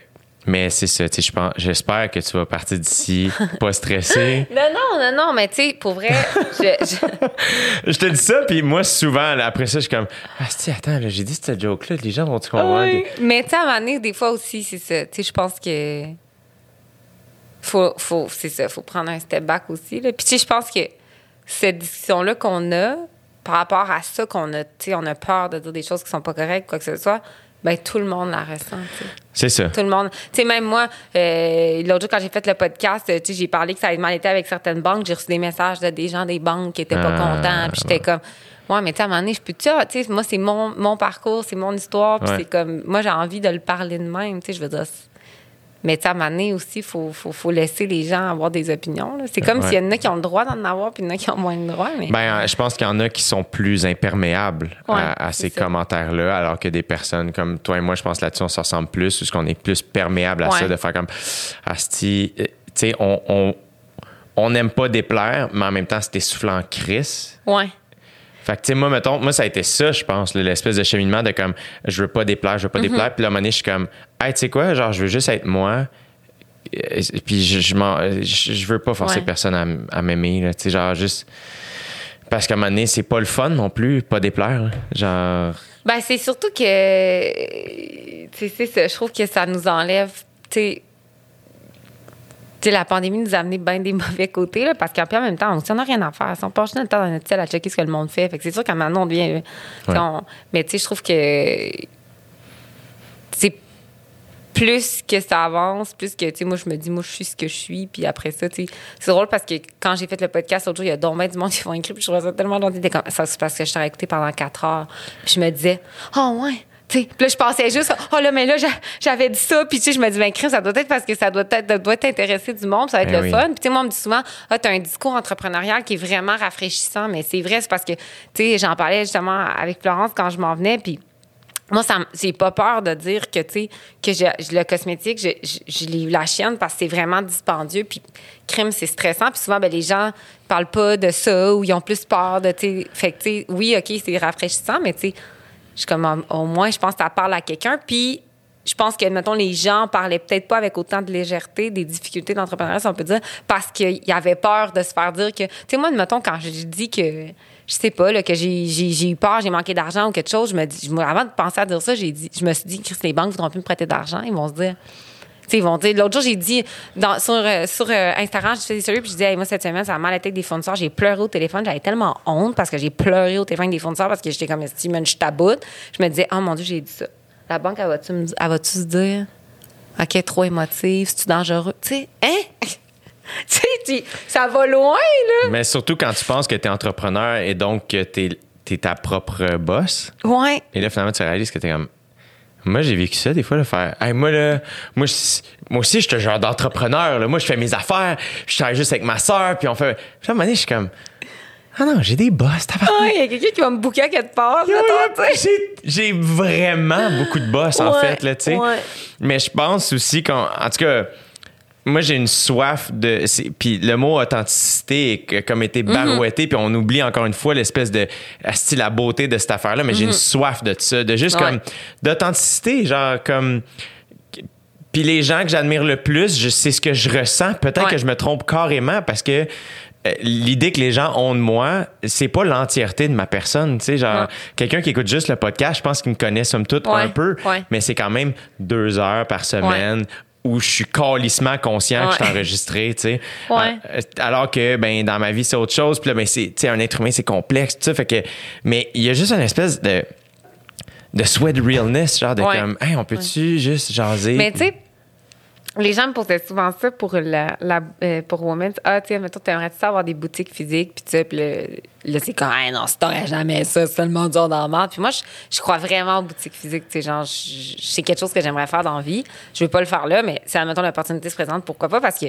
Mais 0.47 0.70
c'est 0.70 0.86
ça, 0.86 1.06
tu 1.10 1.16
sais, 1.16 1.28
je 1.28 1.32
pense- 1.32 1.52
j'espère 1.59 2.10
que 2.10 2.20
tu 2.20 2.35
vas 2.35 2.47
partir 2.47 2.78
d'ici 2.78 3.31
pas 3.60 3.70
stressé. 3.74 4.47
Non, 4.51 4.62
non, 4.73 4.98
non, 4.98 5.15
non, 5.27 5.32
mais 5.35 5.47
tu 5.48 5.56
sais, 5.56 5.77
pour 5.78 5.93
vrai, 5.93 6.09
je- 6.59 6.86
je, 6.86 6.97
Je 7.93 7.98
te 7.98 8.06
dis 8.06 8.16
ça, 8.16 8.40
puis 8.48 8.62
moi, 8.62 8.82
souvent, 8.82 9.35
là, 9.35 9.44
après 9.44 9.66
ça, 9.66 9.74
je 9.78 9.81
suis 9.82 9.90
comme, 9.90 10.06
ah, 10.39 10.44
si, 10.48 10.70
attends, 10.70 11.01
j'ai 11.06 11.24
dit 11.24 11.35
cette 11.35 11.60
joke-là, 11.60 11.97
les 12.02 12.10
gens 12.12 12.24
vont-tu 12.24 12.48
comprendre? 12.48 12.82
Oui. 12.82 13.05
Mais 13.20 13.43
tu 13.43 13.51
sais, 13.51 13.56
à 13.56 13.60
un 13.62 13.66
moment 13.66 13.78
donné, 13.81 13.98
des 14.01 14.15
fois 14.15 14.31
aussi, 14.31 14.62
c'est 14.65 14.78
ça. 14.78 15.05
Tu 15.05 15.16
sais, 15.16 15.23
je 15.24 15.32
pense 15.32 15.60
que. 15.60 16.05
Faut, 17.60 17.93
faut, 17.97 18.26
c'est 18.30 18.48
ça, 18.48 18.68
faut 18.68 18.82
prendre 18.82 19.10
un 19.10 19.18
step 19.18 19.44
back 19.44 19.64
aussi. 19.68 20.01
Là. 20.01 20.12
Puis 20.12 20.24
tu 20.24 20.39
sais, 20.39 20.39
je 20.39 20.47
pense 20.47 20.70
que 20.70 20.80
cette 21.47 21.78
discussion-là 21.78 22.35
qu'on 22.35 22.72
a, 22.72 22.97
par 23.43 23.56
rapport 23.56 23.90
à 23.90 24.02
ça 24.02 24.26
qu'on 24.26 24.52
a, 24.52 24.64
tu 24.64 24.70
sais, 24.78 24.94
on 24.94 25.05
a 25.06 25.14
peur 25.14 25.48
de 25.48 25.59
dire 25.59 25.72
des 25.72 25.82
choses 25.82 26.05
qui 26.05 26.10
sont 26.10 26.20
pas 26.20 26.35
correctes, 26.35 26.68
quoi 26.68 26.78
que 26.78 26.85
ce 26.85 26.97
soit, 26.97 27.20
ben 27.64 27.76
tout 27.76 27.98
le 27.98 28.05
monde 28.05 28.30
la 28.30 28.44
ressent. 28.44 28.76
C'est 29.32 29.48
ça. 29.48 29.68
Tout 29.70 29.80
le 29.80 29.89
monde. 29.89 30.10
Tu 30.10 30.18
sais, 30.32 30.44
même 30.44 30.64
moi, 30.64 30.86
euh, 31.16 31.82
l'autre 31.82 32.02
jour, 32.02 32.10
quand 32.10 32.20
j'ai 32.20 32.28
fait 32.28 32.47
le 32.47 32.55
podcast, 32.55 33.06
tu 33.06 33.12
sais, 33.24 33.32
j'ai 33.32 33.48
parlé 33.48 33.74
que 33.74 33.80
ça 33.80 33.89
avait 33.89 33.97
mal 33.97 34.14
été 34.14 34.28
avec 34.28 34.47
certaines 34.47 34.80
banques. 34.80 35.06
J'ai 35.06 35.14
reçu 35.14 35.26
des 35.26 35.39
messages 35.39 35.80
de 35.80 35.90
des 35.90 36.09
gens 36.09 36.24
des 36.24 36.39
banques 36.39 36.74
qui 36.74 36.82
étaient 36.82 36.94
pas 36.94 37.14
Ah, 37.16 37.18
contents. 37.18 37.70
Puis 37.72 37.80
j'étais 37.82 37.98
comme, 38.01 38.20
ouais, 38.68 38.80
mais 38.82 38.93
tu 38.93 38.98
sais, 38.98 39.02
à 39.02 39.06
un 39.06 39.09
moment 39.09 39.20
donné, 39.20 39.35
je 39.35 39.40
peux 39.40 39.52
tu 39.52 39.68
sais, 39.68 40.06
moi, 40.09 40.22
c'est 40.22 40.39
mon, 40.39 40.68
mon 40.76 40.97
parcours, 40.97 41.44
c'est 41.44 41.56
mon 41.56 41.72
histoire. 41.72 42.20
Puis 42.20 42.30
c'est 42.36 42.48
comme, 42.48 42.82
moi, 42.85 43.02
j'ai 43.02 43.10
envie 43.10 43.40
de 43.40 43.48
le 43.48 43.60
parler 43.60 43.98
de 43.98 44.05
même. 44.05 44.40
Tu 44.40 44.47
sais, 44.47 44.52
je 44.52 44.62
veux 44.62 44.68
dire, 44.68 44.85
mais 45.84 45.96
tu 45.96 46.02
sais, 46.02 46.09
à 46.09 46.12
un 46.12 46.52
aussi, 46.55 46.78
il 46.80 46.82
faut, 46.82 47.12
faut, 47.12 47.30
faut 47.32 47.50
laisser 47.50 47.86
les 47.86 48.02
gens 48.05 48.28
avoir 48.30 48.50
des 48.50 48.68
opinions. 48.70 49.16
C'est 49.32 49.40
comme 49.40 49.60
Ouais. 49.60 49.68
s'il 49.68 49.78
y 49.78 49.86
en 49.86 49.90
a 49.90 49.96
qui 49.96 50.09
ont 50.09 50.16
le 50.16 50.20
droit 50.20 50.44
d'en 50.44 50.64
avoir, 50.64 50.92
puis 50.92 51.02
il 51.05 51.06
y 51.06 51.09
en 51.10 51.14
a 51.14 51.16
qui 51.16 51.30
ont 51.30 51.36
moins 51.36 51.56
le 51.56 51.66
droit. 51.68 51.90
Mais... 51.98 52.09
Ben, 52.10 52.40
euh, 52.42 52.46
je 52.46 52.56
pense 52.56 52.74
qu'il 52.74 52.86
y 52.86 52.90
en 52.90 52.98
a 53.00 53.09
qui 53.09 53.22
sont 53.22 53.44
plus 53.44 53.86
imperméables 53.86 54.70
Ouais, 54.88 55.00
à, 55.16 55.32
ces 55.32 55.50
commentaires-là, 55.50 56.36
alors 56.36 56.59
que 56.59 56.68
des 56.68 56.82
personnes 56.82 57.32
comme 57.32 57.59
toi 57.60 57.78
et 57.78 57.80
moi, 57.80 57.94
je 57.94 58.02
pense 58.02 58.20
là-dessus, 58.20 58.42
on 58.42 58.48
se 58.48 58.59
ressemble 58.60 58.88
plus, 58.88 59.18
parce 59.18 59.30
qu'on 59.30 59.46
est 59.46 59.60
plus 59.60 59.80
perméable 59.82 60.42
à 60.44 60.48
Ouais. 60.50 60.59
ça, 60.59 60.68
de 60.68 60.76
faire 60.76 60.92
comme 60.92 61.06
Asti, 61.64 62.34
euh, 62.40 62.44
tu 62.44 62.50
sais, 62.74 62.94
on 62.98 63.20
on- 63.28 63.55
on 64.40 64.50
n'aime 64.50 64.70
pas 64.70 64.88
déplaire, 64.88 65.48
mais 65.52 65.64
en 65.64 65.72
même 65.72 65.86
temps, 65.86 66.00
c'est 66.00 66.14
essoufflant 66.16 66.60
Chris. 66.70 67.34
Ouais. 67.46 67.68
Fait 68.48 68.56
que, 68.56 68.62
tu 68.62 68.66
sais, 68.68 68.74
moi, 68.74 68.88
mettons, 68.88 69.18
moi, 69.20 69.32
ça 69.32 69.42
a 69.42 69.46
été 69.46 69.62
ça, 69.62 69.92
je 69.92 70.02
pense, 70.04 70.34
l'espèce 70.34 70.76
de 70.76 70.82
cheminement 70.82 71.22
de 71.22 71.32
comme, 71.32 71.52
je 71.84 72.00
veux 72.02 72.08
pas 72.08 72.24
déplaire, 72.24 72.56
je 72.56 72.62
veux 72.62 72.68
pas 72.70 72.80
déplaire. 72.80 73.14
Puis 73.14 73.20
là, 73.22 73.26
à 73.26 73.28
un 73.28 73.30
moment 73.30 73.40
donné, 73.40 73.50
je 73.50 73.56
suis 73.56 73.62
comme, 73.62 73.88
hey, 74.22 74.32
tu 74.32 74.38
sais 74.40 74.48
quoi, 74.48 74.72
genre, 74.72 74.90
je 74.92 75.02
veux 75.02 75.06
juste 75.08 75.28
être 75.28 75.44
moi. 75.44 75.86
Puis 77.26 77.44
je, 77.44 77.60
je, 77.60 77.74
m'en- 77.74 77.98
je, 78.22 78.52
je 78.54 78.66
veux 78.66 78.78
pas 78.78 78.94
forcer 78.94 79.18
Ouais. 79.20 79.24
personne 79.24 79.54
à, 79.54 79.66
à 79.98 80.02
m'aimer, 80.02 80.50
tu 80.56 80.62
sais, 80.64 80.70
genre, 80.70 80.94
juste. 80.94 81.26
Parce 82.30 82.46
qu'à 82.46 82.54
un 82.54 82.56
moment 82.56 82.68
donné, 82.70 82.86
c'est 82.86 83.02
pas 83.02 83.20
le 83.20 83.26
fun 83.26 83.48
non 83.50 83.70
plus, 83.70 84.02
pas 84.02 84.20
déplaire. 84.20 84.62
là. 84.64 84.70
Genre, 84.94 85.54
Ben, 85.84 86.00
c'est 86.02 86.18
surtout 86.18 86.48
que. 86.48 88.26
Tu 88.32 88.48
sais, 88.48 88.52
c'est 88.54 88.66
ça. 88.66 88.86
Je 88.88 88.94
trouve 88.94 89.12
que 89.12 89.24
ça 89.26 89.46
nous 89.46 89.66
enlève. 89.66 90.10
Tu 90.50 90.60
sais. 90.60 90.82
Tu 92.60 92.68
sais, 92.68 92.70
la 92.72 92.85
pandémie 92.85 93.18
nous 93.18 93.35
a 93.35 93.39
amené 93.39 93.59
bien 93.59 93.78
des 93.80 93.93
mauvais 93.94 94.28
côtés, 94.28 94.64
là, 94.64 94.74
parce 94.74 94.93
qu'en 94.93 95.06
plus, 95.06 95.16
en 95.16 95.22
même 95.22 95.36
temps, 95.39 95.56
on 95.70 95.74
n'a 95.74 95.85
rien 95.85 96.02
à 96.02 96.10
faire. 96.12 96.35
Si 96.36 96.44
on 96.44 96.51
passe 96.51 96.74
notre 96.74 96.89
temps 96.89 97.01
dans 97.05 97.10
notre 97.10 97.26
ciel 97.28 97.39
à 97.40 97.47
checker 97.47 97.68
ce 97.70 97.76
que 97.76 97.82
le 97.82 97.90
monde 97.93 98.10
fait, 98.10 98.28
fait 98.28 98.39
c'est 98.43 98.51
sûr 98.51 98.64
qu'à 98.64 98.74
donné, 98.74 98.97
on 98.98 99.06
devient. 99.06 99.43
on- 99.89 100.22
mais 100.52 100.64
tu 100.64 100.70
sais, 100.72 100.78
je 100.78 100.85
trouve 100.85 101.02
que. 101.02 101.70
C'est 103.36 103.55
plus 104.55 105.02
que 105.06 105.20
ça 105.20 105.44
avance, 105.44 105.94
plus 105.94 106.16
que, 106.16 106.28
tu 106.30 106.39
sais, 106.39 106.44
moi, 106.44 106.56
je 106.56 106.68
me 106.68 106.76
dis, 106.76 106.90
moi, 106.90 107.05
je 107.06 107.12
suis 107.12 107.24
ce 107.24 107.36
que 107.36 107.47
je 107.47 107.55
suis. 107.55 107.86
Puis 107.86 108.05
après 108.06 108.32
ça, 108.32 108.48
tu 108.48 108.66
sais, 108.66 108.72
c'est 108.98 109.10
drôle 109.12 109.28
parce 109.28 109.44
que 109.44 109.55
quand 109.78 109.94
j'ai 109.94 110.09
fait 110.09 110.20
le 110.20 110.26
podcast 110.26 110.66
l'autre 110.66 110.78
jour, 110.78 110.85
il 110.85 110.89
y 110.89 110.90
a 110.90 110.97
donc 110.97 111.16
bien 111.16 111.28
du 111.28 111.39
monde 111.39 111.51
qui 111.51 111.60
font 111.60 111.72
écrire. 111.72 111.94
Puis 111.94 112.02
je 112.02 112.10
trouvais 112.10 112.22
ça 112.26 112.32
tellement 112.32 112.60
gentil. 112.60 112.80
Ça, 113.09 113.24
c'est 113.26 113.39
parce 113.39 113.56
que 113.56 113.64
je 113.64 113.72
t'aurais 113.72 113.86
écouté 113.86 114.09
pendant 114.09 114.32
quatre 114.32 114.64
heures. 114.64 114.89
Puis 115.24 115.35
je 115.36 115.40
me 115.40 115.48
disais, 115.51 115.80
oh, 116.16 116.40
ouais. 116.43 116.64
Tu 116.89 117.01
sais, 117.01 117.05
puis 117.05 117.16
là, 117.20 117.28
je 117.28 117.36
pensais 117.36 117.69
juste, 117.69 117.93
oh 118.12 118.19
là, 118.19 118.32
mais 118.32 118.47
là, 118.47 118.56
j'a- 118.56 118.69
j'avais 118.98 119.28
dit 119.28 119.39
ça, 119.39 119.65
puis 119.66 119.78
tu 119.78 119.85
sais, 119.85 119.93
je 119.93 120.01
me 120.01 120.09
dis, 120.09 120.19
ben, 120.19 120.32
Chris, 120.32 120.48
ça 120.48 120.60
doit 120.62 120.73
être 120.74 120.89
parce 120.89 121.05
que 121.05 121.15
ça 121.15 121.31
doit 121.31 121.44
être, 121.51 121.82
doit 121.82 121.93
être 121.93 122.06
intéressé 122.06 122.55
du 122.55 122.66
monde, 122.66 122.89
ça 122.90 122.97
va 122.98 123.02
être 123.02 123.10
Ben 123.12 123.19
le 123.20 123.24
oui. 123.27 123.31
fun. 123.31 123.44
Puis 123.47 123.55
tu 123.56 123.62
sais, 123.65 123.69
moi, 123.69 123.82
on 123.82 123.85
me 123.85 123.90
dit 123.90 123.97
souvent, 123.97 124.23
ah, 124.48 124.59
t'as 124.59 124.70
un 124.70 124.78
discours 124.78 125.12
entrepreneurial 125.12 125.85
qui 125.85 125.94
est 125.94 125.97
vraiment 125.98 126.36
rafraîchissant, 126.36 127.06
mais 127.09 127.23
c'est 127.23 127.43
vrai, 127.43 127.60
c'est 127.60 127.69
parce 127.69 127.85
que, 127.85 127.93
tu 127.93 127.98
sais, 128.35 128.59
j'en 128.59 128.74
parlais 128.74 129.01
justement 129.01 129.39
avec 129.55 129.82
Florence 129.82 130.12
quand 130.16 130.31
je 130.31 130.39
m'en 130.39 130.55
venais, 130.55 130.78
puis 130.78 130.98
moi, 131.70 131.82
ça, 131.82 131.98
j'ai 132.19 132.32
pas 132.32 132.51
peur 132.52 132.81
de 132.81 132.94
dire 132.94 133.31
que, 133.31 133.40
tu 133.40 133.52
sais, 133.52 133.69
que 134.02 134.12
je- 134.15 134.43
je- 134.51 134.56
le 134.56 134.65
cosmétique, 134.65 135.19
je, 135.20 135.28
je, 135.43 135.59
je 135.66 135.85
l'ai 135.90 136.05
eu 136.05 136.09
la 136.09 136.24
chienne 136.24 136.56
parce 136.56 136.73
que 136.73 136.78
c'est 136.78 136.86
vraiment 136.89 137.20
dispendieux. 137.20 137.85
Puis, 137.85 138.01
crime, 138.47 138.73
c'est 138.73 138.86
stressant. 138.86 139.31
Puis 139.31 139.40
souvent, 139.40 139.60
ben, 139.60 139.70
les 139.70 139.82
gens 139.82 140.10
parlent 140.48 140.70
pas 140.70 140.97
de 140.97 141.10
ça 141.10 141.55
ou 141.55 141.65
ils 141.65 141.73
ont 141.74 141.82
plus 141.82 142.06
peur 142.06 142.40
de, 142.40 142.52
tu 142.52 142.59
sais. 142.85 142.86
Fait 142.94 143.12
que, 143.12 143.19
tu 143.19 143.23
sais, 143.40 143.47
oui, 143.51 143.77
OK, 143.77 143.93
c'est 144.02 144.16
rafraîchissant, 144.16 144.78
mais, 144.82 144.94
tu 144.94 145.01
sais, 145.10 145.15
je 145.78 145.82
suis 145.82 145.86
comme, 145.86 146.24
au 146.28 146.44
moins, 146.44 146.72
je 146.72 146.78
pense 146.78 146.96
que 146.96 147.05
ça 147.05 147.09
parle 147.09 147.34
à 147.34 147.40
quelqu'un. 147.40 147.78
Puis, 147.86 148.20
je 148.64 148.74
pense 148.74 148.96
que, 148.96 149.09
mettons, 149.09 149.34
les 149.34 149.55
gens 149.55 149.86
parlaient 149.86 150.18
peut-être 150.18 150.48
pas 150.48 150.56
avec 150.56 150.76
autant 150.76 151.00
de 151.00 151.12
légèreté 151.12 151.70
des 151.70 151.84
difficultés 151.84 152.34
d'entrepreneuriat, 152.34 152.80
si 152.80 152.88
on 152.88 152.94
peut 152.94 153.05
dire, 153.05 153.20
parce 153.46 153.70
qu'il 153.70 154.02
y 154.05 154.10
avait 154.10 154.34
peur 154.34 154.72
de 154.72 154.82
se 154.82 154.92
faire 154.92 155.12
dire 155.12 155.30
que. 155.32 155.44
Tu 155.44 155.50
sais, 155.68 155.76
moi, 155.76 155.92
mettons, 155.92 156.20
quand 156.20 156.36
je 156.40 156.50
dis 156.64 156.90
que, 156.90 157.28
je 157.28 157.74
sais 157.74 157.92
pas, 157.92 158.10
là, 158.10 158.24
que 158.24 158.34
j'ai 158.34 159.09
eu 159.09 159.14
peur, 159.14 159.40
j'ai 159.40 159.50
manqué 159.50 159.72
d'argent 159.72 160.09
ou 160.09 160.10
quelque 160.10 160.28
chose, 160.30 160.50
je 160.50 160.90
me- 160.90 161.00
avant 161.00 161.24
de 161.24 161.30
penser 161.30 161.60
à 161.60 161.64
dire 161.64 161.80
ça, 161.80 161.94
j'ai 161.94 162.10
dit, 162.10 162.28
je 162.36 162.44
me 162.44 162.52
suis 162.52 162.64
dit, 162.64 162.80
Chris, 162.80 162.96
les 163.05 163.12
banques 163.12 163.30
voudront 163.30 163.48
plus 163.48 163.60
me 163.60 163.64
prêter 163.64 163.86
d'argent. 163.86 164.20
Ils 164.22 164.32
vont 164.32 164.48
se 164.48 164.55
dire. 164.55 164.74
Ils 165.52 165.62
vont 165.62 165.78
dire. 165.78 165.94
L'autre 165.96 166.14
jour, 166.14 166.22
j'ai 166.22 166.36
dit 166.36 166.64
dans, 166.96 167.18
sur, 167.18 167.34
euh, 167.34 167.66
sur 167.66 167.88
euh, 167.88 168.12
Instagram, 168.16 168.56
je 168.56 168.60
fais 168.60 168.80
des 168.80 169.00
puis 169.00 169.10
je 169.10 169.16
dis, 169.16 169.22
hey, 169.22 169.36
moi, 169.36 169.44
cette 169.44 169.62
semaine, 169.62 169.84
ça 169.84 169.94
a 169.94 169.98
mal 169.98 170.14
été 170.14 170.28
avec 170.28 170.34
des 170.34 170.42
fournisseurs. 170.42 170.76
J'ai 170.76 170.90
pleuré 170.90 171.20
au 171.20 171.28
téléphone. 171.28 171.64
J'avais 171.64 171.80
tellement 171.80 172.16
honte 172.26 172.54
parce 172.54 172.70
que 172.70 172.78
j'ai 172.78 172.90
pleuré 172.90 173.38
au 173.38 173.44
téléphone 173.44 173.70
des 173.70 173.78
fournisseurs 173.78 174.08
parce 174.08 174.20
que 174.20 174.30
j'étais 174.30 174.46
comme, 174.46 174.64
si, 174.74 174.90
je 175.04 175.16
taboute. 175.16 175.64
Je 175.96 176.02
me 176.02 176.08
disais, 176.08 176.26
oh 176.32 176.40
mon 176.40 176.54
Dieu, 176.54 176.64
j'ai 176.64 176.80
dit 176.80 176.92
ça. 176.92 177.06
La 177.48 177.58
banque, 177.58 177.78
elle 177.78 177.88
va-tu 177.88 178.12
elle 178.12 178.64
se 178.64 178.78
dire, 178.80 179.26
OK, 179.98 180.24
trop 180.24 180.44
émotif, 180.44 181.08
c'est-tu 181.08 181.26
dangereux? 181.28 181.72
Tu 181.80 181.88
sais, 181.88 182.08
hein? 182.22 182.42
tu 183.48 183.60
sais, 183.84 184.04
ça 184.26 184.46
va 184.48 184.66
loin, 184.66 184.92
là. 184.96 185.50
Mais 185.50 185.64
surtout 185.64 185.96
quand 185.96 186.12
tu 186.12 186.24
penses 186.24 186.46
que 186.46 186.54
tu 186.54 186.68
es 186.68 186.70
entrepreneur 186.70 187.38
et 187.38 187.54
donc 187.54 187.88
que 187.88 188.02
tu 188.04 188.28
es, 188.70 188.76
ta 188.76 188.94
propre 188.94 189.56
boss. 189.56 190.12
Ouais. 190.24 190.62
Et 190.74 190.80
là, 190.80 190.90
finalement, 190.90 191.12
tu 191.12 191.22
réalises 191.22 191.50
que 191.50 191.58
tu 191.58 191.66
es 191.66 191.72
comme. 191.72 191.88
Moi, 192.64 192.82
j'ai 192.82 192.97
vécu 192.97 193.16
ça 193.16 193.32
des 193.32 193.43
fois, 193.43 193.56
de 193.56 193.62
faire. 193.62 193.94
Hey, 194.01 194.12
moi, 194.12 194.30
là, 194.30 194.60
moi, 194.97 195.06
moi 195.70 195.80
aussi, 195.80 196.01
je 196.01 196.06
suis 196.09 196.16
un 196.16 196.18
genre 196.18 196.39
d'entrepreneur. 196.39 197.18
là. 197.18 197.26
Moi, 197.28 197.39
je 197.39 197.47
fais 197.47 197.56
mes 197.56 197.72
affaires. 197.72 198.16
Je 198.47 198.56
travaille 198.56 198.76
juste 198.76 198.93
avec 198.93 199.05
ma 199.05 199.18
soeur. 199.18 199.59
Puis 199.59 199.68
on 199.68 199.74
fait. 199.74 199.94
Puis 200.20 200.28
à 200.28 200.32
un 200.32 200.35
moment 200.35 200.44
donné, 200.44 200.55
je 200.55 200.59
suis 200.60 200.66
comme. 200.66 200.89
Ah 201.80 201.85
non, 201.85 201.98
j'ai 202.02 202.16
des 202.16 202.30
boss. 202.30 202.66
tabarnak. 202.66 202.98
Ah, 203.01 203.09
Il 203.14 203.20
y 203.20 203.24
a 203.24 203.28
quelqu'un 203.28 203.55
qui 203.55 203.60
va 203.60 203.70
me 203.70 203.76
bouquer 203.78 204.02
à 204.02 204.09
quelque 204.09 204.35
part. 204.35 204.64
J'ai 205.40 205.51
j'ai 205.85 206.12
vraiment 206.12 207.09
beaucoup 207.18 207.39
de 207.39 207.51
boss, 207.51 207.78
en 207.80 207.93
fait, 207.94 208.22
là, 208.24 208.35
tu 208.35 208.44
sais. 208.47 208.56
ouais. 208.56 208.76
Mais 209.20 209.39
je 209.39 209.48
pense 209.51 209.93
aussi 209.93 210.22
qu'en 210.24 210.48
en 210.59 210.70
tout 210.70 210.78
cas, 210.85 211.05
moi, 211.89 212.01
j'ai 212.01 212.15
une 212.15 212.27
soif 212.27 212.90
de. 212.93 213.24
Puis 213.59 213.78
le 213.78 213.97
mot 213.97 214.20
authenticité 214.20 215.24
est 215.36 215.43
comme 215.43 215.62
été 215.62 215.82
barouetté, 215.82 216.47
puis 216.47 216.59
on 216.60 216.73
oublie 216.74 217.02
encore 217.02 217.27
une 217.27 217.32
fois 217.35 217.55
l'espèce 217.55 217.90
de. 217.90 218.06
asti, 218.44 218.77
la 218.77 218.90
beauté 218.90 219.28
de 219.28 219.36
cette 219.39 219.51
affaire-là, 219.51 219.82
mais 219.85 219.94
j'ai 219.94 220.05
une 220.05 220.12
soif 220.12 220.62
de 220.62 220.74
ça, 220.78 221.02
de 221.05 221.16
juste 221.16 221.36
Ouais. 221.40 221.43
comme. 221.47 221.60
d'authenticité, 222.02 222.86
genre 222.86 223.23
comme. 223.23 223.62
Puis 224.93 225.02
les 225.02 225.23
gens 225.23 225.43
que 225.43 225.48
j'admire 225.48 225.85
le 225.85 225.97
plus, 225.97 226.48
c'est 226.51 226.70
ce 226.73 226.81
que 226.81 226.94
je 226.94 227.10
ressens. 227.10 227.55
Peut-être 227.55 227.85
Ouais. 227.85 227.90
que 227.90 227.98
je 227.98 228.06
me 228.06 228.15
trompe 228.16 228.48
carrément 228.48 229.02
parce 229.02 229.23
que 229.23 229.47
euh, 230.06 230.12
l'idée 230.23 230.73
que 230.73 230.81
les 230.81 230.93
gens 230.93 231.12
ont 231.19 231.35
de 231.35 231.40
moi, 231.40 231.86
c'est 232.05 232.28
pas 232.28 232.44
l'entièreté 232.44 233.06
de 233.09 233.12
ma 233.12 233.27
personne. 233.27 233.78
Tu 233.78 233.85
sais, 233.85 233.98
genre, 233.98 234.23
Ouais. 234.23 234.27
quelqu'un 234.56 234.81
qui 234.81 234.90
écoute 234.90 235.06
juste 235.09 235.28
le 235.28 235.36
podcast, 235.36 235.78
je 235.78 235.82
pense 235.82 236.01
qu'il 236.02 236.12
me 236.12 236.16
connaît 236.16 236.44
somme 236.44 236.66
toute 236.66 236.86
Ouais, 236.86 237.02
un 237.02 237.09
peu, 237.09 237.36
ouais. 237.44 237.65
mais 237.70 237.81
c'est 237.81 237.94
quand 237.97 238.09
même 238.09 238.32
deux 238.60 238.98
heures 238.98 239.27
par 239.27 239.44
semaine. 239.44 240.05
Où 240.44 240.60
je 240.60 240.69
suis 240.69 240.85
calissement 240.85 241.59
conscient 241.59 242.06
que 242.06 242.12
je 242.19 242.24
suis 242.24 242.32
enregistré, 242.32 242.94
tu 242.94 243.02
sais. 243.02 243.20
Ouais. 243.51 243.77
Euh, 243.90 244.01
Alors 244.19 244.51
que, 244.51 244.77
ben, 244.77 245.05
dans 245.05 245.19
ma 245.19 245.32
vie, 245.32 245.44
c'est 245.44 245.56
autre 245.56 245.74
chose. 245.74 246.01
Puis 246.01 246.09
là, 246.09 246.15
ben, 246.15 246.27
c'est, 246.27 246.47
tu 246.47 246.52
sais, 246.56 246.69
un 246.69 246.78
être 246.78 247.01
humain, 247.01 247.10
c'est 247.10 247.24
complexe, 247.24 247.74
tout 247.74 247.82
ça. 247.85 247.94
Fait 247.94 248.06
que, 248.06 248.23
mais 248.65 248.89
il 248.94 249.02
y 249.02 249.10
a 249.10 249.15
juste 249.15 249.32
une 249.32 249.40
espèce 249.40 249.82
de, 249.82 250.05
de 251.12 251.24
sweat 251.24 251.59
realness, 251.59 252.19
genre 252.20 252.35
de 252.35 252.43
Ouais. 252.43 252.59
comme, 252.60 252.78
hey, 252.81 252.94
on 252.97 253.05
peut-tu 253.05 253.59
juste 253.59 253.93
jaser? 253.93 254.35
Mais 254.35 254.52
tu 254.52 254.59
sais, 254.59 254.74
les 255.78 255.92
gens 255.92 256.09
me 256.09 256.12
posaient 256.12 256.42
souvent 256.46 256.70
ça 256.78 256.90
pour 256.90 257.14
la, 257.14 257.56
la 257.60 257.80
euh, 258.02 258.22
pour. 258.22 258.56
Ah, 258.84 259.00
tu 259.00 259.09
sais, 259.09 259.18
mettons, 259.18 259.40
t'aimerais-tu 259.40 259.76
ça 259.78 259.88
avoir 259.88 260.05
des 260.05 260.14
boutiques 260.14 260.52
physiques? 260.55 260.94
Puis 260.96 261.05
tu 261.05 261.10
sais, 261.12 261.26
là, 261.32 261.78
là, 262.05 262.18
c'est 262.22 262.32
comme, 262.34 262.50
ah 262.52 262.70
non, 262.72 262.86
si 262.86 262.98
t'aurais 262.98 263.26
jamais 263.26 263.64
ça, 263.64 263.86
c'est 263.86 263.94
tellement 263.94 264.28
dur 264.28 264.48
dans 264.48 264.66
le 264.66 264.70
monde. 264.70 264.90
Puis 264.90 265.00
moi, 265.00 265.10
je, 265.10 265.20
je 265.50 265.60
crois 265.60 265.78
vraiment 265.78 266.18
aux 266.18 266.22
boutiques 266.22 266.55
physiques. 266.55 266.84
Tu 266.88 267.00
sais, 267.00 267.02
genre, 267.02 267.24
c'est 267.26 268.02
quelque 268.02 268.18
chose 268.18 268.32
que 268.32 268.40
j'aimerais 268.40 268.66
faire 268.66 268.82
dans 268.82 268.96
la 268.96 269.02
vie. 269.02 269.24
Je 269.55 269.64
vais 269.64 269.68
pas 269.68 269.80
le 269.80 269.86
faire 269.86 270.06
là, 270.06 270.22
mais 270.22 270.42
si, 270.46 270.59
admettons, 270.59 270.82
l'opportunité 270.82 271.30
se 271.30 271.34
présente, 271.34 271.64
pourquoi 271.64 271.88
pas? 271.88 272.00
Parce 272.00 272.18
que 272.18 272.26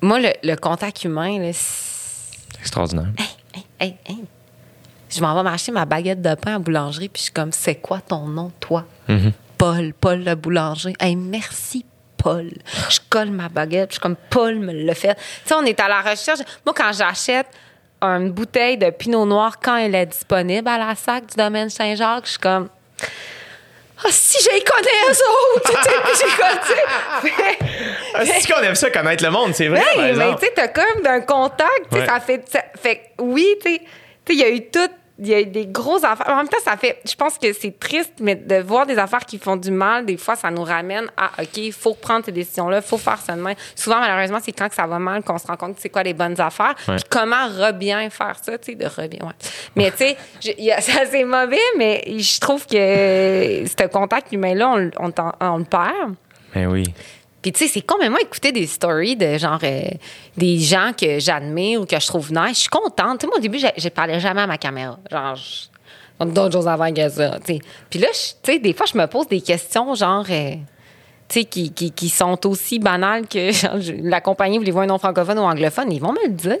moi, 0.00 0.18
le, 0.20 0.30
le 0.42 0.56
contact 0.56 1.04
humain, 1.04 1.38
là, 1.38 1.50
c'est- 1.52 2.38
Extraordinaire. 2.60 3.08
hey, 3.54 3.64
hey, 3.80 3.96
hey. 4.06 4.24
Je 5.10 5.20
m'en 5.20 5.34
vais 5.34 5.42
m'acheter 5.42 5.72
ma 5.72 5.84
baguette 5.84 6.22
de 6.22 6.34
pain 6.34 6.54
à 6.56 6.58
boulangerie, 6.58 7.08
puis 7.10 7.20
je 7.20 7.24
suis 7.24 7.32
comme, 7.32 7.52
c'est 7.52 7.74
quoi 7.74 8.00
ton 8.00 8.26
nom, 8.26 8.50
toi? 8.60 8.84
Paul, 9.58 9.92
Paul 9.92 10.24
le 10.24 10.34
boulanger. 10.34 10.94
Hey, 10.98 11.14
merci, 11.16 11.84
Paul. 12.22 12.50
Je 12.88 12.98
colle 13.10 13.30
ma 13.30 13.48
baguette, 13.48 13.90
je 13.90 13.94
suis 13.94 14.00
comme, 14.00 14.16
Paul 14.30 14.56
me 14.56 14.72
l'a 14.72 14.94
fait. 14.94 15.14
Tu 15.16 15.22
sais, 15.46 15.54
on 15.54 15.64
est 15.64 15.78
à 15.80 15.88
la 15.88 16.00
recherche. 16.00 16.40
Moi, 16.64 16.74
quand 16.76 16.92
j'achète 16.92 17.46
une 18.00 18.30
bouteille 18.30 18.76
de 18.78 18.90
pinot 18.90 19.24
noir 19.26 19.58
quand 19.60 19.76
elle 19.76 19.94
est 19.94 20.06
disponible 20.06 20.68
à 20.68 20.78
la 20.78 20.94
sac 20.94 21.26
du 21.26 21.36
domaine 21.36 21.70
Saint-Jacques, 21.70 22.24
je 22.26 22.30
suis 22.30 22.38
comme, 22.38 22.68
ah, 24.04 24.08
si 24.10 24.36
je 24.42 24.50
les 24.50 24.64
connais, 24.64 24.88
eux 25.08 25.56
autres! 25.56 25.80
Tu 26.10 26.16
sais, 26.16 26.74
puis. 27.22 27.66
Ah, 28.14 28.24
c'est 28.26 28.52
qu'on 28.52 28.60
aime 28.60 28.74
ça 28.74 28.90
connaître 28.90 29.22
le 29.24 29.30
monde, 29.30 29.54
c'est 29.54 29.68
vrai. 29.68 29.80
par 29.94 30.02
mais 30.04 30.34
tu 30.34 30.46
sais, 30.46 30.52
t'as 30.54 30.68
comme 30.68 31.06
un 31.06 31.20
contact, 31.20 31.92
Ouais. 31.92 32.04
ça 32.06 32.18
fait. 32.20 32.44
ça- 32.50 32.64
fait 32.80 32.96
que 32.96 33.22
oui, 33.22 33.46
tu 33.64 33.72
sais, 33.72 33.78
tu 33.78 33.84
sais, 33.84 34.32
il 34.34 34.38
y 34.40 34.44
a 34.44 34.48
eu 34.50 34.68
tout. 34.68 34.80
Il 35.18 35.28
y 35.28 35.34
a 35.34 35.40
eu 35.40 35.46
des 35.46 35.66
grosses 35.66 36.04
affaires. 36.04 36.28
En 36.28 36.36
même 36.36 36.48
temps, 36.48 36.58
ça 36.64 36.76
fait. 36.76 37.00
Je 37.08 37.14
pense 37.14 37.38
que 37.38 37.52
c'est 37.52 37.78
triste, 37.78 38.14
mais 38.20 38.34
de 38.34 38.56
voir 38.56 38.86
des 38.86 38.98
affaires 38.98 39.24
qui 39.24 39.38
font 39.38 39.56
du 39.56 39.70
mal, 39.70 40.06
des 40.06 40.16
fois, 40.16 40.36
ça 40.36 40.50
nous 40.50 40.64
ramène 40.64 41.06
à 41.16 41.30
OK, 41.40 41.56
il 41.58 41.72
faut 41.72 41.94
prendre 41.94 42.24
ces 42.24 42.32
décisions-là, 42.32 42.78
il 42.78 42.82
faut 42.82 42.98
faire 42.98 43.18
ça 43.18 43.36
de 43.36 43.40
même. 43.42 43.54
Souvent, 43.76 44.00
malheureusement, 44.00 44.38
c'est 44.42 44.52
quand 44.52 44.68
que 44.68 44.74
ça 44.74 44.86
va 44.86 44.98
mal 44.98 45.22
qu'on 45.22 45.38
se 45.38 45.46
rend 45.46 45.56
compte 45.56 45.76
que 45.76 45.82
c'est 45.82 45.90
quoi 45.90 46.02
les 46.02 46.14
bonnes 46.14 46.40
affaires. 46.40 46.74
Ouais. 46.88 46.96
Puis 46.96 47.04
comment 47.10 47.46
re-bien 47.46 48.08
faire 48.10 48.36
ça, 48.42 48.58
tu 48.58 48.72
sais, 48.72 48.74
de 48.74 48.86
re-bien. 48.86 49.26
Ouais. 49.26 49.34
Mais 49.76 49.90
tu 49.90 49.98
sais, 49.98 50.16
ça, 50.80 51.02
c'est 51.10 51.24
mauvais, 51.24 51.58
mais 51.76 52.02
je 52.06 52.40
trouve 52.40 52.66
que 52.66 52.72
ce 52.74 53.86
contact 53.88 54.32
humain-là, 54.32 54.74
on, 54.98 55.12
on 55.40 55.58
le 55.58 55.64
perd. 55.64 56.14
Ben 56.54 56.66
oui. 56.66 56.84
Puis, 57.42 57.50
tu 57.52 57.66
sais, 57.66 57.72
c'est 57.74 57.82
complètement 57.82 58.18
écouter 58.18 58.52
des 58.52 58.66
stories 58.68 59.16
de 59.16 59.36
genre 59.36 59.58
euh, 59.64 59.82
des 60.36 60.58
gens 60.58 60.92
que 60.98 61.18
j'admire 61.18 61.80
ou 61.80 61.86
que 61.86 61.98
je 61.98 62.06
trouve 62.06 62.32
nice. 62.32 62.54
Je 62.54 62.60
suis 62.60 62.68
contente. 62.68 63.18
Tu 63.18 63.22
sais, 63.22 63.26
moi, 63.26 63.36
au 63.38 63.40
début, 63.40 63.58
je, 63.58 63.88
parlais 63.88 64.20
jamais 64.20 64.42
à 64.42 64.46
ma 64.46 64.58
caméra. 64.58 64.96
Genre, 65.10 65.36
on 66.20 66.26
d'autres 66.26 66.52
choses 66.52 66.68
à 66.68 66.76
faire 66.76 66.94
que 66.94 67.08
ça. 67.12 67.38
tu 67.44 67.54
sais. 67.54 67.58
Puis 67.90 67.98
là, 67.98 68.06
tu 68.12 68.52
sais, 68.52 68.58
des 68.60 68.72
fois, 68.72 68.86
je 68.90 68.96
me 68.96 69.06
pose 69.06 69.26
des 69.26 69.40
questions, 69.40 69.92
genre, 69.96 70.24
euh, 70.30 70.52
tu 71.28 71.40
sais, 71.40 71.44
qui, 71.44 71.72
qui, 71.72 71.90
qui 71.90 72.08
sont 72.08 72.46
aussi 72.46 72.78
banales 72.78 73.26
que 73.26 73.50
genre, 73.52 73.80
je- 73.80 73.92
la 74.00 74.20
compagnie, 74.20 74.58
voulez-vous 74.58 74.80
un 74.80 74.86
nom 74.86 74.98
francophone 74.98 75.38
ou 75.40 75.42
anglophone? 75.42 75.90
Ils 75.90 76.00
vont 76.00 76.12
me 76.12 76.22
le 76.24 76.32
dire. 76.32 76.58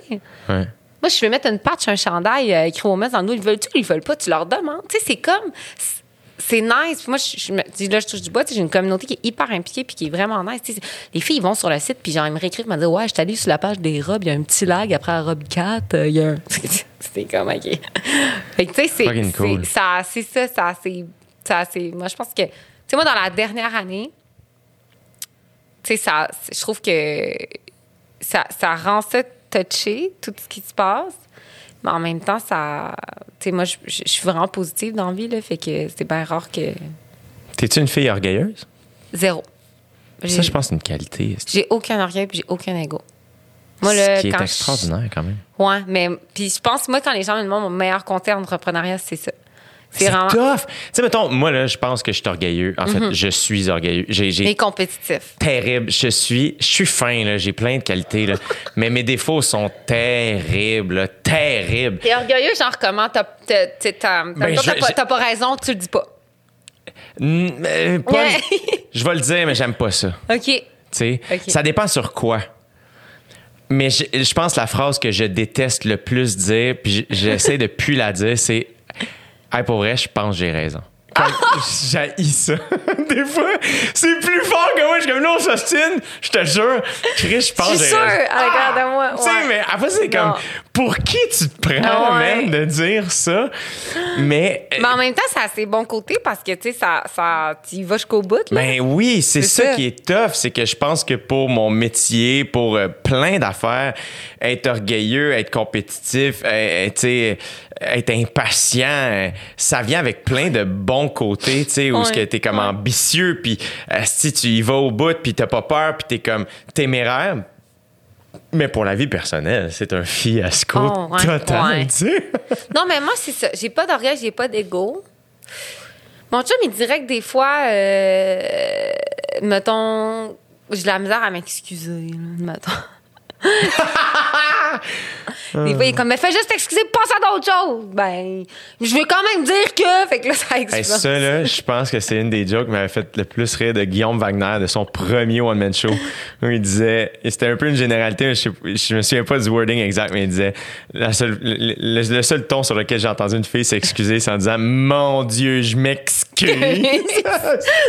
Ouais. 0.48 0.66
Moi, 1.00 1.08
je 1.08 1.20
vais 1.20 1.28
mettre 1.28 1.48
une 1.48 1.58
patch, 1.60 1.86
un 1.88 1.96
chandail 1.96 2.52
euh, 2.52 2.64
écrit 2.66 2.88
au 2.88 2.96
mess 2.96 3.12
dans 3.12 3.22
nous. 3.22 3.32
Ils 3.34 3.40
veulent-tu 3.42 3.68
ou 3.68 3.78
ils 3.78 3.84
veulent 3.84 4.00
pas? 4.02 4.16
Tu 4.16 4.30
leur 4.30 4.46
demandes. 4.46 4.82
Tu 4.88 4.98
sais, 4.98 5.04
c'est 5.06 5.16
comme. 5.16 5.52
c'est- 5.78 6.01
C'est 6.38 6.60
nice. 6.60 7.06
Moi, 7.06 7.18
je, 7.18 7.38
je 7.38 7.52
me 7.52 7.62
dis, 7.76 7.88
là, 7.88 8.00
je 8.00 8.06
touche 8.06 8.20
du 8.22 8.30
bois. 8.30 8.44
tu 8.44 8.48
sais, 8.50 8.54
J'ai 8.56 8.60
une 8.62 8.70
communauté 8.70 9.06
qui 9.06 9.12
est 9.14 9.24
hyper 9.26 9.50
impliquée 9.50 9.84
puis 9.84 9.94
qui 9.94 10.06
est 10.06 10.10
vraiment 10.10 10.42
nice. 10.42 10.60
Les 11.14 11.20
filles, 11.20 11.36
ils 11.36 11.42
vont 11.42 11.54
sur 11.54 11.70
le 11.70 11.78
site 11.78 11.98
puis 12.02 12.10
genre, 12.12 12.26
ils 12.26 12.32
me 12.32 12.38
réécrivent, 12.38 12.66
ils 12.66 12.72
me 12.72 12.76
disent, 12.76 12.86
ouais, 12.86 13.06
je 13.08 13.12
suis 13.14 13.20
allée 13.20 13.36
sur 13.36 13.48
la 13.48 13.58
page 13.58 13.78
des 13.78 14.00
robes, 14.00 14.24
il 14.24 14.28
y 14.28 14.30
a 14.30 14.34
un 14.34 14.42
petit 14.42 14.64
lag 14.66 14.92
après 14.92 15.12
la 15.12 15.22
robe 15.22 15.44
4. 15.48 15.94
euh, 15.94 16.08
Il 16.08 16.14
y 16.14 16.20
a 16.20 16.28
un. 16.30 16.36
C'était 17.00 17.24
comme, 17.24 17.48
OK. 17.48 17.62
Fait 18.56 18.66
que, 18.66 18.72
tu 18.72 18.82
sais, 18.82 18.88
c'est. 18.88 19.04
C'est- 19.04 19.32
cool. 19.36 19.64
Ça, 19.66 20.00
c'est 20.08 20.22
ça, 20.22 20.48
ça, 20.48 20.74
c'est. 20.82 21.04
Ça, 21.44 21.64
c'est. 21.70 21.90
Moi, 21.94 22.08
je 22.08 22.16
pense 22.16 22.28
que. 22.28 22.42
Tu 22.42 22.50
sais, 22.88 22.96
moi, 22.96 23.04
dans 23.04 23.14
la 23.14 23.30
dernière 23.30 23.74
année, 23.74 24.10
tu 25.82 25.88
sais, 25.88 25.96
ça, 25.96 26.28
je 26.52 26.60
trouve 26.60 26.80
que 26.80 27.32
ça, 28.20 28.44
ça 28.58 28.74
rend 28.76 29.00
ça 29.02 29.22
touché, 29.50 30.12
tout 30.20 30.32
ce 30.40 30.48
qui 30.48 30.60
se 30.60 30.72
passe. 30.72 31.14
Mais 31.84 31.90
en 31.90 31.98
même 31.98 32.20
temps, 32.20 32.38
ça. 32.38 32.94
Tu 33.40 33.44
sais, 33.44 33.52
moi, 33.52 33.64
je, 33.64 33.76
je- 33.86 34.02
je 34.06 34.10
suis 34.10 34.22
vraiment 34.22 34.48
positive 34.48 34.94
dans 34.94 35.08
la 35.08 35.12
vie, 35.12 35.28
là, 35.28 35.40
fait 35.42 35.56
que 35.56 35.88
c'est 35.88 36.04
bien 36.06 36.24
rare 36.24 36.50
que. 36.50 36.72
T'es-tu 37.56 37.80
une 37.80 37.88
fille 37.88 38.08
orgueilleuse? 38.10 38.66
Zéro. 39.12 39.42
Ça, 40.24 40.40
je 40.42 40.50
pense 40.52 40.68
c'est 40.68 40.74
une 40.76 40.82
qualité. 40.82 41.36
J'ai 41.48 41.66
aucun 41.70 42.00
orgueil 42.00 42.26
puis 42.28 42.38
j'ai 42.38 42.44
aucun 42.46 42.76
ego. 42.76 43.00
Moi, 43.80 43.90
Ce 43.92 43.96
là, 43.96 44.20
qui 44.20 44.28
est 44.28 44.30
je- 44.38 44.42
extraordinaire 44.42 45.10
quand 45.12 45.24
même. 45.24 45.36
Ouais, 45.58 45.82
mais. 45.88 46.08
Puis 46.34 46.50
je 46.50 46.60
pense, 46.60 46.86
moi, 46.88 47.00
quand 47.00 47.12
les 47.12 47.24
gens 47.24 47.36
me 47.36 47.42
demandent 47.42 47.64
mon 47.64 47.70
meilleur 47.70 48.04
conseil 48.04 48.32
en 48.34 48.40
entrepreneuriat, 48.42 48.98
c'est 48.98 49.16
ça. 49.16 49.32
C'est 49.94 50.08
vraiment. 50.08 50.28
tough. 50.28 50.66
Tu 50.66 50.72
sais, 50.94 51.02
mettons, 51.02 51.28
moi, 51.28 51.50
là, 51.50 51.66
je 51.66 51.76
pense 51.76 52.02
que 52.02 52.12
je 52.12 52.18
suis 52.18 52.28
orgueilleux. 52.28 52.74
En 52.78 52.86
fait, 52.86 53.12
je 53.12 53.28
suis 53.28 53.68
orgueilleux. 53.68 54.06
J'ai, 54.08 54.54
compétitif. 54.54 55.34
terrible. 55.38 55.90
Je 55.90 56.08
suis, 56.08 56.56
je 56.58 56.64
suis 56.64 56.86
fin, 56.86 57.24
là. 57.24 57.36
J'ai 57.36 57.52
plein 57.52 57.76
de 57.76 57.82
qualités, 57.82 58.24
là. 58.26 58.36
Mais 58.76 58.88
mes 58.88 59.02
défauts 59.02 59.42
sont 59.42 59.70
terribles, 59.86 60.94
là. 60.94 61.08
Terribles. 61.08 61.98
T'es 61.98 62.14
orgueilleux, 62.14 62.54
genre, 62.58 62.78
comment 62.80 63.08
t'as 63.10 63.24
t'as- 63.24 63.66
t'as- 63.66 63.92
t'as- 63.92 64.24
Ben, 64.34 64.56
pas, 64.96 65.06
pas 65.06 65.16
raison, 65.18 65.56
tu 65.62 65.72
le 65.72 65.76
dis 65.76 65.88
pas. 65.88 66.04
Euh, 67.20 67.98
pas- 68.00 68.12
Ouais. 68.12 68.40
je 68.92 69.04
vais 69.04 69.14
le 69.14 69.20
dire, 69.20 69.46
mais 69.46 69.54
j'aime 69.54 69.74
pas 69.74 69.90
ça. 69.90 70.08
OK. 70.30 70.40
Tu 70.44 70.62
sais, 70.90 71.20
Ok. 71.30 71.40
Ça 71.48 71.62
dépend 71.62 71.86
sur 71.86 72.12
quoi. 72.12 72.40
Mais 73.68 73.88
je, 73.90 74.04
je 74.12 74.34
pense 74.34 74.54
que 74.54 74.60
la 74.60 74.66
phrase 74.66 74.98
que 74.98 75.10
je 75.10 75.24
déteste 75.24 75.84
le 75.84 75.96
plus 75.96 76.36
dire, 76.36 76.76
puis 76.82 77.06
j'essaie 77.08 77.56
de 77.58 77.66
plus 77.66 77.94
la 77.94 78.12
dire, 78.12 78.38
c'est 78.38 78.66
Hey, 79.52 79.62
pour 79.64 79.78
vrai, 79.78 79.96
je 79.96 80.08
pense 80.08 80.34
que 80.34 80.38
j'ai 80.40 80.50
raison. 80.50 80.80
J'haïs 81.92 82.32
ça. 82.32 82.54
Des 83.08 83.24
fois, 83.26 83.50
c'est 83.92 84.18
plus 84.20 84.40
fort 84.44 84.70
que 84.74 84.86
moi. 84.86 84.96
Je 84.98 85.02
suis 85.04 85.12
comme, 85.12 85.22
non, 85.22 85.34
on 85.36 85.38
s'ostine. 85.38 86.00
Je 86.22 86.30
te 86.30 86.42
jure. 86.44 86.80
Chris, 87.18 87.40
je 87.42 87.52
pense 87.52 87.68
Je 87.68 87.72
que 87.74 87.78
suis 87.84 87.88
j'ai 87.90 87.96
raison. 87.96 88.30
à 88.30 88.44
l'égard 88.44 88.74
de 88.74 88.90
moi. 88.90 89.10
Tu 89.18 89.22
sais, 89.24 89.46
mais 89.46 89.60
après, 89.70 89.90
c'est 89.90 90.08
comme. 90.08 90.34
Pour 90.72 90.96
qui 90.98 91.18
tu 91.36 91.48
te 91.48 91.60
prends, 91.60 91.82
Ah 91.84 92.18
ouais. 92.18 92.36
même, 92.36 92.50
de 92.50 92.64
dire 92.64 93.10
ça? 93.12 93.50
Mais, 94.18 94.68
euh, 94.72 94.76
Mais 94.80 94.88
en 94.88 94.96
même 94.96 95.12
temps, 95.14 95.22
ça 95.30 95.40
a 95.42 95.48
ses 95.48 95.66
bons 95.66 95.84
côtés 95.84 96.16
parce 96.24 96.42
que, 96.42 96.52
tu 96.52 96.72
sais, 96.72 96.72
ça, 96.72 97.02
ça, 97.14 97.60
tu 97.68 97.76
y 97.76 97.82
vas 97.82 97.96
jusqu'au 97.96 98.22
bout, 98.22 98.38
là. 98.50 98.60
Ben 98.60 98.80
oui, 98.80 99.20
c'est 99.22 99.42
ça, 99.42 99.64
ça. 99.64 99.74
qui 99.74 99.86
est 99.86 100.06
tough. 100.06 100.30
C'est 100.34 100.50
que 100.50 100.64
je 100.64 100.74
pense 100.74 101.04
que 101.04 101.14
pour 101.14 101.48
mon 101.48 101.68
métier, 101.70 102.44
pour 102.44 102.76
euh, 102.76 102.88
plein 102.88 103.38
d'affaires, 103.38 103.92
être 104.40 104.66
orgueilleux, 104.66 105.32
être 105.32 105.50
compétitif, 105.50 106.42
euh, 106.44 106.48
euh, 106.52 106.86
tu 106.86 106.92
sais, 107.00 107.38
être 107.80 108.10
impatient, 108.10 108.86
euh, 108.88 109.28
ça 109.56 109.82
vient 109.82 109.98
avec 109.98 110.24
plein 110.24 110.48
de 110.50 110.64
bons 110.64 111.08
côtés, 111.08 111.64
tu 111.64 111.70
sais, 111.70 111.90
où 111.90 111.98
Ouais. 111.98 112.04
ce 112.04 112.12
que 112.12 112.24
t'es 112.24 112.40
comme 112.40 112.58
ambitieux, 112.58 113.40
puis 113.42 113.58
euh, 113.92 114.00
si 114.04 114.32
tu 114.32 114.46
y 114.48 114.62
vas 114.62 114.74
au 114.74 114.90
bout, 114.90 115.14
puis 115.22 115.34
t'as 115.34 115.46
pas 115.46 115.62
peur, 115.62 115.96
puis 115.98 116.06
t'es 116.08 116.30
comme 116.30 116.46
téméraire. 116.74 117.36
Mais 118.52 118.68
pour 118.68 118.84
la 118.84 118.94
vie 118.94 119.06
personnelle, 119.06 119.72
c'est 119.72 119.92
un 119.94 120.04
fiasco 120.04 120.78
Oh, 120.80 121.08
ouais, 121.14 121.24
total, 121.24 121.64
ouais. 121.78 121.86
tu 121.86 121.92
sais. 122.06 122.30
Non, 122.74 122.82
mais 122.86 123.00
moi, 123.00 123.12
c'est 123.16 123.32
ça. 123.32 123.48
J'ai 123.54 123.70
pas 123.70 123.86
d'orgueil, 123.86 124.18
j'ai 124.20 124.30
pas 124.30 124.46
d'ego. 124.48 125.02
Mon 126.30 126.42
chum, 126.42 126.56
il 126.62 126.70
dirait 126.70 127.00
que 127.02 127.06
des 127.06 127.20
fois, 127.22 127.66
euh, 127.70 128.40
mettons, 129.42 130.36
j'ai 130.70 130.82
de 130.82 130.86
la 130.86 130.98
misère 130.98 131.22
à 131.22 131.30
m'excuser, 131.30 132.10
mettons. 132.38 132.70
Des 135.54 135.74
fois, 135.74 135.84
il 135.84 135.88
est 135.88 135.92
comme, 135.92 136.08
mais 136.08 136.16
fais 136.16 136.30
juste 136.32 136.48
t'excuser, 136.48 136.80
passe 136.92 137.10
à 137.16 137.20
d'autres 137.20 137.44
choses. 137.50 137.84
Ben, 137.92 138.44
je 138.80 138.94
veux 138.94 139.04
quand 139.08 139.22
même 139.34 139.44
dire 139.44 139.74
que. 139.76 140.08
Fait 140.08 140.20
que 140.20 140.28
là, 140.28 140.34
ça 140.34 140.56
Hey, 140.56 140.62
explose. 140.62 140.86
ça, 141.00 141.18
là, 141.18 141.44
je 141.44 141.62
pense 141.62 141.90
que 141.90 142.00
c'est 142.00 142.16
une 142.16 142.30
des 142.30 142.46
jokes 142.46 142.66
qui 142.66 142.72
m'avait 142.72 142.88
fait 142.88 143.16
le 143.16 143.24
plus 143.24 143.54
rire 143.56 143.74
de 143.74 143.84
Guillaume 143.84 144.18
Wagner 144.18 144.58
de 144.60 144.66
son 144.66 144.84
premier 144.84 145.40
one-man 145.40 145.72
show. 145.74 145.90
Où 146.42 146.46
il 146.48 146.60
disait, 146.60 147.12
et 147.22 147.30
c'était 147.30 147.48
un 147.48 147.56
peu 147.56 147.68
une 147.68 147.76
généralité, 147.76 148.26
mais 148.26 148.34
je, 148.34 148.48
je 148.64 148.96
me 148.96 149.02
souviens 149.02 149.24
pas 149.24 149.38
du 149.38 149.48
wording 149.48 149.78
exact, 149.80 150.12
mais 150.12 150.22
il 150.24 150.28
disait, 150.28 150.54
la 150.94 151.12
seule, 151.12 151.38
le, 151.42 151.54
le- 151.74 152.02
le 152.16 152.22
seul 152.22 152.46
ton 152.46 152.62
sur 152.62 152.74
lequel 152.74 152.98
j'ai 152.98 153.08
entendu 153.08 153.36
une 153.36 153.44
fille 153.44 153.64
s'excuser, 153.64 154.20
c'est 154.20 154.30
en 154.30 154.38
disant, 154.38 154.56
mon 154.58 155.24
Dieu, 155.24 155.62
je 155.62 155.76
m'excuse. 155.76 156.22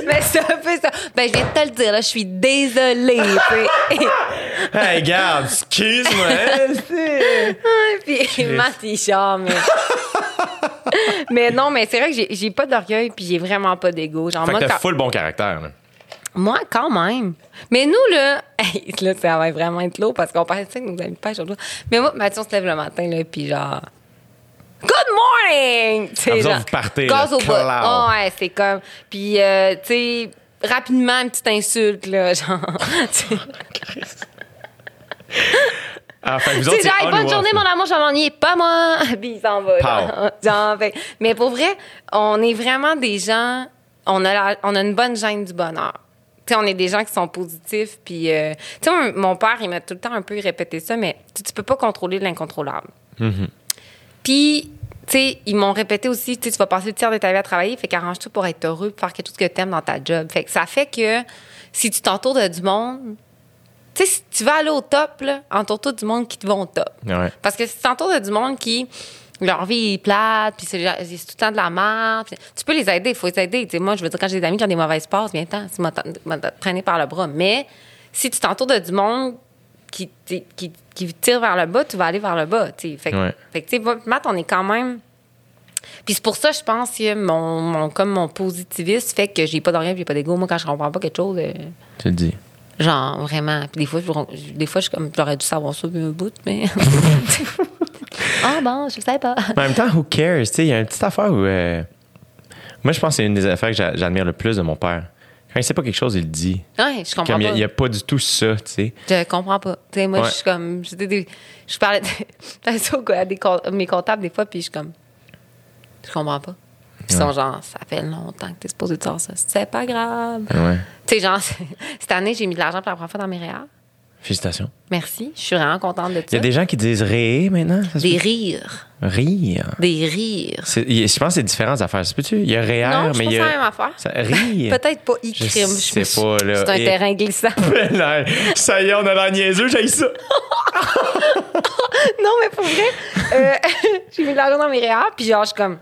mais 0.06 0.22
c'est 0.22 0.40
un 0.40 0.58
peu 0.58 0.78
ça. 0.82 0.90
Ben, 1.16 1.28
je 1.28 1.34
viens 1.34 1.46
de 1.54 1.60
te 1.60 1.66
le 1.66 1.72
dire, 1.72 1.92
là, 1.92 2.02
je 2.02 2.08
suis 2.08 2.26
désolée. 2.26 3.22
hey, 4.74 4.96
regarde, 5.02 5.46
excuse-moi. 5.46 6.28
c'est- 6.88 7.58
puis 8.34 8.46
Matt, 8.46 8.76
il 8.84 8.98
chante, 8.98 9.42
mais... 9.42 9.56
mais 11.32 11.52
non, 11.52 11.72
mais 11.72 11.88
c'est 11.90 12.00
vrai 12.00 12.12
que 12.12 12.16
j'ai- 12.16 12.52
pas 12.52 12.66
d'orgueil 12.66 13.10
puis 13.16 13.26
j'ai 13.26 13.38
vraiment 13.40 13.76
pas 13.78 13.92
d'ego. 13.92 14.30
Genre, 14.30 14.46
Fait 14.46 14.52
moi, 14.52 14.60
que 14.62 14.66
t'as 14.66 14.74
quand, 14.74 14.80
full 14.80 14.96
bon 14.96 15.10
caractère, 15.10 15.62
là. 15.62 15.70
moi, 16.36 16.60
quand 16.70 16.90
même. 16.90 17.34
Mais 17.72 17.86
nous, 17.86 17.94
là, 18.16 18.42
hey, 18.60 18.94
là, 19.02 19.14
ça 19.20 19.38
va 19.38 19.52
vraiment 19.52 19.82
être 19.82 19.98
lourd 19.98 20.14
parce 20.14 20.32
qu'on 20.32 20.46
ça 20.46 20.80
avec 20.80 20.90
nos 20.90 21.02
amis 21.04 21.18
l'autre 21.38 21.48
jour. 21.48 21.58
Mais 21.92 22.00
moi, 22.00 22.12
Mathieu, 22.16 22.42
on 22.42 22.46
se 22.50 22.52
lève 22.52 22.66
le 22.66 22.76
matin, 22.76 23.08
là, 23.10 23.24
puis 23.24 23.48
genre... 23.48 23.82
Good 24.82 25.16
morning! 25.16 26.10
Tu 26.10 26.22
sais, 26.22 26.32
Ah, 26.34 26.40
genre, 26.42 26.58
vous 26.58 26.64
partez, 26.72 27.08
gaz 27.08 27.32
là, 27.32 27.38
au 27.38 27.40
bout. 27.40 27.46
cloud. 27.46 27.66
Ah 27.68 28.08
ouais, 28.12 28.34
c'est 28.38 28.50
comme... 28.50 28.82
Puis, 29.10 29.40
euh, 29.42 29.76
tu 29.76 29.80
sais, 29.86 30.30
rapidement, 30.62 31.22
une 31.22 31.30
petite 31.30 31.48
insulte, 31.48 32.06
là, 32.08 32.34
genre... 32.34 32.60
Ah, 36.26 36.40
fait 36.40 36.56
vous 36.56 36.70
autres, 36.70 36.78
genre, 36.84 37.12
bonne 37.12 37.26
ou 37.26 37.30
journée, 37.30 37.50
off, 37.54 37.54
mon 37.64 37.70
amour, 37.70 37.86
je 37.86 37.94
m'ennuie, 37.94 38.30
pas 38.32 38.56
moi. 38.56 38.96
Puis 39.22 39.32
il 39.36 39.42
s'en 39.42 39.62
va. 39.62 39.80
Genre, 39.80 40.32
Genre, 40.42 40.78
fait- 40.80 40.94
mais 41.20 41.36
pour 41.36 41.50
vrai, 41.50 41.78
on 42.14 42.42
est 42.42 42.54
vraiment 42.54 42.96
des 42.96 43.20
gens, 43.20 43.66
on 44.06 44.24
a, 44.24 44.34
la- 44.34 44.58
on 44.64 44.74
a 44.76 44.82
une 44.82 44.96
bonne 44.96 45.16
gêne 45.18 45.44
du 45.44 45.52
bonheur. 45.54 45.94
Tu 46.46 46.54
sais, 46.54 46.60
on 46.60 46.64
est 46.64 46.74
des 46.74 46.88
gens 46.88 47.04
qui 47.04 47.12
sont 47.12 47.28
positifs. 47.28 47.98
Puis, 48.06 48.32
euh, 48.32 48.54
tu 48.82 48.90
sais, 48.90 49.12
mon- 49.14 49.36
père, 49.36 49.58
il 49.62 49.70
m'a 49.70 49.82
tout 49.82 49.94
le 49.96 50.00
temps 50.00 50.14
un 50.14 50.22
peu 50.22 50.40
répété 50.42 50.80
ça, 50.80 50.96
mais 50.96 51.18
tu 51.34 51.52
peux 51.54 51.64
pas 51.64 51.76
contrôler 51.76 52.20
l'incontrôlable. 52.20 52.88
Puis, 54.24 54.72
tu 55.08 55.12
sais, 55.12 55.40
ils 55.46 55.56
m'ont 55.56 55.74
répété 55.74 56.08
aussi, 56.08 56.38
tu 56.38 56.50
vas 56.52 56.66
passer 56.68 56.88
le 56.88 56.94
tiers 56.94 57.12
de 57.12 57.18
ta 57.18 57.32
vie 57.32 57.38
à 57.38 57.44
travailler, 57.44 57.76
fait 57.76 57.88
qu'arrange-toi 57.90 58.32
pour 58.32 58.46
être 58.46 58.64
heureux, 58.66 58.92
pour 58.92 59.00
faire 59.02 59.12
quelque 59.14 59.28
chose 59.28 59.38
que 59.38 59.46
tu 59.46 59.60
aimes 59.62 59.72
dans 59.72 59.82
ta 59.82 60.02
job. 60.04 60.32
Fait 60.32 60.46
que 60.46 60.52
ça 60.52 60.66
fait 60.66 60.86
que 60.86 61.20
si 61.74 61.90
tu 61.90 62.02
t'entoures 62.02 62.34
de 62.36 62.48
du 62.48 62.62
monde, 62.62 63.16
tu 63.94 64.06
sais, 64.06 64.10
si 64.12 64.24
tu 64.32 64.44
vas 64.44 64.56
aller 64.60 64.70
au 64.70 64.82
top, 64.82 65.22
là, 65.22 65.42
entoure-toi 65.52 65.92
du 65.94 66.06
monde 66.06 66.28
qui 66.28 66.38
te 66.38 66.48
va 66.48 66.56
au 66.56 66.66
top. 66.66 66.90
Ouais. 67.06 67.32
Parce 67.42 67.56
que 67.56 67.66
si 67.66 67.76
tu 67.78 67.82
t'entoures 67.84 68.14
de 68.14 68.20
du 68.20 68.32
monde 68.32 68.58
qui, 68.58 68.88
leur 69.42 69.66
vie 69.66 69.94
est 69.94 69.98
plate, 69.98 70.56
puis 70.58 70.66
c'est 70.66 70.78
tout 70.80 70.86
le 70.86 71.36
temps 71.38 71.52
de 71.52 71.58
la 71.58 71.70
merde, 71.70 72.28
tu 72.56 72.64
peux 72.66 72.74
les 72.74 72.90
aider, 72.90 73.10
il 73.12 73.16
faut 73.16 73.28
les 73.28 73.40
aider. 73.44 73.68
Moi, 73.80 73.96
je 73.96 74.04
veux 74.04 74.10
dire, 74.10 74.20
quand 74.20 74.28
j'ai 74.28 74.40
des 74.40 74.48
amis 74.48 74.58
qui 74.58 74.64
ont 74.64 74.68
des 74.68 74.76
mauvaises 74.76 75.08
passes, 75.08 75.32
bien 75.32 75.46
temps, 75.46 75.66
m'as 76.26 76.38
traîné 76.60 76.82
par 76.82 76.98
le 76.98 77.06
bras. 77.06 77.28
Mais 77.28 77.68
si 78.12 78.30
tu 78.30 78.40
t'entoures 78.40 78.68
de 78.68 78.80
du 78.80 78.92
monde 78.92 79.36
qui, 79.92 80.10
qui, 80.26 80.44
qui 80.96 81.14
tire 81.16 81.40
vers 81.40 81.56
le 81.58 81.66
bas, 81.66 81.84
tu 81.84 81.98
vas 81.98 82.06
aller 82.06 82.20
vers 82.20 82.36
le 82.36 82.46
bas. 82.46 82.72
tu 82.72 82.92
sais. 82.92 82.98
Fait, 82.98 83.14
Ouais. 83.16 83.34
fait 83.52 83.62
que, 83.64 83.70
tu 83.70 83.84
sais, 83.84 83.98
Matt, 84.06 84.24
on 84.26 84.36
est 84.36 84.44
quand 84.44 84.64
même. 84.64 85.00
Puis 86.06 86.16
c'est 86.16 86.24
pour 86.24 86.36
ça, 86.38 86.52
je 86.52 86.62
pense 86.64 86.92
que 86.98 87.14
mon, 87.14 87.60
mon, 87.62 87.90
comme 87.90 88.10
mon 88.10 88.28
positivisme 88.28 89.16
fait 89.16 89.28
que 89.28 89.46
j'ai 89.46 89.62
pas 89.62 89.72
d'orgueil, 89.72 89.96
j'ai 89.98 90.06
pas 90.06 90.14
d'ego. 90.14 90.36
Moi, 90.38 90.48
quand 90.48 90.58
je 90.58 90.66
comprends 90.66 90.92
pas 90.92 91.00
quelque 91.00 91.18
chose, 91.18 91.38
euh, 91.40 91.52
Tu 92.00 92.08
le 92.08 92.14
dis. 92.14 92.34
Genre 92.80 93.20
vraiment. 93.22 93.62
Puis 93.72 93.82
des 93.82 93.86
fois, 93.86 94.02
je, 94.02 94.52
des 94.54 94.66
fois, 94.66 94.82
je, 94.82 94.88
suis 94.88 94.92
comme, 94.96 95.10
j'aurais 95.16 95.38
dû 95.38 95.46
savoir 95.46 95.74
ça 95.74 95.88
un 95.88 96.10
bout, 96.10 96.34
mais. 96.46 96.66
ah 98.44 98.60
bon, 98.64 98.88
je 98.90 99.00
sais 99.02 99.20
pas. 99.20 99.36
Mais 99.56 99.62
en 99.64 99.66
même 99.68 99.74
temps, 99.74 99.90
who 99.94 100.04
cares? 100.04 100.40
Tu 100.40 100.46
sais, 100.54 100.66
il 100.66 100.70
y 100.70 100.74
a 100.74 100.80
une 100.80 100.86
petite 100.86 101.04
affaire 101.04 101.32
où. 101.32 101.38
euh, 101.44 101.84
Moi, 102.84 102.94
je 102.94 103.00
pense 103.00 103.10
que 103.14 103.16
c'est 103.18 103.26
une 103.26 103.34
des 103.34 103.46
affaires 103.46 103.70
que 103.70 103.76
j'a- 103.76 103.96
j'admire 103.96 104.26
le 104.26 104.34
plus 104.34 104.58
de 104.58 104.62
mon 104.62 104.76
père. 104.76 105.08
Quand 105.54 105.60
il 105.60 105.64
sait 105.64 105.76
pas 105.76 105.84
quelque 105.84 105.94
chose, 105.96 106.16
il 106.16 106.22
le 106.24 106.28
dit. 106.30 106.64
Ouais, 106.80 107.04
je 107.06 107.14
comprends 107.16 107.34
Comme 107.34 107.42
il 107.44 107.54
n'y 107.54 107.64
a, 107.64 107.70
pas 107.70 107.88
du 107.88 108.02
tout 108.02 108.18
ça, 108.18 108.56
tu 108.56 108.62
sais. 108.72 108.94
Je 109.08 109.24
comprends 109.26 109.60
pas. 109.60 109.76
Tu 109.92 110.00
sais, 110.00 110.08
moi, 110.08 110.22
Ouais. 110.22 110.26
je 110.28 110.32
suis 110.34 110.44
comme. 110.44 110.82
des- 110.82 111.28
Je 111.68 111.78
parlais 111.78 112.02
de, 112.02 112.08
à 113.14 113.26
des, 113.26 113.40
mes 113.72 113.86
comptables 113.86 114.22
des 114.24 114.30
fois, 114.32 114.46
puis 114.48 114.60
je 114.60 114.64
suis 114.64 114.72
comme. 114.72 114.92
Je 116.06 116.12
comprends 116.12 116.40
pas. 116.40 116.56
Ils 117.14 117.18
sont 117.18 117.28
Ouais. 117.28 117.34
genre, 117.34 117.60
ça 117.62 117.80
fait 117.88 118.02
longtemps 118.02 118.48
que 118.48 118.60
t'es 118.60 118.68
supposé 118.70 118.98
de 118.98 119.04
faire 119.04 119.20
ça. 119.20 119.34
C'est 119.36 119.70
pas 119.70 119.86
grave. 119.86 120.42
Ouais. 120.54 120.78
Tu 121.06 121.16
sais, 121.16 121.22
genre, 121.22 121.40
cette 122.00 122.12
année, 122.12 122.34
j'ai 122.34 122.48
mis 122.48 122.56
de 122.56 122.60
l'argent 122.60 122.82
pour 122.82 122.90
la 122.92 122.96
première 122.96 123.12
fois 123.12 123.20
dans 123.22 123.28
mes 123.28 123.38
réals. 123.40 123.68
Félicitations. 124.22 124.70
Merci. 124.90 125.34
Je 125.36 125.42
suis 125.42 125.56
vraiment 125.58 125.78
contente 125.80 126.12
de 126.14 126.20
ça. 126.22 126.26
Il 126.32 126.36
y 126.36 126.38
a 126.38 126.40
des 126.40 126.54
gens 126.54 126.66
qui 126.66 126.78
disent 126.78 127.02
ré 127.02 127.50
maintenant. 127.52 127.82
Des 127.96 128.18
rires. 128.18 128.88
Rire. 129.02 129.72
Des 129.80 130.08
rires. 130.08 130.64
Je 130.66 131.20
pense 131.20 131.28
que 131.28 131.34
c'est 131.34 131.44
différentes 131.44 131.82
affaires. 131.82 132.06
Ça 132.06 132.14
peut-tu? 132.14 132.38
Il 132.38 132.50
y 132.50 132.56
a 132.56 132.62
REER, 132.62 132.88
non, 132.88 133.12
je 133.12 133.20
mais 133.20 133.26
il 133.26 133.32
y 133.34 133.38
a. 133.38 133.46
la 133.46 133.52
même 133.52 133.62
affaire. 133.62 133.92
Ça- 133.98 134.12
rire. 134.16 134.80
Peut-être 134.80 135.02
pas 135.02 135.14
Je 135.22 135.30
e-crime. 135.30 135.68
sais 135.68 136.00
me 136.00 136.06
suis- 136.06 136.22
pas, 136.22 136.38
là. 136.38 136.56
C'est 136.56 136.70
un 136.70 136.74
Et- 136.76 136.86
terrain 136.86 137.14
glissant. 137.14 137.50
Là, 137.92 138.24
ça 138.56 138.82
y 138.82 138.88
est, 138.88 138.94
on 138.94 139.06
a 139.06 139.14
l'air 139.14 139.30
niaiseux, 139.34 139.68
j'ai 139.68 139.88
ça. 139.90 140.06
non, 142.24 142.30
mais 142.42 142.50
pour 142.50 142.64
vrai, 142.64 143.34
euh, 143.34 143.54
j'ai 144.16 144.24
mis 144.24 144.32
de 144.32 144.38
l'argent 144.38 144.58
dans 144.58 144.70
mes 144.70 144.80
réels, 144.80 144.96
puis 145.18 145.26
genre, 145.26 145.44
je 145.44 145.48
suis 145.50 145.56
comme. 145.56 145.78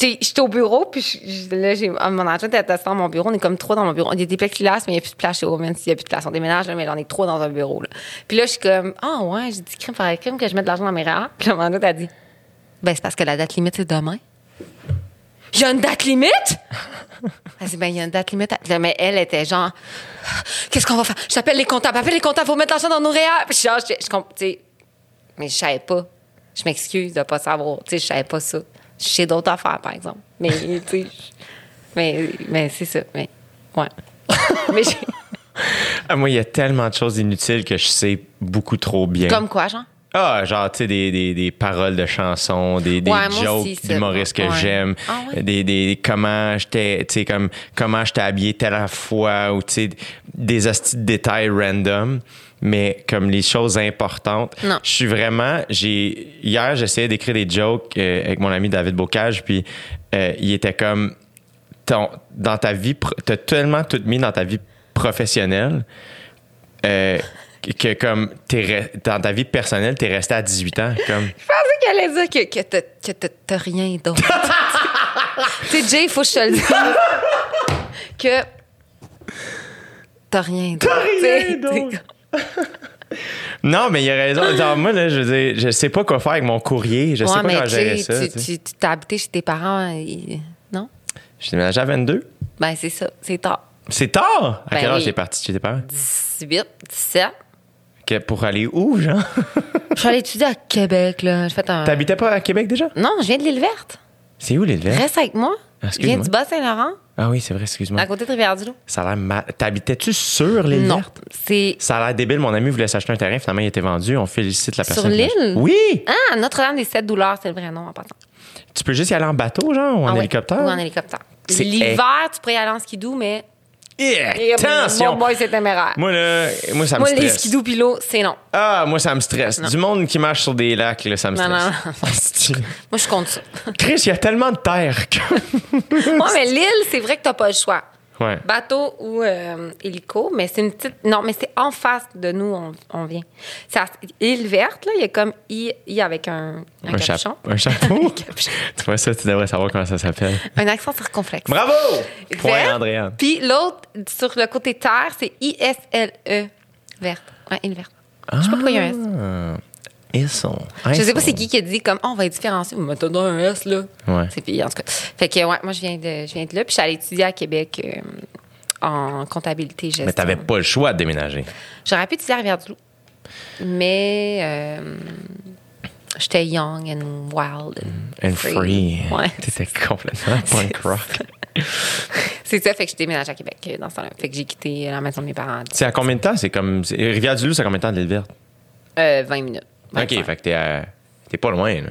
J'étais 0.00 0.40
au 0.40 0.48
bureau, 0.48 0.84
puis 0.86 1.00
je- 1.00 1.18
je- 1.50 1.54
là, 1.56 1.74
j'ai, 1.74 1.90
ah, 1.98 2.10
mon 2.10 2.26
adjoint 2.26 2.48
était 2.48 2.62
dans 2.84 2.94
mon 2.94 3.08
bureau. 3.08 3.30
On 3.30 3.32
est 3.32 3.38
comme 3.38 3.56
trois 3.58 3.74
dans 3.74 3.84
mon 3.84 3.92
bureau. 3.92 4.12
Il 4.12 4.20
y 4.20 4.22
a 4.22 4.26
des 4.26 4.36
plexiglas, 4.36 4.84
mais 4.86 4.92
il 4.92 4.96
n'y 4.96 4.98
a 4.98 5.00
plus 5.00 5.10
de 5.10 5.16
place 5.16 5.40
chez 5.40 5.46
Women. 5.46 5.74
S'il 5.74 5.88
n'y 5.90 5.92
a 5.94 5.96
plus 5.96 6.04
de 6.04 6.08
place, 6.08 6.24
on 6.26 6.30
déménage, 6.30 6.66
là, 6.68 6.74
mais 6.74 6.88
on 6.88 6.94
est 6.96 7.08
trois 7.08 7.26
dans 7.26 7.40
un 7.40 7.48
bureau. 7.48 7.82
Là. 7.82 7.88
Puis 8.28 8.36
là, 8.36 8.44
je 8.44 8.50
suis 8.50 8.60
comme, 8.60 8.94
ah 9.02 9.22
ouais, 9.22 9.50
j'ai 9.50 9.62
dit 9.62 9.76
crime 9.76 9.94
par 9.94 10.16
crime 10.20 10.38
que 10.38 10.46
je 10.46 10.54
mette 10.54 10.64
de 10.64 10.68
l'argent 10.68 10.84
dans 10.84 10.92
mes 10.92 11.02
réels. 11.02 11.28
Puis 11.38 11.48
là, 11.48 11.54
mon 11.56 11.62
adjoint 11.62 11.80
a 11.82 11.92
dit, 11.92 12.08
ben, 12.82 12.94
c'est 12.94 13.02
parce 13.02 13.16
que 13.16 13.24
la 13.24 13.36
date 13.36 13.54
limite, 13.56 13.74
c'est 13.76 13.88
demain. 13.88 14.18
Il 15.54 15.60
y 15.60 15.64
a 15.64 15.70
une 15.70 15.80
date 15.80 16.04
limite? 16.04 16.56
Elle 17.60 17.68
dit, 17.68 17.76
ben, 17.76 17.86
il 17.86 17.96
y 17.96 18.00
a 18.00 18.04
une 18.04 18.10
date 18.10 18.30
limite. 18.30 18.54
Mais 18.78 18.94
elle 18.98 19.18
était 19.18 19.44
genre, 19.44 19.70
qu'est-ce 20.70 20.86
qu'on 20.86 20.96
va 20.96 21.04
faire? 21.04 21.16
J'appelle 21.28 21.56
les 21.56 21.64
comptables. 21.64 21.96
Appelle 21.98 22.14
les 22.14 22.20
comptables, 22.20 22.46
faut 22.46 22.54
mettre 22.54 22.72
l'argent 22.74 22.88
dans 22.88 23.00
nos 23.00 23.10
réels. 23.10 23.46
Puis 23.48 23.58
genre, 23.58 23.78
je, 23.80 23.94
je, 23.98 24.06
sais, 24.36 24.60
mais 25.38 25.48
je 25.48 25.54
savais 25.56 25.78
pas. 25.80 26.06
Je 26.54 26.62
m'excuse 26.64 27.14
de 27.14 27.22
pas 27.22 27.38
savoir. 27.38 27.78
Tu 27.78 27.90
sais, 27.90 27.98
je 27.98 28.06
savais 28.06 28.24
pas 28.24 28.40
ça. 28.40 28.58
Je 28.98 29.04
sais 29.08 29.26
d'autres 29.26 29.50
affaires, 29.52 29.78
par 29.80 29.92
exemple. 29.92 30.18
Mais, 30.40 30.50
tu 30.50 30.80
sais, 30.86 31.06
mais, 31.96 32.28
mais 32.48 32.68
c'est 32.68 32.84
ça. 32.84 33.00
Mais, 33.14 33.28
ouais. 33.76 33.88
mais 34.74 34.82
j'ai- 34.82 34.96
Ah, 36.08 36.16
moi, 36.16 36.30
il 36.30 36.34
y 36.34 36.38
a 36.38 36.44
tellement 36.44 36.88
de 36.88 36.94
choses 36.94 37.18
inutiles 37.18 37.64
que 37.64 37.76
je 37.76 37.86
sais 37.86 38.20
beaucoup 38.40 38.76
trop 38.76 39.06
bien. 39.06 39.28
comme 39.28 39.48
quoi, 39.48 39.68
genre? 39.68 39.82
Ah, 40.14 40.42
genre, 40.44 40.70
tu 40.72 40.78
sais, 40.78 40.86
des, 40.86 41.10
des, 41.12 41.34
des 41.34 41.50
paroles 41.50 41.94
de 41.94 42.06
chansons, 42.06 42.80
des, 42.80 43.00
des 43.02 43.10
Ouais, 43.10 43.28
jokes 43.30 43.84
d'humoristes 43.84 44.34
que. 44.34 44.42
Ouais. 44.42 44.48
j'aime, 44.58 44.94
Ah 45.06 45.20
ouais? 45.34 45.42
des, 45.42 45.64
des 45.64 46.00
comment 46.02 46.56
j'étais, 46.56 47.04
tu 47.06 47.12
sais, 47.14 47.24
comme 47.26 47.50
comment 47.74 48.02
j'étais 48.04 48.22
habillé 48.22 48.54
telle 48.54 48.88
fois, 48.88 49.52
ou 49.52 49.62
tu 49.62 49.74
sais, 49.74 49.90
des 50.34 50.66
astuces 50.66 50.94
de 50.96 51.02
détails 51.04 51.50
random, 51.50 52.20
mais 52.60 53.04
comme 53.08 53.30
les 53.30 53.42
choses 53.42 53.78
importantes. 53.78 54.54
Non. 54.64 54.78
Je 54.82 54.90
suis 54.90 55.06
vraiment, 55.06 55.62
j'ai, 55.68 56.34
hier, 56.42 56.74
j'essayais 56.76 57.08
d'écrire 57.08 57.34
des 57.34 57.48
jokes 57.48 57.96
euh, 57.96 58.24
avec 58.24 58.40
mon 58.40 58.48
ami 58.48 58.68
David 58.68 58.94
Bocage, 58.96 59.44
puis 59.44 59.64
euh, 60.14 60.32
il 60.38 60.52
était 60.52 60.74
comme 60.74 61.14
ton- 61.86 62.10
dans 62.32 62.58
ta 62.58 62.72
vie, 62.72 62.96
t'as 63.24 63.36
tellement 63.36 63.84
tout 63.84 64.00
mis 64.04 64.18
dans 64.18 64.32
ta 64.32 64.44
vie 64.44 64.58
professionnelle 64.94 65.84
euh, 66.84 67.18
que 67.78 67.94
comme 67.94 68.30
dans 69.04 69.20
ta 69.20 69.32
vie 69.32 69.44
personnelle, 69.44 69.94
t'es 69.96 70.08
resté 70.08 70.34
à 70.34 70.42
18 70.42 70.78
ans. 70.78 70.94
Comme, 71.06 71.26
Je 71.26 71.32
pensais 71.32 71.78
qu'elle 71.80 71.98
allait 71.98 72.26
dire 72.28 72.48
que, 72.50 72.58
que 73.06 73.12
t'as- 73.12 73.56
rien 73.56 73.96
d'autre. 74.02 74.22
tu 75.70 75.82
sais, 75.82 75.88
Jay, 75.88 76.04
il 76.04 76.08
faut 76.08 76.22
que 76.22 76.26
je 76.28 76.32
te 76.34 76.38
le 76.40 76.50
dise. 76.52 76.64
que 78.18 78.42
t'as 80.30 80.40
rien 80.42 80.72
d'autre. 80.72 80.86
T'as 80.88 81.38
rien 81.38 81.56
d'autre. 81.56 81.98
non, 83.62 83.88
mais 83.90 84.04
il 84.04 84.10
a 84.10 84.14
raison. 84.14 84.42
Genre, 84.56 84.76
moi, 84.76 84.92
là, 84.92 85.08
je 85.08 85.20
veux 85.20 85.24
dire, 85.54 85.60
je 85.60 85.70
sais 85.70 85.88
pas 85.88 86.04
quoi 86.04 86.20
faire 86.20 86.32
avec 86.32 86.44
mon 86.44 86.60
courrier. 86.60 87.16
Je 87.16 87.24
sais 87.24 87.30
ouais, 87.30 87.42
pas 87.42 87.48
comment 87.48 87.66
gérer 87.66 87.98
ça. 87.98 88.28
tu- 88.28 88.58
tu 88.58 88.74
t'as 88.78 88.92
habité 88.92 89.18
chez 89.18 89.28
tes 89.28 89.42
parents, 89.42 89.88
et- 89.90 90.40
non? 90.72 90.88
J'ai 91.40 91.52
déménagé 91.52 91.80
à 91.80 91.84
22. 91.84 92.26
Ben, 92.60 92.74
c'est 92.76 92.90
ça, 92.90 93.10
c'est 93.22 93.38
tard. 93.38 93.64
C'est 93.88 94.08
tard! 94.12 94.64
À 94.66 94.74
Ben 94.74 94.80
quel 94.80 94.90
âge 94.90 95.04
t'es 95.04 95.12
parti 95.12 95.42
chez 95.44 95.52
tes 95.52 95.58
parents? 95.58 95.80
18, 95.88 96.64
17. 96.90 97.28
Que- 98.06 98.18
pour 98.18 98.44
aller 98.44 98.66
où, 98.66 98.98
genre? 99.00 99.22
Je 99.94 100.00
suis 100.00 100.08
allée 100.08 100.18
étudier 100.18 100.46
à 100.46 100.54
Québec, 100.54 101.22
là. 101.22 101.48
J'ai 101.48 101.54
fait 101.54 101.68
un. 101.70 101.84
T'habitais 101.84 102.14
pas 102.16 102.30
à 102.30 102.40
Québec 102.40 102.68
déjà? 102.68 102.88
Non, 102.94 103.10
je 103.20 103.26
viens 103.26 103.38
de 103.38 103.42
l'île 103.42 103.60
verte. 103.60 103.98
C'est 104.38 104.56
où 104.58 104.62
l'île 104.64 104.78
verte? 104.80 104.98
Reste 105.00 105.18
avec 105.18 105.34
moi. 105.34 105.56
Je 105.82 105.98
viens 106.00 106.18
du 106.18 106.28
Bas-Saint-Laurent, 106.28 106.92
Ah 107.16 107.30
oui, 107.30 107.40
c'est 107.40 107.54
vrai, 107.54 107.62
excuse-moi. 107.62 108.00
à 108.00 108.06
côté 108.06 108.24
de 108.24 108.30
Rivière-du-Loup. 108.30 108.74
Ça 108.86 109.02
a 109.02 109.04
l'air 109.08 109.16
mal. 109.16 109.44
T'habitais-tu 109.56 110.12
sur 110.12 110.62
l'île 110.64 110.86
Non, 110.86 111.02
c'est. 111.30 111.76
Ça 111.78 111.98
a 111.98 112.06
l'air 112.06 112.14
débile. 112.16 112.40
Mon 112.40 112.52
ami 112.52 112.70
voulait 112.70 112.88
s'acheter 112.88 113.12
un 113.12 113.16
terrain. 113.16 113.38
Finalement, 113.38 113.62
il 113.62 113.66
était 113.68 113.80
vendu. 113.80 114.16
On 114.16 114.26
félicite 114.26 114.76
la 114.76 114.84
Sur 114.84 114.94
personne. 114.94 115.12
l'a 115.12 115.26
l'île? 115.26 115.54
Oui! 115.56 116.04
Ah, 116.06 116.36
Notre-Dame 116.36 116.76
des 116.76 116.84
Sept 116.84 117.06
Douleurs, 117.06 117.36
c'est 117.42 117.48
le 117.48 117.54
vrai 117.54 117.70
nom 117.70 117.86
en 117.88 117.92
passant. 117.92 118.08
Tu 118.74 118.82
peux 118.84 118.92
juste 118.92 119.10
y 119.10 119.14
aller 119.14 119.24
en 119.24 119.34
bateau, 119.34 119.72
genre, 119.72 120.00
ou 120.00 120.04
en 120.04 120.08
Ah 120.08 120.12
ouais, 120.14 120.18
hélicoptère? 120.20 120.62
Ou 120.62 120.68
en 120.68 120.78
hélicoptère. 120.78 121.20
C'est- 121.48 121.64
L'hiver, 121.64 122.28
tu 122.32 122.40
pourrais 122.40 122.54
y 122.54 122.56
aller 122.56 122.70
en 122.70 122.78
skidoo, 122.78 123.14
mais. 123.14 123.44
Et, 124.00 124.52
Attention! 124.54 125.12
Mon 125.12 125.18
boy, 125.18 125.34
c'est 125.36 125.48
téméraire. 125.48 125.94
Moi, 125.96 126.12
là, 126.12 126.48
moi, 126.72 126.86
ça 126.86 126.96
me 126.96 127.00
Moi, 127.00 127.10
les 127.10 127.16
stresse. 127.16 127.38
skidoo 127.40 127.62
pilots, 127.62 127.98
c'est 128.08 128.22
non. 128.22 128.36
Ah, 128.52 128.84
moi, 128.86 128.98
ça 129.00 129.12
me 129.14 129.20
stresse. 129.20 129.60
Du 129.60 129.76
monde 129.76 130.06
qui 130.06 130.18
marche 130.20 130.42
sur 130.42 130.54
des 130.54 130.76
lacs, 130.76 131.04
là, 131.04 131.16
ça 131.16 131.30
me 131.32 131.36
Non, 131.36 131.42
stresse. 131.44 131.84
non, 131.84 131.92
Asti. 132.08 132.52
Moi, 132.92 132.98
je 132.98 133.08
compte 133.08 133.26
ça. 133.28 133.40
Chris, 133.76 133.94
il 134.04 134.08
y 134.08 134.12
a 134.12 134.16
tellement 134.16 134.52
de 134.52 134.56
terre 134.58 135.08
que. 135.08 135.18
Moi, 136.16 136.28
mais 136.32 136.44
l'île, 136.46 136.64
c'est 136.90 137.00
vrai 137.00 137.16
que 137.16 137.22
t'as 137.22 137.32
pas 137.34 137.48
le 137.48 137.54
choix. 137.54 137.82
Ouais. 138.20 138.38
Bateau 138.44 138.94
ou 138.98 139.22
euh, 139.22 139.70
hélico, 139.82 140.32
mais 140.34 140.48
c'est 140.48 140.60
une 140.60 140.72
petite. 140.72 140.96
Non, 141.04 141.22
mais 141.22 141.32
c'est 141.32 141.50
en 141.56 141.70
face 141.70 142.02
de 142.14 142.32
nous, 142.32 142.52
on, 142.52 142.72
on 142.92 143.04
vient. 143.04 143.20
À 143.76 143.84
île 144.20 144.46
verte, 144.48 144.86
là, 144.86 144.92
il 144.96 145.00
y 145.02 145.04
a 145.04 145.08
comme 145.08 145.32
I, 145.48 145.72
I 145.86 146.00
avec 146.00 146.26
un, 146.26 146.64
un, 146.84 146.94
Un, 146.94 146.96
capuchon. 146.98 147.36
un 147.46 147.56
chapeau. 147.56 148.14
Tu 148.76 148.84
vois 148.84 148.96
ça, 148.96 149.14
tu 149.14 149.26
devrais 149.28 149.46
savoir 149.46 149.70
comment 149.70 149.84
ça 149.86 149.98
s'appelle. 149.98 150.34
Un 150.56 150.66
accent 150.66 150.92
circonflexe. 150.92 151.48
Bravo! 151.50 151.72
Point. 152.38 152.74
Andréane. 152.74 153.12
Puis 153.16 153.40
l'autre, 153.40 153.82
sur 154.08 154.32
le 154.36 154.46
côté 154.46 154.74
terre, 154.74 155.10
c'est 155.18 155.32
I-S-L-E. 155.40 156.46
Verte. 157.00 157.22
Ouais, 157.50 157.58
île 157.62 157.74
verte. 157.74 157.92
Je 158.32 158.40
sais 158.42 158.48
pas 158.50 158.56
pourquoi 158.56 158.70
il 158.70 158.76
y 158.76 158.78
a 158.78 158.82
un 158.82 158.88
S. 159.54 159.58
Ils 160.14 160.28
sont. 160.28 160.58
Je 160.86 161.02
sais 161.02 161.12
pas 161.12 161.20
c'est 161.20 161.34
qui 161.34 161.48
qui 161.48 161.58
a 161.58 161.60
dit 161.60 161.80
comme 161.80 161.98
oh, 162.02 162.08
on 162.08 162.14
va 162.14 162.26
être 162.26 162.32
différencier, 162.32 162.76
mais 162.78 162.96
t'as 162.96 163.08
donné 163.08 163.42
un 163.44 163.52
S 163.52 163.64
là. 163.66 163.82
Ouais. 164.06 164.26
C'est 164.30 164.40
puis 164.40 164.62
en 164.62 164.68
tout 164.68 164.82
cas. 164.82 164.82
Fait 164.86 165.28
que 165.28 165.38
ouais, 165.40 165.58
moi 165.62 165.72
je 165.72 165.80
viens 165.80 165.96
de 165.96 166.26
je 166.26 166.32
viens 166.32 166.46
de 166.46 166.54
là 166.54 166.64
puis 166.64 166.68
je 166.68 166.72
suis 166.72 166.82
allée 166.82 166.94
étudier 166.94 167.24
à 167.24 167.32
Québec 167.32 167.80
euh, 167.84 168.00
en 168.80 169.26
comptabilité 169.26 169.88
gestion. 169.88 170.06
Mais 170.06 170.12
t'avais 170.12 170.36
pas 170.36 170.56
le 170.56 170.62
choix 170.62 170.92
de 170.94 170.98
déménager. 170.98 171.44
J'aurais 171.84 172.06
pu 172.06 172.14
étudier 172.14 172.34
à 172.34 172.36
Rivière-du-Loup. 172.38 172.76
Mais 173.66 174.38
euh, 174.42 174.96
j'étais 176.18 176.46
young 176.46 176.88
and 176.88 177.34
wild 177.36 177.78
and, 178.22 178.28
And 178.28 178.34
free. 178.34 179.00
Ouais. 179.10 179.28
T'étais 179.42 179.66
complètement 179.66 180.38
punk 180.50 180.76
rock. 180.78 181.18
C'est 182.44 182.62
ça 182.62 182.72
fait 182.72 182.86
que 182.86 182.92
je 182.92 182.96
déménage 182.96 183.28
à 183.28 183.34
Québec 183.34 183.58
euh, 183.66 183.76
dans 183.76 183.90
ce 183.90 183.96
temps-là. 183.96 184.10
Fait 184.18 184.30
que 184.30 184.34
j'ai 184.36 184.44
quitté 184.46 184.86
la 184.90 185.02
maison 185.02 185.20
de 185.20 185.26
mes 185.26 185.34
parents. 185.34 185.64
C'est 185.70 185.84
à 185.84 185.92
combien 185.92 186.16
de 186.16 186.20
temps? 186.20 186.36
C'est 186.36 186.50
comme. 186.50 186.82
Rivière-du-Loup, 186.88 187.52
c'est 187.52 187.60
à 187.60 187.64
combien 187.64 187.78
de 187.78 187.82
temps 187.82 187.92
de 187.92 187.98
l'île 187.98 188.08
verte? 188.08 188.30
Euh, 188.98 189.22
20 189.28 189.42
minutes. 189.42 189.66
OK, 189.92 189.98
25. 190.00 190.24
fait 190.24 190.36
que 190.36 190.42
t'es 190.42 190.52
à- 190.54 190.86
T'es 191.28 191.36
pas 191.36 191.50
loin, 191.50 191.74
là. 191.74 191.90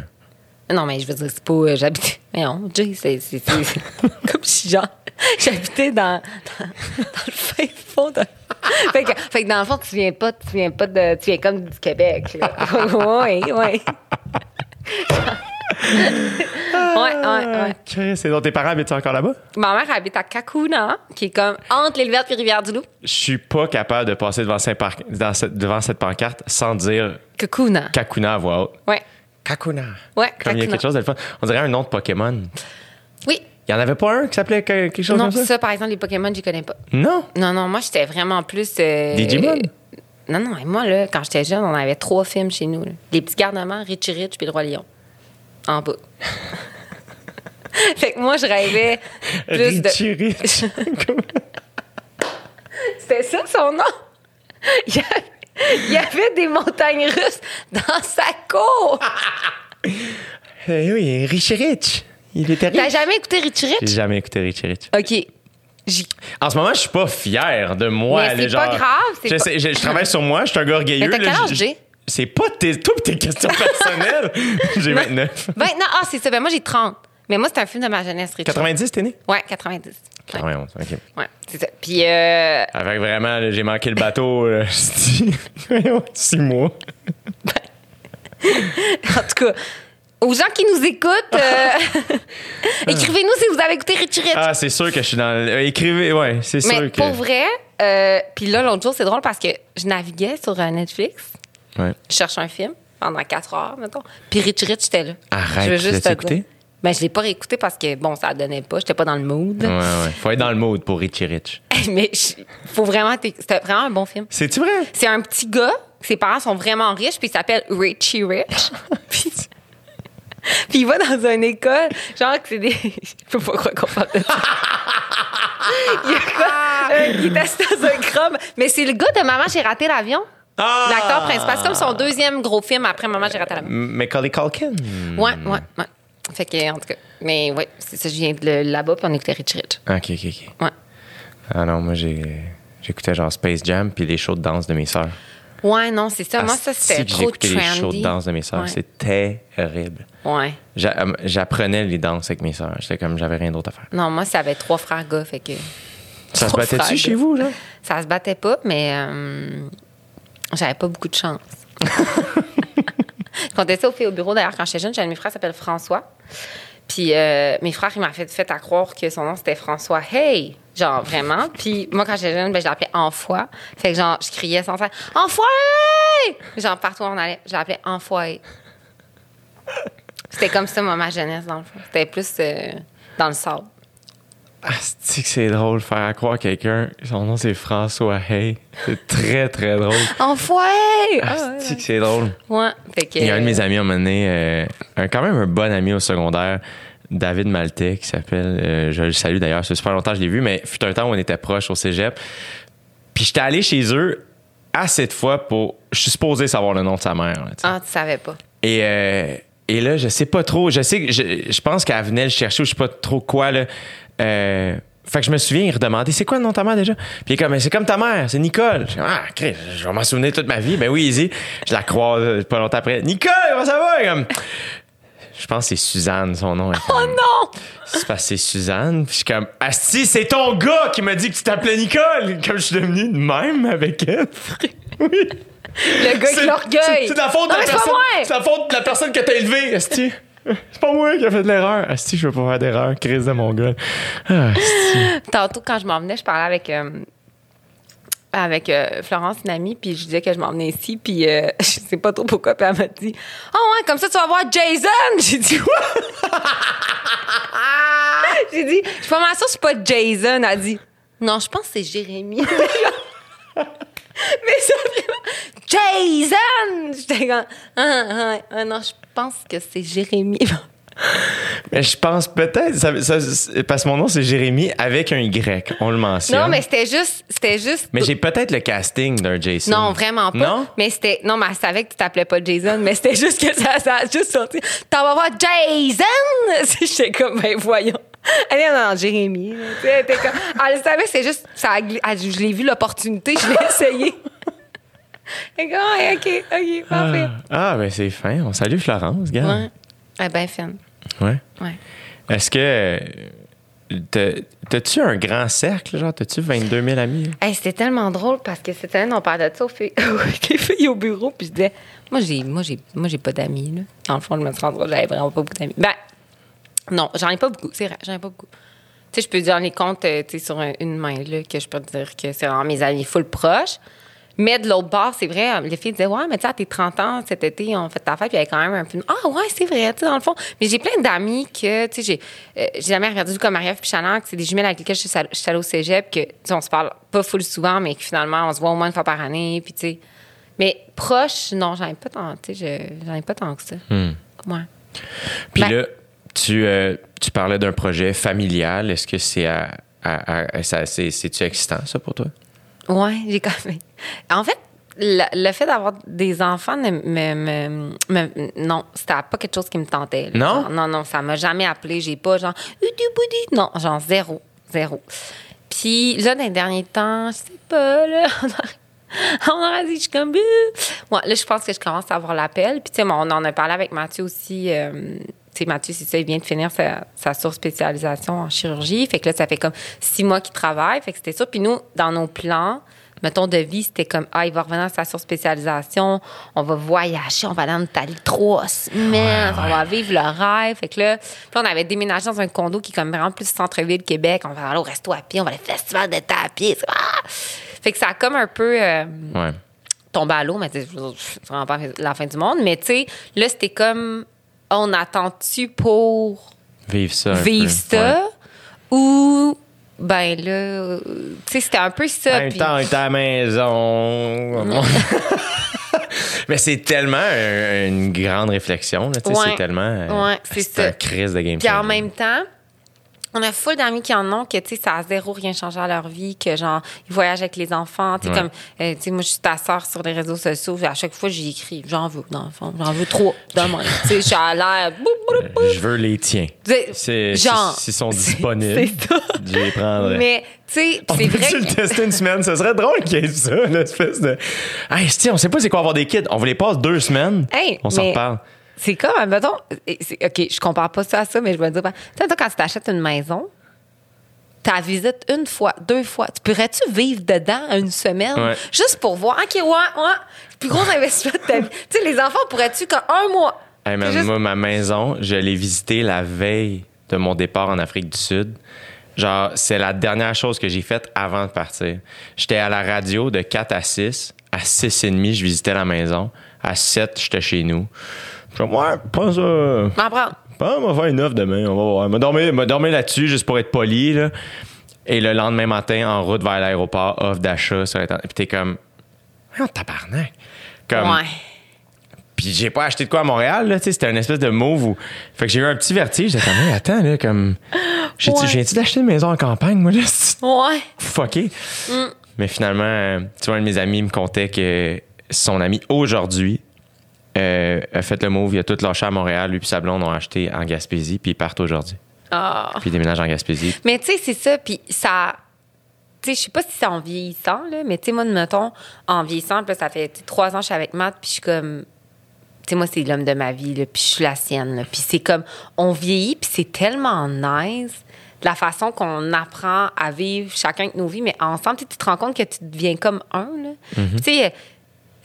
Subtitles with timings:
[0.73, 1.53] Non, mais je veux dire, c'est pas.
[1.53, 2.19] euh, J'habitais.
[2.35, 3.19] Non, Jay, c'est.
[3.19, 3.41] c'est-
[4.31, 4.87] comme si, genre,
[5.39, 6.21] j'habitais dans,
[6.59, 8.21] dans, dans le fin fond de.
[8.91, 11.15] Fait que, fait que dans le fond, tu viens pas, tu viens pas de.
[11.15, 12.51] Tu viens comme du Québec, là.
[12.93, 13.81] oui, oui.
[15.83, 17.45] Ouais, ouais,
[17.97, 18.13] ouais.
[18.23, 19.33] Et donc tes parents habitent encore là-bas?
[19.55, 22.83] Ma mère habite à Kakuna, qui est comme entre l'île verte et Rivière-du-Loup.
[23.01, 26.75] Je suis pas capable de passer devant, cette par- dans cette- devant cette pancarte sans
[26.75, 27.89] dire Kakuna.
[27.93, 28.71] Kakuna à voix haute.
[28.87, 29.01] Ouais.
[29.43, 29.83] Kakuna.
[30.15, 31.15] Ouais, Comme il y a quelque chose de le fun.
[31.41, 32.41] On dirait un nom de Pokémon.
[33.27, 33.39] Oui.
[33.67, 35.45] Il y en avait pas un qui s'appelait que- quelque chose Non, comme ça?
[35.45, 36.75] ça, par exemple, les Pokémon, je connais pas.
[36.91, 37.23] Non?
[37.37, 38.73] Non, non, moi, j'étais vraiment plus.
[38.79, 39.55] euh, Digimon?
[40.29, 42.83] Non, non, et moi, là, quand j'étais jeune, on avait trois films chez nous.
[42.83, 42.91] là.
[43.13, 44.83] Les petits garnements, Richie Rich puis Le Roi Lion.
[45.67, 45.93] En bas.
[47.97, 48.99] fait que moi, je rêvais
[49.47, 49.89] plus de.
[50.23, 50.65] Rich.
[52.99, 53.83] C'était ça son nom?
[54.87, 55.25] Il y, avait,
[55.87, 57.39] il y avait des montagnes russes
[57.71, 58.99] dans sa cour.
[60.69, 62.03] Eh oui, Richie Rich.
[62.35, 62.91] Il était T'as riche.
[62.91, 63.89] jamais écouté Richie J'ai Rich?
[63.89, 64.89] jamais écouté Richie Rich.
[64.93, 65.27] OK.
[65.87, 66.07] J'y-
[66.41, 68.23] En ce moment, je suis pas fier de moi.
[68.35, 68.79] Mais c'est pas grave,
[69.21, 71.07] c'est Je, pas- sais- je- je travaille sur moi, je suis un gars orgueilleux.
[71.07, 71.63] Mais t'as quel âge?
[72.07, 74.31] C'est pas tes, toutes tes questions personnelles.
[74.77, 75.49] J'ai 29.
[75.57, 76.29] Ben, non, ah, c'est ça.
[76.29, 76.95] Ben, moi, j'ai 30.
[77.29, 78.45] Mais moi, c'est un film de ma jeunesse, Richie.
[78.45, 79.15] 90, t'es né?
[79.27, 79.87] Ouais, 90.
[79.87, 79.93] Ouais,
[80.27, 80.97] 91, OK.
[81.17, 81.67] ouais c'est ça.
[81.81, 84.47] Puis, euh, Avec vraiment, j'ai manqué le bateau.
[84.49, 84.65] là,
[86.13, 86.71] six mois.
[88.43, 89.53] En tout cas,
[90.21, 92.17] aux gens qui nous écoutent, euh,
[92.87, 94.33] écrivez-nous si vous avez écouté Richie Rich.
[94.35, 95.33] Ah, c'est sûr que je suis dans.
[95.45, 96.95] le- euh, écrivez, ouais, c'est sûr Mais que.
[96.97, 97.43] pour vrai,
[97.81, 101.15] euh, puis là, l'autre jour, c'est drôle parce que je naviguais sur euh, Netflix,
[101.77, 101.93] Ouais.
[102.09, 105.13] je cherche un film pendant quatre heures, mettons, puis Richie Rich, j'étais là.
[105.31, 106.43] Arrête, Je veux juste te écouté?
[106.83, 109.23] Ben, je l'ai pas réécouté parce que, bon, ça donnait pas, j'étais pas dans le
[109.23, 109.61] mood.
[109.63, 110.11] Ouais, ouais.
[110.21, 111.61] Faut être dans le mood pour Richie Rich.
[111.89, 114.25] Mais je- faut vraiment, c'était vraiment un bon film.
[114.29, 114.69] C'est-tu vrai?
[114.93, 118.71] C'est un petit gars, ses parents sont vraiment riches, puis il s'appelle Richie Rich.
[119.09, 119.31] puis,
[120.69, 122.69] puis il va dans une école, genre que c'est des.
[122.81, 124.35] Je peux pas croire qu'on parle de ça.
[126.05, 128.37] il, est quoi- euh, il est assis dans un chrome.
[128.55, 130.21] Mais c'est le gars de Maman, j'ai raté l'avion.
[130.57, 130.87] Ah!
[130.89, 131.55] L'acteur principal.
[131.57, 133.69] C'est comme son deuxième gros film après Maman, j'ai raté l'avion.
[133.69, 134.71] M- Macaulay Culkin.
[135.17, 135.85] Ouais, ouais, ouais.
[136.33, 136.95] Fait que, en tout cas.
[137.21, 139.79] Mais ouais, c'est ça, je viens de là-bas, puis on écoutait Richie Rich.
[139.89, 140.61] Ok, ok, ok.
[140.65, 140.71] Ouais.
[141.53, 142.21] Ah non, moi, j'ai.
[142.81, 145.09] J'écoutais genre Space Jam puis les shows de danse de mes sœurs.
[145.63, 146.43] Ouais, non, c'est ça.
[146.43, 148.01] Moi, ça, c'était trop J'écoutais les shows de trendy.
[148.01, 148.61] danse de mes sœurs.
[148.61, 148.67] Ouais.
[148.67, 150.05] C'est terrible.
[150.23, 150.53] Ouais.
[150.85, 152.75] Euh, J'apprenais les danses avec mes sœurs.
[152.79, 153.87] J'étais comme, j'avais rien d'autre à faire.
[153.91, 155.53] Non, moi, ça avait trois frères gars, fait que.
[156.33, 157.47] Ça se battait-tu chez vous, là?
[157.81, 159.67] Ça se battait pas, mais euh,
[160.53, 161.39] j'avais pas beaucoup de chance.
[161.81, 164.33] je contais ça aux filles au bureau.
[164.33, 166.11] D'ailleurs, quand j'étais jeune, de mes frères qui s'appelle François.
[166.87, 170.57] Puis euh, mes frères, ils m'ont fait, croire que son nom, c'était François Hey.
[170.75, 171.49] Genre, vraiment.
[171.49, 173.41] Puis moi, quand j'étais jeune, ben, je l'appelais Enfoy.
[173.77, 175.43] Fait que genre, je criais sans cesse Enfoy!
[176.55, 178.39] Genre, partout où on allait, je l'appelais Enfoy.
[180.29, 181.79] C'était comme ça, moi, ma jeunesse, dans le fond.
[181.85, 182.71] C'était plus euh,
[183.17, 183.63] dans le sable.
[184.63, 184.69] Ah,
[184.99, 186.89] c'est que c'est drôle faire à croire quelqu'un.
[187.03, 188.57] Son nom c'est François Hay.
[188.85, 189.93] C'est très très drôle.
[190.19, 190.57] Enfoy!
[191.21, 192.31] Ah, c'est que c'est drôle.
[192.49, 192.69] ouais.
[192.95, 194.65] Fait que, Il y a un de mes amis à un moment donné, euh,
[194.97, 196.59] un- quand même un bon ami au secondaire,
[197.11, 198.59] David Maltais, qui s'appelle.
[198.61, 200.91] euh, je le salue d'ailleurs, c'est super longtemps que je l'ai vu, mais fut un
[200.91, 202.19] temps où on était proches au cégep.
[203.13, 204.25] Puis j'étais allé chez eux
[204.73, 205.75] assez de fois pour.
[205.91, 207.45] Je suis supposé savoir le nom de sa mère.
[207.45, 207.51] là.
[207.63, 208.35] Ah, tu savais pas.
[208.61, 209.35] Et, euh,
[209.69, 210.69] et là, je sais pas trop.
[210.69, 213.21] Je sais que je, je pense qu'elle venait le chercher ou je sais pas trop
[213.21, 213.51] quoi.
[213.51, 213.65] Là.
[214.21, 214.75] Euh,
[215.05, 216.93] fait que je me souviens, il redemandait c'est quoi le nom de ta mère déjà?
[216.95, 218.87] Puis il est comme, Mais c'est comme ta mère, c'est Nicole.
[218.89, 220.75] Je ah, Chris, je vais m'en souvenir toute ma vie.
[220.75, 221.29] Ben oui, easy.
[221.65, 223.01] Je la croise euh, pas longtemps après.
[223.01, 224.03] Nicole, comment ça va?
[224.03, 224.25] Comme,
[225.39, 226.71] je pense que c'est Suzanne, son nom.
[226.89, 227.51] Oh non!
[228.17, 229.05] C'est Suzanne.
[229.05, 232.39] Puis je suis comme, Asti, c'est ton gars qui m'a dit que tu t'appelais Nicole.
[232.45, 234.27] Comme je suis devenu de même avec elle.
[234.99, 235.29] oui.
[235.85, 237.07] Le gars qui l'orgueil!
[237.07, 237.93] C'est de la faute de la personne.
[238.23, 240.11] C'est la faute de la personne que t'as élevée, Esti.
[240.71, 241.89] C'est pas moi qui a fait de l'erreur.
[241.91, 242.95] Esti, je veux pas faire d'erreur.
[242.99, 243.73] Crise de mon gars.
[244.29, 244.51] Ah.
[245.31, 246.89] Tantôt, quand je m'en venais, je parlais avec, euh,
[248.31, 251.47] avec euh, Florence, une amie, puis je disais que je m'en venais ici, puis euh,
[251.59, 253.13] je sais pas trop pourquoi, puis elle m'a dit
[253.53, 254.87] «Oh ouais, comme ça, tu vas voir Jason!»
[255.19, 255.75] J'ai dit «Quoi?»
[258.51, 260.79] J'ai dit «Je suis pas que c'est pas Jason.» Elle a dit
[261.21, 262.43] «Non, je pense que c'est Jérémy.»
[264.45, 265.23] Mais ça, vraiment,
[265.67, 266.93] Jason!
[266.97, 267.45] J'étais comme
[267.75, 270.39] ah, ah, ah, non, je pense que c'est Jérémy.
[271.71, 275.19] Mais je pense peut-être, ça- ça- c'est- parce que mon nom c'est Jérémy avec un
[275.19, 275.73] Y.
[275.79, 276.39] On le mentionne.
[276.39, 277.89] Non, mais c'était juste, c'était juste.
[277.93, 279.71] Mais j'ai peut-être le casting d'un Jason.
[279.71, 280.37] Non, vraiment pas.
[280.39, 280.67] Non?
[280.75, 281.19] Mais c'était.
[281.23, 283.95] Non, mais elle savait que tu t'appelais pas Jason, mais c'était juste que ça, ça
[283.97, 284.59] a juste sorti.
[284.89, 286.75] T'en vas voir Jason!
[286.81, 287.99] J'étais comme, ben voyons.
[288.49, 289.51] Elle est non, non, Jérémy.
[289.51, 289.57] là.
[289.75, 290.39] Tu sais, Elle, était comme,
[290.69, 291.47] elle savait c'est juste.
[291.55, 294.13] Ça elle- je l'ai vu l'opportunité, je l'ai essayé.
[295.57, 295.79] Elle comme,
[296.15, 297.27] OK, OK, parfait.
[297.49, 298.41] Ah, ben c'est fin.
[298.45, 299.45] On salue Florence, gars.
[299.45, 299.69] Ouais.
[300.19, 300.75] Elle est bien fine.
[301.21, 301.37] Ouais.
[301.61, 301.75] Ouais.
[302.29, 302.59] Est-ce que.
[302.59, 302.99] euh,
[304.11, 306.13] t'as- T'as-tu un grand cercle, genre?
[306.13, 307.31] T'as-tu 22 000 amis?
[307.41, 309.93] Hey, c'était tellement drôle parce que cette année, on parlait de ça aux filles,
[310.49, 311.31] les filles au bureau.
[311.31, 311.71] Puis je disais,
[312.11, 313.71] moi, j'ai, moi, j'ai, moi, j'ai pas d'amis.
[313.73, 313.81] Là.
[314.09, 315.73] Dans le fond, je me suis rendu compte que j'avais vraiment pas beaucoup d'amis.
[315.77, 315.93] Ben,
[316.91, 317.69] non, j'en ai pas beaucoup.
[317.73, 318.47] C'est vrai, j'en ai pas beaucoup.
[319.11, 321.43] Tu sais, je peux dire les comptes euh, tu sais, sur un- une main, là,
[321.43, 323.77] que je peux te dire que c'est vraiment mes amis full proches.
[324.39, 326.67] Mais de l'autre bord, c'est vrai, les filles disaient, ouais, mais tu sais, à tes
[326.67, 328.85] 30 ans, cet été, on fait ta fête, puis il y avait quand même un
[328.85, 329.01] peu.
[329.07, 330.35] Ah, ouais, c'est vrai, tu sais, dans le fond.
[330.61, 332.19] Mais j'ai plein d'amis que, tu sais, j'ai,
[332.61, 333.97] euh, j'ai jamais regardé comme Marie-Ève puis que
[334.29, 336.29] c'est des jumelles avec lesquelles je suis allée je suis allée au cégep, que, tu
[336.43, 338.85] sais, on se parle pas full souvent, mais que finalement, on se voit au moins
[338.87, 339.99] une fois par année, puis tu sais.
[340.59, 343.63] Mais proche, non, j'en ai pas tant, tu sais, je- j'en ai pas tant que
[343.63, 343.75] ça.
[343.89, 344.11] Hmm.
[344.45, 344.61] Ouais.
[345.53, 345.85] Puis Ben- là,
[346.43, 348.91] tu, euh, tu parlais d'un projet familial.
[348.91, 349.71] Est-ce que c'est à,
[350.03, 352.27] à- à- ça- c'est, c'est-tu excitant, ça, pour toi?
[352.89, 353.79] Ouais, j'ai quand même.
[354.31, 354.57] En fait,
[354.97, 359.69] le, le fait d'avoir des enfants ne me, me- me- non, c'était pas quelque chose
[359.69, 360.31] qui me tentait.
[360.33, 360.39] là.
[360.39, 360.61] Non?
[360.61, 361.99] Genre, non, non, ça m'a jamais appelé.
[362.01, 362.53] J'ai pas genre.
[363.51, 364.41] Non, genre zéro,
[364.71, 365.01] zéro.
[365.69, 368.27] Puis là, dans les derniers temps, je sais pas là.
[369.49, 370.33] On aurait dit, je suis comme.
[370.35, 370.35] euh.
[371.11, 372.81] Ouais, là, je pense que je commence à avoir l'appel.
[372.81, 374.69] Puis, tu sais, on en a parlé avec Mathieu aussi.
[374.71, 375.17] euh,
[375.57, 379.05] sais, Mathieu, c'est ça, il vient de finir sa, sa surspécialisation en chirurgie.
[379.07, 381.01] Fait que là, ça fait comme six mois qu'il travaille.
[381.01, 381.45] Fait que c'était ça.
[381.45, 382.81] Puis nous, dans nos plans,
[383.23, 386.21] mettons, de vie, c'était comme, ah, il va revenir à sa surspécialisation,
[386.55, 390.77] on va voyager, on va aller en Italie trois semaines, on va vivre le rêve.
[390.77, 391.17] Fait que là,
[391.55, 394.43] on avait déménagé dans un condo qui est comme vraiment plus centre-ville Québec.
[394.45, 396.77] On va aller au resto à pied, on va aller au festival d'été à pied.
[396.87, 396.93] Ah!
[397.27, 399.51] Fait que ça a comme un peu euh, Ouais.
[400.11, 400.87] tombé à l'eau, mais c'est
[401.47, 402.57] vraiment pas la fin du monde.
[402.61, 403.05] Mais tu sais,
[403.35, 404.25] là, c'était comme,
[404.69, 406.51] on attend-tu pour
[406.89, 407.33] Vivre ça.
[407.33, 408.23] vivre ça?
[408.91, 409.57] Ou
[409.99, 413.09] ben là tu sais c'était un peu ça En même puis- temps, est à la
[413.09, 414.63] maison.
[416.49, 419.07] Mais c'est tellement un- une grande réflexion.
[419.09, 419.33] Ouais.
[419.45, 419.81] C'est tellement.
[419.81, 420.87] euh, Ouais, c'est c'est ça.
[420.87, 422.43] un crise de game puis en même temps
[423.39, 425.79] on a full d'amis qui en ont que tu sais ça a zéro rien changé
[425.79, 428.39] à leur vie que genre ils voyagent avec les enfants tu sais Ouais.
[428.39, 428.49] comme
[428.81, 431.29] euh, tu sais moi je suis ta sœur sur les réseaux sociaux à chaque fois
[431.29, 434.35] j'y écris j'en veux dans le fond j'en veux trois demain tu sais je suis
[434.35, 434.91] à l'air.
[435.73, 436.47] Je veux les tiens.
[436.93, 438.91] C'est- genre S'ils sont disponibles,
[439.45, 440.17] je les prendrai.
[440.17, 442.43] mais tu sais On c'est vrai le tester une semaine?
[442.43, 444.37] Ce serait drôle qu'il y ait ça, l'espèce de.
[444.89, 446.23] Hey, si, on sait pas c'est quoi avoir des kids.
[446.29, 447.45] On vous les passe deux semaines.
[447.51, 448.39] Hey, on s'en reparle.
[448.77, 451.91] C'est comme, mettons, OK, je compare pas ça à ça, mais je vais dire, ben,
[451.91, 453.47] tu sais, toi, quand tu t'achètes une maison,
[454.63, 456.27] tu la visites une fois, deux fois.
[456.27, 458.55] Tu pourrais-tu vivre dedans une semaine Ouais.
[458.71, 460.11] juste pour voir, OK, ouais, ouais,
[460.59, 461.69] plus gros investissement de ta vie.
[461.89, 465.35] tu sais, les enfants, pourrais-tu, qu'un un mois, Hey, man, Juste- Moi, ma maison, je
[465.37, 468.53] l'ai visitée la veille de mon départ en Afrique du Sud.
[469.15, 471.99] Genre, c'est la dernière chose que j'ai faite avant de partir.
[472.35, 474.33] J'étais à la radio de 4 à 6.
[474.51, 476.31] À 6 et demi, je visitais la maison.
[476.61, 477.87] À 7, j'étais chez nous.
[478.57, 479.41] Je dis, ouais, pas ça.
[479.41, 480.29] M'en prends.
[480.57, 481.65] Pas, on va faire une offre demain.
[481.67, 482.09] On va voir.
[482.09, 484.29] M'a dormi, dormi là-dessus juste pour être poli, là.
[485.05, 488.23] Et le lendemain matin, en route vers l'aéroport, offre d'achat sur Internet.
[488.25, 488.77] Puis t'es comme,
[489.59, 490.33] oh, tabarnak.
[490.89, 491.23] Comme, Ouais.
[492.35, 494.97] puis j'ai pas acheté de quoi à Montréal, là, c'était une espèce de move où.
[495.33, 497.55] Fait que j'ai eu un petit vertige, j'étais comme, attends, là, comme.
[498.17, 498.47] J'ai-tu, Ouais.
[498.47, 499.99] j'ai-tu d'acheter une maison en campagne, moi, là?
[500.41, 500.79] Ouais.
[500.97, 501.51] fucké.
[501.89, 501.93] Mm.
[502.39, 506.61] Mais finalement, euh, tu vois, un de mes amis me contait que son ami aujourd'hui
[507.37, 510.03] euh, a fait le move, il a tout lâché à Montréal, lui puis sa blonde
[510.03, 511.97] ont acheté en Gaspésie, puis ils partent aujourd'hui.
[512.31, 512.71] Ah.
[512.79, 513.75] Puis ils déménagent en Gaspésie.
[513.85, 515.35] Mais tu sais, c'est ça, puis ça.
[516.21, 518.71] Tu sais, je sais pas si c'est en vieillissant, là, mais tu sais, moi, mettons,
[519.07, 521.33] en vieillissant, puis là, ça fait trois ans que je suis avec Matt, puis je
[521.33, 521.85] suis comme.
[522.65, 524.85] Tu sais, moi, c'est l'homme de ma vie, là, puis je suis la sienne.
[524.91, 525.43] Puis c'est comme.
[525.77, 528.03] On vieillit, puis c'est tellement nice
[528.41, 532.05] de la façon qu'on apprend à vivre chacun de nos vies, mais ensemble, tu te
[532.05, 533.69] rends compte que tu deviens comme un, là.
[533.95, 534.17] Mm-hmm.
[534.17, 534.53] Tu sais,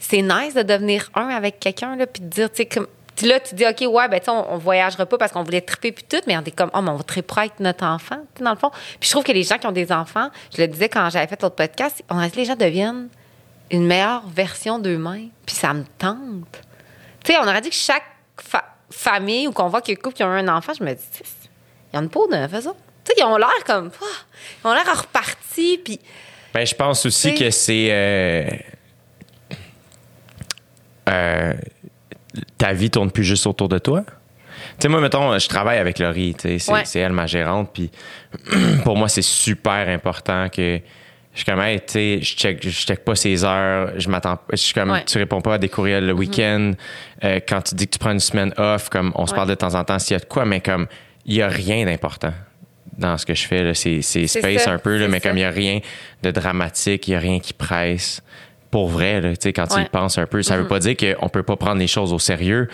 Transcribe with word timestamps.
c'est 0.05 0.21
nice 0.21 0.53
de 0.53 0.61
devenir 0.63 1.09
un 1.15 1.29
avec 1.29 1.59
quelqu'un, 1.59 1.95
là, 1.95 2.05
puis 2.07 2.21
de 2.21 2.27
dire, 2.27 2.49
tu 2.49 2.57
sais, 2.57 2.65
comme. 2.65 2.87
Là, 3.21 3.39
tu 3.39 3.53
dis, 3.53 3.63
OK, 3.63 3.81
ouais, 3.93 4.07
ben, 4.09 4.19
tu 4.19 4.25
sais, 4.25 4.31
on, 4.31 4.53
on 4.53 4.57
voyagera 4.57 5.05
pas 5.05 5.19
parce 5.19 5.31
qu'on 5.31 5.43
voulait 5.43 5.61
triper 5.61 5.91
puis 5.91 6.03
tout, 6.03 6.17
mais 6.25 6.35
on 6.35 6.41
est 6.43 6.49
comme, 6.55 6.71
oh, 6.73 6.81
mais 6.81 6.89
on 6.89 6.95
va 6.95 7.03
triper 7.03 7.33
avec 7.37 7.59
notre 7.59 7.85
enfant, 7.85 8.15
tu 8.33 8.39
sais, 8.39 8.43
dans 8.43 8.49
le 8.51 8.57
fond. 8.57 8.71
Puis 8.99 9.07
je 9.07 9.11
trouve 9.11 9.23
que 9.23 9.31
les 9.31 9.43
gens 9.43 9.59
qui 9.59 9.67
ont 9.67 9.71
des 9.71 9.91
enfants, 9.91 10.29
je 10.55 10.59
le 10.61 10.67
disais 10.67 10.89
quand 10.89 11.07
j'avais 11.11 11.27
fait 11.27 11.39
l'autre 11.41 11.55
podcast, 11.55 12.03
on 12.09 12.17
a 12.17 12.25
dit 12.25 12.31
que 12.31 12.37
les 12.37 12.45
gens 12.45 12.55
deviennent 12.55 13.09
une 13.69 13.85
meilleure 13.85 14.27
version 14.27 14.79
d'eux-mêmes, 14.79 15.29
puis 15.45 15.55
ça 15.55 15.73
me 15.75 15.83
tente. 15.99 16.61
Tu 17.23 17.31
sais, 17.33 17.37
on 17.39 17.43
aurait 17.43 17.61
dit 17.61 17.69
que 17.69 17.75
chaque 17.75 18.03
fa- 18.37 18.65
famille 18.89 19.47
ou 19.47 19.51
qu'on 19.51 19.67
voit 19.67 19.81
qu'il 19.81 19.93
y 19.93 19.97
a 19.97 19.99
un 19.99 20.01
couple 20.01 20.15
qui 20.15 20.23
a 20.23 20.27
un 20.27 20.47
enfant, 20.47 20.73
je 20.77 20.83
me 20.83 20.91
dis, 20.93 21.03
Tis, 21.11 21.23
ils 21.93 21.99
ont 21.99 22.01
une 22.01 22.09
peau 22.09 22.27
de 22.27 22.35
autres. 22.35 22.75
Tu 23.05 23.11
sais, 23.11 23.13
ils 23.19 23.23
ont 23.23 23.37
l'air 23.37 23.63
comme, 23.65 23.91
ah, 24.01 24.05
ils 24.63 24.67
ont 24.67 24.73
l'air 24.73 24.91
repartis, 25.01 25.79
puis 25.85 25.99
Ben, 26.51 26.65
je 26.65 26.73
pense 26.73 27.05
aussi 27.05 27.35
que 27.35 27.51
c'est. 27.51 27.89
euh, 27.91 28.43
euh, 31.09 31.53
ta 32.57 32.73
vie 32.73 32.89
tourne 32.89 33.11
plus 33.11 33.23
juste 33.23 33.45
autour 33.47 33.69
de 33.69 33.77
toi? 33.79 34.03
Tu 34.05 34.83
sais, 34.83 34.87
moi, 34.89 35.01
mettons, 35.01 35.37
je 35.37 35.47
travaille 35.47 35.77
avec 35.77 35.99
Laurie, 35.99 36.35
tu 36.35 36.41
sais, 36.47 36.59
c'est 36.59 36.71
Ouais. 36.71 36.81
c'est 36.85 36.99
elle 36.99 37.11
ma 37.11 37.27
gérante, 37.27 37.71
puis 37.73 37.91
pour 38.83 38.95
moi, 38.97 39.09
c'est 39.09 39.21
super 39.21 39.87
important 39.89 40.47
que 40.49 40.79
je 41.33 41.37
suis 41.39 41.45
comme, 41.45 41.59
hey, 41.61 41.79
tu 41.79 41.85
sais, 41.93 42.19
je 42.21 42.35
check, 42.35 42.59
je 42.63 42.69
check 42.69 43.03
pas 43.03 43.15
ses 43.15 43.43
heures, 43.43 43.91
je 43.97 44.07
m'attends, 44.09 44.37
je 44.51 44.55
suis 44.57 44.73
comme, 44.73 44.91
Ouais. 44.91 45.03
tu 45.05 45.17
réponds 45.17 45.41
pas 45.41 45.55
à 45.55 45.57
des 45.57 45.69
courriels 45.69 46.05
le 46.05 46.13
week-end, 46.13 46.73
Euh, 47.23 47.39
quand 47.47 47.61
tu 47.61 47.75
dis 47.75 47.87
que 47.87 47.93
tu 47.93 47.99
prends 47.99 48.11
une 48.11 48.19
semaine 48.19 48.53
off, 48.57 48.89
comme, 48.89 49.11
on 49.15 49.25
se 49.27 49.33
parle 49.33 49.47
de 49.49 49.55
temps 49.55 49.75
en 49.75 49.83
temps 49.83 49.97
s'il 49.99 50.13
y 50.13 50.17
a 50.17 50.19
de 50.19 50.25
quoi, 50.25 50.45
mais 50.45 50.59
comme, 50.61 50.87
il 51.25 51.35
y 51.35 51.41
a 51.41 51.47
rien 51.47 51.85
d'important 51.85 52.33
dans 52.97 53.17
ce 53.17 53.25
que 53.25 53.33
je 53.33 53.47
fais, 53.47 53.63
là. 53.63 53.73
c'est 53.73 54.01
c'est 54.01 54.27
C'est 54.27 54.39
space 54.41 54.63
ça, 54.65 54.71
un 54.73 54.77
peu, 54.77 54.97
là, 54.97 55.07
mais 55.07 55.19
ça. 55.19 55.29
comme 55.29 55.37
il 55.37 55.41
y 55.41 55.45
a 55.45 55.49
rien 55.49 55.79
de 56.21 56.31
dramatique, 56.31 57.07
il 57.07 57.11
y 57.11 57.15
a 57.15 57.19
rien 57.19 57.39
qui 57.39 57.53
presse. 57.53 58.21
Pour 58.73 58.87
vrai, 58.89 59.21
là, 59.21 59.29
tu 59.35 59.37
sais, 59.41 59.53
quand 59.53 59.67
tu 59.67 59.73
y 59.73 59.77
Ouais. 59.77 59.83
Mm-hmm. 59.83 59.89
penses 59.89 60.17
un 60.17 60.25
peu, 60.25 60.41
ça 60.41 60.57
veut 60.57 60.67
pas 60.67 60.79
dire 60.79 60.95
qu'on 60.97 61.29
peut 61.29 61.43
pas 61.43 61.57
prendre 61.57 61.77
les 61.79 61.85
choses 61.85 62.11
au 62.11 62.17
sérieux, 62.17 62.67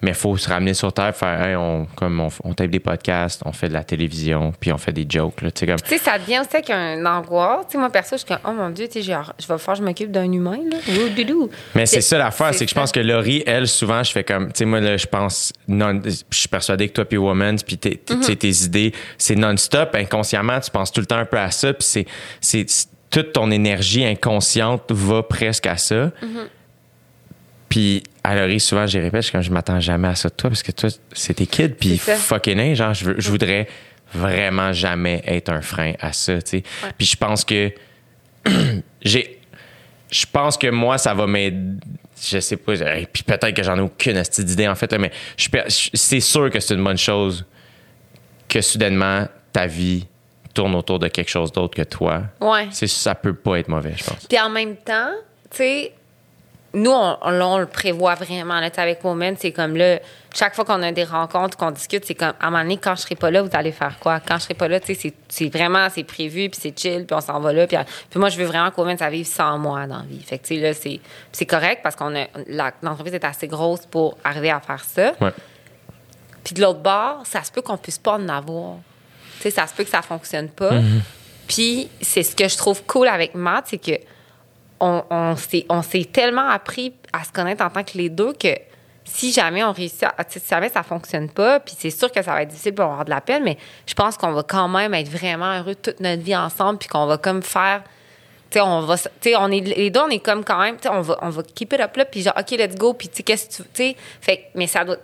mais 0.00 0.12
il 0.12 0.14
faut 0.14 0.34
se 0.38 0.48
ramener 0.48 0.72
sur 0.72 0.94
terre, 0.94 1.14
faire, 1.14 1.42
hey, 1.46 1.54
on, 1.56 1.86
comme 1.94 2.18
on, 2.20 2.28
on 2.42 2.54
tape 2.54 2.70
des 2.70 2.80
podcasts, 2.80 3.42
on 3.44 3.52
fait 3.52 3.68
de 3.68 3.74
la 3.74 3.84
télévision, 3.84 4.52
puis 4.58 4.72
on 4.72 4.78
fait 4.78 4.92
des 4.94 5.04
jokes, 5.06 5.42
là, 5.42 5.50
tu 5.50 5.60
sais, 5.60 5.66
comme. 5.66 5.80
Tu 5.82 5.90
sais, 5.90 5.98
ça 5.98 6.18
devient 6.18 6.38
aussi 6.40 6.48
avec 6.56 6.70
un 6.70 7.04
angoisse. 7.04 7.66
Tu 7.66 7.72
sais, 7.72 7.78
moi, 7.78 7.90
perso, 7.90 8.16
je 8.16 8.20
suis 8.20 8.26
comme, 8.26 8.38
oh 8.48 8.52
mon 8.52 8.70
Dieu, 8.70 8.86
tu 8.88 8.94
sais, 8.94 9.02
genre, 9.02 9.30
je 9.38 9.46
vais 9.46 9.58
faire, 9.58 9.74
je 9.74 9.82
m'occupe 9.82 10.10
d'un 10.10 10.32
humain, 10.32 10.58
là. 10.70 10.78
Mais 11.74 11.84
c'est 11.84 12.00
ça 12.00 12.16
l'affaire, 12.16 12.54
c'est 12.54 12.64
que 12.64 12.70
je 12.70 12.74
pense 12.74 12.90
que 12.90 13.00
Laurie, 13.00 13.42
elle, 13.46 13.68
souvent, 13.68 14.02
je 14.02 14.10
fais 14.10 14.24
comme, 14.24 14.46
tu 14.46 14.60
sais, 14.60 14.64
moi, 14.64 14.80
là, 14.80 14.96
je 14.96 15.06
pense, 15.06 15.52
non, 15.68 16.00
je 16.02 16.10
suis 16.36 16.48
persuadé 16.48 16.88
que 16.88 16.94
toi, 16.94 17.04
puis 17.04 17.18
Woman, 17.18 17.58
puis 17.64 17.76
tes, 17.76 18.00
sais, 18.22 18.36
tes 18.36 18.50
idées, 18.64 18.92
c'est 19.18 19.36
non-stop, 19.36 19.94
inconsciemment, 19.94 20.58
tu 20.60 20.70
penses 20.70 20.90
tout 20.90 21.00
le 21.00 21.06
temps 21.06 21.18
un 21.18 21.26
peu 21.26 21.38
à 21.38 21.50
ça, 21.50 21.74
puis 21.74 21.86
c'est- 22.40 22.88
toute 23.12 23.32
ton 23.32 23.50
énergie 23.52 24.04
inconsciente 24.04 24.90
va 24.90 25.22
presque 25.22 25.66
à 25.66 25.76
ça. 25.76 26.10
Puis 27.68 28.02
à 28.24 28.34
Laurie, 28.36 28.60
souvent, 28.60 28.86
je 28.86 28.98
répète, 28.98 29.20
je 29.22 29.26
suis 29.26 29.32
comme, 29.32 29.42
je 29.42 29.50
m'attends 29.50 29.80
jamais 29.80 30.08
à 30.08 30.14
ça 30.14 30.28
de 30.28 30.34
toi, 30.34 30.50
parce 30.50 30.62
que 30.62 30.72
toi, 30.72 30.90
c'est 31.12 31.34
tes 31.34 31.46
kids, 31.46 31.70
puis 31.70 31.90
fucking 32.16 32.58
hey, 32.58 32.74
genre, 32.76 32.92
je, 32.94 33.04
veux- 33.06 33.14
je 33.18 33.30
voudrais 33.30 33.66
vraiment 34.14 34.72
jamais 34.72 35.22
être 35.26 35.48
un 35.50 35.62
frein 35.62 35.92
à 36.00 36.12
ça, 36.12 36.40
tu 36.42 36.58
sais. 36.58 36.62
Puis 36.98 37.06
je 37.06 37.16
pense 37.16 37.44
que 37.44 37.72
j'ai 39.02 39.38
je 40.10 40.26
pense 40.30 40.58
que 40.58 40.66
moi 40.66 40.98
ça 40.98 41.14
va 41.14 41.26
m'aider 41.26 41.78
je 42.22 42.38
sais 42.38 42.58
pas 42.58 42.74
puis 43.10 43.22
peut-être 43.22 43.54
que 43.54 43.62
j'en 43.62 43.78
ai 43.78 43.80
aucune 43.80 44.18
astuce 44.18 44.44
d'idée 44.44 44.68
en 44.68 44.74
fait 44.74 44.92
là, 44.92 44.98
mais 44.98 45.10
c'est 45.38 46.20
sûr 46.20 46.50
que 46.50 46.60
c'est 46.60 46.74
une 46.74 46.84
bonne 46.84 46.98
chose 46.98 47.46
que 48.48 48.60
soudainement 48.60 49.26
ta 49.52 49.66
vie 49.66 50.06
tourne 50.54 50.74
autour 50.74 50.98
de 50.98 51.08
quelque 51.08 51.30
chose 51.30 51.50
d'autre 51.52 51.74
que 51.74 51.82
toi 51.82 52.22
Ouais. 52.40 52.68
c'est 52.70 52.86
ça 52.86 53.14
peut 53.14 53.34
pas 53.34 53.58
être 53.58 53.68
mauvais 53.68 53.94
je 53.96 54.04
pense 54.04 54.26
Puis 54.26 54.38
en 54.40 54.50
même 54.50 54.76
temps, 54.76 55.10
tu 55.50 55.56
sais, 55.58 55.92
nous, 56.74 56.90
on, 56.90 57.18
on- 57.20 57.58
le 57.58 57.66
prévoit 57.66 58.14
vraiment. 58.14 58.58
Là, 58.58 58.70
avec 58.78 59.04
Women, 59.04 59.36
c'est 59.38 59.52
comme 59.52 59.76
là, 59.76 59.98
chaque 60.34 60.54
fois 60.54 60.64
qu'on 60.64 60.82
a 60.82 60.90
des 60.90 61.04
rencontres, 61.04 61.58
qu'on 61.58 61.70
discute, 61.70 62.02
c'est 62.06 62.14
comme, 62.14 62.32
à 62.40 62.46
un 62.46 62.50
moment 62.50 62.62
donné, 62.62 62.78
quand 62.78 62.94
je 62.96 63.02
serai 63.02 63.14
pas 63.14 63.30
là, 63.30 63.42
vous 63.42 63.50
allez 63.52 63.72
faire 63.72 63.98
quoi? 63.98 64.20
Quand 64.20 64.36
je 64.38 64.44
serai 64.44 64.54
pas 64.54 64.68
là, 64.68 64.80
tu 64.80 64.86
sais, 64.86 64.94
c'est- 64.94 65.14
c'est 65.28 65.48
vraiment, 65.54 65.88
c'est 65.90 66.02
prévu, 66.04 66.48
puis 66.48 66.58
c'est 66.62 66.78
chill, 66.78 67.04
puis 67.04 67.14
on 67.14 67.20
s'en 67.20 67.38
va 67.40 67.52
là. 67.52 67.66
Puis, 67.66 67.76
puis 68.08 68.18
moi, 68.18 68.30
je 68.30 68.38
veux 68.38 68.46
vraiment 68.46 68.70
que 68.70 68.96
ça 68.96 69.10
vive 69.10 69.26
sans 69.26 69.58
moi 69.58 69.86
dans 69.86 69.98
la 69.98 70.04
vie. 70.04 70.22
Fait 70.22 70.38
que, 70.38 70.54
là, 70.54 70.72
c'est 70.72 70.98
c'est 71.30 71.44
correct 71.44 71.80
parce 71.82 71.94
qu'on 71.94 72.10
l'entreprise 72.80 73.12
est 73.14 73.24
assez 73.26 73.48
grosse 73.48 73.84
pour 73.84 74.16
arriver 74.24 74.50
à 74.50 74.60
faire 74.60 74.82
ça. 74.82 75.12
ouais 75.20 75.32
Puis 76.42 76.54
de 76.54 76.62
l'autre 76.62 76.80
bord, 76.80 77.20
ça 77.24 77.42
se 77.44 77.52
peut 77.52 77.60
qu'on 77.60 77.76
puisse 77.76 77.98
pas 77.98 78.14
en 78.14 78.28
avoir. 78.30 78.76
Tu 79.42 79.50
sais, 79.50 79.50
ça 79.50 79.66
se 79.66 79.74
peut 79.74 79.82
que 79.82 79.90
ça 79.90 80.02
fonctionne 80.02 80.48
pas. 80.48 80.70
Puis 81.48 81.88
c'est 82.00 82.22
ce 82.22 82.36
que 82.36 82.48
je 82.48 82.56
trouve 82.56 82.82
cool 82.84 83.08
avec 83.08 83.34
Matt, 83.34 83.66
c'est 83.68 83.78
que 83.78 83.98
on, 84.80 85.02
on 85.10 85.36
s'est 85.36 85.66
on 85.68 85.82
s'est 85.82 86.08
tellement 86.10 86.48
appris 86.48 86.94
à 87.12 87.24
se 87.24 87.32
connaître 87.32 87.64
en 87.64 87.70
tant 87.70 87.84
que 87.84 87.98
les 87.98 88.08
deux 88.08 88.32
que 88.32 88.48
si 89.04 89.32
jamais 89.32 89.62
on 89.64 89.72
réussit 89.72 90.04
à, 90.04 90.14
si 90.28 90.40
jamais 90.48 90.68
ça 90.68 90.82
fonctionne 90.82 91.28
pas, 91.28 91.60
puis 91.60 91.74
c'est 91.76 91.90
sûr 91.90 92.10
que 92.10 92.22
ça 92.22 92.32
va 92.32 92.42
être 92.42 92.48
difficile 92.48 92.74
pour 92.74 92.84
avoir 92.84 93.04
de 93.04 93.10
la 93.10 93.20
peine, 93.20 93.42
mais 93.42 93.58
je 93.86 93.94
pense 93.94 94.16
qu'on 94.16 94.32
va 94.32 94.42
quand 94.42 94.68
même 94.68 94.94
être 94.94 95.08
vraiment 95.08 95.58
heureux 95.58 95.74
toute 95.74 96.00
notre 96.00 96.22
vie 96.22 96.36
ensemble, 96.36 96.78
puis 96.78 96.88
qu'on 96.88 97.06
va 97.06 97.18
comme 97.18 97.42
faire 97.42 97.82
tu 98.50 98.58
sais, 98.58 98.64
on 98.64 98.82
va, 98.82 98.98
tu 98.98 99.08
sais, 99.22 99.36
on 99.36 99.48
est 99.48 99.60
les 99.60 99.88
deux, 99.90 100.00
on 100.00 100.10
est 100.10 100.18
comme 100.18 100.44
quand 100.44 100.60
même, 100.60 100.76
tu 100.76 100.82
sais, 100.82 100.90
on 100.90 101.00
va, 101.00 101.18
on 101.22 101.30
va 101.30 101.42
keep 101.42 101.72
it 101.72 101.80
up 101.80 101.96
là, 101.96 102.04
puis 102.04 102.20
genre, 102.20 102.34
ok, 102.38 102.50
let's 102.50 102.74
go, 102.76 102.92
puis 102.92 103.08
tu 103.08 103.16
sais, 103.16 103.22
qu'est-ce 103.22 103.48
que 103.48 103.62
tu, 103.62 103.62
tu 103.62 103.68
sais, 103.74 103.96
fait, 104.20 104.50
mais 104.54 104.66
ça 104.66 104.84
doit, 104.84 104.98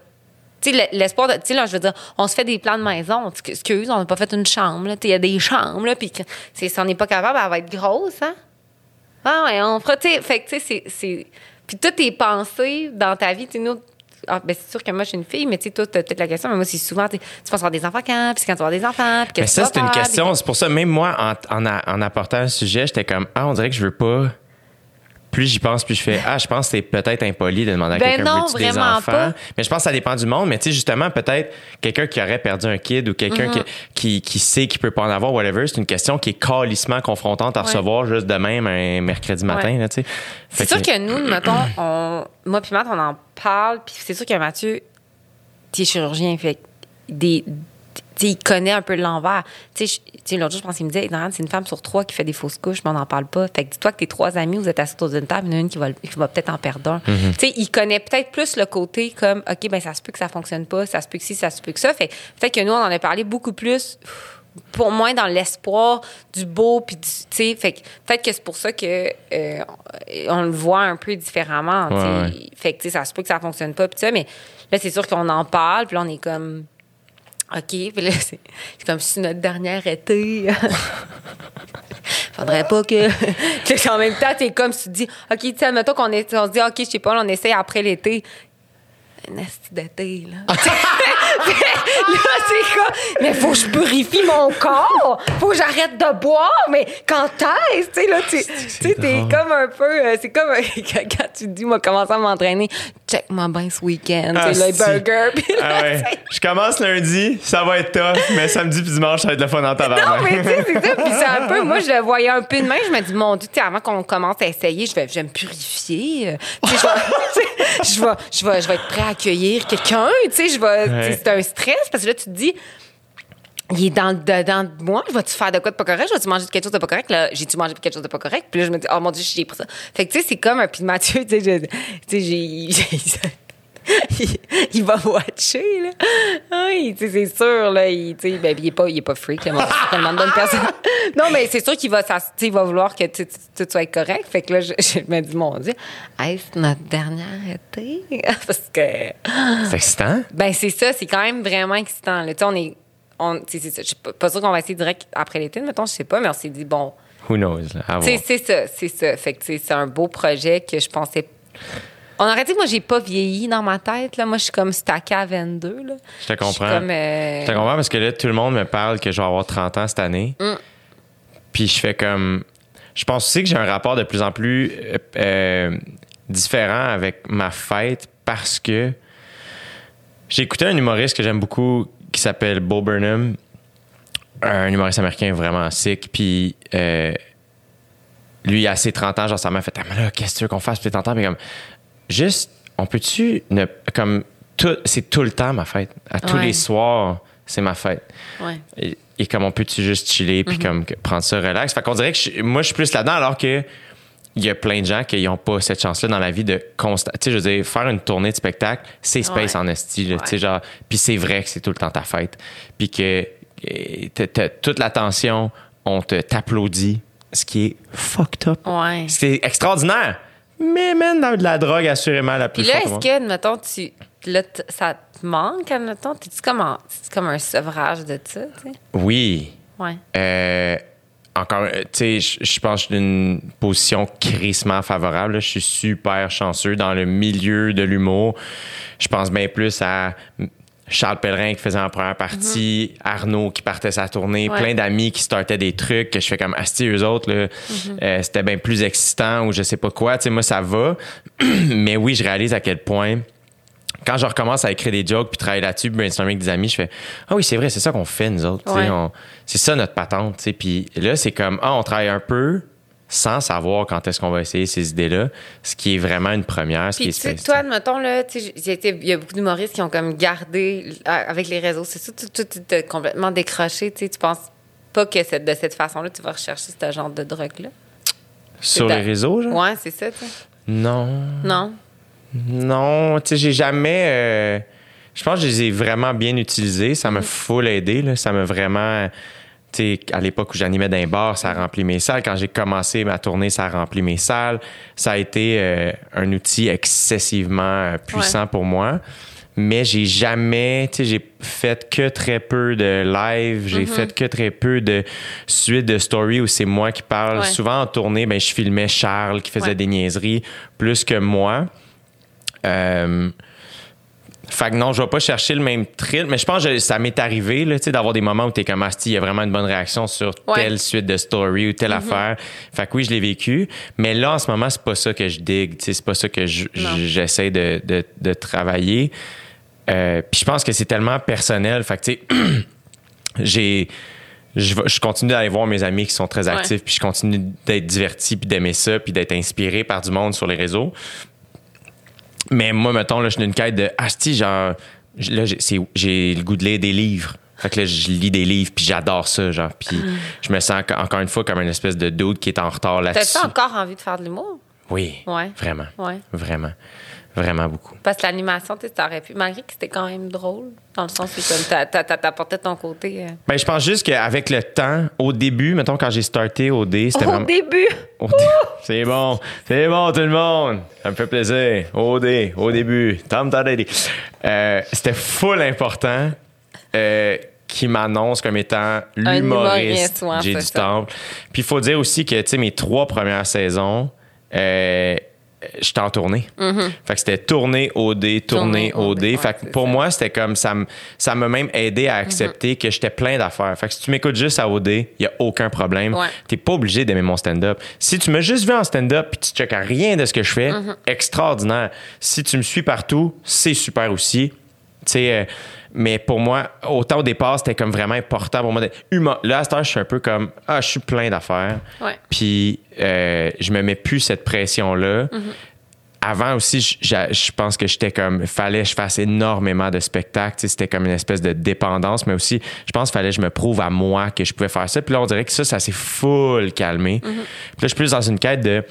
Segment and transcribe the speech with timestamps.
[0.60, 2.59] tu sais, le- l'espoir de, tu sais, là, je veux dire, on se fait des
[2.59, 5.14] plans de maison, excuse, on n'a pas fait une chambre, là, tu sais, il y
[5.14, 6.12] a des chambres, là, puis
[6.55, 8.35] si on n'est pas capable, elle va être grosse, hein.
[9.24, 11.26] Ah ouais, on fera, tu sais, fait que, tu sais, c'est,
[11.66, 13.80] puis toutes tes pensées dans ta vie, tu sais, nous,
[14.26, 16.02] ah, ben, c'est sûr que moi, je suis une fille, mais tu sais, toi, t'as
[16.02, 18.55] peut-être la question, mais moi, c'est souvent, tu penses avoir des enfants quand, puis quand
[18.55, 20.44] tu vas avoir des enfants, puis mais que ça tu vas c'est une question c'est
[20.44, 21.16] pour ça même moi
[21.51, 24.26] en, en, apportant un sujet j'étais comme ah on dirait que je veux pas
[25.39, 27.94] plus j'y pense, plus je fais Ah, je pense que c'est peut-être impoli de demander
[27.94, 29.01] à Ben quelqu'un non, veux-tu des enfants.
[29.12, 29.32] pas.
[29.56, 30.48] Mais je pense que ça dépend du monde.
[30.48, 33.62] Mais tu sais, justement, peut-être quelqu'un qui aurait perdu un kid ou quelqu'un Mm-hmm.
[33.94, 36.32] qui, qui, qui sait qu'il peut pas en avoir, whatever, c'est une question qui est
[36.44, 37.66] calissement confrontante à Ouais.
[37.66, 39.69] recevoir juste de même un mercredi matin.
[39.69, 39.78] Ouais.
[39.78, 40.02] Là, tu sais.
[40.51, 44.15] Fait C'est sûr que nous, mettons, on, moi puis Matt, on en parle, puis c'est
[44.15, 44.81] sûr que Mathieu,
[45.70, 46.60] tu es chirurgien, fait que
[47.09, 47.44] des,
[48.26, 49.44] il connaît un peu l'envers.
[49.74, 52.14] Tu sais, l'autre jour, je pense qu'il me disait, c'est une femme sur trois qui
[52.14, 53.46] fait des fausses couches, mais on n'en parle pas.
[53.48, 55.56] Fait que dis-toi que tes trois amis, vous êtes assis autour d'une table, il y
[55.56, 57.02] en a une qui va, qui va peut-être en perdre un.
[57.06, 57.32] Mhm.
[57.38, 60.18] Tu sais, il connaît peut-être plus le côté comme, OK, ben ça se peut que
[60.18, 61.94] ça fonctionne pas, ça se peut que ci, ça se peut que ça.
[61.94, 62.08] Fait
[62.38, 63.98] peut-être que nous, on en a parlé beaucoup plus
[64.72, 66.00] pour moi dans l'espoir
[66.32, 69.64] du beau puis du tu sais fait que peut-être que c'est pour ça que euh,
[70.28, 71.88] on le voit un peu différemment.
[71.88, 74.26] Ouais, fait que ça se peut que ça fonctionne pas puis ça mais
[74.72, 76.64] là c'est sûr qu'on en parle puis là on est comme
[77.56, 78.40] OK, puis là, c'est
[78.78, 80.48] c'est comme si notre dernière été.
[82.32, 83.08] Faudrait pas que.
[83.64, 86.32] que en même temps, t'es comme si tu dis, OK, tu sais, admettons qu'on est,
[86.34, 88.22] on se dit, OK, je sais pas, on essaie après l'été.
[89.30, 90.54] Un asti d'été, là.
[91.46, 92.14] là,
[92.48, 92.86] c'est quoi?
[93.20, 95.18] Mais faut que je purifie mon corps.
[95.40, 96.50] Faut que j'arrête de boire.
[96.70, 97.26] Mais quand
[97.74, 97.88] est-ce?
[97.88, 99.84] Tu sais, là, tu sais, t'es comme un peu.
[99.84, 100.48] euh, c'est comme
[100.92, 102.68] quand tu te dis, moi, commencer à m'entraîner?
[103.09, 104.34] Check-moi bien ce week-end.
[104.36, 104.78] Ah, tu sais, le si.
[104.78, 105.30] burger.
[105.34, 106.02] Puis là, Ah ouais.
[106.30, 109.46] Je commence lundi, ça va être tough, mais samedi puis dimanche, ça va être le
[109.48, 110.20] fun en Non, tabarnak.
[110.22, 110.94] mais tu sais, c'est ça.
[110.96, 112.78] Puis c'est un peu, moi, je le voyais un peu de même.
[112.86, 115.14] Je me dis, mon Dieu, tu sais, avant qu'on commence à essayer, je vais, je
[115.14, 116.36] vais me purifier.
[116.64, 116.86] Tu sais,
[117.84, 120.09] je vais, je vais, je être prêt à accueillir quelqu'un.
[120.24, 121.17] Tu sais, je vais, Ouais.
[121.18, 122.54] C'est un stress parce que là, tu te dis,
[123.72, 125.04] il est dans, dedans de moi.
[125.08, 126.08] Je vais-tu faire de quoi de pas correct?
[126.08, 127.10] Je vais-tu manger quelque chose de pas correct?
[127.10, 128.46] Là, j'ai-tu mangé quelque chose de pas correct?
[128.50, 129.66] Puis là, je me dis, oh mon Dieu, j'ai pris ça.
[129.94, 130.68] Fait que, tu sais, c'est comme un.
[130.68, 132.68] Puis Mathieu, tu sais, j'ai.
[134.20, 134.36] Il,
[134.74, 135.90] il va watcher, là.
[136.66, 137.89] Oui, c'est sûr, là.
[137.89, 139.52] Il, ben, il est pas, il est pas freak, là.
[139.52, 140.60] Moi, tellement de bonne personne.
[141.16, 144.27] Non, mais c'est sûr qu'il va, ça- il va vouloir que tout soit correct.
[144.31, 145.73] Fait que là, je, je me dis, mon Dieu,
[146.23, 148.02] est-ce notre dernière été?
[148.47, 148.81] Parce que.
[149.70, 150.23] C'est excitant.
[150.35, 152.23] Ben c'est ça, c'est quand même vraiment excitant.
[152.24, 152.35] Là.
[152.35, 152.77] Tu sais, on est,
[153.19, 153.81] on, c'est ça.
[153.82, 156.20] Je suis pas, pas sûre qu'on va essayer direct après l'été, mettons, je sais pas,
[156.20, 156.93] mais on s'est dit bon,
[157.28, 157.60] Who knows?
[158.02, 159.16] c'est ça, c'est ça.
[159.16, 161.27] Fait que c'est un beau projet que je pensais.
[162.18, 164.26] On aurait dit que moi j'ai pas vieilli dans ma tête là.
[164.26, 165.96] Moi je suis comme stacké à 22 là.
[166.20, 166.48] Je te comprends.
[166.48, 168.98] Je suis comme, euh, Je te comprends parce que là, tout le monde me parle
[169.00, 170.34] que je vais avoir 30 ans cette année.
[170.40, 170.54] Mm.
[171.52, 172.44] Puis je fais comme.
[172.94, 175.78] Je pense aussi que j'ai un rapport de plus en plus euh, euh,
[176.28, 178.92] différent avec ma fête parce que
[180.28, 183.36] j'ai écouté un humoriste que j'aime beaucoup qui s'appelle Bo Burnham,
[184.42, 186.10] un humoriste américain vraiment sick.
[186.12, 187.12] Puis euh,
[188.44, 190.44] lui, à ses 30 ans, genre, sa mère fait Ah, mais là, qu'est-ce que tu
[190.44, 190.78] veux qu'on fasse?
[190.80, 191.36] Puis 30 ans, mais comme,
[192.09, 193.66] juste, on peut-tu ne.
[193.94, 194.24] Comme,
[194.56, 195.90] tout, c'est tout le temps ma fête.
[196.10, 196.47] À tous Ouais.
[196.47, 198.02] les soirs, c'est ma fête.
[198.40, 198.60] Ouais.
[198.76, 201.72] Et, et comme on peut-tu juste chiller puis comme que- prendre ça relax?
[201.72, 203.62] Fait qu'on dirait que je- moi je suis plus là-dedans alors que
[204.36, 206.62] il y a plein de gens qui n'ont pas cette chance-là dans la vie de
[206.76, 207.10] constat.
[207.12, 209.60] Tu sais, je veux dire, faire une tournée de spectacle, c'est space Ouais.
[209.60, 210.60] en esti, tu sais, genre.
[210.89, 212.36] Puis c'est vrai que c'est tout le temps ta fête.
[212.76, 213.26] Puis que
[214.62, 215.51] toute l'attention,
[215.85, 217.01] on te t'applaudit,
[217.32, 218.60] ce qui est fucked up.
[218.66, 219.06] Ouais.
[219.09, 220.20] C'est extraordinaire.
[220.60, 223.93] Mais man, dans de la drogue, assurément la plus Puis là, est-ce que, admettons, tu,
[224.30, 226.14] là, t- ça te manque, admettons?
[226.14, 226.78] T'es-tu comme, en-
[227.12, 228.78] comme un sevrage de ça, tu sais?
[228.94, 229.52] Oui.
[229.78, 229.97] Ouais.
[230.16, 230.76] Euh,
[231.36, 235.35] encore, euh, tu sais, je- pense que je suis d'une position crissement favorable.
[235.40, 238.35] Je suis super chanceux dans le milieu de l'humour.
[238.98, 240.14] Je pense bien plus à
[240.89, 244.59] Charles Pellerin qui faisait en première partie, Arnaud qui partait sa tournée, Ouais.
[244.60, 247.48] plein d'amis qui startaient des trucs que je fais comme Asti, eux autres, là,
[248.02, 250.19] euh, c'était bien plus excitant ou je sais pas quoi.
[250.19, 250.97] Tu sais, moi, ça va.
[251.69, 253.19] Mais oui, je réalise à quel point
[254.06, 256.69] quand je recommence à écrire des jokes puis travailler là-dessus, puis brainstormer avec des amis,
[256.69, 256.90] je fais
[257.28, 258.86] ah oui c'est vrai c'est ça qu'on fait nous autres, Ouais.
[259.44, 260.52] c'est ça notre patente, tu sais.
[260.52, 262.62] Puis là c'est comme ah on travaille un peu
[263.09, 265.30] sans savoir quand est-ce qu'on va essayer ces idées-là,
[265.62, 269.12] ce qui est vraiment une première, ce Puis qui est toi, admettons, là, il y
[269.12, 271.85] a beaucoup d'humoristes qui ont comme gardé euh, avec les réseaux.
[271.85, 273.90] C'est ça, tu tu- tu t'es complètement décroché.
[273.90, 274.52] Tu penses
[274.93, 277.70] pas que c'est de cette façon-là, tu vas rechercher ce genre de drogue-là?
[278.60, 279.55] sur les réseaux, genre?
[279.55, 280.26] Ouais, c'est ça, tu sais.
[280.66, 281.06] Non,
[281.44, 281.72] Non?
[282.35, 284.59] non, tu sais j'ai jamais, euh,
[285.14, 287.14] je pense que je les ai vraiment bien utilisés, ça Mm.
[287.14, 289.09] m'a full aidé, là, ça m'a vraiment
[289.72, 292.22] tu sais, à l'époque où j'animais dans un bar, ça a rempli mes salles.
[292.22, 294.60] Quand j'ai commencé ma tournée, ça a rempli mes salles.
[294.96, 299.00] Ça a été euh, un outil excessivement euh, puissant pour moi.
[299.60, 303.68] Mais j'ai jamais, tu sais, j'ai fait que très peu de live, Mm-hmm.
[303.68, 305.02] j'ai fait que très peu de
[305.48, 307.40] suite de story où c'est moi qui parle.
[307.40, 307.44] Ouais.
[307.46, 309.74] Souvent en tournée, ben, je filmais Charles qui faisait Ouais.
[309.74, 310.42] des niaiseries
[310.78, 311.66] plus que moi.
[312.64, 313.30] Euh,
[314.50, 316.98] fait que non, je vais pas chercher le même thrill, mais je pense que ça
[316.98, 319.16] m'est arrivé là, tu sais, d'avoir des moments où tu es comme Asti, il y
[319.16, 320.54] a vraiment une bonne réaction sur Ouais.
[320.54, 322.36] telle suite de story ou telle affaire.
[322.72, 323.68] Fait que oui, je l'ai vécu,
[323.98, 326.46] mais là en ce moment, c'est pas ça que je digue, c'est pas ça que
[326.46, 329.12] je- j'essaie de, de, de travailler.
[329.90, 332.64] Euh, Puis je pense que c'est tellement personnel, fait que tu sais,
[333.40, 333.88] j'ai
[334.56, 337.86] je, je continue d'aller voir mes amis qui sont très actifs, puis je continue d'être
[337.86, 340.92] diverti, puis d'aimer ça, puis d'être inspiré par du monde sur les réseaux.
[342.50, 344.74] Mais moi, mettons, là, je suis d'une quête de Asti, genre,
[345.16, 345.44] j- là,
[345.94, 347.36] j'ai le goût de lire des livres.
[347.56, 349.72] Fait que là, je lis des livres, puis j'adore ça, genre.
[349.74, 350.00] Puis
[350.42, 353.02] je me sens encore- une fois comme une espèce de dude qui est en retard
[353.02, 353.32] là-dessus.
[353.34, 354.60] T'as-tu encore envie de faire de l'humour?
[354.90, 355.16] Oui.
[355.26, 355.50] Ouais.
[355.56, 355.86] Vraiment.
[355.98, 356.20] Ouais.
[356.32, 356.70] Vraiment.
[357.39, 357.94] Vraiment beaucoup.
[358.02, 361.09] Parce que l'animation, tu sais, t'aurais pu, malgré que c'était quand même drôle, dans le
[361.09, 363.23] sens où t'apportais ton côté.
[363.24, 366.85] euh, Ben, je pense juste qu'avec le temps, au début, mettons, quand j'ai starté au
[366.85, 367.47] D, c'était Au vraiment.
[367.47, 367.89] début!
[368.19, 368.35] Au dé-
[368.82, 370.81] C'est bon, c'est bon tout le monde.
[371.02, 371.86] Ça me fait plaisir.
[371.94, 373.19] Au dé, au début.
[373.28, 373.86] Tom Tadady.
[374.44, 376.31] Euh, C'était full important
[376.97, 377.36] euh,
[377.66, 380.81] qu'il m'annonce comme étant l'humoriste J'ai du ça.
[380.81, 381.12] temple.
[381.52, 384.10] Puis il faut dire aussi que tu sais mes trois premières saisons,
[384.55, 385.16] euh,
[385.80, 386.47] j'étais en tournée.
[387.05, 388.47] Fait que c'était tournée au dé, Mm-hmm.
[388.47, 389.89] Tournée au dé, Fait que pour ça.
[389.93, 390.86] moi, c'était comme ça me
[391.18, 392.78] ça m'a même aidé à accepter Mm-hmm.
[392.78, 393.76] que j'étais plein d'affaires.
[393.78, 396.14] Fait que si tu m'écoutes juste à OD, il y a aucun problème.
[396.14, 396.26] Ouais.
[396.47, 397.80] T'es pas obligé d'aimer mon stand-up.
[397.98, 400.43] Si tu m'as juste vu en stand-up puis tu checkes à rien de ce que
[400.43, 400.97] je fais, Mm-hmm.
[401.06, 401.90] extraordinaire.
[402.20, 404.51] Si tu me suis partout, c'est super aussi.
[405.06, 405.44] Tu sais, euh,
[405.94, 409.39] mais pour moi, autant au départ, c'était comme vraiment important pour moi d'être humain.
[409.43, 411.78] Là, à cette heure, je suis un peu comme, ah, je suis plein d'affaires.
[412.01, 412.19] Ouais.
[412.31, 415.24] Puis, euh, je me mets plus cette pression-là.
[415.24, 415.40] Mm-hmm.
[416.20, 420.69] Avant aussi, je- pense que j'étais comme, fallait que je fasse énormément de spectacles.
[420.69, 423.51] C'était comme une espèce de dépendance, mais aussi, je pense qu'il fallait que je me
[423.51, 425.01] prouve à moi que je pouvais faire ça.
[425.01, 427.20] Puis là, on dirait que ça, ça s'est full calmé.
[427.23, 427.43] Puis là,
[427.82, 428.85] je suis plus dans une quête de,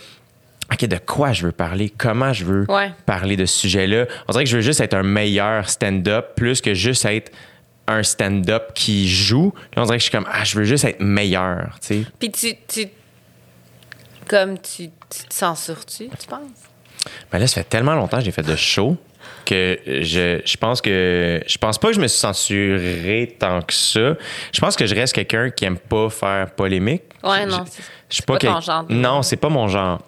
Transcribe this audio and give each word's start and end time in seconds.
OK, 0.72 0.86
de 0.86 0.98
quoi 0.98 1.32
je 1.32 1.46
veux 1.46 1.52
parler? 1.52 1.90
Comment 1.98 2.34
je 2.34 2.44
veux 2.46 2.66
Ouais. 2.70 2.92
parler 3.06 3.38
de 3.38 3.46
ce 3.46 3.58
sujet-là? 3.60 4.06
On 4.28 4.32
dirait 4.34 4.44
que 4.44 4.50
je 4.50 4.58
veux 4.58 4.62
juste 4.62 4.82
être 4.82 4.94
un 4.96 5.04
meilleur 5.04 5.70
stand-up 5.70 6.36
plus 6.36 6.60
que 6.62 6.74
juste 6.74 7.06
être 7.06 7.32
un 7.88 8.04
stand-up 8.04 8.74
qui 8.76 9.08
joue. 9.08 9.54
Là, 9.76 9.82
on 9.84 9.86
dirait 9.86 9.98
que 9.98 10.02
je 10.04 10.10
suis 10.10 10.12
comme, 10.12 10.28
ah, 10.30 10.44
je 10.44 10.58
veux 10.58 10.66
juste 10.66 10.84
être 10.84 11.00
meilleur, 11.00 11.78
tu 11.82 11.88
sais. 11.88 12.04
Puis 12.20 12.32
tu, 12.32 12.54
tu. 12.68 12.88
Comme 14.28 14.58
tu, 14.60 14.90
tu 15.10 15.24
te 15.30 15.34
censures-tu, 15.34 16.10
tu 16.10 16.28
penses? 16.28 16.42
Ben 17.32 17.40
là, 17.40 17.48
ça 17.48 17.62
fait 17.62 17.70
tellement 17.70 17.96
longtemps 17.96 18.18
que 18.18 18.26
j'ai 18.26 18.32
fait 18.32 18.42
de 18.46 18.56
show 18.58 18.98
que 19.46 19.80
je, 19.86 20.42
je 20.46 20.58
pense 20.58 20.82
que 20.82 21.42
je 21.48 21.58
pense 21.58 21.78
pas 21.78 21.88
que 21.88 21.94
je 21.94 22.02
me 22.02 22.08
suis 22.08 22.20
censuré 22.20 23.38
tant 23.40 23.62
que 23.62 23.74
ça. 23.74 24.16
Je 24.54 24.60
pense 24.60 24.76
que 24.76 24.86
je 24.86 24.94
reste 24.94 25.14
quelqu'un 25.14 25.50
qui 25.50 25.64
aime 25.64 25.78
pas 25.78 26.10
faire 26.10 26.52
polémique. 26.52 27.04
Ouais, 27.24 27.46
non, 27.46 27.64
c'est- 27.70 27.82
c'est 28.10 28.26
pas 28.26 28.38
ton 28.38 28.60
genre 28.60 28.86
Non, 28.90 29.22
c'est 29.22 29.38
pas 29.38 29.48
mon 29.50 29.70
genre. 29.70 30.02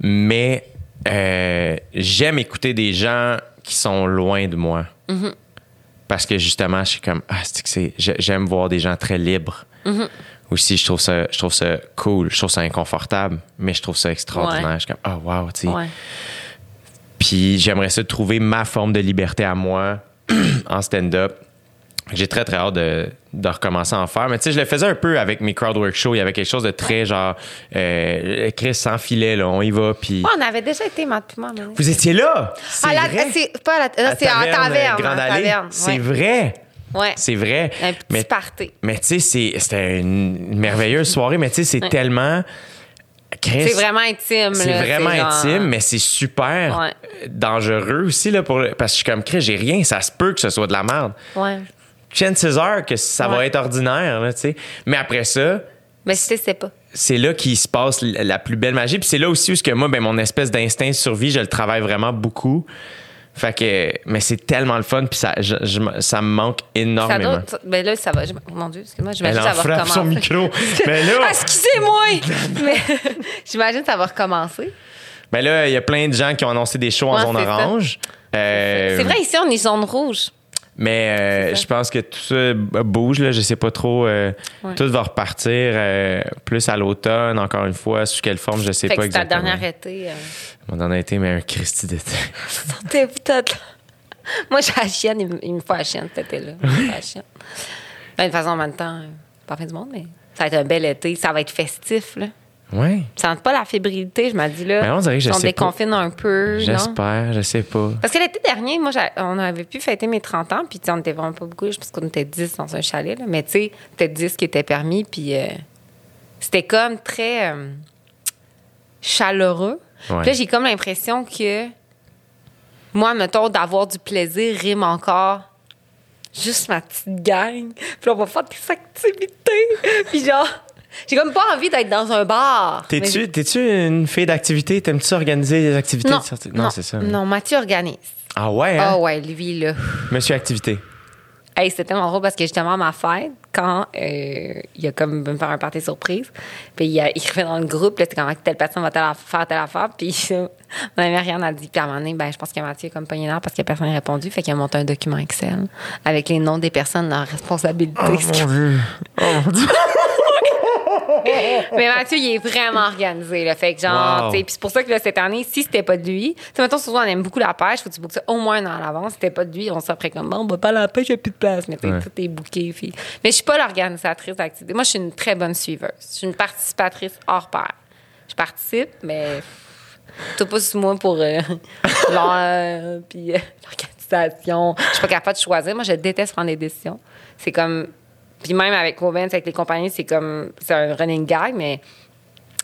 Mais 0.00 0.64
euh, 1.08 1.76
j'aime 1.94 2.38
écouter 2.38 2.74
des 2.74 2.92
gens 2.92 3.36
qui 3.62 3.74
sont 3.74 4.06
loin 4.06 4.48
de 4.48 4.56
moi. 4.56 4.86
Mm-hmm. 5.08 5.34
Parce 6.08 6.26
que 6.26 6.38
justement, 6.38 6.84
je 6.84 6.90
suis 6.90 7.00
comme 7.00 7.22
ah, 7.28 7.40
c'est 7.42 7.62
que 7.62 7.68
c'est 7.68 7.92
j'ai- 7.98 8.16
j'aime 8.18 8.46
voir 8.46 8.68
des 8.68 8.78
gens 8.78 8.96
très 8.96 9.18
libres. 9.18 9.64
Mm-hmm. 9.84 10.08
Aussi, 10.50 10.76
je 10.76 10.84
trouve 10.84 11.00
ça 11.00 11.26
je 11.30 11.38
trouve 11.38 11.52
ça 11.52 11.78
cool, 11.96 12.30
je 12.30 12.38
trouve 12.38 12.50
ça 12.50 12.60
inconfortable, 12.60 13.38
mais 13.58 13.74
je 13.74 13.82
trouve 13.82 13.96
ça 13.96 14.10
extraordinaire. 14.12 14.64
Ouais. 14.66 14.74
Je 14.74 14.78
suis 14.80 14.86
comme 14.86 14.96
ah 15.02 15.16
wow, 15.18 15.50
tu 15.52 15.62
sais. 15.62 15.68
Ouais. 15.68 15.88
Puis 17.18 17.58
j'aimerais 17.58 17.88
ça 17.88 18.04
trouver 18.04 18.38
ma 18.40 18.64
forme 18.64 18.92
de 18.92 19.00
liberté 19.00 19.42
à 19.44 19.54
moi 19.54 20.00
en 20.68 20.82
stand-up. 20.82 21.34
J'ai 22.12 22.28
très, 22.28 22.44
très 22.44 22.56
hâte 22.56 22.74
de, 22.74 23.08
de 23.32 23.48
recommencer 23.48 23.96
à 23.96 23.98
en 23.98 24.06
faire. 24.06 24.28
Mais 24.28 24.38
tu 24.38 24.44
sais, 24.44 24.52
je 24.52 24.60
le 24.60 24.64
faisais 24.64 24.86
un 24.86 24.94
peu 24.94 25.18
avec 25.18 25.40
mes 25.40 25.54
crowdwork 25.54 25.92
shows. 25.94 26.14
Il 26.14 26.18
y 26.18 26.20
avait 26.20 26.32
quelque 26.32 26.48
chose 26.48 26.62
de 26.62 26.70
très 26.70 27.04
genre, 27.04 27.34
euh, 27.74 28.50
Chris 28.56 28.74
sans 28.74 28.96
filet, 28.96 29.34
là, 29.34 29.48
on 29.48 29.60
y 29.60 29.72
va. 29.72 29.92
Puis. 30.00 30.22
On 30.36 30.40
avait 30.40 30.62
déjà 30.62 30.84
été, 30.86 31.04
donné. 31.04 31.62
Vous 31.74 31.90
étiez 31.90 32.12
là! 32.12 32.54
C'est 32.68 32.86
Ah, 32.90 32.94
là, 32.94 33.08
vrai? 33.08 33.26
c'est 33.32 33.60
pas 33.62 33.74
à 33.76 33.78
la. 33.80 34.16
c'est 34.16 34.28
en 34.30 34.40
taverne. 34.40 34.96
Grande 35.02 35.18
en 35.18 35.22
Allée. 35.22 35.42
taverne. 35.42 35.66
C'est 35.70 35.98
vrai! 35.98 36.54
Ouais. 36.94 37.12
C'est 37.16 37.34
vrai. 37.34 37.72
Un 37.82 37.92
petit 37.92 38.04
mais, 38.10 38.24
party. 38.24 38.70
mais 38.82 38.94
tu 38.98 39.00
sais, 39.02 39.18
c'est- 39.18 39.58
c'était 39.58 39.98
une 39.98 40.56
merveilleuse 40.56 41.10
soirée, 41.10 41.36
mais 41.38 41.48
tu 41.50 41.56
sais, 41.56 41.64
c'est 41.64 41.82
Ouais. 41.82 41.88
tellement. 41.90 42.42
Chris, 43.42 43.68
C'est 43.68 43.74
vraiment 43.74 44.00
intime. 44.00 44.54
c'est 44.54 44.72
vraiment 44.72 45.10
genre- 45.10 45.26
intime, 45.34 45.64
mais 45.64 45.80
c'est 45.80 45.98
super 45.98 46.78
Ouais. 46.78 46.94
dangereux 47.28 48.04
aussi, 48.06 48.30
là, 48.30 48.42
pour, 48.44 48.62
parce 48.78 48.92
que 48.92 48.98
je 48.98 49.02
suis 49.02 49.04
comme, 49.04 49.24
Chris, 49.24 49.40
j'ai 49.40 49.56
rien, 49.56 49.82
ça 49.84 50.00
se 50.00 50.12
peut 50.12 50.32
que 50.32 50.40
ce 50.40 50.48
soit 50.48 50.68
de 50.68 50.72
la 50.72 50.84
merde. 50.84 51.12
Ouais. 51.34 51.58
Chances 52.12 52.56
are 52.56 52.84
que 52.84 52.96
ça 52.96 53.28
va 53.28 53.44
être 53.46 53.56
ordinaire, 53.56 54.20
là, 54.20 54.32
tu 54.32 54.40
sais. 54.40 54.56
Mais 54.86 54.96
après 54.96 55.24
ça, 55.24 55.60
Mais 56.04 56.14
je 56.14 56.18
sais, 56.20 56.36
c'est 56.36 56.54
pas. 56.54 56.70
c'est 56.94 57.18
là 57.18 57.34
qu'il 57.34 57.56
se 57.56 57.68
passe 57.68 58.00
la 58.02 58.38
plus 58.38 58.56
belle 58.56 58.74
magie. 58.74 58.98
Puis 58.98 59.08
c'est 59.08 59.18
là 59.18 59.28
aussi 59.28 59.52
où 59.52 59.56
que 59.56 59.70
moi, 59.72 59.88
ben, 59.88 60.00
mon 60.00 60.16
espèce 60.18 60.50
d'instinct 60.50 60.88
de 60.88 60.92
survie, 60.92 61.30
je 61.30 61.40
le 61.40 61.46
travaille 61.46 61.80
vraiment 61.82 62.12
beaucoup. 62.12 62.64
Fait 63.34 63.52
que, 63.54 63.92
mais 64.06 64.20
c'est 64.20 64.38
tellement 64.46 64.78
le 64.78 64.82
fun, 64.82 65.04
puis 65.04 65.18
ça, 65.18 65.34
je- 65.36 65.56
je- 65.60 66.00
ça 66.00 66.22
me 66.22 66.28
manque 66.28 66.60
énormément. 66.74 67.42
ça- 67.46 67.58
ben 67.64 67.84
là, 67.84 67.94
ça 67.94 68.10
va. 68.12 68.24
je- 68.24 68.32
Mon 68.50 68.70
Dieu, 68.70 68.80
excuse-moi, 68.80 69.10
Elle 69.12 69.16
j'imagine 69.18 69.42
ça 69.42 69.48
va 69.52 69.54
frappe 69.62 69.88
son 69.88 70.00
recommencer. 70.04 70.20
micro. 70.30 70.50
mais 70.86 71.02
là, 71.02 71.12
Ah, 71.22 71.28
excusez-moi! 71.32 72.04
Mais 72.64 72.76
j'imagine 73.44 73.80
que 73.80 73.86
ça 73.86 73.96
va 73.98 74.06
recommencer. 74.06 74.72
ben 75.30 75.44
là, 75.44 75.68
il 75.68 75.72
y 75.74 75.76
a 75.76 75.82
plein 75.82 76.08
de 76.08 76.14
gens 76.14 76.34
qui 76.34 76.46
ont 76.46 76.50
annoncé 76.50 76.78
des 76.78 76.90
shows 76.90 77.10
en 77.10 77.20
zone 77.26 77.36
orange. 77.36 77.98
Euh, 78.34 78.96
C'est 78.96 79.02
vrai, 79.04 79.18
ici, 79.20 79.36
on 79.44 79.50
est 79.50 79.56
zone 79.58 79.84
rouge. 79.84 80.28
Mais 80.78 81.16
euh, 81.18 81.54
je 81.54 81.66
pense 81.66 81.88
que 81.88 82.00
tout 82.00 82.18
ça 82.18 82.52
bouge, 82.84 83.18
là. 83.20 83.32
Je 83.32 83.40
sais 83.40 83.56
pas 83.56 83.70
trop. 83.70 84.06
euh, 84.06 84.32
Ouais. 84.62 84.74
Tout 84.74 84.90
va 84.90 85.02
repartir 85.04 85.50
euh, 85.52 86.20
plus 86.44 86.68
à 86.68 86.76
l'automne, 86.76 87.38
encore 87.38 87.64
une 87.64 87.72
fois. 87.72 88.04
Sous 88.04 88.20
quelle 88.20 88.36
forme, 88.38 88.60
je 88.62 88.72
sais 88.72 88.88
Fait 88.88 88.94
pas 88.94 89.06
que 89.06 89.12
c'est 89.12 89.18
ta 89.18 89.22
exactement. 89.22 89.44
dernière 89.50 89.68
été. 89.68 90.08
Mon 90.68 90.76
dernier 90.76 90.98
été, 90.98 91.18
mais 91.18 91.30
un 91.30 91.40
Christy 91.40 91.86
d'été. 91.86 92.12
Moi, 94.50 94.60
j'ai 94.60 94.72
la 94.76 94.88
chienne, 94.88 95.20
il 95.20 95.28
me- 95.28 95.44
il 95.44 95.54
me 95.54 95.60
faut 95.60 95.72
la 95.74 95.84
chienne 95.84 96.08
cet 96.14 96.26
été-là. 96.32 96.52
Ben, 98.18 98.24
de 98.24 98.24
toute 98.24 98.32
façon, 98.32 98.50
en 98.50 98.56
même 98.56 98.74
temps, 98.74 99.00
pas 99.46 99.56
fin 99.56 99.66
du 99.66 99.72
monde, 99.72 99.88
mais 99.92 100.04
ça 100.34 100.44
va 100.44 100.46
être 100.48 100.54
un 100.54 100.64
bel 100.64 100.84
été. 100.84 101.14
Ça 101.14 101.32
va 101.32 101.40
être 101.40 101.50
festif, 101.50 102.16
là. 102.16 102.26
Ouais. 102.72 103.02
Ça 103.14 103.32
sent 103.32 103.40
pas 103.42 103.52
la 103.52 103.64
fébrilité, 103.64 104.30
je 104.30 104.34
me 104.34 104.48
dis, 104.48 104.64
là. 104.64 104.82
Ben, 104.82 104.94
on 104.94 104.98
dirait 104.98 105.14
que 105.18 105.20
je 105.20 105.30
on 105.30 105.34
sais 105.34 105.40
pas. 105.40 105.46
déconfine 105.46 105.92
un 105.92 106.10
peu? 106.10 106.58
J'espère, 106.58 107.32
je 107.32 107.40
sais 107.40 107.62
pas. 107.62 107.90
Parce 108.00 108.12
que 108.12 108.18
l'été 108.18 108.40
dernier, 108.44 108.78
moi, 108.78 108.90
on 109.18 109.38
avait 109.38 109.64
pu 109.64 109.80
fêter 109.80 110.06
mes 110.08 110.20
30 110.20 110.52
ans, 110.52 110.62
puis 110.68 110.80
tu 110.80 110.86
sais, 110.86 110.92
on 110.92 110.98
était 110.98 111.12
vraiment 111.12 111.32
pas 111.32 111.46
beaucoup, 111.46 111.70
je 111.70 111.78
pense 111.78 111.90
qu'on 111.90 112.06
était 112.06 112.24
10 112.24 112.56
dans 112.56 112.74
un 112.74 112.80
chalet, 112.80 113.18
là. 113.18 113.24
mais 113.28 113.44
tu 113.44 113.52
sais, 113.52 113.72
peut-être 113.96 114.14
10 114.14 114.36
qui 114.36 114.44
étaient 114.46 114.64
permis, 114.64 115.04
puis 115.04 115.36
euh, 115.36 115.46
c'était 116.40 116.64
comme 116.64 116.98
très 116.98 117.52
euh, 117.52 117.70
chaleureux. 119.00 119.80
Ouais. 120.10 120.16
Puis 120.18 120.26
là, 120.26 120.32
j'ai 120.32 120.46
comme 120.46 120.64
l'impression 120.64 121.24
que 121.24 121.66
moi, 122.92 123.14
mettons, 123.14 123.48
d'avoir 123.48 123.86
du 123.86 123.98
plaisir 123.98 124.58
rime 124.58 124.82
encore 124.82 125.42
juste 126.34 126.68
ma 126.68 126.80
petite 126.80 127.22
gang. 127.22 127.72
Puis 127.74 128.06
là, 128.06 128.12
on 128.12 128.16
va 128.16 128.26
faire 128.26 128.44
des 128.44 128.72
activités. 128.72 130.02
puis 130.10 130.24
genre, 130.24 130.48
j'ai 131.08 131.16
comme 131.16 131.32
pas 131.32 131.42
envie 131.54 131.70
d'être 131.70 131.88
dans 131.88 132.10
un 132.12 132.24
bar. 132.24 132.84
T'es-tu, 132.88 133.28
t'es-tu 133.30 133.58
une 133.86 134.06
fille 134.06 134.26
d'activité? 134.26 134.80
T'aimes-tu 134.80 135.14
organiser 135.14 135.60
des 135.62 135.76
activités? 135.76 136.10
Non, 136.54 136.70
c'est 136.70 136.82
ça. 136.82 136.98
Non, 136.98 137.24
Mathieu 137.26 137.58
organise. 137.58 137.96
Ah 138.34 138.50
ouais, 138.50 138.76
Ah 138.78 138.92
hein? 138.92 138.96
ouais, 138.98 139.20
lui, 139.20 139.58
là. 139.60 139.74
Monsieur 140.10 140.34
Activité. 140.34 140.78
Hey, 141.58 141.70
c'était 141.70 141.84
tellement 141.84 142.08
drôle 142.10 142.20
parce 142.20 142.34
que 142.36 142.44
justement, 142.44 142.74
à 142.74 142.76
ma 142.76 142.92
fête, 142.92 143.32
quand 143.50 143.86
euh, 143.98 144.60
il 144.76 144.86
a 144.86 144.92
comme 144.92 145.22
me 145.26 145.36
faire 145.38 145.48
un 145.48 145.56
party 145.56 145.80
surprise, 145.80 146.30
puis 146.76 146.84
il, 146.84 147.00
a, 147.00 147.08
il 147.16 147.22
dans 147.44 147.58
le 147.58 147.64
groupe, 147.64 147.98
là, 147.98 148.04
c'était 148.04 148.20
comment 148.20 148.34
telle 148.44 148.56
personne 148.56 148.82
va 148.82 148.90
telle 148.90 149.04
faire 149.26 149.46
telle 149.46 149.56
affaire, 149.56 149.88
puis 149.96 150.14
euh, 150.32 150.48
mon 150.98 151.04
ami 151.04 151.16
rien 151.16 151.40
a 151.42 151.52
dit. 151.54 151.68
Puis 151.68 151.80
à 151.80 151.84
un 151.84 151.86
moment 151.86 151.98
donné, 152.00 152.12
ben, 152.12 152.30
je 152.30 152.36
pense 152.36 152.52
que 152.52 152.60
Mathieu 152.60 152.88
a 152.88 152.92
comme 152.92 153.06
pogné 153.06 153.32
parce 153.42 153.56
que 153.56 153.62
personne 153.62 153.86
n'a 153.86 153.94
répondu, 153.94 154.30
fait 154.30 154.42
qu'il 154.42 154.52
a 154.52 154.56
monté 154.56 154.76
un 154.76 154.84
document 154.84 155.16
Excel 155.16 155.66
avec 156.04 156.28
les 156.28 156.40
noms 156.40 156.58
des 156.58 156.68
personnes, 156.68 157.08
leurs 157.08 157.26
responsabilités. 157.26 158.02
ce 158.20 158.32
qu'il- 158.32 158.46
Dieu. 158.46 158.78
Oh 159.22 159.24
mon 159.46 159.50
Dieu. 159.50 159.66
Mais 161.74 161.88
Mathieu, 161.88 162.18
il 162.18 162.34
est 162.34 162.38
vraiment 162.38 162.86
organisé, 162.86 163.44
là. 163.44 163.54
Fait 163.54 163.74
que 163.74 163.80
genre, 163.80 164.24
Wow. 164.26 164.30
puis 164.32 164.44
c'est 164.48 164.60
pour 164.60 164.70
ça 164.70 164.82
que 164.82 164.90
là, 164.90 164.98
cette 164.98 165.18
année, 165.18 165.44
si 165.44 165.62
c'était 165.62 165.82
pas 165.82 165.96
de 165.96 166.06
lui, 166.06 166.34
tu 166.34 166.42
sais, 166.54 166.62
mettons, 166.62 166.78
souvent, 166.78 167.00
on 167.00 167.04
aime 167.04 167.22
beaucoup 167.22 167.38
la 167.38 167.54
pêche, 167.54 167.80
faut 167.80 167.90
que 167.90 167.94
tu 167.94 168.00
bookes 168.00 168.12
ça 168.12 168.22
au 168.26 168.38
moins 168.38 168.56
un 168.64 168.66
an 168.66 168.76
à 168.76 168.80
l'avance. 168.86 169.08
Si 169.12 169.14
c'était 169.14 169.30
pas 169.30 169.44
de 169.44 169.56
lui, 169.56 169.70
on 169.70 169.80
s'appelait 169.80 170.10
comme, 170.10 170.28
bon, 170.28 170.38
on 170.38 170.46
va 170.46 170.58
pas 170.58 170.68
à 170.68 170.72
la 170.72 170.88
pêche, 170.88 171.08
il 171.08 171.12
n'y 171.12 171.18
a 171.18 171.22
plus 171.22 171.32
de 171.32 171.36
place. 171.36 171.68
Mais 171.68 171.76
tu 171.76 171.86
Ouais. 171.86 172.00
tout 172.00 172.10
est 172.16 172.28
booké, 172.28 172.72
fille. 172.72 172.92
Mais 173.24 173.30
je 173.30 173.36
suis 173.36 173.44
pas 173.44 173.58
l'organisatrice 173.58 174.36
d'activité. 174.36 174.74
Moi, 174.74 174.82
je 174.84 174.90
suis 174.90 174.98
une 174.98 175.12
très 175.12 175.34
bonne 175.34 175.54
suiveuse. 175.54 175.90
Je 176.00 176.06
suis 176.18 176.26
une 176.26 176.34
participatrice 176.34 177.18
hors 177.26 177.48
pair. 177.50 177.72
Je 178.28 178.34
participe, 178.34 178.90
mais 179.02 179.40
t'as 180.36 180.44
pas 180.46 180.60
sur 180.60 180.80
moi 180.80 180.96
pour 180.96 181.16
euh, 181.20 181.38
l'heure, 182.10 183.00
puis 183.08 183.32
euh, 183.32 183.38
l'organisation. 183.64 184.74
Je 184.78 184.92
suis 184.92 185.00
pas 185.00 185.08
capable 185.08 185.36
de 185.36 185.42
choisir. 185.42 185.74
Moi, 185.74 185.84
je 185.84 185.92
déteste 185.92 186.32
prendre 186.32 186.48
des 186.48 186.56
décisions. 186.56 186.98
C'est 187.38 187.52
comme. 187.52 187.88
Puis 188.42 188.54
même 188.54 188.72
avec 188.74 189.00
Womens, 189.00 189.28
avec 189.32 189.46
les 189.46 189.52
compagnies, 189.52 189.90
c'est 189.90 190.04
comme. 190.04 190.52
C'est 190.60 190.74
un 190.74 190.94
running 190.94 191.26
gag, 191.26 191.54
mais. 191.54 191.80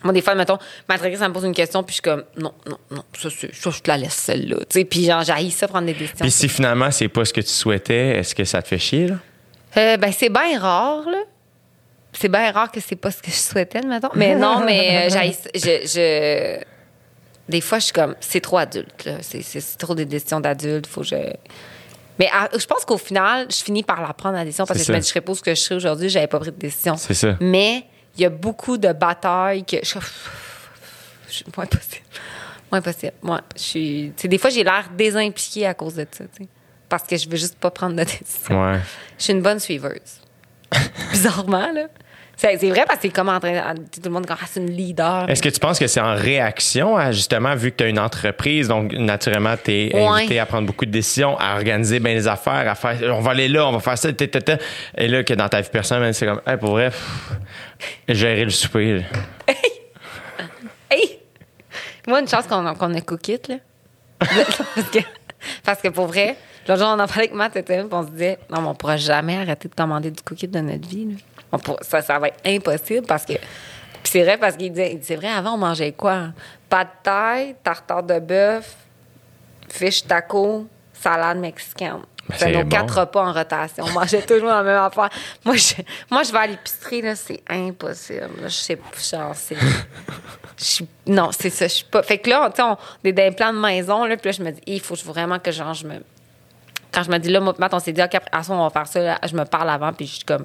Moi, 0.05 0.12
des 0.12 0.20
fois, 0.20 0.35
mettons, 0.35 0.59
ma 0.89 0.97
directrice, 0.97 1.23
elle 1.23 1.28
me 1.28 1.32
pose 1.35 1.44
une 1.44 1.55
question, 1.55 1.85
puis 1.85 1.93
je 1.93 1.94
suis 1.94 2.03
comme, 2.03 2.24
non, 2.36 2.53
non, 2.69 2.77
non, 2.90 3.05
ça, 3.16 3.31
ça, 3.31 3.70
je 3.70 3.78
te 3.81 3.89
la 3.89 3.97
laisse 3.99 4.15
celle-là. 4.15 4.57
Tu 4.69 4.81
sais, 4.81 4.85
puis 4.85 5.05
genre, 5.05 5.23
j'haïs 5.23 5.53
ça, 5.53 5.69
prendre 5.69 5.86
des 5.86 5.93
décisions. 5.93 6.16
Puis 6.23 6.31
si 6.32 6.49
finalement, 6.49 6.90
c'est 6.90 7.07
pas 7.07 7.24
ce 7.24 7.32
que 7.32 7.40
tu 7.40 7.51
souhaitais, 7.51 8.19
est-ce 8.19 8.35
que 8.35 8.43
ça 8.44 8.61
te 8.62 8.66
fait 8.66 8.78
chier, 8.81 9.07
là? 9.07 9.15
Euh, 9.77 9.97
ben, 9.99 10.11
c'est 10.11 10.28
bien 10.28 10.59
rare, 10.59 11.09
là. 11.09 11.19
C'est 12.12 12.28
bien 12.28 12.51
rare 12.51 12.73
que 12.73 12.81
c'est 12.81 12.97
pas 12.97 13.12
ce 13.12 13.23
que 13.23 13.31
je 13.31 13.36
souhaitais, 13.36 13.81
mettons. 13.82 14.09
Mais 14.16 14.35
non, 14.35 14.65
mais 14.66 15.07
euh, 15.09 15.31
je, 15.55 15.61
je- 15.86 16.65
Des 17.49 17.61
fois, 17.61 17.78
je 17.78 17.85
suis 17.85 17.93
comme, 17.93 18.16
c'est 18.19 18.40
trop 18.40 18.59
adulte, 18.59 19.05
là. 19.05 19.19
C'est, 19.20 19.78
trop 19.78 19.94
des 19.94 20.05
décisions 20.05 20.40
d'adultes. 20.40 20.89
Faut 20.89 21.03
que 21.03 21.07
je. 21.07 21.16
Mais 22.19 22.29
à- 22.33 22.49
je 22.57 22.65
pense 22.67 22.85
qu'au 22.85 22.99
final, 22.99 23.47
je 23.51 23.57
finis 23.63 23.83
par 23.83 24.01
la 24.03 24.13
prendre 24.13 24.37
la 24.37 24.45
décision 24.45 24.67
parce 24.67 24.79
que 24.79 24.85
je 24.85 24.93
me 24.93 24.97
ça. 24.97 25.01
dis, 25.01 25.07
je 25.07 25.11
serais 25.11 25.21
pas 25.21 25.35
ce 25.35 25.43
que 25.43 25.55
je 25.55 25.61
serais 25.61 25.75
aujourd'hui, 25.77 26.09
j'avais 26.09 26.27
pas 26.27 26.39
pris 26.39 26.51
de 26.53 26.57
décision. 26.57 26.97
C'est 26.97 27.15
ça. 27.15 27.37
Mais 27.41 27.85
il 28.17 28.23
y 28.23 28.25
a 28.25 28.31
beaucoup 28.31 28.77
de 28.79 28.93
batailles 28.93 29.65
que 29.65 29.79
je. 29.83 29.95
je 31.29 31.33
suis 31.33 31.45
moins 31.57 31.67
possible. 31.67 32.05
Moins 32.71 32.81
possible. 32.83 33.13
Moi, 33.23 33.41
je 33.57 33.61
suis. 33.63 34.13
des 34.25 34.39
fois, 34.39 34.51
j'ai 34.51 34.65
l'air 34.65 34.89
désimpliquée 34.97 35.67
à 35.67 35.75
cause 35.75 35.95
de 35.95 36.07
ça. 36.11 36.25
Parce 36.89 37.05
que 37.05 37.17
je 37.17 37.29
veux 37.29 37.37
juste 37.37 37.57
pas 37.57 37.71
prendre 37.71 37.97
de 37.97 38.05
décision. 38.05 38.63
Ouais. 38.63 38.81
Je 39.19 39.25
suis 39.25 39.33
une 39.33 39.43
bonne 39.43 39.59
suiveuse. 39.59 40.21
Bizarrement, 41.11 41.71
là. 41.73 41.87
C'est 42.43 42.70
vrai 42.70 42.85
parce 42.86 42.97
que 42.98 43.02
c'est 43.02 43.09
comme 43.10 43.28
en 43.28 43.39
train. 43.39 43.74
Tout 43.74 44.01
le 44.05 44.10
monde 44.10 44.24
dit 44.27 44.32
ah, 44.32 44.36
c'est 44.51 44.59
une 44.60 44.70
leader. 44.70 45.31
Est-ce 45.31 45.40
que 45.40 45.48
tu 45.48 45.60
penses 45.60 45.78
que 45.78 45.86
c'est 45.86 46.01
en 46.01 46.16
réaction 46.16 46.97
à 46.97 47.12
justement, 47.12 47.55
vu 47.55 47.70
que 47.70 47.77
tu 47.77 47.85
as 47.85 47.89
une 47.89 48.01
entreprise, 48.01 48.66
donc 48.66 48.93
naturellement, 48.93 49.55
tu 49.62 49.70
es 49.70 49.94
Ouais. 49.94 50.01
invité 50.06 50.40
à 50.40 50.47
prendre 50.47 50.66
beaucoup 50.66 50.85
de 50.85 50.90
décisions, 50.90 51.39
à 51.39 51.55
organiser 51.55 52.01
bien 52.01 52.14
les 52.14 52.27
affaires, 52.27 52.69
à 52.69 52.74
faire 52.74 52.97
on 53.16 53.20
va 53.20 53.31
aller 53.31 53.47
là, 53.48 53.66
on 53.69 53.73
va 53.73 53.78
faire 53.81 53.97
ça, 53.97 54.12
ta, 54.12 54.27
ta, 54.27 54.40
ta. 54.40 54.56
et 54.97 55.06
là, 55.06 55.23
que 55.23 55.35
dans 55.35 55.48
ta 55.48 55.60
vie 55.60 55.69
personnelle, 55.70 56.14
c'est 56.14 56.27
comme, 56.27 56.40
hey, 56.47 56.56
pour 56.56 56.70
vrai, 56.70 56.90
pff, 56.90 57.32
gérer 58.09 58.44
le 58.44 58.51
souper. 58.51 58.94
là. 58.98 59.02
Hey! 60.90 61.19
Moi, 62.09 62.20
une 62.20 62.28
chance 62.28 62.47
qu'on 62.48 62.74
qu'on 62.74 62.93
ait 62.94 63.01
cookit, 63.02 63.39
là. 63.48 63.56
parce, 64.74 64.90
que, 64.90 64.98
parce 65.64 65.81
que 65.81 65.89
pour 65.89 66.06
vrai, 66.06 66.36
l'autre 66.69 66.81
jour, 66.81 66.89
on 66.90 66.98
en 66.98 67.06
parlait 67.06 67.24
avec 67.31 67.35
Matt 67.35 67.56
et 67.56 67.64
on 67.90 68.05
se 68.05 68.10
disait, 68.10 68.39
non, 68.51 68.60
mais 68.62 68.69
on 68.69 68.74
pourra 68.74 68.97
jamais 68.97 69.36
arrêter 69.36 69.69
de 69.69 69.74
commander 69.74 70.10
du 70.10 70.20
cookie 70.23 70.48
de 70.48 70.59
notre 70.60 70.89
vie. 70.89 71.06
là. 71.06 71.14
Ça, 71.83 72.03
ça 72.03 72.19
va 72.19 72.29
être 72.29 72.41
impossible 72.47 73.07
parce 73.07 73.24
que. 73.24 73.35
Puis 73.35 74.11
c'est 74.11 74.23
vrai 74.23 74.37
parce 74.37 74.57
qu'il 74.57 74.73
disait, 74.73 74.95
dit, 74.95 75.05
c'est 75.05 75.16
vrai, 75.16 75.29
avant, 75.29 75.53
on 75.55 75.59
mangeait 75.59 75.93
quoi? 75.93 76.29
Pas 76.69 76.85
de 76.85 76.91
taille, 77.03 77.55
tartare 77.62 78.03
de 78.03 78.19
bœuf, 78.19 78.74
fish 79.69 80.05
taco, 80.07 80.66
salade 80.93 81.39
mexicaine. 81.39 82.01
Ben, 82.29 82.37
C'est 82.39 82.45
c'est 82.47 82.53
nos 82.53 82.62
bon. 82.62 82.69
quatre 82.69 83.01
repas 83.01 83.24
en 83.29 83.33
rotation. 83.33 83.85
On 83.87 83.91
mangeait 83.93 84.23
toujours 84.23 84.49
la 84.49 84.62
même 84.62 84.77
affaire. 84.79 85.11
Moi, 85.45 85.57
je, 85.57 85.74
moi, 86.11 86.23
je 86.23 86.33
vais 86.33 86.39
à 86.39 86.47
l'épicerie, 86.47 87.03
là, 87.03 87.15
c'est 87.15 87.43
impossible. 87.49 88.31
là. 88.41 88.49
Je 88.49 88.55
sais 88.55 88.77
pas, 88.77 89.33
je 90.59 90.85
non, 91.07 91.31
c'est 91.33 91.51
ça, 91.51 91.66
je 91.66 91.73
suis 91.74 91.85
pas. 91.85 92.03
Fait 92.03 92.19
que 92.19 92.31
là, 92.31 92.49
tu 92.51 92.57
sais, 92.57 92.62
on 92.62 92.77
est 93.05 93.12
dans 93.12 93.35
plan 93.35 93.53
de 93.53 93.59
maison, 93.59 94.05
là, 94.05 94.16
puis 94.16 94.31
là, 94.31 94.33
je 94.33 94.43
me 94.43 94.51
dis, 94.53 94.61
il 94.66 94.81
faut 94.81 94.95
vraiment 94.95 95.39
que 95.39 95.51
genre, 95.51 95.74
je 95.74 95.87
me. 95.87 95.95
Quand 96.93 97.02
je 97.02 97.10
me 97.10 97.19
dis 97.19 97.31
là, 97.31 97.40
moi, 97.40 97.55
on 97.59 97.78
s'est 97.78 97.93
dit, 97.93 98.02
OK, 98.02 98.14
après, 98.14 98.31
à 98.32 98.43
ça, 98.43 98.52
on 98.52 98.62
va 98.62 98.70
faire 98.70 98.86
ça, 98.86 99.01
là, 99.01 99.19
je 99.27 99.35
me 99.35 99.44
parle 99.44 99.70
avant, 99.70 99.93
puis 99.93 100.06
je 100.06 100.16
suis 100.16 100.24
comme, 100.24 100.44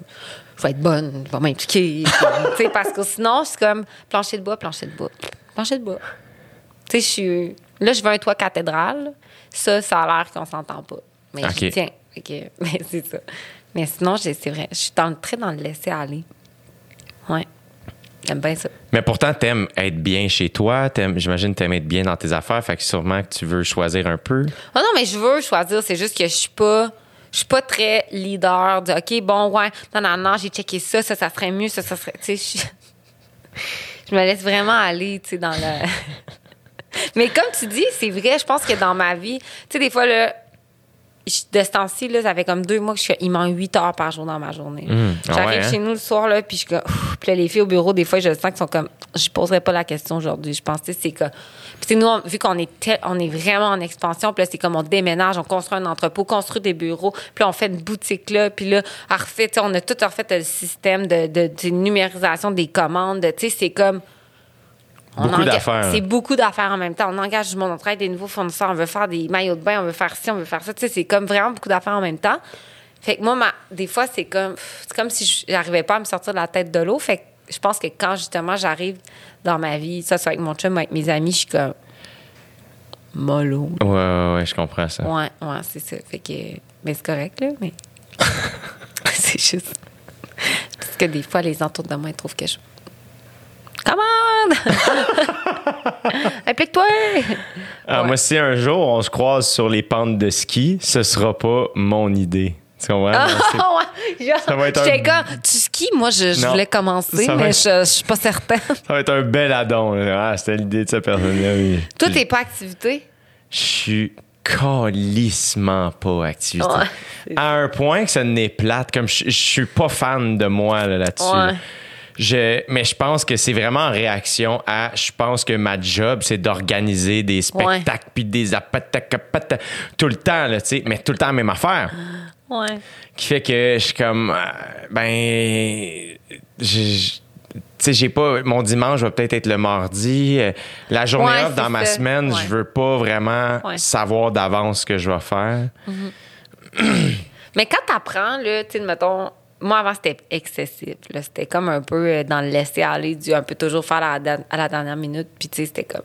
je 0.56 0.64
vais 0.64 0.70
être 0.70 0.80
bonne, 0.80 1.24
je 1.26 1.32
vais 1.32 1.40
m'impliquer. 1.40 2.04
tu 2.58 2.64
sais, 2.64 2.70
parce 2.70 2.92
que 2.92 3.04
sinon, 3.04 3.44
c'est 3.44 3.60
comme 3.60 3.86
plancher 4.10 4.38
de 4.38 4.44
bois, 4.44 4.58
plancher 4.58 4.86
de 4.86 4.92
bois, 4.92 5.12
plancher 5.54 5.78
de 5.78 5.84
bois. 5.84 6.00
Tu 6.90 6.92
sais, 6.92 7.00
je 7.02 7.06
suis. 7.06 7.56
Là, 7.80 7.94
je 7.94 8.02
veux 8.02 8.10
un 8.10 8.18
toit 8.18 8.36
cathédrale. 8.36 9.14
Ça, 9.50 9.82
ça 9.82 10.02
a 10.02 10.08
l'air 10.08 10.32
qu'on 10.32 10.46
s'entend 10.46 10.84
pas. 10.84 10.98
Mais 11.34 11.44
OK. 11.44 11.52
je 11.60 11.68
tiens. 11.68 11.90
Que- 12.16 12.50
mais 12.60 12.82
c'est 12.90 13.06
ça. 13.06 13.20
Mais 13.76 13.86
sinon, 13.86 14.18
c'est 14.18 14.34
vrai. 14.50 14.68
Je 14.72 14.78
suis 14.78 14.92
dans, 14.96 15.14
très 15.14 15.38
dans 15.38 15.52
le 15.52 15.58
laisser 15.58 15.92
aller. 15.92 16.24
Ouais. 17.30 17.46
J'aime 18.26 18.40
bien 18.40 18.56
ça. 18.56 18.70
Mais 18.92 19.02
pourtant, 19.02 19.34
t'aimes 19.34 19.68
être 19.78 20.02
bien 20.02 20.28
chez 20.28 20.50
toi, 20.50 20.90
j'imagine 21.16 21.56
t'aimes 21.56 21.74
être 21.74 21.88
bien 21.88 22.04
dans 22.04 22.18
tes 22.18 22.34
affaires, 22.34 22.64
fait 22.64 22.76
que 22.76 22.84
sûrement 22.84 23.22
que 23.24 23.30
tu 23.30 23.46
veux 23.46 23.64
choisir 23.64 24.08
un 24.08 24.18
peu. 24.18 24.46
Ah 24.74 24.80
non, 24.80 24.90
mais 24.96 25.06
je 25.06 25.18
veux 25.18 25.42
choisir. 25.42 25.82
C'est 25.84 25.96
juste 25.96 26.18
que 26.18 26.24
je 26.24 26.34
suis 26.34 26.50
pas. 26.50 26.90
Je 27.32 27.40
suis 27.40 27.46
pas 27.46 27.62
très 27.62 28.06
leader 28.12 28.82
de 28.82 28.94
OK, 28.94 29.22
bon, 29.22 29.50
ouais, 29.50 29.70
non, 29.94 30.02
non, 30.02 30.18
non, 30.18 30.38
j'ai 30.38 30.48
checké 30.48 30.80
ça, 30.80 31.02
ça, 31.02 31.14
ça 31.14 31.30
serait 31.30 31.52
mieux, 31.52 31.68
ça, 31.68 31.82
ça 31.82 31.96
serait. 31.98 32.14
Tu 32.24 32.38
sais, 32.38 32.60
je, 32.60 33.60
je 34.10 34.16
me 34.16 34.22
laisse 34.22 34.42
vraiment 34.42 34.72
aller, 34.72 35.20
tu 35.20 35.32
sais, 35.32 35.38
dans 35.38 35.52
le. 35.52 35.88
mais 37.16 37.28
comme 37.28 37.52
tu 37.58 37.68
dis, 37.68 37.86
c'est 37.92 38.10
vrai, 38.10 38.40
je 38.40 38.46
pense 38.46 38.64
que 38.64 38.74
dans 38.74 38.96
ma 38.96 39.14
vie, 39.16 39.40
tu 39.40 39.46
sais, 39.72 39.80
des 39.80 39.90
fois, 39.90 40.06
là, 40.06 40.34
de 41.52 41.64
ce 41.64 41.72
temps-ci, 41.72 42.08
là, 42.08 42.22
ça 42.22 42.34
fait 42.34 42.44
comme 42.46 42.66
deux 42.66 42.80
mois 42.80 42.94
que 42.94 43.00
je 43.00 43.04
suis, 43.06 43.16
il 43.20 43.30
manque 43.32 43.56
huit 43.56 43.76
heures 43.76 43.94
par 43.94 44.12
jour 44.12 44.26
dans 44.26 44.40
ma 44.40 44.52
journée. 44.52 44.86
Mmh. 44.88 45.14
Ah 45.30 45.34
J'arrive 45.34 45.60
ouais, 45.60 45.66
hein? 45.66 45.72
chez 45.72 45.78
nous 45.78 45.90
le 45.92 45.98
soir, 45.98 46.28
là, 46.28 46.42
puis 46.42 46.58
je 46.58 46.62
suis 46.62 46.68
comme, 46.70 46.82
Ouf. 46.86 47.18
Puis 47.20 47.32
là, 47.32 47.36
les 47.36 47.48
filles 47.48 47.62
au 47.62 47.66
bureau, 47.66 47.94
des 47.94 48.06
fois, 48.06 48.20
je 48.20 48.30
sens 48.34 48.42
qu'elles 48.42 48.58
sont 48.58 48.68
comme, 48.68 48.90
je 49.16 49.30
poserai 49.30 49.60
pas 49.60 49.72
la 49.72 49.84
question 49.84 50.18
aujourd'hui. 50.18 50.54
Je 50.54 50.62
pense 50.62 50.82
que 50.82 50.94
c'est 50.94 51.12
que. 51.12 51.26
Puis 51.86 51.96
nous, 51.96 52.08
on- 52.08 52.22
vu 52.26 52.40
qu'on 52.40 52.58
est, 52.58 52.70
tel- 52.80 53.00
on 53.04 53.20
est 53.20 53.28
vraiment 53.30 53.68
en 53.68 53.80
expansion, 53.80 54.34
puis 54.34 54.44
là, 54.46 54.50
c'est 54.52 54.58
comme 54.58 54.76
on 54.76 54.84
déménage, 54.84 55.38
on 55.38 55.44
construit 55.44 55.78
un 55.80 55.86
entrepôt, 55.86 56.24
construit 56.24 56.62
des 56.62 56.74
bureaux, 56.74 57.12
puis 57.12 57.44
là, 57.44 57.50
on 57.50 57.52
fait 57.54 57.68
une 57.68 57.78
boutique 57.82 58.30
là, 58.30 58.50
puis 58.50 58.70
là, 58.70 58.82
on 59.12 59.14
refait, 59.16 59.52
on 59.62 59.74
a 59.74 59.82
tout 59.82 59.96
refait 60.04 60.26
le 60.30 60.44
système 60.44 61.08
de, 61.08 61.28
de, 61.28 61.52
de 61.62 61.70
numérisation 61.70 62.52
des 62.52 62.68
commandes, 62.68 63.20
de, 63.22 63.32
tu 63.32 63.50
sais, 63.50 63.56
c'est 63.60 63.70
comme. 63.72 64.02
Beaucoup 65.18 65.44
d'affaires. 65.44 65.90
C'est 65.92 66.02
beaucoup 66.02 66.36
d'affaires 66.36 66.72
en 66.72 66.78
même 66.78 66.94
temps. 66.96 67.10
On 67.12 67.18
engage 67.18 67.50
du 67.52 67.58
monde, 67.58 67.72
on 67.72 67.78
travaille 67.78 67.98
des 67.98 68.10
nouveaux 68.10 68.28
fournisseurs, 68.28 68.70
on 68.70 68.74
veut 68.76 68.86
faire 68.86 69.08
des 69.08 69.28
maillots 69.28 69.56
de 69.56 69.62
bain, 69.62 69.82
on 69.82 69.86
veut 69.86 69.92
faire 69.92 70.16
ci, 70.16 70.30
on 70.32 70.36
veut 70.36 70.46
faire 70.46 70.62
ça. 70.64 70.74
Tu 70.74 70.82
sais, 70.82 70.94
c'est 70.94 71.06
comme 71.06 71.26
vraiment 71.26 71.52
beaucoup 71.52 71.70
d'affaires 71.70 71.94
en 71.94 72.02
même 72.02 72.18
temps. 72.20 72.38
Fait 73.02 73.16
que 73.18 73.24
moi, 73.24 73.36
ma- 73.36 73.54
des 73.72 73.88
fois, 73.88 74.06
c'est 74.08 74.26
comme, 74.26 74.56
c'est 74.82 74.94
comme 74.96 75.10
si 75.10 75.46
j'arrivais 75.48 75.84
pas 75.84 75.96
à 75.96 76.00
me 76.00 76.06
sortir 76.06 76.34
de 76.34 76.40
la 76.40 76.48
tête 76.48 76.72
de 76.72 76.80
l'eau. 76.80 77.00
Fait 77.00 77.18
que 77.18 77.24
je 77.50 77.60
pense 77.60 77.80
que 77.80 77.88
quand 77.88 78.16
justement 78.16 78.56
j'arrive 78.56 78.98
dans 79.44 79.58
ma 79.60 79.78
vie, 79.78 80.02
ça, 80.04 80.18
c'est 80.18 80.30
avec 80.30 80.40
mon 80.40 80.54
chum, 80.56 80.78
avec 80.78 80.92
mes 80.92 81.08
amis, 81.10 81.32
je 81.32 81.38
suis 81.38 81.46
comme 81.48 81.74
mollo. 83.16 83.70
Ouais, 83.82 83.88
ouais, 83.88 84.34
ouais, 84.36 84.46
je 84.46 84.54
comprends 84.56 84.90
ça. 84.90 85.04
Ouais, 85.04 85.30
ouais, 85.42 85.60
c'est 85.64 85.80
ça. 85.80 85.96
Fait 86.10 86.20
que, 86.20 86.34
mais 86.84 86.94
c'est 86.94 87.06
correct, 87.06 87.40
là, 87.40 87.50
mais 87.62 87.74
c'est 89.14 89.40
juste. 89.40 89.74
Parce 90.80 90.98
que 90.98 91.06
des 91.06 91.24
fois, 91.24 91.42
les 91.42 91.62
entours 91.64 91.86
de 91.86 91.96
moi, 91.96 92.10
ils 92.10 92.16
trouvent 92.16 92.36
que 92.36 92.46
je. 92.48 92.58
Commande! 93.90 94.58
Implique-toi! 96.46 96.84
Ah, 97.90 98.02
Ouais. 98.02 98.08
Moi, 98.08 98.18
si 98.18 98.38
un 98.38 98.58
jour 98.58 98.80
on 98.86 99.02
se 99.02 99.10
croise 99.10 99.48
sur 99.50 99.70
les 99.70 99.82
pentes 99.82 100.18
de 100.18 100.30
ski, 100.30 100.78
ce 100.82 101.04
sera 101.04 101.38
pas 101.38 101.68
mon 101.74 102.14
idée. 102.14 102.54
Tu 102.82 102.88
comprends? 102.88 103.12
Ah, 103.14 103.28
ouais. 104.20 104.34
Ça 104.46 104.56
va 104.58 104.68
être 104.68 104.82
un- 104.82 104.98
comme, 105.00 105.38
tu 105.42 105.58
skis? 105.58 105.90
Moi, 105.96 106.10
je, 106.10 106.46
voulais 106.48 106.66
commencer, 106.66 107.24
Ça 107.26 107.36
mais 107.38 107.50
être- 107.52 107.56
je, 107.64 107.80
je 107.80 107.86
suis 107.86 108.04
pas 108.04 108.18
certaine. 108.18 108.60
ça 108.68 108.76
va 108.94 109.00
être 109.00 109.10
un 109.14 109.22
bel 109.22 109.54
addon. 109.54 109.94
Ah, 110.14 110.36
c'était 110.36 110.58
l'idée 110.58 110.84
de 110.84 110.90
cette 110.90 111.06
personne-là. 111.06 111.54
oui. 111.56 111.80
Toi, 111.98 112.10
t'es 112.10 112.26
pas 112.26 112.40
activité? 112.40 113.06
Je 113.50 113.58
suis 113.58 114.14
calissement 114.44 115.92
pas 115.92 116.26
activité. 116.28 116.68
Ouais, 116.70 117.36
à 117.38 117.54
un 117.54 117.70
point 117.70 118.04
que 118.04 118.12
ça 118.12 118.26
n'est 118.26 118.50
plate, 118.50 118.92
comme 118.92 119.08
je, 119.08 119.24
je 119.26 119.30
suis 119.30 119.66
pas 119.66 119.88
fan 119.88 120.38
de 120.38 120.48
moi 120.48 120.86
là, 120.88 120.98
là-dessus. 120.98 121.24
Ouais. 121.34 121.54
Je, 122.18 122.62
mais 122.68 122.84
je 122.84 122.96
pense 122.96 123.24
que 123.24 123.36
c'est 123.36 123.54
vraiment 123.54 123.82
en 123.88 123.92
réaction 123.92 124.62
à. 124.66 124.92
Je 124.96 125.12
pense 125.16 125.46
que 125.46 125.54
ma 125.54 125.80
job, 125.80 126.20
c'est 126.24 126.38
d'organiser 126.40 127.22
des 127.24 127.42
spectacles 127.42 128.08
puis 128.16 128.26
des 128.26 128.54
apatacapata 128.56 129.58
tout 129.98 130.08
le 130.08 130.16
temps, 130.16 130.48
là, 130.48 130.60
tu 130.60 130.68
sais, 130.68 130.84
mais 130.86 130.98
tout 130.98 131.12
le 131.12 131.18
temps 131.20 131.28
la 131.28 131.34
même 131.34 131.50
affaire. 131.50 131.92
Ouais. 132.50 132.80
Qui 133.16 133.28
fait 133.28 133.42
que 133.42 133.76
je 133.78 133.84
suis 133.86 133.94
comme. 133.94 134.32
euh, 134.32 134.36
Ben. 134.90 136.18
Tu 136.60 137.22
sais, 137.78 137.94
j'ai 137.94 138.10
pas. 138.10 138.42
Mon 138.44 138.64
dimanche 138.64 139.02
va 139.02 139.12
peut-être 139.12 139.34
être 139.34 139.46
le 139.48 139.58
mardi. 139.58 140.38
Euh, 140.40 140.52
La 140.90 141.06
journée 141.06 141.32
Ouais, 141.32 141.44
off 141.46 141.56
dans 141.56 141.70
ma 141.70 141.86
ça. 141.86 141.96
semaine, 141.96 142.32
Ouais. 142.34 142.40
je 142.44 142.48
veux 142.48 142.64
pas 142.64 142.98
vraiment 142.98 143.60
Ouais. 143.64 143.78
savoir 143.78 144.32
d'avance 144.32 144.82
ce 144.82 144.86
que 144.88 144.98
je 144.98 145.12
vais 145.12 145.20
faire. 145.20 145.70
Mais 147.56 147.66
quand 147.66 147.78
t'apprends, 147.88 148.38
là, 148.38 148.64
tu 148.64 148.78
sais, 148.78 148.80
mettons, 148.80 149.30
moi, 149.60 149.80
avant, 149.80 149.94
c'était 149.94 150.18
excessif. 150.30 150.96
C'était 151.14 151.46
comme 151.46 151.70
un 151.70 151.82
peu 151.82 152.08
euh, 152.08 152.24
dans 152.24 152.42
le 152.42 152.50
laisser 152.50 152.84
aller, 152.84 153.16
du 153.16 153.34
un 153.34 153.42
peu 153.42 153.56
toujours 153.56 153.84
faire 153.84 154.04
à 154.04 154.20
la, 154.20 154.38
à 154.50 154.58
la 154.58 154.70
dernière 154.70 154.96
minute. 154.96 155.28
Puis, 155.40 155.50
tu 155.50 155.58
sais, 155.58 155.66
c'était 155.66 155.84
comme, 155.84 156.04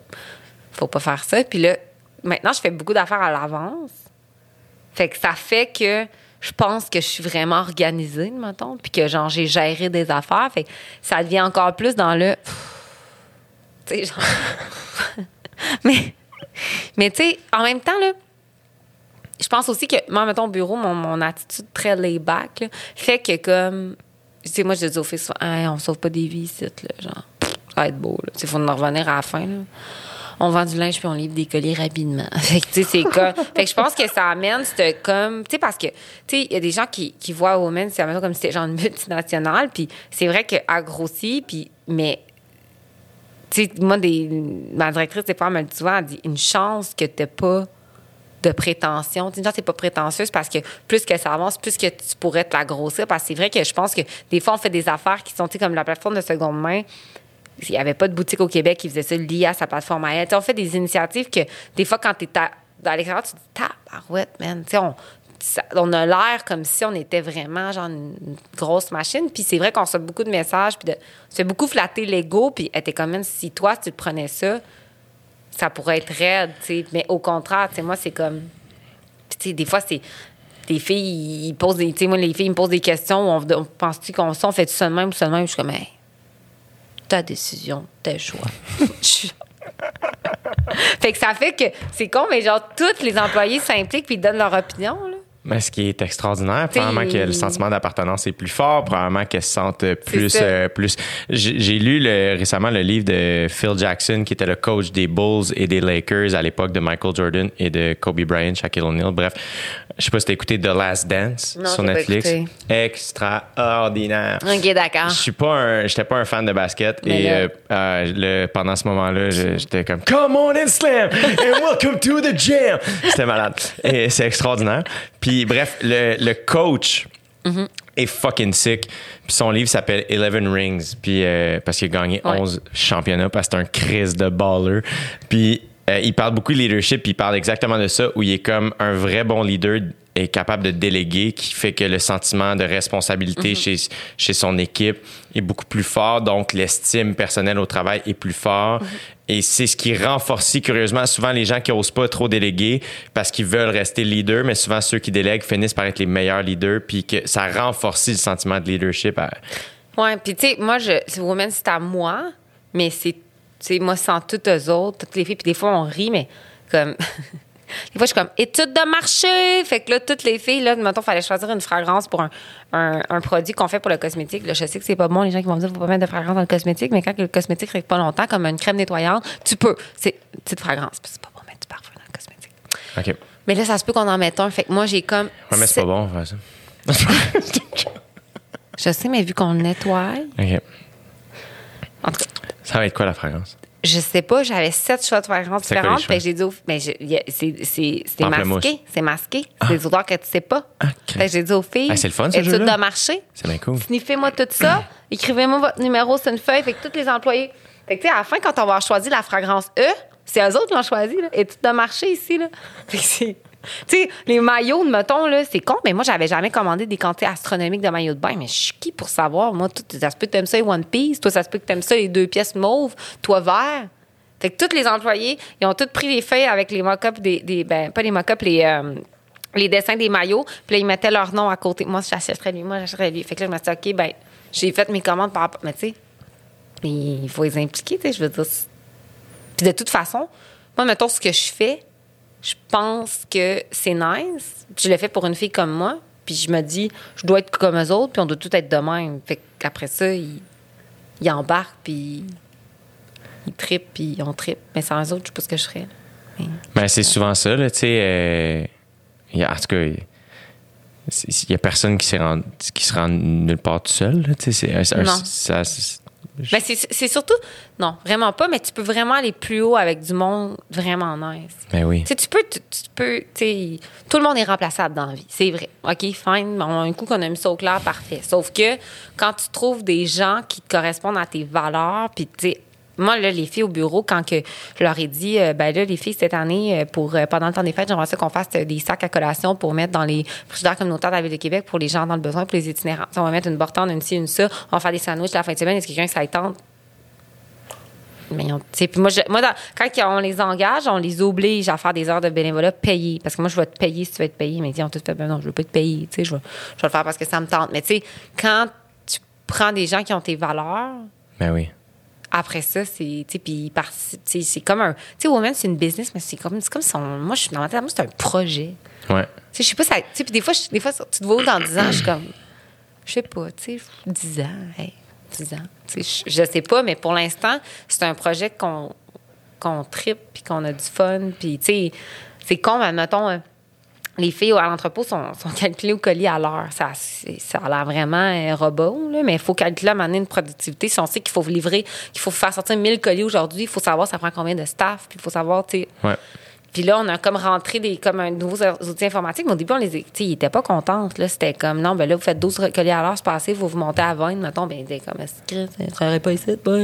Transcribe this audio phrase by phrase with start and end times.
[0.73, 1.45] faut pas faire ça.
[1.45, 1.77] Puis là,
[2.23, 3.91] maintenant, je fais beaucoup d'affaires à l'avance.
[4.95, 6.07] Fait que ça fait que
[6.41, 10.51] je pense que je suis vraiment organisée, mettons, puis que, genre, j'ai géré des affaires.
[10.53, 10.71] Fait que
[11.01, 12.35] ça devient encore plus dans le.
[13.87, 14.19] Tu sais, genre.
[15.85, 16.15] mais,
[16.97, 18.13] mais tu sais, en même temps, là,
[19.43, 23.19] je pense aussi que, moi, mettons, au bureau, mon, mon attitude très lay-back là, fait
[23.19, 23.97] que, comme,
[24.45, 26.71] tu sais, moi, je dis au fils, Hey, on sauve pas des vies ici, là,
[27.01, 27.25] genre,
[27.75, 28.33] ça va être beau, là.
[28.41, 29.63] Il faut en revenir à la fin, là.
[30.41, 32.29] on vend du linge puis on livre des colis rapidement.
[32.39, 33.33] fait que, tu sais, c'est comme.
[33.55, 35.45] fait que je pense que ça amène, c'est comme.
[35.45, 35.95] Tu sais, parce que, tu
[36.27, 38.65] sais, il y a des gens qui, qui voient Women, c'est comme si c'était genre
[38.65, 41.71] une multinationale, puis c'est vrai qu'elle grossi, puis.
[41.89, 42.21] Mais.
[43.51, 44.29] Tu sais, moi, des,
[44.75, 47.67] ma directrice des femmes, elle dit souvent, elle dit une chance que t'as pas
[48.43, 49.31] de prétention.
[49.31, 50.59] Tu sais, c'est pas prétentieuse parce que
[50.89, 53.07] plus que ça avance, plus que tu pourrais te la grossir.
[53.07, 55.33] Parce que c'est vrai que je pense que des fois, on fait des affaires qui
[55.35, 56.83] sont, tu comme la plateforme de seconde main.
[57.69, 60.05] Il n'y avait pas de boutique au Québec qui faisait ça lié à sa plateforme
[60.05, 60.27] à elle.
[60.27, 61.41] Tu on fait des initiatives que
[61.77, 64.65] des fois, quand tu es à l'extérieur, tu te dis, tabarouette, man.
[64.65, 64.95] Tu sais, on,
[65.39, 69.31] ça- on a l'air comme si on était vraiment genre une, une grosse machine.
[69.33, 70.99] Puis c'est vrai qu'on reçoit beaucoup de messages, puis de,
[71.29, 74.61] c'est beaucoup flatter l'ego, puis était quand même, si toi, tu te prenais ça,
[75.57, 76.87] ça pourrait être raide, tu sais.
[76.93, 78.43] Mais au contraire, tu sais, moi, c'est comme.
[79.29, 80.01] Puis, tu sais, des fois, c'est.
[80.67, 81.93] Des filles, ils posent des.
[81.93, 83.19] Tu sais, moi, les filles, ils me posent des questions.
[83.19, 85.47] On, on pense-tu qu'on on fait ça de même ou ça de même?
[85.47, 85.89] Je suis comme, hey,
[87.09, 88.49] ta décision, tes choix.
[91.01, 94.21] Fait que ça fait que c'est con, mais genre, tous les employés s'impliquent puis ils
[94.21, 95.12] donnent leur opinion, là.
[95.45, 99.43] Mais ce qui est extraordinaire, probablement que le sentiment d'appartenance est plus fort, probablement qu'elles
[99.43, 100.37] se sentent plus.
[100.41, 100.95] euh, plus.
[101.29, 105.47] J'ai lu le- récemment le livre de Phil Jackson, qui était le coach des Bulls
[105.57, 109.11] et des Lakers à l'époque de Michael Jordan et de Kobe Bryant, Shaquille O'Neal.
[109.13, 109.33] Bref,
[109.99, 112.29] je sais pas si t'as écouté The Last Dance Non, sur Netflix.
[112.69, 114.39] Extraordinaire.
[114.43, 115.09] OK, d'accord.
[115.09, 118.13] Je suis pas un, j'étais pas un fan de basket Mais et là- euh, euh,
[118.45, 122.79] le- pendant ce moment-là, j'étais comme Come on and slam and welcome to the gym.
[123.09, 124.85] C'était malade et c'est extraordinaire.
[125.21, 127.07] Puis bref, le, le coach
[127.97, 128.87] est fucking sick.
[129.27, 130.95] Puis son livre s'appelle Eleven Rings.
[131.03, 132.39] Puis euh, parce qu'il a gagné Ouais.
[132.39, 134.81] 11 championnats parce que c'est un crise de baller.
[135.29, 138.31] Puis euh, il parle beaucoup de leadership, puis il parle exactement de ça, où il
[138.33, 139.81] est comme un vrai bon leader
[140.15, 143.77] est capable de déléguer, qui fait que le sentiment de responsabilité chez,
[144.19, 144.99] chez son équipe
[145.35, 148.83] est beaucoup plus fort, donc l'estime personnelle au travail est plus fort.
[149.29, 152.83] Et c'est ce qui renforce curieusement souvent les gens qui osent pas trop déléguer
[153.15, 156.43] parce qu'ils veulent rester leader, mais souvent ceux qui délèguent finissent par être les meilleurs
[156.43, 159.19] leaders, puis que ça renforce le sentiment de leadership.
[159.19, 159.31] à-
[159.97, 162.33] Ouais, puis tu sais, moi, je, Women, c'est à moi,
[162.75, 163.19] mais c'est, tu
[163.61, 166.29] sais, moi, sans toutes eux autres, toutes les filles, puis des fois, on rit, mais
[166.71, 166.95] comme.
[167.93, 169.65] des fois, je suis comme étude de marché.
[169.65, 172.31] Fait que là, toutes les filles, là, mettons, fallait choisir une fragrance pour un,
[172.73, 174.47] un, un produit qu'on fait pour le cosmétique.
[174.47, 175.87] Là, je sais que c'est pas bon, les gens qui vont me dire, faut pas
[175.87, 178.59] mettre de fragrance dans le cosmétique, mais quand le cosmétique reste pas longtemps, comme une
[178.59, 179.77] crème nettoyante, tu peux.
[179.97, 182.53] C'est une petite fragrance, c'est pas bon mettre du parfum dans le cosmétique.
[182.97, 183.27] OK.
[183.47, 184.51] Mais là, ça se peut qu'on en mette un.
[184.51, 185.27] Fait que moi, j'ai comme.
[185.51, 186.37] Ouais, mais c'est pas bon, faire ça.
[188.79, 190.45] Je sais, mais vu qu'on le nettoie, OK.
[192.05, 192.25] en tout cas,
[192.65, 193.57] Ça va être quoi la fragrance?
[193.85, 196.03] Je sais pas, j'avais sept choix de fragrances différentes.
[196.03, 196.97] Fait que j'ai dit, aux- mais c'est
[197.29, 198.63] c'est- c'est Pamplemousse.
[198.65, 198.81] masqué.
[198.95, 199.45] C'est masqué.
[199.63, 200.67] C'est des odeurs que tu sais pas.
[200.79, 203.23] Ah, Fait que j'ai dit aux filles, Ah, c'est le fun, ce étude de marché.
[203.35, 203.79] C'est bien cool.
[203.81, 204.85] Sniffez-moi tout ça.
[205.11, 206.63] Écrivez-moi votre numéro sur une feuille.
[206.63, 207.51] Fait que tous les employés.
[207.89, 209.83] Fait que, tu sais, à la fin, quand on va avoir choisi la fragrance E,
[210.25, 211.29] c'est eux autres qui l'ont choisi, là.
[211.33, 212.47] Étude de marché ici, là.
[212.87, 213.37] Fait que c'est.
[213.87, 217.27] Tu sais, les maillots, mettons, là, c'est con, mais moi, j'avais jamais commandé des quantités
[217.27, 218.35] astronomiques de maillots de bain.
[218.37, 219.53] Mais je suis qui pour savoir?
[219.55, 221.21] Moi, tout, ça se peut que t'aimes ça les One Piece.
[221.21, 222.95] Toi, ça se peut que t'aimes ça les deux pièces mauves.
[223.21, 223.89] Toi, vert.
[224.41, 227.41] Fait que tous les employés, ils ont tous pris les feuilles avec les mock-ups des,
[227.41, 228.63] des- Ben, pas les mock-ups, les.
[228.65, 228.95] euh,
[229.55, 231.85] les dessins des maillots, puis là, ils mettaient leur nom à côté.
[231.85, 233.23] Moi, j'achèterais lui, moi, j'achèterais lui.
[233.23, 234.13] Fait que là, je me suis dit, OK, ben,
[234.51, 235.61] j'ai fait mes commandes par rapport.
[235.63, 235.95] Mais tu sais,
[236.85, 238.45] il faut les impliquer, tu sais, je veux dire.
[239.57, 240.27] Puis de toute façon,
[240.77, 241.83] moi, mettons, ce que je fais,
[242.43, 244.67] je pense que c'est nice.
[244.75, 245.99] Puis je le fais pour une fille comme moi.
[246.27, 248.69] Puis je me dis, je dois être comme eux autres, puis on doit tout être
[248.71, 249.21] de même.
[249.27, 250.41] Fait qu'après ça, ils,
[251.21, 252.25] ils embarquent, puis
[253.47, 254.59] ils trippent, puis on trippe.
[254.75, 255.87] Mais sans eux autres, je sais pas ce que je ferais.
[256.39, 257.99] Mais- Ben, c'est souvent ça, là, tu sais.
[258.01, 258.65] euh,
[259.35, 263.83] en tout cas, il y a personne qui, s'est rendu- qui se rend nulle part
[263.83, 264.67] tout seul, là, tu sais.
[264.69, 265.21] c'est un- c'est un- Non.
[265.25, 266.02] ça- c'est-
[266.39, 267.35] Mais c'est c'est surtout.
[267.79, 271.53] Non, vraiment pas, mais tu peux vraiment aller plus haut avec du monde vraiment nice.
[271.71, 272.05] ben oui.
[272.05, 273.23] Tu peux, tu, tu peux,
[274.09, 275.69] tout le monde est remplaçable dans la vie, c'est vrai.
[275.85, 278.21] OK, fine, bon, un coup qu'on a mis ça au clair, parfait.
[278.23, 278.77] Sauf que
[279.17, 282.61] quand tu trouves des gens qui te correspondent à tes valeurs, puis tu sais,
[282.99, 284.43] moi, là, les filles au bureau, quand que
[284.79, 287.47] je leur ai dit, euh, ben là, les filles, cette année, euh, pour, euh, pendant
[287.47, 290.05] le temps des fêtes, j'aimerais ça qu'on fasse des sacs à collation pour mettre dans
[290.05, 292.57] les frigidaires communautaires de la Ville de Québec pour les gens dans le besoin, pour
[292.57, 293.05] les itinérants.
[293.17, 295.43] On va mettre une bortande, une ci, une ça, on va faire des sandwichs la
[295.43, 295.77] fin de semaine.
[295.77, 296.57] Est-ce que quelqu'un que ça y tente?
[298.31, 298.61] Mais on-
[298.99, 299.41] moi, je- moi
[299.77, 303.19] quand on les engage, on les oblige à faire des heures de bénévolat payées.
[303.23, 304.61] Parce que moi, je vais te payer si tu veux être payé.
[304.63, 306.07] Mais ils ont tout fait, ben non, je veux pas te payer.
[306.11, 306.41] Tu sais, je je vais
[306.85, 307.71] le faire parce que ça me tente.
[307.73, 308.03] Mais tu sais,
[308.41, 308.67] quand
[309.05, 310.93] tu prends des gens qui ont tes valeurs,
[311.39, 311.69] Ben oui.
[312.33, 313.71] Après ça, c'est, puis
[314.25, 316.99] c'est comme un, tu sais, Women, c'est une business, mais c'est comme, c'est comme son,
[316.99, 318.75] moi, je suis dans ma tête, moi, c'est un projet.
[319.11, 319.27] Ouais.
[319.53, 321.25] Tu sais, je sais pas, ça, tu sais, puis des fois, des fois, tu te
[321.25, 322.27] vois où dans 10 ans, je suis comme,
[323.05, 324.49] je sais pas, tu sais, 10 ans,
[324.79, 324.95] hey,
[325.39, 325.57] 10 ans.
[325.87, 328.95] Tu sais, je, je sais pas, mais pour l'instant, c'est un projet qu'on
[329.63, 331.31] qu'on tripe, puis qu'on a du fun.
[331.39, 331.93] Puis, tu sais,
[332.45, 333.39] c'est con, mais mettons, euh,
[334.19, 336.69] les filles à l'entrepôt sont, sont calculées au colis à l'heure.
[336.71, 336.93] Ça,
[337.63, 340.89] a l'air vraiment euh, robot, mais il faut calculer à un une productivité.
[340.89, 343.81] Si on sait qu'il faut livrer, qu'il faut faire sortir 1000 colis aujourd'hui, il faut
[343.81, 345.89] savoir ça prend combien de staff, puis il faut savoir, tu sais.
[346.73, 349.47] Puis là, on a comme rentré des comme un nouveaux outils informatiques.
[349.47, 351.19] Mais au début, on les, ils étaient pas contentes.
[351.19, 353.69] Là, c'était comme non, ben là, vous faites 12 colis à l'heure, c'est passé, vous
[353.69, 356.79] vous montez à 20, mettons, ben, ils comme, ça pas ici, pas?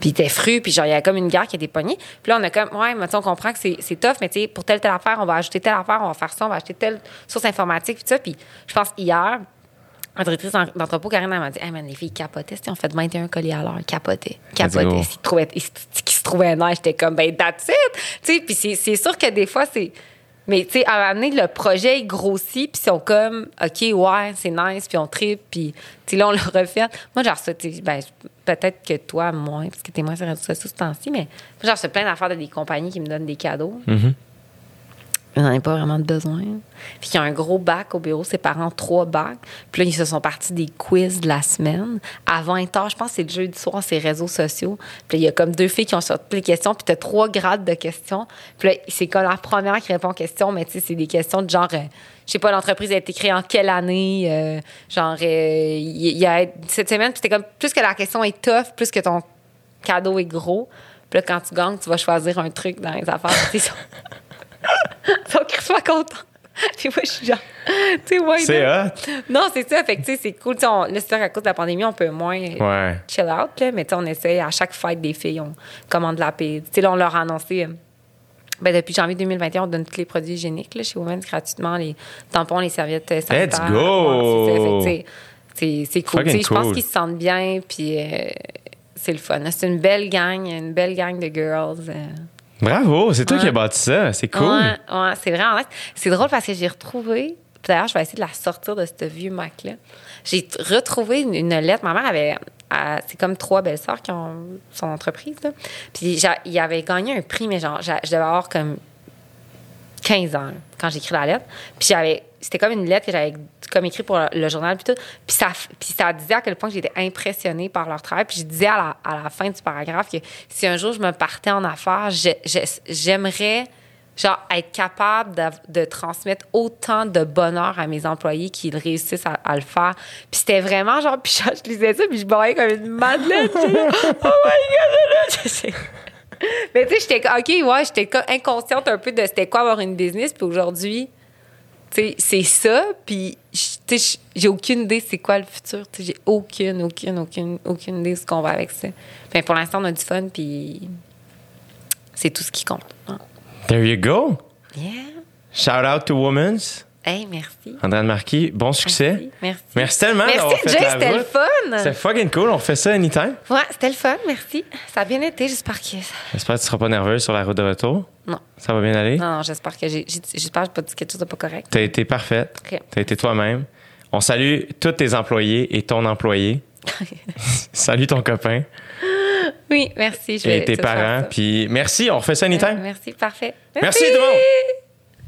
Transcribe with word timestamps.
Puis 0.00 0.08
ils 0.08 0.10
étaient 0.10 0.28
frus, 0.28 0.60
puis 0.60 0.70
genre, 0.70 0.86
il 0.86 0.90
y 0.90 0.92
avait 0.92 1.02
comme 1.02 1.16
une 1.16 1.28
guerre 1.28 1.46
qui 1.46 1.56
était 1.56 1.68
pognée. 1.68 1.98
Puis 2.22 2.30
là, 2.30 2.38
on 2.40 2.44
a 2.44 2.50
comme, 2.50 2.78
ouais, 2.78 2.94
mettons, 2.94 3.18
on 3.18 3.22
comprend 3.22 3.52
que 3.52 3.58
c'est, 3.58 3.76
c'est 3.80 3.98
tough, 3.98 4.16
mais 4.20 4.28
tu 4.28 4.40
sais, 4.40 4.48
pour 4.48 4.64
telle, 4.64 4.80
telle 4.80 4.92
affaire, 4.92 5.18
on 5.20 5.26
va 5.26 5.34
ajouter 5.34 5.60
telle 5.60 5.74
affaire, 5.74 6.00
on 6.02 6.08
va 6.08 6.14
faire 6.14 6.32
ça, 6.32 6.46
on 6.46 6.48
va 6.48 6.56
acheter 6.56 6.74
telle 6.74 7.00
source 7.26 7.44
informatique, 7.44 7.96
puis 7.96 8.04
ça. 8.06 8.18
Puis 8.18 8.36
je 8.66 8.74
pense 8.74 8.88
hier, 8.96 9.40
la 10.16 10.24
directrice 10.24 10.52
d'en- 10.52 10.66
d'entrepôt, 10.76 11.08
Karine, 11.08 11.32
elle 11.32 11.38
m'a 11.40 11.50
dit, 11.50 11.58
hey 11.62 11.70
man, 11.70 11.86
les 11.86 11.94
filles 11.94 12.10
capotaient, 12.12 12.56
on 12.68 12.74
fait 12.74 12.92
21 12.92 13.28
colis 13.28 13.52
à 13.52 13.62
l'heure, 13.62 13.78
capotaient, 13.86 14.38
capotaient. 14.54 15.02
se- 15.60 16.02
qui 16.04 16.14
se 16.14 16.22
trouvaient 16.22 16.54
nice. 16.56 16.76
J'étais 16.76 16.94
comme, 16.94 17.14
ben, 17.14 17.34
that's 17.34 17.68
it. 17.68 18.44
Puis 18.46 18.54
c'est, 18.54 18.96
sûr 18.96 19.16
que 19.16 19.30
des 19.30 19.46
fois, 19.46 19.64
c'est. 19.66 19.92
Mais, 20.48 20.64
tu 20.64 20.80
sais, 20.80 20.84
à 20.86 20.94
un 21.10 21.14
moment 21.14 21.28
donné, 21.28 21.40
le 21.40 21.46
projet, 21.46 22.00
il 22.00 22.06
grossit, 22.06 22.72
puis 22.72 22.80
ils 22.82 22.88
sont 22.90 22.98
comme, 22.98 23.46
OK, 23.62 23.80
ouais, 23.94 24.32
c'est 24.34 24.50
nice, 24.50 24.88
puis 24.88 24.98
on 24.98 25.06
tripe, 25.06 25.40
puis, 25.50 25.72
tu 26.04 26.16
là, 26.16 26.26
on 26.28 26.32
le 26.32 26.38
refait. 26.38 26.88
Moi, 27.14 27.22
genre, 27.22 27.36
ça, 27.38 27.52
ben, 27.82 28.00
peut-être 28.44 28.84
que 28.84 28.96
toi, 28.96 29.30
moins, 29.30 29.68
parce 29.68 29.82
que 29.82 29.92
t'es 29.92 30.02
moins 30.02 30.16
sur 30.16 30.24
les 30.24 30.32
réseaux 30.32 30.42
sociaux 30.42 30.68
ce 30.68 30.74
temps-ci, 30.74 31.12
mais 31.12 31.28
moi, 31.62 31.68
genre, 31.68 31.78
c'est 31.78 31.88
plein 31.90 32.02
d'affaires 32.04 32.28
de 32.28 32.34
des 32.34 32.48
compagnies 32.48 32.90
qui 32.90 32.98
me 32.98 33.06
donnent 33.06 33.24
des 33.26 33.36
cadeaux. 33.36 33.80
J'en 35.34 35.50
ai 35.50 35.60
pas 35.60 35.76
vraiment 35.76 35.98
besoin. 35.98 36.42
Puis 37.00 37.10
il 37.12 37.14
y 37.14 37.16
a 37.16 37.22
un 37.22 37.32
gros 37.32 37.58
bac 37.58 37.94
au 37.94 37.98
bureau, 37.98 38.22
ses 38.22 38.36
parents 38.36 38.70
trois 38.70 39.06
bacs. 39.06 39.38
Puis 39.70 39.82
là, 39.82 39.88
ils 39.88 39.94
se 39.94 40.04
sont 40.04 40.20
partis 40.20 40.52
des 40.52 40.66
quiz 40.66 41.20
de 41.20 41.28
la 41.28 41.40
semaine. 41.40 42.00
À 42.26 42.42
20 42.42 42.64
h 42.64 42.90
je 42.90 42.96
pense 42.96 43.08
que 43.08 43.14
c'est 43.14 43.22
le 43.22 43.30
jeudi 43.30 43.58
soir, 43.58 43.82
c'est 43.82 43.96
réseaux 43.96 44.28
sociaux. 44.28 44.78
Puis 45.08 45.16
là, 45.16 45.22
il 45.22 45.24
y 45.24 45.28
a 45.28 45.32
comme 45.32 45.54
deux 45.54 45.68
filles 45.68 45.86
qui 45.86 45.94
ont 45.94 46.02
sorti 46.02 46.24
les 46.32 46.42
questions, 46.42 46.74
puis 46.74 46.84
tu 46.84 46.92
as 46.92 46.96
trois 46.96 47.30
grades 47.30 47.64
de 47.64 47.72
questions. 47.72 48.26
Puis 48.58 48.68
là, 48.68 48.74
c'est 48.88 49.06
comme 49.06 49.22
la 49.22 49.38
première 49.38 49.76
qui 49.76 49.92
répond 49.92 50.10
aux 50.10 50.14
questions, 50.14 50.52
mais 50.52 50.66
tu 50.66 50.72
sais, 50.72 50.80
c'est 50.80 50.94
des 50.94 51.06
questions 51.06 51.40
de 51.40 51.48
genre, 51.48 51.68
euh, 51.72 51.78
je 52.26 52.32
sais 52.32 52.38
pas, 52.38 52.52
l'entreprise 52.52 52.92
a 52.92 52.96
été 52.96 53.14
créée 53.14 53.32
en 53.32 53.42
quelle 53.42 53.70
année, 53.70 54.26
euh, 54.30 54.60
genre, 54.90 55.16
euh, 55.22 55.76
il 55.78 56.18
y, 56.18 56.26
a 56.26 56.44
cette 56.68 56.90
semaine, 56.90 57.12
puis 57.12 57.20
c'était 57.22 57.34
comme, 57.34 57.44
plus 57.58 57.72
que 57.72 57.80
la 57.80 57.94
question 57.94 58.22
est 58.22 58.40
tough, 58.42 58.74
plus 58.76 58.90
que 58.90 59.00
ton 59.00 59.22
cadeau 59.82 60.18
est 60.18 60.26
gros. 60.26 60.68
Puis 61.08 61.18
là, 61.18 61.22
quand 61.22 61.40
tu 61.40 61.54
gagnes, 61.54 61.78
tu 61.78 61.88
vas 61.88 61.96
choisir 61.96 62.38
un 62.38 62.50
truc 62.50 62.80
dans 62.80 62.92
les 62.92 63.08
affaires. 63.08 63.30
Sais, 65.26 65.38
ils 65.56 65.60
sont 65.62 65.74
contents. 65.84 66.16
Puis 66.76 66.90
moi, 66.90 67.02
je 67.04 67.10
suis 67.10 67.26
genre, 67.26 67.38
tu 68.06 68.18
sais. 68.18 68.44
C'est 68.44 68.62
non. 68.66 68.84
hot. 68.84 69.22
Non, 69.30 69.40
c'est 69.54 69.68
ça. 69.68 69.82
Fait 69.84 69.96
que, 69.96 70.02
tu 70.02 70.12
sais, 70.12 70.18
c'est 70.22 70.32
cool. 70.32 70.56
On- 70.64 70.84
Là, 70.84 71.00
c'est 71.00 71.08
qu'à 71.08 71.28
cause 71.30 71.42
de 71.42 71.48
la 71.48 71.54
pandémie, 71.54 71.84
on 71.84 71.92
peut 71.94 72.10
moins 72.10 72.38
Ouais. 72.38 72.96
chill 73.08 73.24
out, 73.24 73.58
là. 73.58 73.72
Mais 73.72 73.84
tu 73.84 73.90
sais, 73.90 73.94
on 73.94 74.04
essaie 74.04 74.38
à 74.38 74.50
chaque 74.50 74.72
fête 74.74 75.00
des 75.00 75.14
filles, 75.14 75.40
on 75.40 75.54
commande 75.88 76.18
la 76.18 76.30
paix. 76.30 76.62
Tu 76.64 76.70
sais, 76.74 76.80
là, 76.82 76.92
on 76.92 76.96
leur 76.96 77.16
a 77.16 77.20
annoncé. 77.22 77.64
euh, 77.64 77.68
ben, 78.60 78.72
depuis 78.74 78.94
janvier 78.94 79.14
2021, 79.16 79.62
on 79.64 79.66
donne 79.66 79.84
tous 79.84 79.96
les 79.96 80.04
produits 80.04 80.34
hygiéniques 80.34 80.74
là, 80.74 80.82
chez 80.84 80.98
Women's 80.98 81.26
gratuitement, 81.26 81.76
les 81.76 81.96
tampons, 82.30 82.60
les 82.60 82.68
serviettes 82.68 83.10
euh, 83.10 83.20
sanitaires. 83.20 83.70
go! 83.70 84.44
Ouais, 84.46 85.04
c'est 85.56 86.02
cool. 86.02 86.28
Je 86.28 86.46
pense 86.48 86.72
qu'ils 86.72 86.82
se 86.82 86.92
sentent 86.92 87.16
bien, 87.18 87.60
puis 87.66 87.98
euh, 87.98 88.28
c'est 88.94 89.12
le 89.12 89.18
fun. 89.18 89.40
C'est 89.50 89.66
une 89.66 89.78
belle 89.80 90.08
gang, 90.10 90.46
une 90.46 90.72
belle 90.74 90.94
gang 90.94 91.18
de 91.18 91.26
girls. 91.34 91.78
euh. 91.88 91.94
Bravo, 92.62 93.12
c'est 93.12 93.24
toi 93.26 93.36
Ouais. 93.36 93.42
qui 93.42 93.48
as 93.48 93.52
bâti 93.52 93.78
ça. 93.78 94.12
C'est 94.12 94.28
cool. 94.28 94.42
Ouais, 94.46 94.78
ouais, 94.90 95.12
c'est 95.20 95.30
vraiment 95.30 95.56
nice. 95.58 95.66
C'est 95.94 96.10
drôle 96.10 96.28
parce 96.28 96.46
que 96.46 96.54
j'ai 96.54 96.68
retrouvé. 96.68 97.36
D'ailleurs, 97.66 97.88
je 97.88 97.94
vais 97.94 98.02
essayer 98.02 98.16
de 98.16 98.20
la 98.20 98.32
sortir 98.32 98.74
de 98.76 98.86
ce 98.86 99.04
vieux 99.04 99.30
Mac-là. 99.30 99.72
J'ai 100.24 100.48
retrouvé 100.68 101.20
une, 101.22 101.34
une 101.34 101.54
lettre. 101.58 101.84
Ma 101.84 101.92
mère 101.92 102.06
avait. 102.06 102.36
euh, 102.72 102.96
c'est 103.06 103.18
comme 103.18 103.36
trois 103.36 103.62
belles-sœurs 103.62 104.00
qui 104.00 104.10
ont 104.12 104.34
son 104.72 104.86
entreprise. 104.86 105.36
Là. 105.44 105.50
Puis 105.92 106.20
il 106.46 106.58
avait 106.58 106.82
gagné 106.82 107.16
un 107.18 107.22
prix, 107.22 107.46
mais 107.48 107.58
genre, 107.60 107.80
je 107.82 107.90
devais 108.06 108.16
avoir 108.16 108.48
comme 108.48 108.76
15 110.02 110.34
ans 110.36 110.50
quand 110.80 110.90
j'ai 110.90 110.98
écrit 110.98 111.12
la 111.14 111.26
lettre. 111.26 111.44
Puis 111.78 111.88
j'avais. 111.88 112.22
C'était 112.42 112.58
comme 112.58 112.72
une 112.72 112.86
lettre 112.86 113.06
que 113.06 113.12
j'avais 113.12 113.34
comme 113.70 113.84
écrit 113.84 114.02
pour 114.02 114.18
le, 114.32 114.48
journal 114.48 114.76
puis 114.76 114.92
tout. 114.92 115.00
Puis 115.26 115.36
ça, 115.36 115.48
puis 115.78 115.94
ça 115.96 116.12
disait 116.12 116.34
à 116.34 116.40
quel 116.42 116.56
point 116.56 116.68
j'étais 116.68 116.92
impressionnée 116.96 117.68
par 117.68 117.88
leur 117.88 118.02
travail. 118.02 118.24
Puis 118.24 118.40
je 118.40 118.44
disais 118.44 118.66
à 118.66 118.76
la, 118.76 118.96
à 119.04 119.22
la 119.22 119.30
fin 119.30 119.48
du 119.48 119.62
paragraphe 119.62 120.10
que 120.10 120.18
si 120.48 120.66
un 120.66 120.76
jour 120.76 120.92
je 120.92 120.98
me 120.98 121.12
partais 121.12 121.52
en 121.52 121.62
affaires, 121.62 122.10
j'ai- 122.10 122.38
j'ai- 122.44 122.64
j'aimerais 122.88 123.66
genre 124.16 124.38
être 124.54 124.72
capable 124.72 125.34
de, 125.34 125.42
de 125.80 125.84
transmettre 125.86 126.44
autant 126.52 127.06
de 127.06 127.24
bonheur 127.24 127.78
à 127.78 127.86
mes 127.86 128.04
employés 128.04 128.50
qu'ils 128.50 128.76
réussissent 128.76 129.24
à, 129.24 129.54
le 129.54 129.62
faire. 129.62 129.94
Puis 130.30 130.40
c'était 130.40 130.60
vraiment 130.60 131.00
genre, 131.00 131.16
puis 131.22 131.40
je, 131.44 131.70
lisais 131.70 131.94
ça, 131.94 132.04
puis 132.08 132.18
je 132.18 132.26
broyais 132.26 132.54
comme 132.54 132.70
une 132.70 132.88
madeleine. 132.88 133.48
Oh 133.54 133.58
my 133.64 134.20
god! 134.24 135.40
Je 135.44 135.48
sais. 135.48 135.72
Mais 136.74 136.86
tu 136.86 136.94
sais, 136.94 137.06
j'étais 137.08 137.28
OK, 137.28 137.66
ouais, 137.68 137.84
j'étais 137.84 138.06
co- 138.06 138.18
inconsciente 138.28 138.88
un 138.88 138.98
peu 138.98 139.12
de 139.12 139.22
c'était 139.22 139.46
quoi 139.46 139.60
avoir 139.60 139.78
une 139.80 139.94
business. 139.94 140.32
Puis 140.32 140.44
aujourd'hui, 140.44 141.08
c'est 141.92 142.42
ça. 142.42 142.84
Puis, 143.04 143.36
j'ai 144.34 144.48
aucune 144.48 144.80
idée 144.82 145.00
c'est 145.06 145.18
quoi 145.18 145.38
le 145.38 145.44
futur. 145.44 145.84
J'ai 145.98 146.16
aucune, 146.26 146.82
aucune, 146.82 147.18
aucune, 147.18 147.58
aucune 147.64 148.00
idée 148.00 148.14
de 148.14 148.18
ce 148.18 148.26
qu'on 148.26 148.40
va 148.40 148.50
avec 148.50 148.70
ça. 148.70 148.88
Mais 149.34 149.42
pour 149.42 149.54
l'instant, 149.54 149.80
on 149.80 149.84
a 149.84 149.92
du 149.92 150.02
fun, 150.02 150.28
puis 150.28 150.88
c'est 152.14 152.30
tout 152.30 152.42
ce 152.42 152.50
qui 152.52 152.64
compte. 152.64 152.84
hein. 153.08 153.18
There 153.68 153.84
you 153.86 153.96
go. 153.96 154.38
Yeah. 154.76 154.90
Shout 155.52 155.84
out 155.86 156.06
to 156.06 156.14
Women's. 156.14 156.84
Hey, 157.04 157.26
merci. 157.26 157.76
Andréane 157.82 158.06
Marquis, 158.06 158.52
bon 158.52 158.72
succès. 158.72 159.12
Merci. 159.12 159.30
Merci, 159.42 159.62
Merci 159.74 159.98
tellement 159.98 160.24
Merci, 160.24 160.38
d'avoir 160.38 160.58
fait 160.60 160.68
Jay, 160.68 160.86
c'était 160.92 161.12
le 161.12 161.24
fun. 161.24 161.78
C'était 161.78 161.92
fucking 161.94 162.30
cool. 162.30 162.50
On 162.50 162.56
refait 162.56 162.76
ça 162.76 162.92
anytime. 162.92 163.34
Ouais, 163.50 163.58
c'était 163.70 163.88
le 163.88 163.94
fun, 163.94 164.16
merci. 164.26 164.64
Ça 164.94 165.00
a 165.00 165.04
bien 165.04 165.20
été, 165.20 165.48
j'espère 165.48 165.80
que. 165.80 165.96
J'espère 166.32 166.54
que 166.54 166.60
tu 166.60 166.66
seras 166.66 166.78
pas 166.78 166.88
nerveuse 166.88 167.24
sur 167.24 167.32
la 167.32 167.42
route 167.42 167.56
de 167.56 167.62
retour. 167.62 168.08
Non. 168.26 168.38
Ça 168.56 168.72
va 168.72 168.80
bien 168.80 168.94
aller? 168.94 169.16
Non, 169.16 169.36
non, 169.36 169.42
j'espère 169.42 169.76
que 169.76 169.88
j'ai. 169.88 170.04
J'espère 170.06 170.62
que 170.62 170.68
j'ai 170.68 170.74
pas 170.74 170.82
dit 170.82 170.94
quelque 170.94 171.10
chose 171.10 171.20
de 171.20 171.24
pas 171.24 171.36
correct. 171.36 171.66
T'as 171.70 171.80
été 171.80 172.04
parfaite. 172.04 172.62
Ok. 172.64 172.78
T'as 172.88 173.00
été 173.00 173.16
toi-même. 173.16 173.64
On 174.12 174.20
salue 174.20 174.60
tous 174.78 174.92
tes 174.92 175.14
employés 175.14 175.76
et 175.76 175.82
ton 175.82 176.04
employé. 176.04 176.62
Salut 177.72 178.06
ton 178.06 178.22
copain 178.22 178.62
Oui, 179.70 179.90
merci. 179.96 180.38
Je 180.38 180.44
vais 180.44 180.58
et 180.58 180.64
tes 180.64 180.76
parents. 180.76 181.24
Puis 181.28 181.66
merci, 181.68 182.10
on 182.10 182.18
refait 182.18 182.34
ça 182.34 182.46
anytime. 182.46 182.78
Merci, 182.80 183.12
parfait. 183.12 183.54
Merci, 183.80 184.04
tout 184.04 184.12
le 184.12 184.20
monde. 184.20 184.81